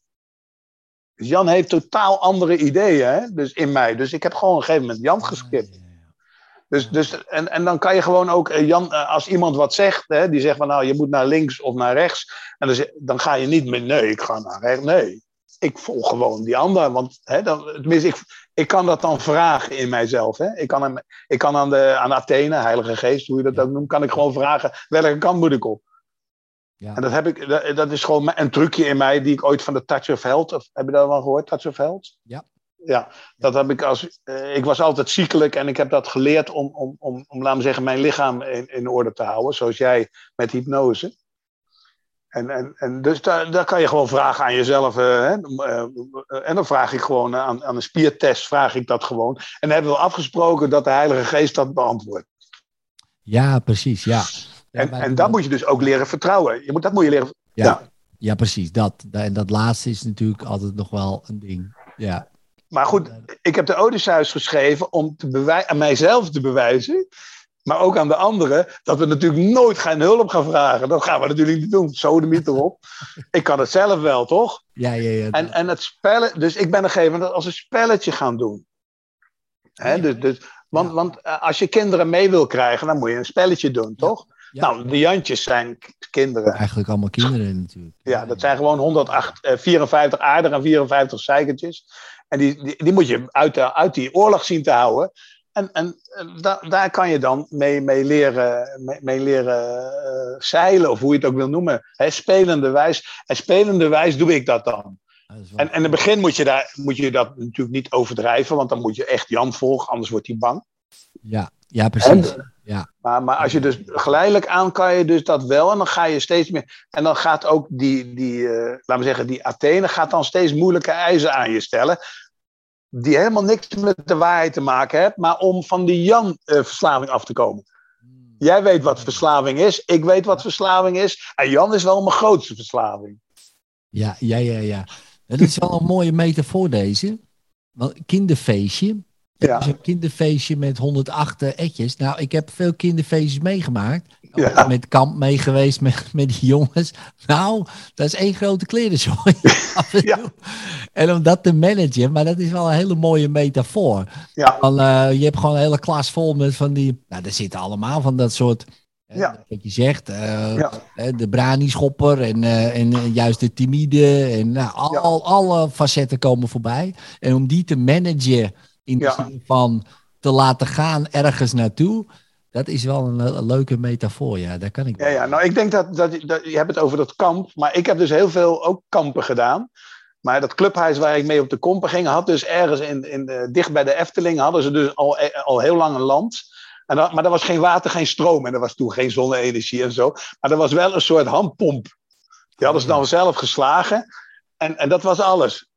Dus 1.15 1.29
Jan 1.29 1.49
heeft 1.49 1.69
totaal 1.69 2.21
andere 2.21 2.57
ideeën 2.57 3.07
hè, 3.07 3.21
dus 3.33 3.53
in 3.53 3.73
mij. 3.73 3.97
Dus 3.97 4.13
ik 4.13 4.23
heb 4.23 4.35
gewoon 4.35 4.55
op 4.55 4.61
een 4.61 4.67
gegeven 4.67 4.87
moment 4.87 5.05
Jan 5.05 5.25
geskipt. 5.25 5.84
Dus, 6.69 6.91
dus, 6.91 7.25
en, 7.25 7.51
en 7.51 7.65
dan 7.65 7.79
kan 7.79 7.95
je 7.95 8.03
gewoon 8.03 8.31
ook, 8.31 8.49
eh, 8.49 8.67
Jan, 8.67 8.93
eh, 8.93 9.11
als 9.11 9.29
iemand 9.29 9.57
wat 9.57 9.75
zegt, 9.75 10.05
hè, 10.07 10.29
die 10.29 10.41
zegt 10.41 10.57
van 10.57 10.69
nou, 10.69 10.85
je 10.85 10.95
moet 10.95 11.11
naar 11.11 11.27
links 11.27 11.61
of 11.61 11.75
naar 11.75 11.95
rechts. 11.95 12.33
En 12.59 12.69
dan, 12.69 12.87
dan 12.95 13.21
ga 13.21 13.35
je 13.35 13.47
niet 13.47 13.67
met 13.67 13.85
nee, 13.85 14.11
ik 14.11 14.21
ga 14.21 14.39
naar 14.39 14.61
rechts. 14.61 14.85
Nee, 14.85 15.23
ik 15.59 15.79
volg 15.79 16.09
gewoon 16.09 16.45
die 16.45 16.57
ander. 16.57 16.93
Want 16.93 17.21
hè, 17.25 17.43
dan, 17.43 17.65
tenminste, 17.65 18.09
ik, 18.09 18.17
ik 18.55 18.69
kan 18.69 18.87
dat 18.87 19.01
dan 19.01 19.21
vragen 19.21 19.79
in 19.79 19.89
mijzelf. 19.89 20.39
Hè. 20.39 20.57
Ik 20.57 20.69
kan, 20.69 20.83
hem, 20.83 20.95
ik 21.27 21.39
kan 21.39 21.57
aan, 21.57 21.71
de, 21.71 21.97
aan 21.99 22.13
Athene, 22.13 22.57
Heilige 22.57 22.97
Geest, 22.97 23.27
hoe 23.27 23.43
je 23.43 23.53
dat 23.53 23.67
ook 23.67 23.73
noemt, 23.73 23.89
kan 23.89 24.03
ik 24.03 24.11
gewoon 24.11 24.33
vragen 24.33 24.71
welke 24.89 25.19
kant 25.19 25.41
moet 25.41 25.53
ik 25.53 25.65
op. 25.65 25.83
Ja. 26.77 26.95
En 26.95 27.03
dat, 27.03 27.11
heb 27.11 27.27
ik, 27.27 27.49
dat, 27.49 27.77
dat 27.77 27.93
is 27.93 28.05
gewoon 28.05 28.33
een 28.35 28.51
trucje 28.51 28.85
in 28.85 28.97
mij 28.97 29.23
die 29.23 29.33
ik 29.33 29.45
ooit 29.45 29.63
van 29.63 29.75
de 29.75 29.85
Touch 29.85 30.11
of 30.11 30.23
Health, 30.23 30.53
of, 30.53 30.69
heb 30.73 30.87
je 30.87 30.93
dat 30.93 31.09
wel 31.09 31.23
gehoord, 31.23 31.47
Touch 31.47 31.67
of 31.67 31.77
Health? 31.77 32.17
Ja. 32.23 32.45
Ja, 32.85 33.09
dat 33.37 33.55
heb 33.55 33.71
ik 33.71 33.83
als. 33.83 34.21
eh, 34.25 34.57
ik 34.57 34.65
was 34.65 34.81
altijd 34.81 35.11
ziekelijk 35.11 35.55
en 35.57 35.69
ik 35.69 35.77
heb 35.77 35.91
dat 35.91 36.09
geleerd 36.09 36.51
om, 36.51 36.67
om, 36.75 36.97
om, 36.99 37.25
om 37.29 37.43
laten 37.43 37.57
we 37.59 37.65
zeggen, 37.65 37.83
mijn 37.85 37.99
lichaam 38.01 38.43
in, 38.43 38.67
in 38.67 38.89
orde 38.89 39.13
te 39.13 39.23
houden, 39.23 39.55
zoals 39.55 39.77
jij 39.77 40.09
met 40.35 40.51
hypnose. 40.51 41.17
En, 42.29 42.51
en, 42.51 42.73
en 42.77 43.03
dus 43.03 43.23
daar, 43.23 43.51
daar 43.51 43.65
kan 43.65 43.81
je 43.81 43.89
gewoon 43.89 44.09
vragen 44.09 44.45
aan 44.45 44.55
jezelf. 44.55 44.97
eh, 44.97 45.05
hè, 45.05 45.37
eh, 45.65 46.49
en 46.49 46.55
dan 46.55 46.67
vraag 46.67 46.93
ik 46.93 47.01
gewoon 47.01 47.37
aan, 47.37 47.65
aan 47.65 47.77
een 47.77 47.83
spiertest, 47.83 48.47
vraag 48.47 48.75
ik 48.75 48.87
dat 48.87 49.05
gewoon. 49.05 49.37
En 49.37 49.45
dan 49.61 49.71
hebben 49.71 49.91
we 49.91 49.99
afgesproken 49.99 50.71
dat 50.71 50.85
de 50.85 50.91
Heilige 50.91 51.25
Geest 51.25 51.55
dat 51.55 51.75
beantwoordt. 51.75 52.27
Ja, 53.23 53.59
precies, 53.59 54.05
ja. 54.05 54.23
Ja, 54.71 54.81
En, 54.81 54.93
en 54.93 55.15
dat. 55.15 55.31
moet 55.31 55.43
je 55.45 55.49
dus 55.49 55.65
ook 55.67 55.83
leren 55.83 56.07
vertrouwen. 56.07 56.65
Je 56.65 56.73
moet, 56.73 56.83
dat 56.83 56.93
moet 56.93 57.05
je 57.05 57.11
leren. 57.11 57.35
Ja. 57.53 57.65
ja. 57.65 57.93
Ja, 58.19 58.35
precies. 58.35 58.73
Dat. 58.73 59.05
En 59.11 59.33
dat 59.33 59.51
laatste 59.51 59.91
is 59.91 60.03
natuurlijk 60.03 60.43
altijd 60.43 60.75
nog 60.75 60.91
wel 60.91 61.25
een 61.27 61.39
ding. 61.39 61.77
Ja. 61.97 62.29
Maar 62.75 62.87
goed, 62.87 63.11
ik 63.43 63.55
heb 63.55 63.67
de 63.67 63.75
Odysseus 63.75 64.33
geschreven 64.33 64.93
om 64.93 65.17
te 65.17 65.65
aan 65.67 65.79
mijzelf 65.79 66.31
te 66.31 66.41
bewijzen, 66.41 67.09
maar 67.63 67.79
ook 67.81 67.97
aan 67.97 68.09
de 68.09 68.17
anderen, 68.17 68.67
dat 68.83 68.99
we 68.99 69.07
natuurlijk 69.07 69.43
nooit 69.43 69.79
geen 69.79 70.01
hulp 70.01 70.29
gaan 70.29 70.45
vragen. 70.45 70.89
Dat 70.89 71.05
gaan 71.05 71.21
we 71.21 71.27
natuurlijk 71.27 71.59
niet 71.59 71.71
doen. 71.71 71.89
Zo 71.89 72.21
de 72.21 72.27
mythe 72.27 72.51
erop. 72.51 72.79
Ik 73.31 73.43
kan 73.45 73.59
het 73.59 73.71
zelf 73.71 74.01
wel, 74.01 74.27
toch? 74.27 74.63
Ja, 74.73 74.93
ja, 74.93 75.11
ja. 75.11 75.31
En, 75.31 75.53
en 75.53 75.69
het 75.69 75.83
spellen, 75.83 76.41
dus 76.41 76.57
ik 76.57 76.71
ben 76.71 76.85
een 76.85 76.91
gegeven 76.91 77.13
moment 77.13 77.33
als 77.33 77.47
een 77.47 77.53
spelletje 77.53 78.13
gaan 78.13 78.37
doen. 78.37 78.67
Hè, 79.75 79.93
Ja. 79.95 80.01
dus, 80.03 80.19
dus, 80.19 80.41
want, 80.69 80.89
Ja. 80.89 80.95
want 80.95 81.21
eh, 81.21 81.43
als 81.43 81.59
je 81.59 81.67
kinderen 81.67 82.11
mee 82.11 82.31
wil 82.31 82.47
krijgen, 82.47 82.87
dan 82.87 82.99
moet 82.99 83.11
je 83.11 83.17
een 83.17 83.25
spelletje 83.25 83.71
doen, 83.71 83.95
toch? 83.97 84.27
Ja. 84.55 84.61
Nou, 84.71 84.89
de 84.89 84.99
Jantjes 84.99 85.43
zijn 85.43 85.79
kinderen. 86.11 86.53
Eigenlijk 86.53 86.89
allemaal 86.89 87.11
kinderen 87.11 87.61
natuurlijk. 87.61 87.95
Ja, 88.03 88.27
dat 88.27 88.41
zijn 88.41 88.57
gewoon 88.57 88.79
108, 88.79 89.45
eh, 89.45 89.57
54 89.57 90.19
aardige 90.19 90.55
en 90.55 90.63
54 90.63 91.21
zeikertjes. 91.21 91.85
En 92.29 92.39
die, 92.39 92.65
die, 92.65 92.75
die 92.85 92.93
moet 92.93 93.07
je 93.09 93.25
uit, 93.27 93.55
de, 93.55 93.75
uit 93.75 93.95
die 93.95 94.15
oorlog 94.15 94.45
zien 94.45 94.63
te 94.63 94.71
houden. 94.71 95.11
En, 95.53 95.73
en 95.73 95.95
da, 96.41 96.61
daar 96.69 96.91
kan 96.91 97.09
je 97.11 97.19
dan 97.19 97.47
mee, 97.51 97.81
mee 97.81 98.05
leren, 98.05 98.81
mee, 98.85 98.99
mee 99.03 99.21
leren 99.21 99.79
eh, 100.05 100.35
zeilen, 100.41 100.91
of 100.91 101.01
hoe 101.01 101.13
je 101.13 101.19
het 101.19 101.29
ook 101.29 101.35
wil 101.37 101.49
noemen. 101.49 101.81
Hè, 101.93 102.11
spelende 102.11 102.71
wijs. 102.71 103.23
En 103.27 103.37
spelende 103.37 103.89
wijs 103.89 104.17
doe 104.17 104.35
ik 104.35 104.47
dat 104.47 104.65
dan. 104.65 104.99
Dat 105.27 105.37
is 105.37 105.51
wel- 105.51 105.59
En, 105.59 105.69
en 105.71 105.77
in 105.77 105.83
het 105.83 105.91
begin 105.91 106.21
moet 106.21 106.37
je, 106.37 106.45
daar, 106.45 106.73
moet 106.75 106.97
je 106.97 107.11
dat 107.11 107.37
natuurlijk 107.37 107.75
niet 107.75 107.91
overdrijven, 107.93 108.57
want 108.57 108.69
dan 108.69 108.81
moet 108.81 108.97
je 108.97 109.05
echt 109.05 109.29
Jan 109.29 109.53
volgen, 109.53 109.89
anders 109.93 110.11
wordt 110.11 110.27
hij 110.27 110.37
bang. 110.39 110.65
Ja, 111.23 111.51
ja, 111.67 111.89
precies. 111.89 112.35
Maar, 113.01 113.23
maar 113.23 113.37
als 113.37 113.53
je 113.53 113.61
dus 113.61 113.79
geleidelijk 113.87 114.47
aan 114.47 114.73
kan 114.73 114.95
je 114.95 115.05
dus 115.05 115.25
dat 115.25 115.45
wel. 115.45 115.71
En 115.71 115.79
dan 115.79 115.87
ga 115.87 116.05
je 116.05 116.21
steeds 116.21 116.51
meer. 116.51 116.87
En 116.91 117.05
dan 117.05 117.17
gaat 117.17 117.47
ook 117.47 117.67
die, 117.71 118.15
die 118.15 118.49
eh, 118.49 118.71
laten 118.71 118.99
we 118.99 119.03
zeggen, 119.03 119.27
die 119.27 119.47
Athene 119.47 119.89
gaat 119.89 120.11
dan 120.11 120.25
steeds 120.25 120.53
moeilijke 120.55 120.91
eisen 120.91 121.35
aan 121.35 121.51
je 121.51 121.61
stellen. 121.61 121.99
Die 122.89 123.17
helemaal 123.17 123.45
niks 123.45 123.69
met 123.69 123.97
de 124.05 124.17
waarheid 124.17 124.53
te 124.53 124.61
maken 124.61 125.01
hebben, 125.01 125.21
maar 125.21 125.39
om 125.39 125.65
van 125.65 125.85
die 125.85 126.03
Jan-verslaving 126.03 127.11
af 127.11 127.25
te 127.25 127.33
komen. 127.33 127.65
Jij 128.39 128.63
weet 128.63 128.83
wat 128.83 129.01
verslaving 129.01 129.59
is. 129.59 129.83
Ik 129.85 130.05
weet 130.05 130.25
wat 130.25 130.43
verslaving 130.43 130.99
is. 130.99 131.33
En 131.35 131.51
Jan 131.51 131.75
is 131.75 131.83
wel 131.83 132.03
mijn 132.03 132.17
grootste 132.17 132.55
verslaving. 132.55 133.21
Ja, 133.89 134.17
ja, 134.19 134.37
ja, 134.37 134.59
ja. 134.59 134.87
Dat 135.27 135.41
is 135.41 135.59
wel 135.59 135.81
een 135.81 135.87
mooie 135.87 136.13
metafoor 136.13 136.71
deze. 136.71 137.19
Want 137.71 137.95
kinderfeestje. 138.07 138.97
Ja. 139.37 139.67
Een 139.67 139.81
kinderfeestje 139.81 140.57
met 140.57 140.79
108 140.79 141.43
etjes. 141.43 141.97
Nou, 141.97 142.19
ik 142.21 142.33
heb 142.33 142.51
veel 142.51 142.75
kinderfeestjes 142.75 143.43
meegemaakt. 143.43 144.15
Ja. 144.35 144.67
Met 144.67 144.89
kamp 144.89 145.17
mee 145.17 145.39
geweest 145.39 145.81
met, 145.81 146.05
met 146.13 146.29
die 146.29 146.47
jongens. 146.49 146.91
Nou, 147.27 147.65
dat 147.95 148.07
is 148.07 148.15
één 148.15 148.35
grote 148.35 148.67
klerenzooi. 148.67 149.35
Ja. 149.91 150.19
En 150.93 151.13
om 151.13 151.23
dat 151.23 151.43
te 151.43 151.53
managen, 151.55 152.13
maar 152.13 152.25
dat 152.25 152.39
is 152.39 152.51
wel 152.51 152.67
een 152.69 152.77
hele 152.77 152.95
mooie 152.95 153.29
metafoor. 153.29 154.05
Ja. 154.35 154.57
Van, 154.61 154.81
eh, 154.81 155.13
je 155.13 155.25
hebt 155.25 155.39
gewoon 155.39 155.55
een 155.55 155.61
hele 155.63 155.79
klas 155.79 156.11
vol 156.11 156.35
met 156.35 156.55
van 156.57 156.73
die... 156.73 157.05
Nou, 157.09 157.23
daar 157.23 157.33
zitten 157.33 157.61
allemaal 157.61 158.01
van 158.01 158.17
dat 158.17 158.33
soort... 158.33 158.65
hè, 159.07 159.19
Ja. 159.19 159.45
Wat 159.49 159.63
je 159.63 159.71
zegt, 159.71 160.09
eh, 160.09 160.57
Ja. 160.57 160.71
de 161.17 161.29
brani-schopper 161.29 162.23
en, 162.23 162.45
eh, 162.45 162.79
en 162.79 162.93
eh, 162.93 163.15
juist 163.15 163.41
de 163.41 163.53
timide. 163.53 164.25
En 164.25 164.53
nou, 164.53 164.73
al, 164.75 164.93
Ja. 164.93 164.99
al- 164.99 165.25
alle 165.25 165.71
facetten 165.71 166.19
komen 166.19 166.49
voorbij. 166.49 166.95
En 167.21 167.35
om 167.35 167.47
die 167.47 167.65
te 167.65 167.77
managen 167.77 168.53
in 168.85 168.99
de 168.99 169.05
Ja. 169.05 169.15
zin 169.15 169.43
van 169.47 169.85
te 170.21 170.31
laten 170.31 170.67
gaan 170.67 171.07
ergens 171.11 171.53
naartoe... 171.53 172.07
Dat 172.51 172.69
is 172.69 172.85
wel 172.85 173.07
een, 173.07 173.19
een 173.19 173.47
leuke 173.47 173.79
metafoor, 173.79 174.39
ja. 174.39 174.59
Daar 174.59 174.71
kan 174.71 174.87
ik 174.87 175.01
Ja, 175.01 175.07
ja, 175.09 175.27
nou 175.27 175.43
ik 175.45 175.55
denk 175.55 175.71
dat, 175.71 175.97
dat, 175.97 176.21
dat 176.21 176.45
je 176.45 176.57
hebt 176.57 176.69
het 176.69 176.79
over 176.79 176.97
dat 176.97 177.17
kamp, 177.17 177.51
maar 177.55 177.77
ik 177.77 177.87
heb 177.87 177.99
dus 177.99 178.11
heel 178.11 178.31
veel 178.31 178.65
ook 178.65 178.83
kampen 178.89 179.23
gedaan. 179.23 179.69
Maar 180.21 180.41
dat 180.41 180.55
clubhuis 180.55 180.99
waar 180.99 181.19
ik 181.19 181.25
mee 181.27 181.41
op 181.41 181.51
de 181.51 181.57
kompen 181.57 181.89
ging, 181.89 182.07
had 182.07 182.27
dus 182.27 182.45
ergens 182.45 182.81
in, 182.81 183.11
in 183.11 183.27
de, 183.27 183.49
dicht 183.53 183.73
bij 183.73 183.85
de 183.85 183.95
Efteling, 183.95 184.39
hadden 184.39 184.63
ze 184.63 184.71
dus 184.71 184.95
al, 184.97 185.19
eh, 185.19 185.45
al 185.45 185.59
heel 185.61 185.77
lang 185.77 185.95
een 185.95 186.01
land. 186.01 186.43
En 186.87 186.97
dat, 186.97 187.13
maar 187.13 187.25
er 187.25 187.31
was 187.31 187.45
geen 187.45 187.61
water, 187.61 187.91
geen 187.91 188.07
stroom 188.07 188.47
en 188.47 188.55
er 188.55 188.61
was 188.61 188.75
toen 188.75 188.93
geen 188.93 189.11
zonne-energie 189.11 189.83
en 189.83 189.93
zo. 189.93 190.13
Maar 190.41 190.51
er 190.51 190.57
was 190.57 190.73
wel 190.73 190.95
een 190.95 191.01
soort 191.01 191.27
handpomp. 191.27 191.97
Die 192.55 192.67
hadden 192.67 192.81
ze 192.83 192.89
dan 192.89 193.07
zelf 193.07 193.37
geslagen 193.37 194.07
en, 194.57 194.77
en 194.77 194.89
dat 194.89 195.03
was 195.03 195.21
alles. 195.21 195.69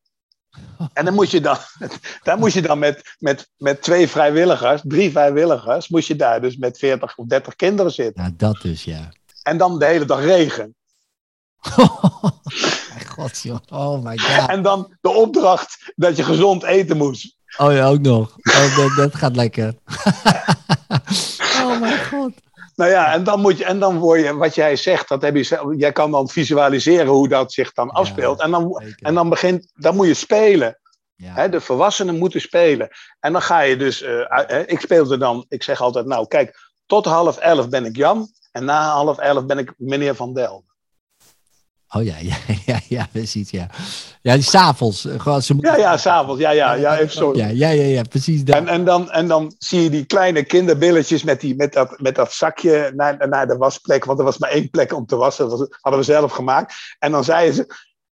En 0.93 1.05
dan 1.05 1.13
moest 1.13 1.31
je 1.31 1.41
dan, 1.41 1.57
daar 2.23 2.37
moest 2.37 2.53
je 2.53 2.61
dan 2.61 2.79
met, 2.79 3.15
met, 3.19 3.49
met 3.57 3.81
twee 3.81 4.07
vrijwilligers, 4.07 4.81
drie 4.85 5.11
vrijwilligers, 5.11 5.87
moest 5.87 6.07
je 6.07 6.15
daar 6.15 6.41
dus 6.41 6.57
met 6.57 6.77
40 6.77 7.17
of 7.17 7.25
30 7.27 7.55
kinderen 7.55 7.91
zitten. 7.91 8.23
Ja, 8.23 8.31
dat 8.37 8.61
dus, 8.61 8.83
ja. 8.83 9.09
En 9.43 9.57
dan 9.57 9.79
de 9.79 9.85
hele 9.85 10.05
dag 10.05 10.21
regen. 10.21 10.75
Mijn 12.93 13.07
god, 13.07 13.41
joh. 13.41 13.57
Oh 13.69 14.03
my 14.03 14.17
god. 14.17 14.49
En 14.49 14.61
dan 14.61 14.95
de 15.01 15.09
opdracht 15.09 15.93
dat 15.95 16.15
je 16.15 16.23
gezond 16.23 16.63
eten 16.63 16.97
moest. 16.97 17.37
Oh 17.57 17.73
ja, 17.73 17.87
ook 17.87 18.01
nog. 18.01 18.35
Oh, 18.43 18.75
dat, 18.75 18.95
dat 18.95 19.15
gaat 19.15 19.35
lekker. 19.35 19.73
oh 21.63 21.79
mijn 21.79 22.05
god. 22.05 22.33
Nou 22.77 22.91
ja, 22.91 23.13
en 23.13 23.23
dan, 23.23 23.41
moet 23.41 23.57
je, 23.57 23.65
en 23.65 23.79
dan 23.79 23.97
word 23.97 24.21
je, 24.21 24.35
wat 24.35 24.55
jij 24.55 24.75
zegt, 24.75 25.09
dat 25.09 25.21
heb 25.21 25.35
je, 25.35 25.43
zelf- 25.43 25.75
jij 25.77 25.91
kan 25.91 26.11
dan 26.11 26.29
visualiseren 26.29 27.07
hoe 27.07 27.27
dat 27.27 27.53
zich 27.53 27.73
dan 27.73 27.89
afspeelt. 27.89 28.41
En 28.41 28.51
dan, 28.51 28.79
Zeker. 28.81 29.07
en 29.07 29.13
dan, 29.13 29.29
begint, 29.29 29.71
dan 29.73 29.95
moet 29.95 30.07
je 30.07 30.13
spelen. 30.13 30.79
Ja. 31.15 31.47
De 31.47 31.61
volwassenen 31.61 32.17
moeten 32.17 32.41
spelen. 32.41 32.89
En 33.19 33.31
dan 33.31 33.41
ga 33.41 33.59
je 33.59 33.77
dus, 33.77 34.01
eh, 34.01 34.61
ik 34.65 34.79
speelde 34.79 35.17
dan, 35.17 35.45
ik 35.49 35.63
zeg 35.63 35.81
altijd, 35.81 36.05
nou 36.05 36.27
kijk, 36.27 36.73
tot 36.85 37.05
half 37.05 37.37
elf 37.37 37.69
ben 37.69 37.85
ik 37.85 37.95
Jan. 37.95 38.29
En 38.51 38.65
na 38.65 38.89
half 38.89 39.17
elf 39.17 39.45
ben 39.45 39.57
ik 39.57 39.73
meneer 39.77 40.15
Van 40.15 40.33
Del. 40.33 40.65
Oh 41.95 42.03
ja, 42.03 42.15
ja, 42.29 42.35
ja, 42.65 42.79
ja, 42.87 43.07
precies, 43.11 43.49
ja. 43.49 43.69
Ja, 44.21 44.33
die 44.33 44.43
s'avonds. 44.43 45.05
eh, 45.05 45.25
moeten- 45.25 45.57
Ja, 45.61 45.77
ja, 45.77 45.97
s'avonds. 45.97 46.41
Ja, 46.41 46.49
ja, 46.51 46.73
ja, 46.73 46.97
even 46.97 47.11
zo. 47.13 47.35
Ja, 47.35 47.47
ja, 47.47 47.69
ja, 47.69 47.83
ja, 47.83 48.01
precies 48.09 48.43
dat. 48.43 48.55
En, 48.55 48.67
en, 48.67 48.85
dan, 48.85 49.11
en 49.11 49.27
dan 49.27 49.55
zie 49.57 49.81
je 49.83 49.89
die 49.89 50.05
kleine 50.05 50.43
kinderbilletjes 50.43 51.23
met, 51.23 51.41
die, 51.41 51.55
met, 51.55 51.73
dat, 51.73 51.99
met 51.99 52.15
dat 52.15 52.33
zakje 52.33 52.91
naar, 52.95 53.27
naar 53.29 53.47
de 53.47 53.57
wasplek. 53.57 54.05
Want 54.05 54.19
er 54.19 54.25
was 54.25 54.37
maar 54.37 54.49
één 54.49 54.69
plek 54.69 54.93
om 54.93 55.05
te 55.05 55.15
wassen. 55.15 55.49
Dat 55.49 55.77
hadden 55.81 56.01
we 56.01 56.05
zelf 56.05 56.31
gemaakt. 56.31 56.73
En 56.99 57.11
dan 57.11 57.23
zeiden 57.23 57.55
ze, 57.55 57.75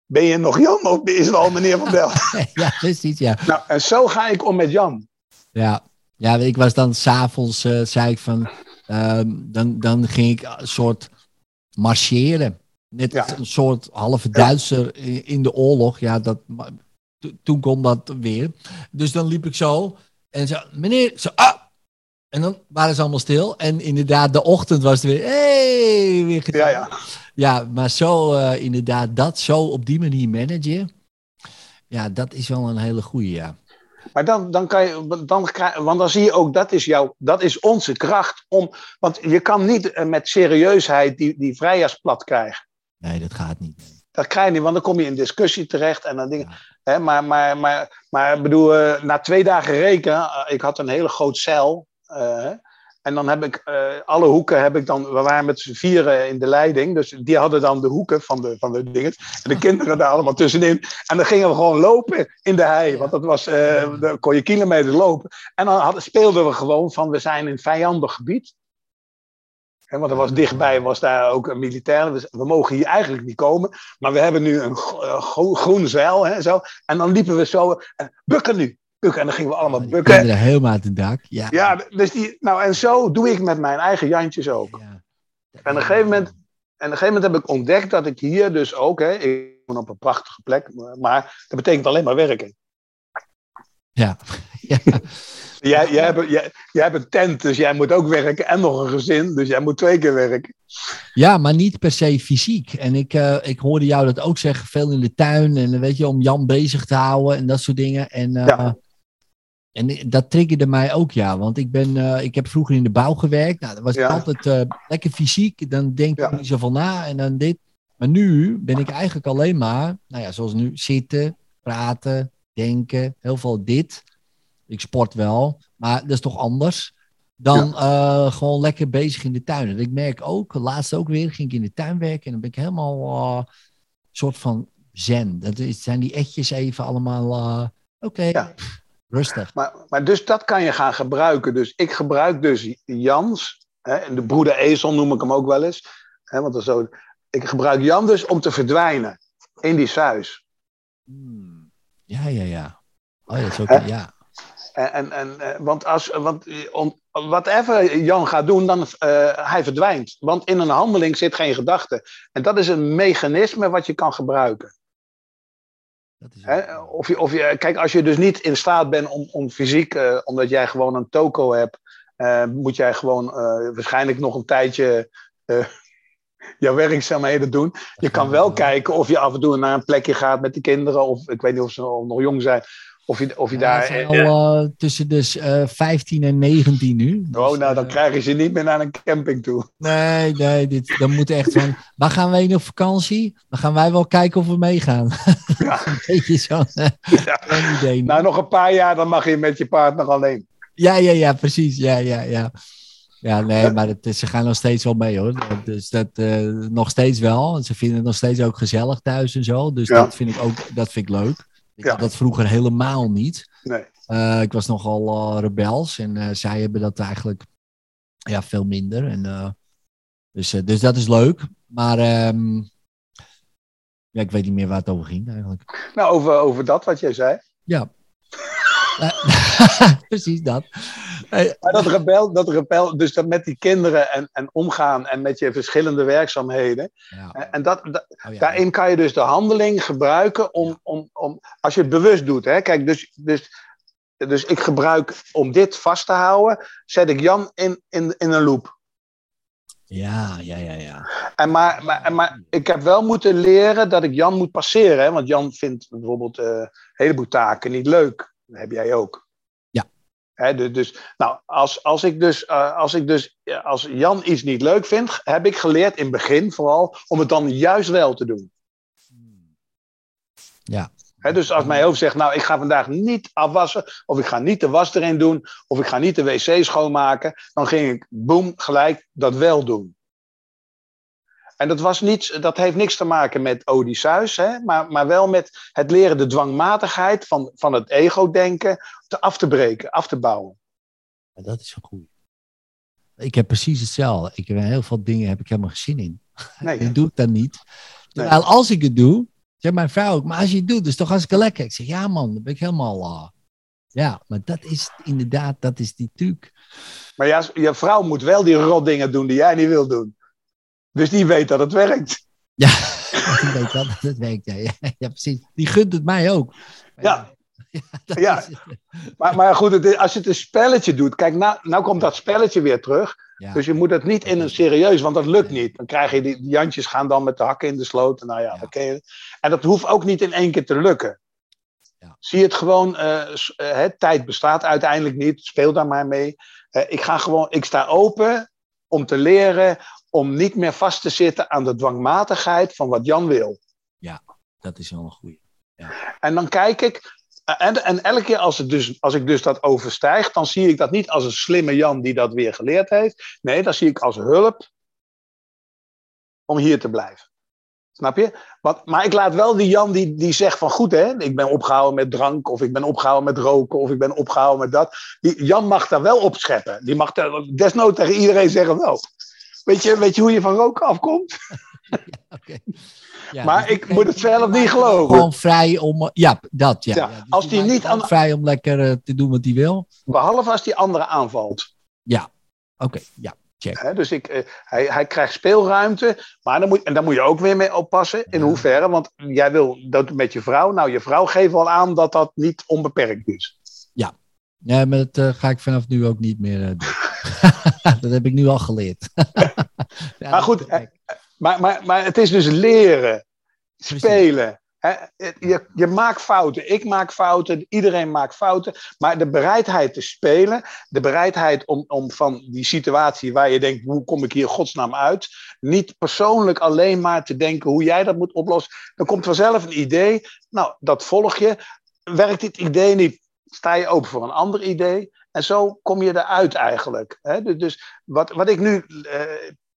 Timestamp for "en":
3.66-3.80, 20.30-20.46, 22.28-22.40, 23.56-23.80, 46.04-46.16, 53.02-53.14, 59.42-59.50, 61.06-61.16, 65.54-65.64, 76.84-76.98, 79.20-79.26, 82.62-82.74, 85.50-85.60, 86.28-86.34, 98.46-98.60, 102.72-102.94, 105.56-105.74, 107.36-107.46, 108.08-108.36, 109.72-110.08, 117.06-117.16, 129.68-129.78, 132.24-132.30, 143.94-144.14, 154.78-154.92, 154.92-155.12, 155.12-155.40, 162.32-162.42, 179.34-179.40, 186.22-186.38, 209.34-209.44, 215.98-216.16, 219.08-219.56, 234.12-234.28, 234.32-234.48, 235.06-235.22, 237.32-237.52, 237.52-237.62, 251.34-251.50, 281.58-281.68, 329.40-329.50, 346.20-346.34, 347.44-347.84, 347.84-348.02, 386.82-386.94, 425.38-425.44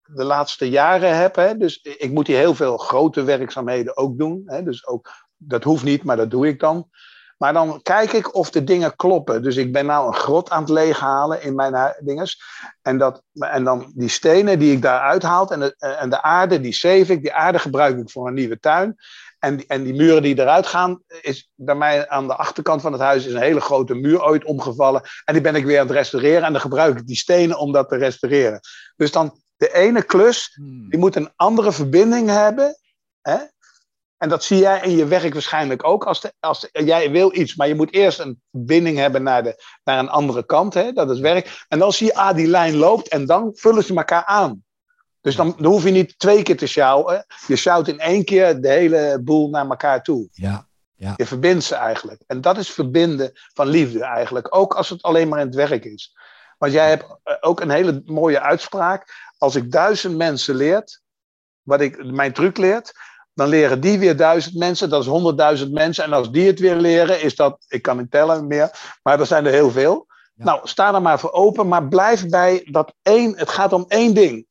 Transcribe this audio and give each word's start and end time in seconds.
de 0.03 0.23
laatste 0.23 0.69
jaren 0.69 1.17
heb. 1.17 1.35
Hè, 1.35 1.57
dus 1.57 1.81
ik 1.81 2.11
moet 2.11 2.27
hier 2.27 2.37
heel 2.37 2.55
veel 2.55 2.77
grote 2.77 3.23
werkzaamheden 3.23 3.97
ook 3.97 4.17
doen. 4.17 4.41
Hè, 4.45 4.63
dus 4.63 4.87
ook, 4.87 5.09
dat 5.37 5.63
hoeft 5.63 5.83
niet, 5.83 6.03
maar 6.03 6.17
dat 6.17 6.31
doe 6.31 6.47
ik 6.47 6.59
dan. 6.59 6.89
Maar 7.37 7.53
dan 7.53 7.81
kijk 7.81 8.11
ik 8.11 8.35
of 8.35 8.49
de 8.49 8.63
dingen 8.63 8.95
kloppen. 8.95 9.43
Dus 9.43 9.55
ik 9.55 9.71
ben 9.71 9.85
nou 9.85 10.07
een 10.07 10.13
grot 10.13 10.49
aan 10.49 10.61
het 10.61 10.69
leeghalen 10.69 11.41
in 11.41 11.55
mijn 11.55 11.95
dinges. 11.99 12.41
En, 12.81 12.97
dat, 12.97 13.23
en 13.33 13.63
dan 13.63 13.91
die 13.95 14.09
stenen 14.09 14.59
die 14.59 14.73
ik 14.73 14.81
daar 14.81 14.99
uithaal 14.99 15.51
en 15.51 15.75
en 15.77 16.09
de 16.09 16.21
aarde, 16.21 16.61
die 16.61 16.73
zeef 16.73 17.09
ik. 17.09 17.21
Die 17.21 17.33
aarde 17.33 17.59
gebruik 17.59 17.97
ik 17.97 18.09
voor 18.09 18.27
een 18.27 18.33
nieuwe 18.33 18.59
tuin. 18.59 18.95
En, 19.39 19.55
die- 19.57 19.67
en 19.67 19.83
die 19.83 19.93
muren 19.93 20.21
die 20.21 20.39
eruit 20.39 20.67
gaan, 20.67 21.03
is 21.21 21.51
bij 21.55 21.75
mij 21.75 22.09
aan 22.09 22.27
de 22.27 22.35
achterkant 22.35 22.81
van 22.81 22.91
het 22.91 23.01
huis 23.01 23.25
is 23.25 23.33
een 23.33 23.41
hele 23.41 23.61
grote 23.61 23.93
muur 23.93 24.23
ooit 24.23 24.43
omgevallen. 24.45 25.01
En 25.25 25.33
die 25.33 25.43
ben 25.43 25.55
ik 25.55 25.65
weer 25.65 25.79
aan 25.79 25.87
het 25.87 25.95
restaureren. 25.95 26.43
En 26.43 26.51
dan 26.51 26.61
gebruik 26.61 26.99
ik 26.99 27.07
die 27.07 27.15
stenen 27.15 27.57
om 27.57 27.71
dat 27.71 27.89
te 27.89 27.97
restaureren. 27.97 28.59
Dus 28.95 29.11
dan 29.11 29.41
de 29.57 29.73
ene 29.73 30.03
klus 30.03 30.51
Hmm. 30.55 30.89
die 30.89 30.99
moet 30.99 31.15
een 31.15 31.29
andere 31.35 31.71
verbinding 31.71 32.29
hebben 32.29 32.77
hè, 33.21 33.37
En 34.17 34.29
dat 34.29 34.43
zie 34.43 34.57
jij 34.57 34.81
in 34.81 34.95
je 34.97 35.05
werk 35.07 35.33
waarschijnlijk 35.33 35.83
ook. 35.83 36.05
Als, 36.05 36.21
de, 36.21 36.33
als 36.39 36.67
jij 36.71 37.11
wil 37.11 37.35
iets, 37.35 37.55
maar 37.55 37.67
je 37.67 37.75
moet 37.75 37.93
eerst 37.93 38.19
een 38.19 38.41
binding 38.49 38.97
hebben 38.97 39.23
naar, 39.23 39.43
de, 39.43 39.63
naar 39.83 39.99
een 39.99 40.09
andere 40.09 40.45
kant. 40.45 40.73
Hè? 40.73 40.91
Dat 40.91 41.11
is 41.11 41.19
werk. 41.19 41.65
En 41.67 41.79
dan 41.79 41.93
zie 41.93 42.07
je, 42.07 42.15
ah, 42.15 42.35
die 42.35 42.47
lijn 42.47 42.75
loopt. 42.75 43.07
En 43.07 43.25
dan 43.25 43.51
vullen 43.55 43.83
ze 43.83 43.95
elkaar 43.95 44.25
aan. 44.25 44.63
Dus 45.21 45.35
dan, 45.35 45.55
dan 45.57 45.71
hoef 45.71 45.83
je 45.83 45.91
niet 45.91 46.19
twee 46.19 46.43
keer 46.43 46.57
te 46.57 46.67
sjouwen. 46.67 47.25
Je 47.47 47.55
sjouwt 47.55 47.87
in 47.87 47.99
één 47.99 48.25
keer 48.25 48.61
de 48.61 48.69
hele 48.69 49.19
boel 49.23 49.49
naar 49.49 49.69
elkaar 49.69 50.03
toe. 50.03 50.27
Ja, 50.31 50.67
ja. 50.95 51.13
Je 51.17 51.25
verbindt 51.25 51.63
ze 51.63 51.75
eigenlijk. 51.75 52.21
En 52.27 52.41
dat 52.41 52.57
is 52.57 52.69
verbinden 52.71 53.31
van 53.53 53.67
liefde 53.67 54.03
eigenlijk. 54.03 54.55
Ook 54.55 54.73
als 54.73 54.89
het 54.89 55.01
alleen 55.01 55.27
maar 55.27 55.39
in 55.39 55.45
het 55.45 55.55
werk 55.55 55.85
is. 55.85 56.15
Want 56.57 56.73
jij 56.73 56.89
hebt 56.89 57.05
eh, 57.23 57.35
ook 57.39 57.59
een 57.59 57.69
hele 57.69 58.01
mooie 58.05 58.41
uitspraak. 58.41 59.13
Als 59.37 59.55
ik 59.55 59.71
duizend 59.71 60.17
mensen 60.17 60.55
leert, 60.55 61.01
wat 61.61 61.81
ik 61.81 62.11
mijn 62.11 62.33
truc 62.33 62.57
leert, 62.57 62.91
dan 63.33 63.47
leren 63.47 63.81
die 63.81 63.99
weer 63.99 64.15
duizend 64.15 64.55
mensen. 64.55 64.89
Dat 64.89 65.01
is 65.01 65.07
honderdduizend 65.07 65.71
mensen. 65.71 66.03
En 66.03 66.13
als 66.13 66.31
die 66.31 66.47
het 66.47 66.59
weer 66.59 66.75
leren, 66.75 67.21
is 67.21 67.35
dat, 67.35 67.65
ik 67.67 67.81
kan 67.81 67.97
niet 67.97 68.11
tellen 68.11 68.47
meer, 68.47 68.97
maar 69.03 69.19
er 69.19 69.25
zijn 69.25 69.45
er 69.45 69.51
heel 69.51 69.71
veel. 69.71 70.07
Ja. 70.33 70.43
Nou, 70.43 70.59
sta 70.63 70.93
er 70.93 71.01
maar 71.01 71.19
voor 71.19 71.31
open, 71.31 71.67
maar 71.67 71.87
blijf 71.87 72.27
bij 72.27 72.67
dat 72.71 72.93
één. 73.01 73.37
Het 73.37 73.49
gaat 73.49 73.73
om 73.73 73.85
één 73.87 74.13
ding. 74.13 74.47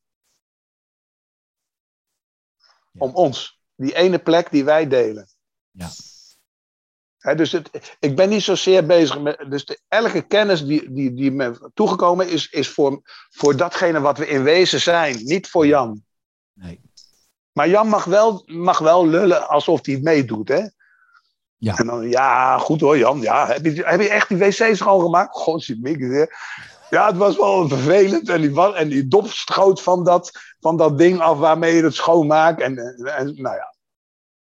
Om 2.99 3.15
ons. 3.15 3.61
Die 3.75 3.95
ene 3.95 4.19
plek 4.19 4.51
die 4.51 4.65
wij 4.65 4.89
delen. 4.89 5.29
Ja. 5.71 5.89
Dus 7.35 7.53
het, 7.53 7.97
ik 8.01 8.17
ben 8.17 8.29
niet 8.29 8.43
zozeer 8.43 8.87
bezig 8.87 9.21
met. 9.21 9.47
Dus 9.49 9.65
de, 9.65 9.81
elke 9.89 10.23
kennis 10.23 10.65
die, 10.65 10.93
die, 10.93 11.15
die 11.15 11.31
me 11.31 11.71
toegekomen 11.75 12.29
is, 12.29 12.49
is 12.49 12.69
voor, 12.69 13.01
voor 13.31 13.57
datgene 13.57 14.01
wat 14.01 14.19
we 14.19 14.29
in 14.29 14.43
wezen 14.43 14.81
zijn. 14.81 15.25
Niet 15.25 15.49
voor 15.49 15.67
Jan. 15.67 16.05
Nee. 16.53 16.81
Maar 17.53 17.69
Jan 17.69 17.89
mag 17.89 18.05
wel, 18.05 18.43
mag 18.47 18.79
wel 18.79 19.07
lullen 19.07 19.49
alsof 19.49 19.87
hij 19.87 19.99
meedoet, 20.03 20.49
hè? 20.49 20.67
Ja. 21.57 21.77
En 21.77 21.87
dan, 21.87 22.09
ja, 22.09 22.59
goed 22.59 22.81
hoor, 22.81 22.99
Jan. 22.99 23.21
Ja, 23.21 23.47
heb, 23.47 23.65
je, 23.65 23.87
heb 23.87 24.01
je 24.01 24.09
echt 24.09 24.29
die 24.29 24.37
wc's 24.37 24.77
schoongemaakt? 24.77 25.35
Godzijdank. 25.35 26.33
Ja, 26.91 27.07
het 27.07 27.17
was 27.17 27.37
wel 27.37 27.69
vervelend. 27.69 28.29
En 28.29 28.41
die, 28.41 28.75
en 28.75 28.89
die 28.89 29.09
dop 29.09 29.31
schoot 29.31 29.83
van 29.83 30.05
dat, 30.05 30.33
van 30.61 30.77
dat 30.77 30.99
ding 30.99 31.21
af 31.21 31.39
waarmee 31.39 31.75
je 31.75 31.83
het 31.83 31.95
schoonmaakt. 31.95 32.61
En, 32.61 32.79
en, 33.05 33.35
nou 33.35 33.57
ja. 33.57 33.77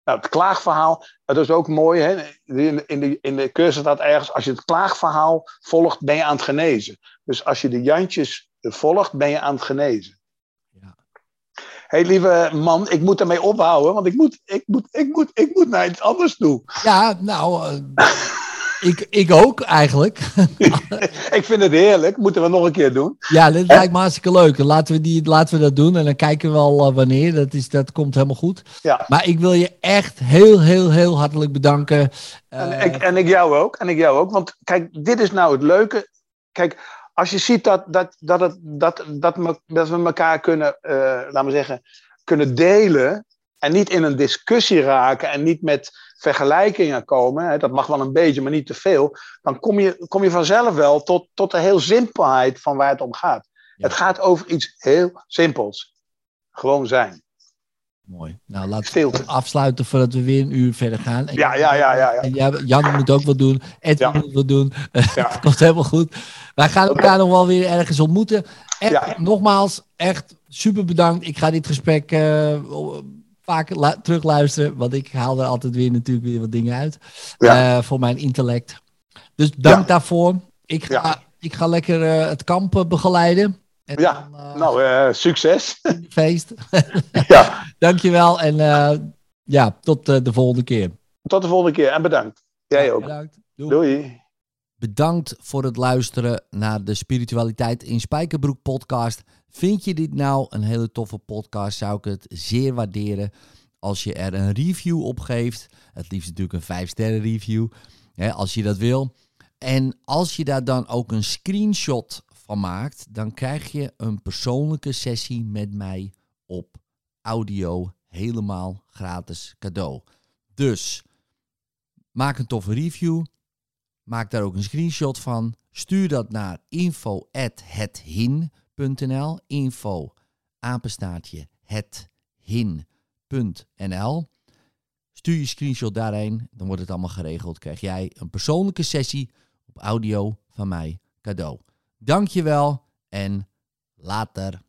Nou, 0.04 0.20
het 0.20 0.30
klaagverhaal, 0.30 1.06
dat 1.26 1.38
is 1.38 1.52
ook 1.52 1.68
mooi. 1.68 2.02
Hè? 2.02 2.16
In, 2.44 2.76
de, 2.76 2.84
in, 2.86 3.00
de, 3.00 3.18
in 3.22 3.36
de 3.36 3.52
cursus 3.52 3.82
staat 3.82 4.00
ergens, 4.00 4.34
als 4.34 4.44
je 4.44 4.52
het 4.52 4.66
klaagverhaal 4.66 5.44
volgt, 5.60 6.04
ben 6.04 6.16
je 6.16 6.24
aan 6.24 6.36
het 6.36 6.46
genezen. 6.46 6.98
Dus 7.24 7.46
als 7.46 7.62
je 7.62 7.70
de 7.70 7.82
Jantjes 7.82 8.50
volgt, 8.62 9.14
ben 9.14 9.30
je 9.30 9.40
aan 9.40 9.54
het 9.54 9.64
genezen. 9.64 10.20
Ja. 10.70 10.98
Hé, 11.88 11.98
hey, 11.98 12.06
lieve 12.06 12.50
man, 12.54 12.90
ik 12.90 13.02
moet 13.02 13.20
ermee 13.20 13.42
ophouden, 13.42 13.94
want 13.94 14.06
ik 14.06 14.14
moet, 14.14 14.40
ik 14.46 14.64
moet, 14.66 14.88
ik 14.92 15.08
moet, 15.08 15.30
ik 15.34 15.56
moet 15.56 15.68
naar 15.68 15.88
iets 15.88 16.02
anders 16.02 16.36
toe. 16.36 16.62
Ja, 16.84 17.18
nou, 17.20 17.66
eh, 17.66 18.37
ik, 18.82 19.08
ik 19.10 19.32
ook 19.32 19.62
eigenlijk. 19.62 20.20
ik 21.38 21.44
vind 21.44 21.62
het 21.62 21.72
heerlijk, 21.72 22.18
moeten 22.18 22.42
we 22.42 22.48
nog 22.48 22.66
een 22.66 22.72
keer 22.72 22.94
doen. 22.94 23.16
Ja, 23.28 23.52
dat 23.52 23.66
lijkt 23.68 23.92
me 23.92 23.98
hartstikke 24.00 24.32
leuk. 24.32 24.58
Laten 24.58 24.96
we, 24.96 25.02
die, 25.02 25.26
laten 25.26 25.56
we 25.56 25.62
dat 25.62 25.76
doen 25.76 25.96
en 25.98 26.06
dan 26.06 26.16
kijken 26.16 26.50
we 26.50 26.56
wel 26.56 26.88
eh, 26.88 26.96
wanneer. 26.96 27.34
Dat, 27.34 27.54
is, 27.54 27.70
dat 27.70 27.92
komt 27.92 28.14
helemaal 28.14 28.36
goed. 28.36 28.62
Ja. 28.82 29.06
Maar 29.08 29.28
ik 29.28 29.40
wil 29.40 29.54
je 29.54 29.78
echt 29.80 30.20
heel, 30.20 30.62
heel, 30.62 30.92
heel 30.92 31.18
hartelijk 31.20 31.52
bedanken. 31.52 32.10
En, 32.50 32.72
Eh, 32.72 32.86
ik, 32.86 32.96
en 32.96 33.18
ik 33.18 33.28
jou 33.28 33.56
ook. 33.56 33.76
En 33.76 33.90
ik 33.90 33.98
jou 33.98 34.18
ook. 34.18 34.32
Want 34.32 34.56
kijk, 34.64 35.04
dit 35.04 35.20
is 35.20 35.32
nou 35.32 35.52
het 35.54 35.64
leuke. 35.64 36.08
Kijk, 36.52 36.78
als 37.14 37.30
je 37.30 37.38
ziet 37.38 37.64
dat, 37.64 37.84
dat, 37.88 38.16
dat, 38.20 38.40
het, 38.40 38.58
dat, 38.62 39.04
dat, 39.08 39.38
me- 39.38 39.60
dat 39.66 39.90
we 39.90 39.96
elkaar 40.06 40.40
kunnen, 40.40 40.78
eh, 40.82 40.96
laten 41.32 41.46
we 41.46 41.52
zeggen, 41.52 41.82
kunnen 42.24 42.56
delen. 42.56 43.26
En 43.60 43.72
niet 43.72 43.90
in 43.90 44.04
een 44.04 44.16
discussie 44.16 44.82
raken 44.82 45.30
en 45.32 45.44
niet 45.44 45.62
met 45.62 45.92
vergelijkingen 46.18 47.06
komen. 47.06 47.50
Hè, 47.50 47.58
dat 47.58 47.72
mag 47.72 47.88
wel 47.88 48.02
een 48.02 48.14
beetje, 48.14 48.42
maar 48.42 48.52
niet 48.52 48.66
te 48.68 48.74
veel. 48.74 49.16
Dan 49.42 49.60
kom 49.60 49.80
je, 49.80 50.06
kom 50.08 50.24
je 50.24 50.32
vanzelf 50.32 50.76
wel 50.76 51.04
tot, 51.04 51.28
tot 51.34 51.52
de 51.52 51.60
heel 51.60 51.80
simpelheid 51.80 52.62
van 52.62 52.78
waar 52.78 52.90
het 52.90 53.02
om 53.02 53.14
gaat. 53.14 53.48
Ja. 53.76 53.88
Het 53.88 53.94
gaat 53.98 54.20
over 54.20 54.48
iets 54.48 54.74
heel 54.78 55.24
simpels. 55.28 55.96
Gewoon 56.52 56.88
zijn. 56.88 57.22
Mooi. 58.02 58.40
Nou, 58.46 58.68
laten 58.68 59.12
we 59.12 59.24
afsluiten 59.26 59.86
voordat 59.86 60.14
we 60.14 60.24
weer 60.24 60.42
een 60.42 60.52
uur 60.58 60.74
verder 60.74 61.00
gaan. 61.00 61.28
En 61.28 61.36
Ja, 61.36 61.56
ja, 61.56 61.74
ja, 61.76 61.96
ja, 61.96 62.14
ja. 62.14 62.22
En 62.22 62.32
jij- 62.34 62.62
Jan 62.66 62.96
moet 62.96 63.10
ook 63.10 63.24
wat 63.24 63.38
doen. 63.38 63.62
Edwin 63.80 64.08
Ja. 64.14 64.20
moet 64.20 64.34
wat 64.34 64.48
doen. 64.48 64.74
Ja. 65.16 65.28
Het 65.30 65.40
komt 65.40 65.60
helemaal 65.60 65.84
goed. 65.84 66.16
Wij 66.56 66.70
gaan 66.70 66.88
elkaar 66.88 67.18
nog 67.18 67.30
wel 67.30 67.48
weer 67.48 67.68
ergens 67.70 68.00
ontmoeten. 68.00 68.46
Echt, 68.80 69.18
nogmaals, 69.18 69.82
echt 69.96 70.36
super 70.48 70.86
bedankt. 70.86 71.28
Ik 71.28 71.38
ga 71.38 71.52
dit 71.52 71.68
gesprek 71.68 72.12
eh, 72.12 72.58
vaak 73.50 73.76
lu- 73.76 74.02
terugluisteren. 74.02 74.76
Want 74.78 74.94
ik 74.94 75.12
haal 75.12 75.40
er 75.40 75.46
altijd 75.46 75.76
weer 75.76 75.92
natuurlijk 75.92 76.26
weer 76.28 76.40
wat 76.40 76.52
dingen 76.52 76.76
uit. 76.76 76.98
Ja. 77.38 77.78
eh, 77.78 77.84
voor 77.84 78.00
mijn 78.00 78.18
intellect. 78.18 78.82
Dus 79.36 79.52
dank 79.52 79.78
Ja. 79.80 79.84
daarvoor. 79.84 80.36
Ik 80.66 80.84
ga, 80.86 80.94
Ja. 80.94 81.24
ik 81.40 81.54
ga 81.54 81.68
lekker 81.68 82.04
eh, 82.04 82.28
het 82.28 82.44
kamp 82.44 82.76
eh, 82.76 82.86
begeleiden. 82.86 83.58
En 83.86 84.00
Ja, 84.02 84.28
dan, 84.32 84.40
eh, 84.40 84.56
Nou, 84.56 84.84
eh, 84.84 85.14
succes. 85.14 85.82
feest. 86.10 86.54
ja, 87.28 87.64
Dankjewel 87.80 88.40
en 88.42 88.60
eh, 88.60 88.98
ja, 89.44 89.78
tot 89.82 90.10
eh, 90.10 90.18
de 90.24 90.34
volgende 90.34 90.64
keer. 90.64 90.92
tot 91.22 91.42
de 91.42 91.48
volgende 91.48 91.72
keer 91.72 91.88
en 91.92 92.02
bedankt. 92.02 92.44
Jij 92.68 92.92
ook. 92.92 93.02
Bedankt. 93.02 93.38
Doei. 93.56 93.70
Doei. 93.70 94.22
Bedankt 94.76 95.36
voor 95.40 95.64
het 95.64 95.78
luisteren 95.78 96.44
naar 96.50 96.84
de 96.84 96.94
Spiritualiteit 96.94 97.84
in 97.84 98.00
Spijkerbroek 98.00 98.62
podcast. 98.62 99.24
Vind 99.50 99.84
je 99.84 99.94
dit 99.94 100.14
nou 100.14 100.46
een 100.50 100.64
hele 100.64 100.92
toffe 100.92 101.18
podcast, 101.18 101.78
zou 101.78 101.98
ik 101.98 102.04
het 102.04 102.26
zeer 102.30 102.74
waarderen 102.74 103.32
als 103.80 104.04
je 104.04 104.14
er 104.14 104.34
een 104.34 104.52
review 104.52 105.04
op 105.04 105.20
geeft. 105.20 105.68
Het 105.94 106.12
liefst 106.12 106.28
natuurlijk 106.28 106.54
een 106.54 106.62
5 106.62 106.90
sterren 106.90 107.22
review, 107.22 107.68
hè, 108.14 108.34
als 108.34 108.54
je 108.54 108.64
dat 108.64 108.78
wil. 108.78 109.16
En 109.58 109.98
als 110.04 110.36
je 110.36 110.44
daar 110.44 110.64
dan 110.64 110.88
ook 110.88 111.12
een 111.12 111.24
screenshot 111.24 112.24
van 112.28 112.60
maakt, 112.60 113.06
dan 113.10 113.34
krijg 113.34 113.72
je 113.72 113.94
een 113.98 114.22
persoonlijke 114.22 114.92
sessie 114.92 115.44
met 115.44 115.74
mij 115.74 116.14
op 116.46 116.78
audio 117.22 117.92
helemaal 118.08 118.84
gratis 118.88 119.56
cadeau. 119.60 120.02
Dus 120.54 121.04
maak 122.12 122.38
een 122.38 122.48
toffe 122.48 122.74
review. 122.74 123.26
Maak 124.04 124.32
daar 124.32 124.44
ook 124.44 124.56
een 124.56 124.64
screenshot 124.64 125.20
van. 125.20 125.54
Stuur 125.72 126.08
dat 126.08 126.32
naar 126.32 126.58
info@hethin.nl. 126.70 128.50
Info 129.48 130.14
apenstaartje 130.60 131.48
hethin.nl. 131.64 132.86
Stuur 135.14 135.36
je 135.36 135.46
screenshot 135.46 135.94
daarheen, 135.94 136.48
dan 136.52 136.68
wordt 136.68 136.82
het 136.82 136.92
allemaal 136.92 137.10
geregeld. 137.10 137.60
Krijg 137.60 137.80
jij 137.80 138.12
een 138.14 138.30
persoonlijke 138.30 138.84
sessie 138.84 139.32
op 139.66 139.78
audio 139.78 140.38
van 140.50 140.68
mij 140.68 141.00
cadeau. 141.22 141.60
Dankjewel 141.98 142.84
en 143.10 143.48
later. 143.96 144.66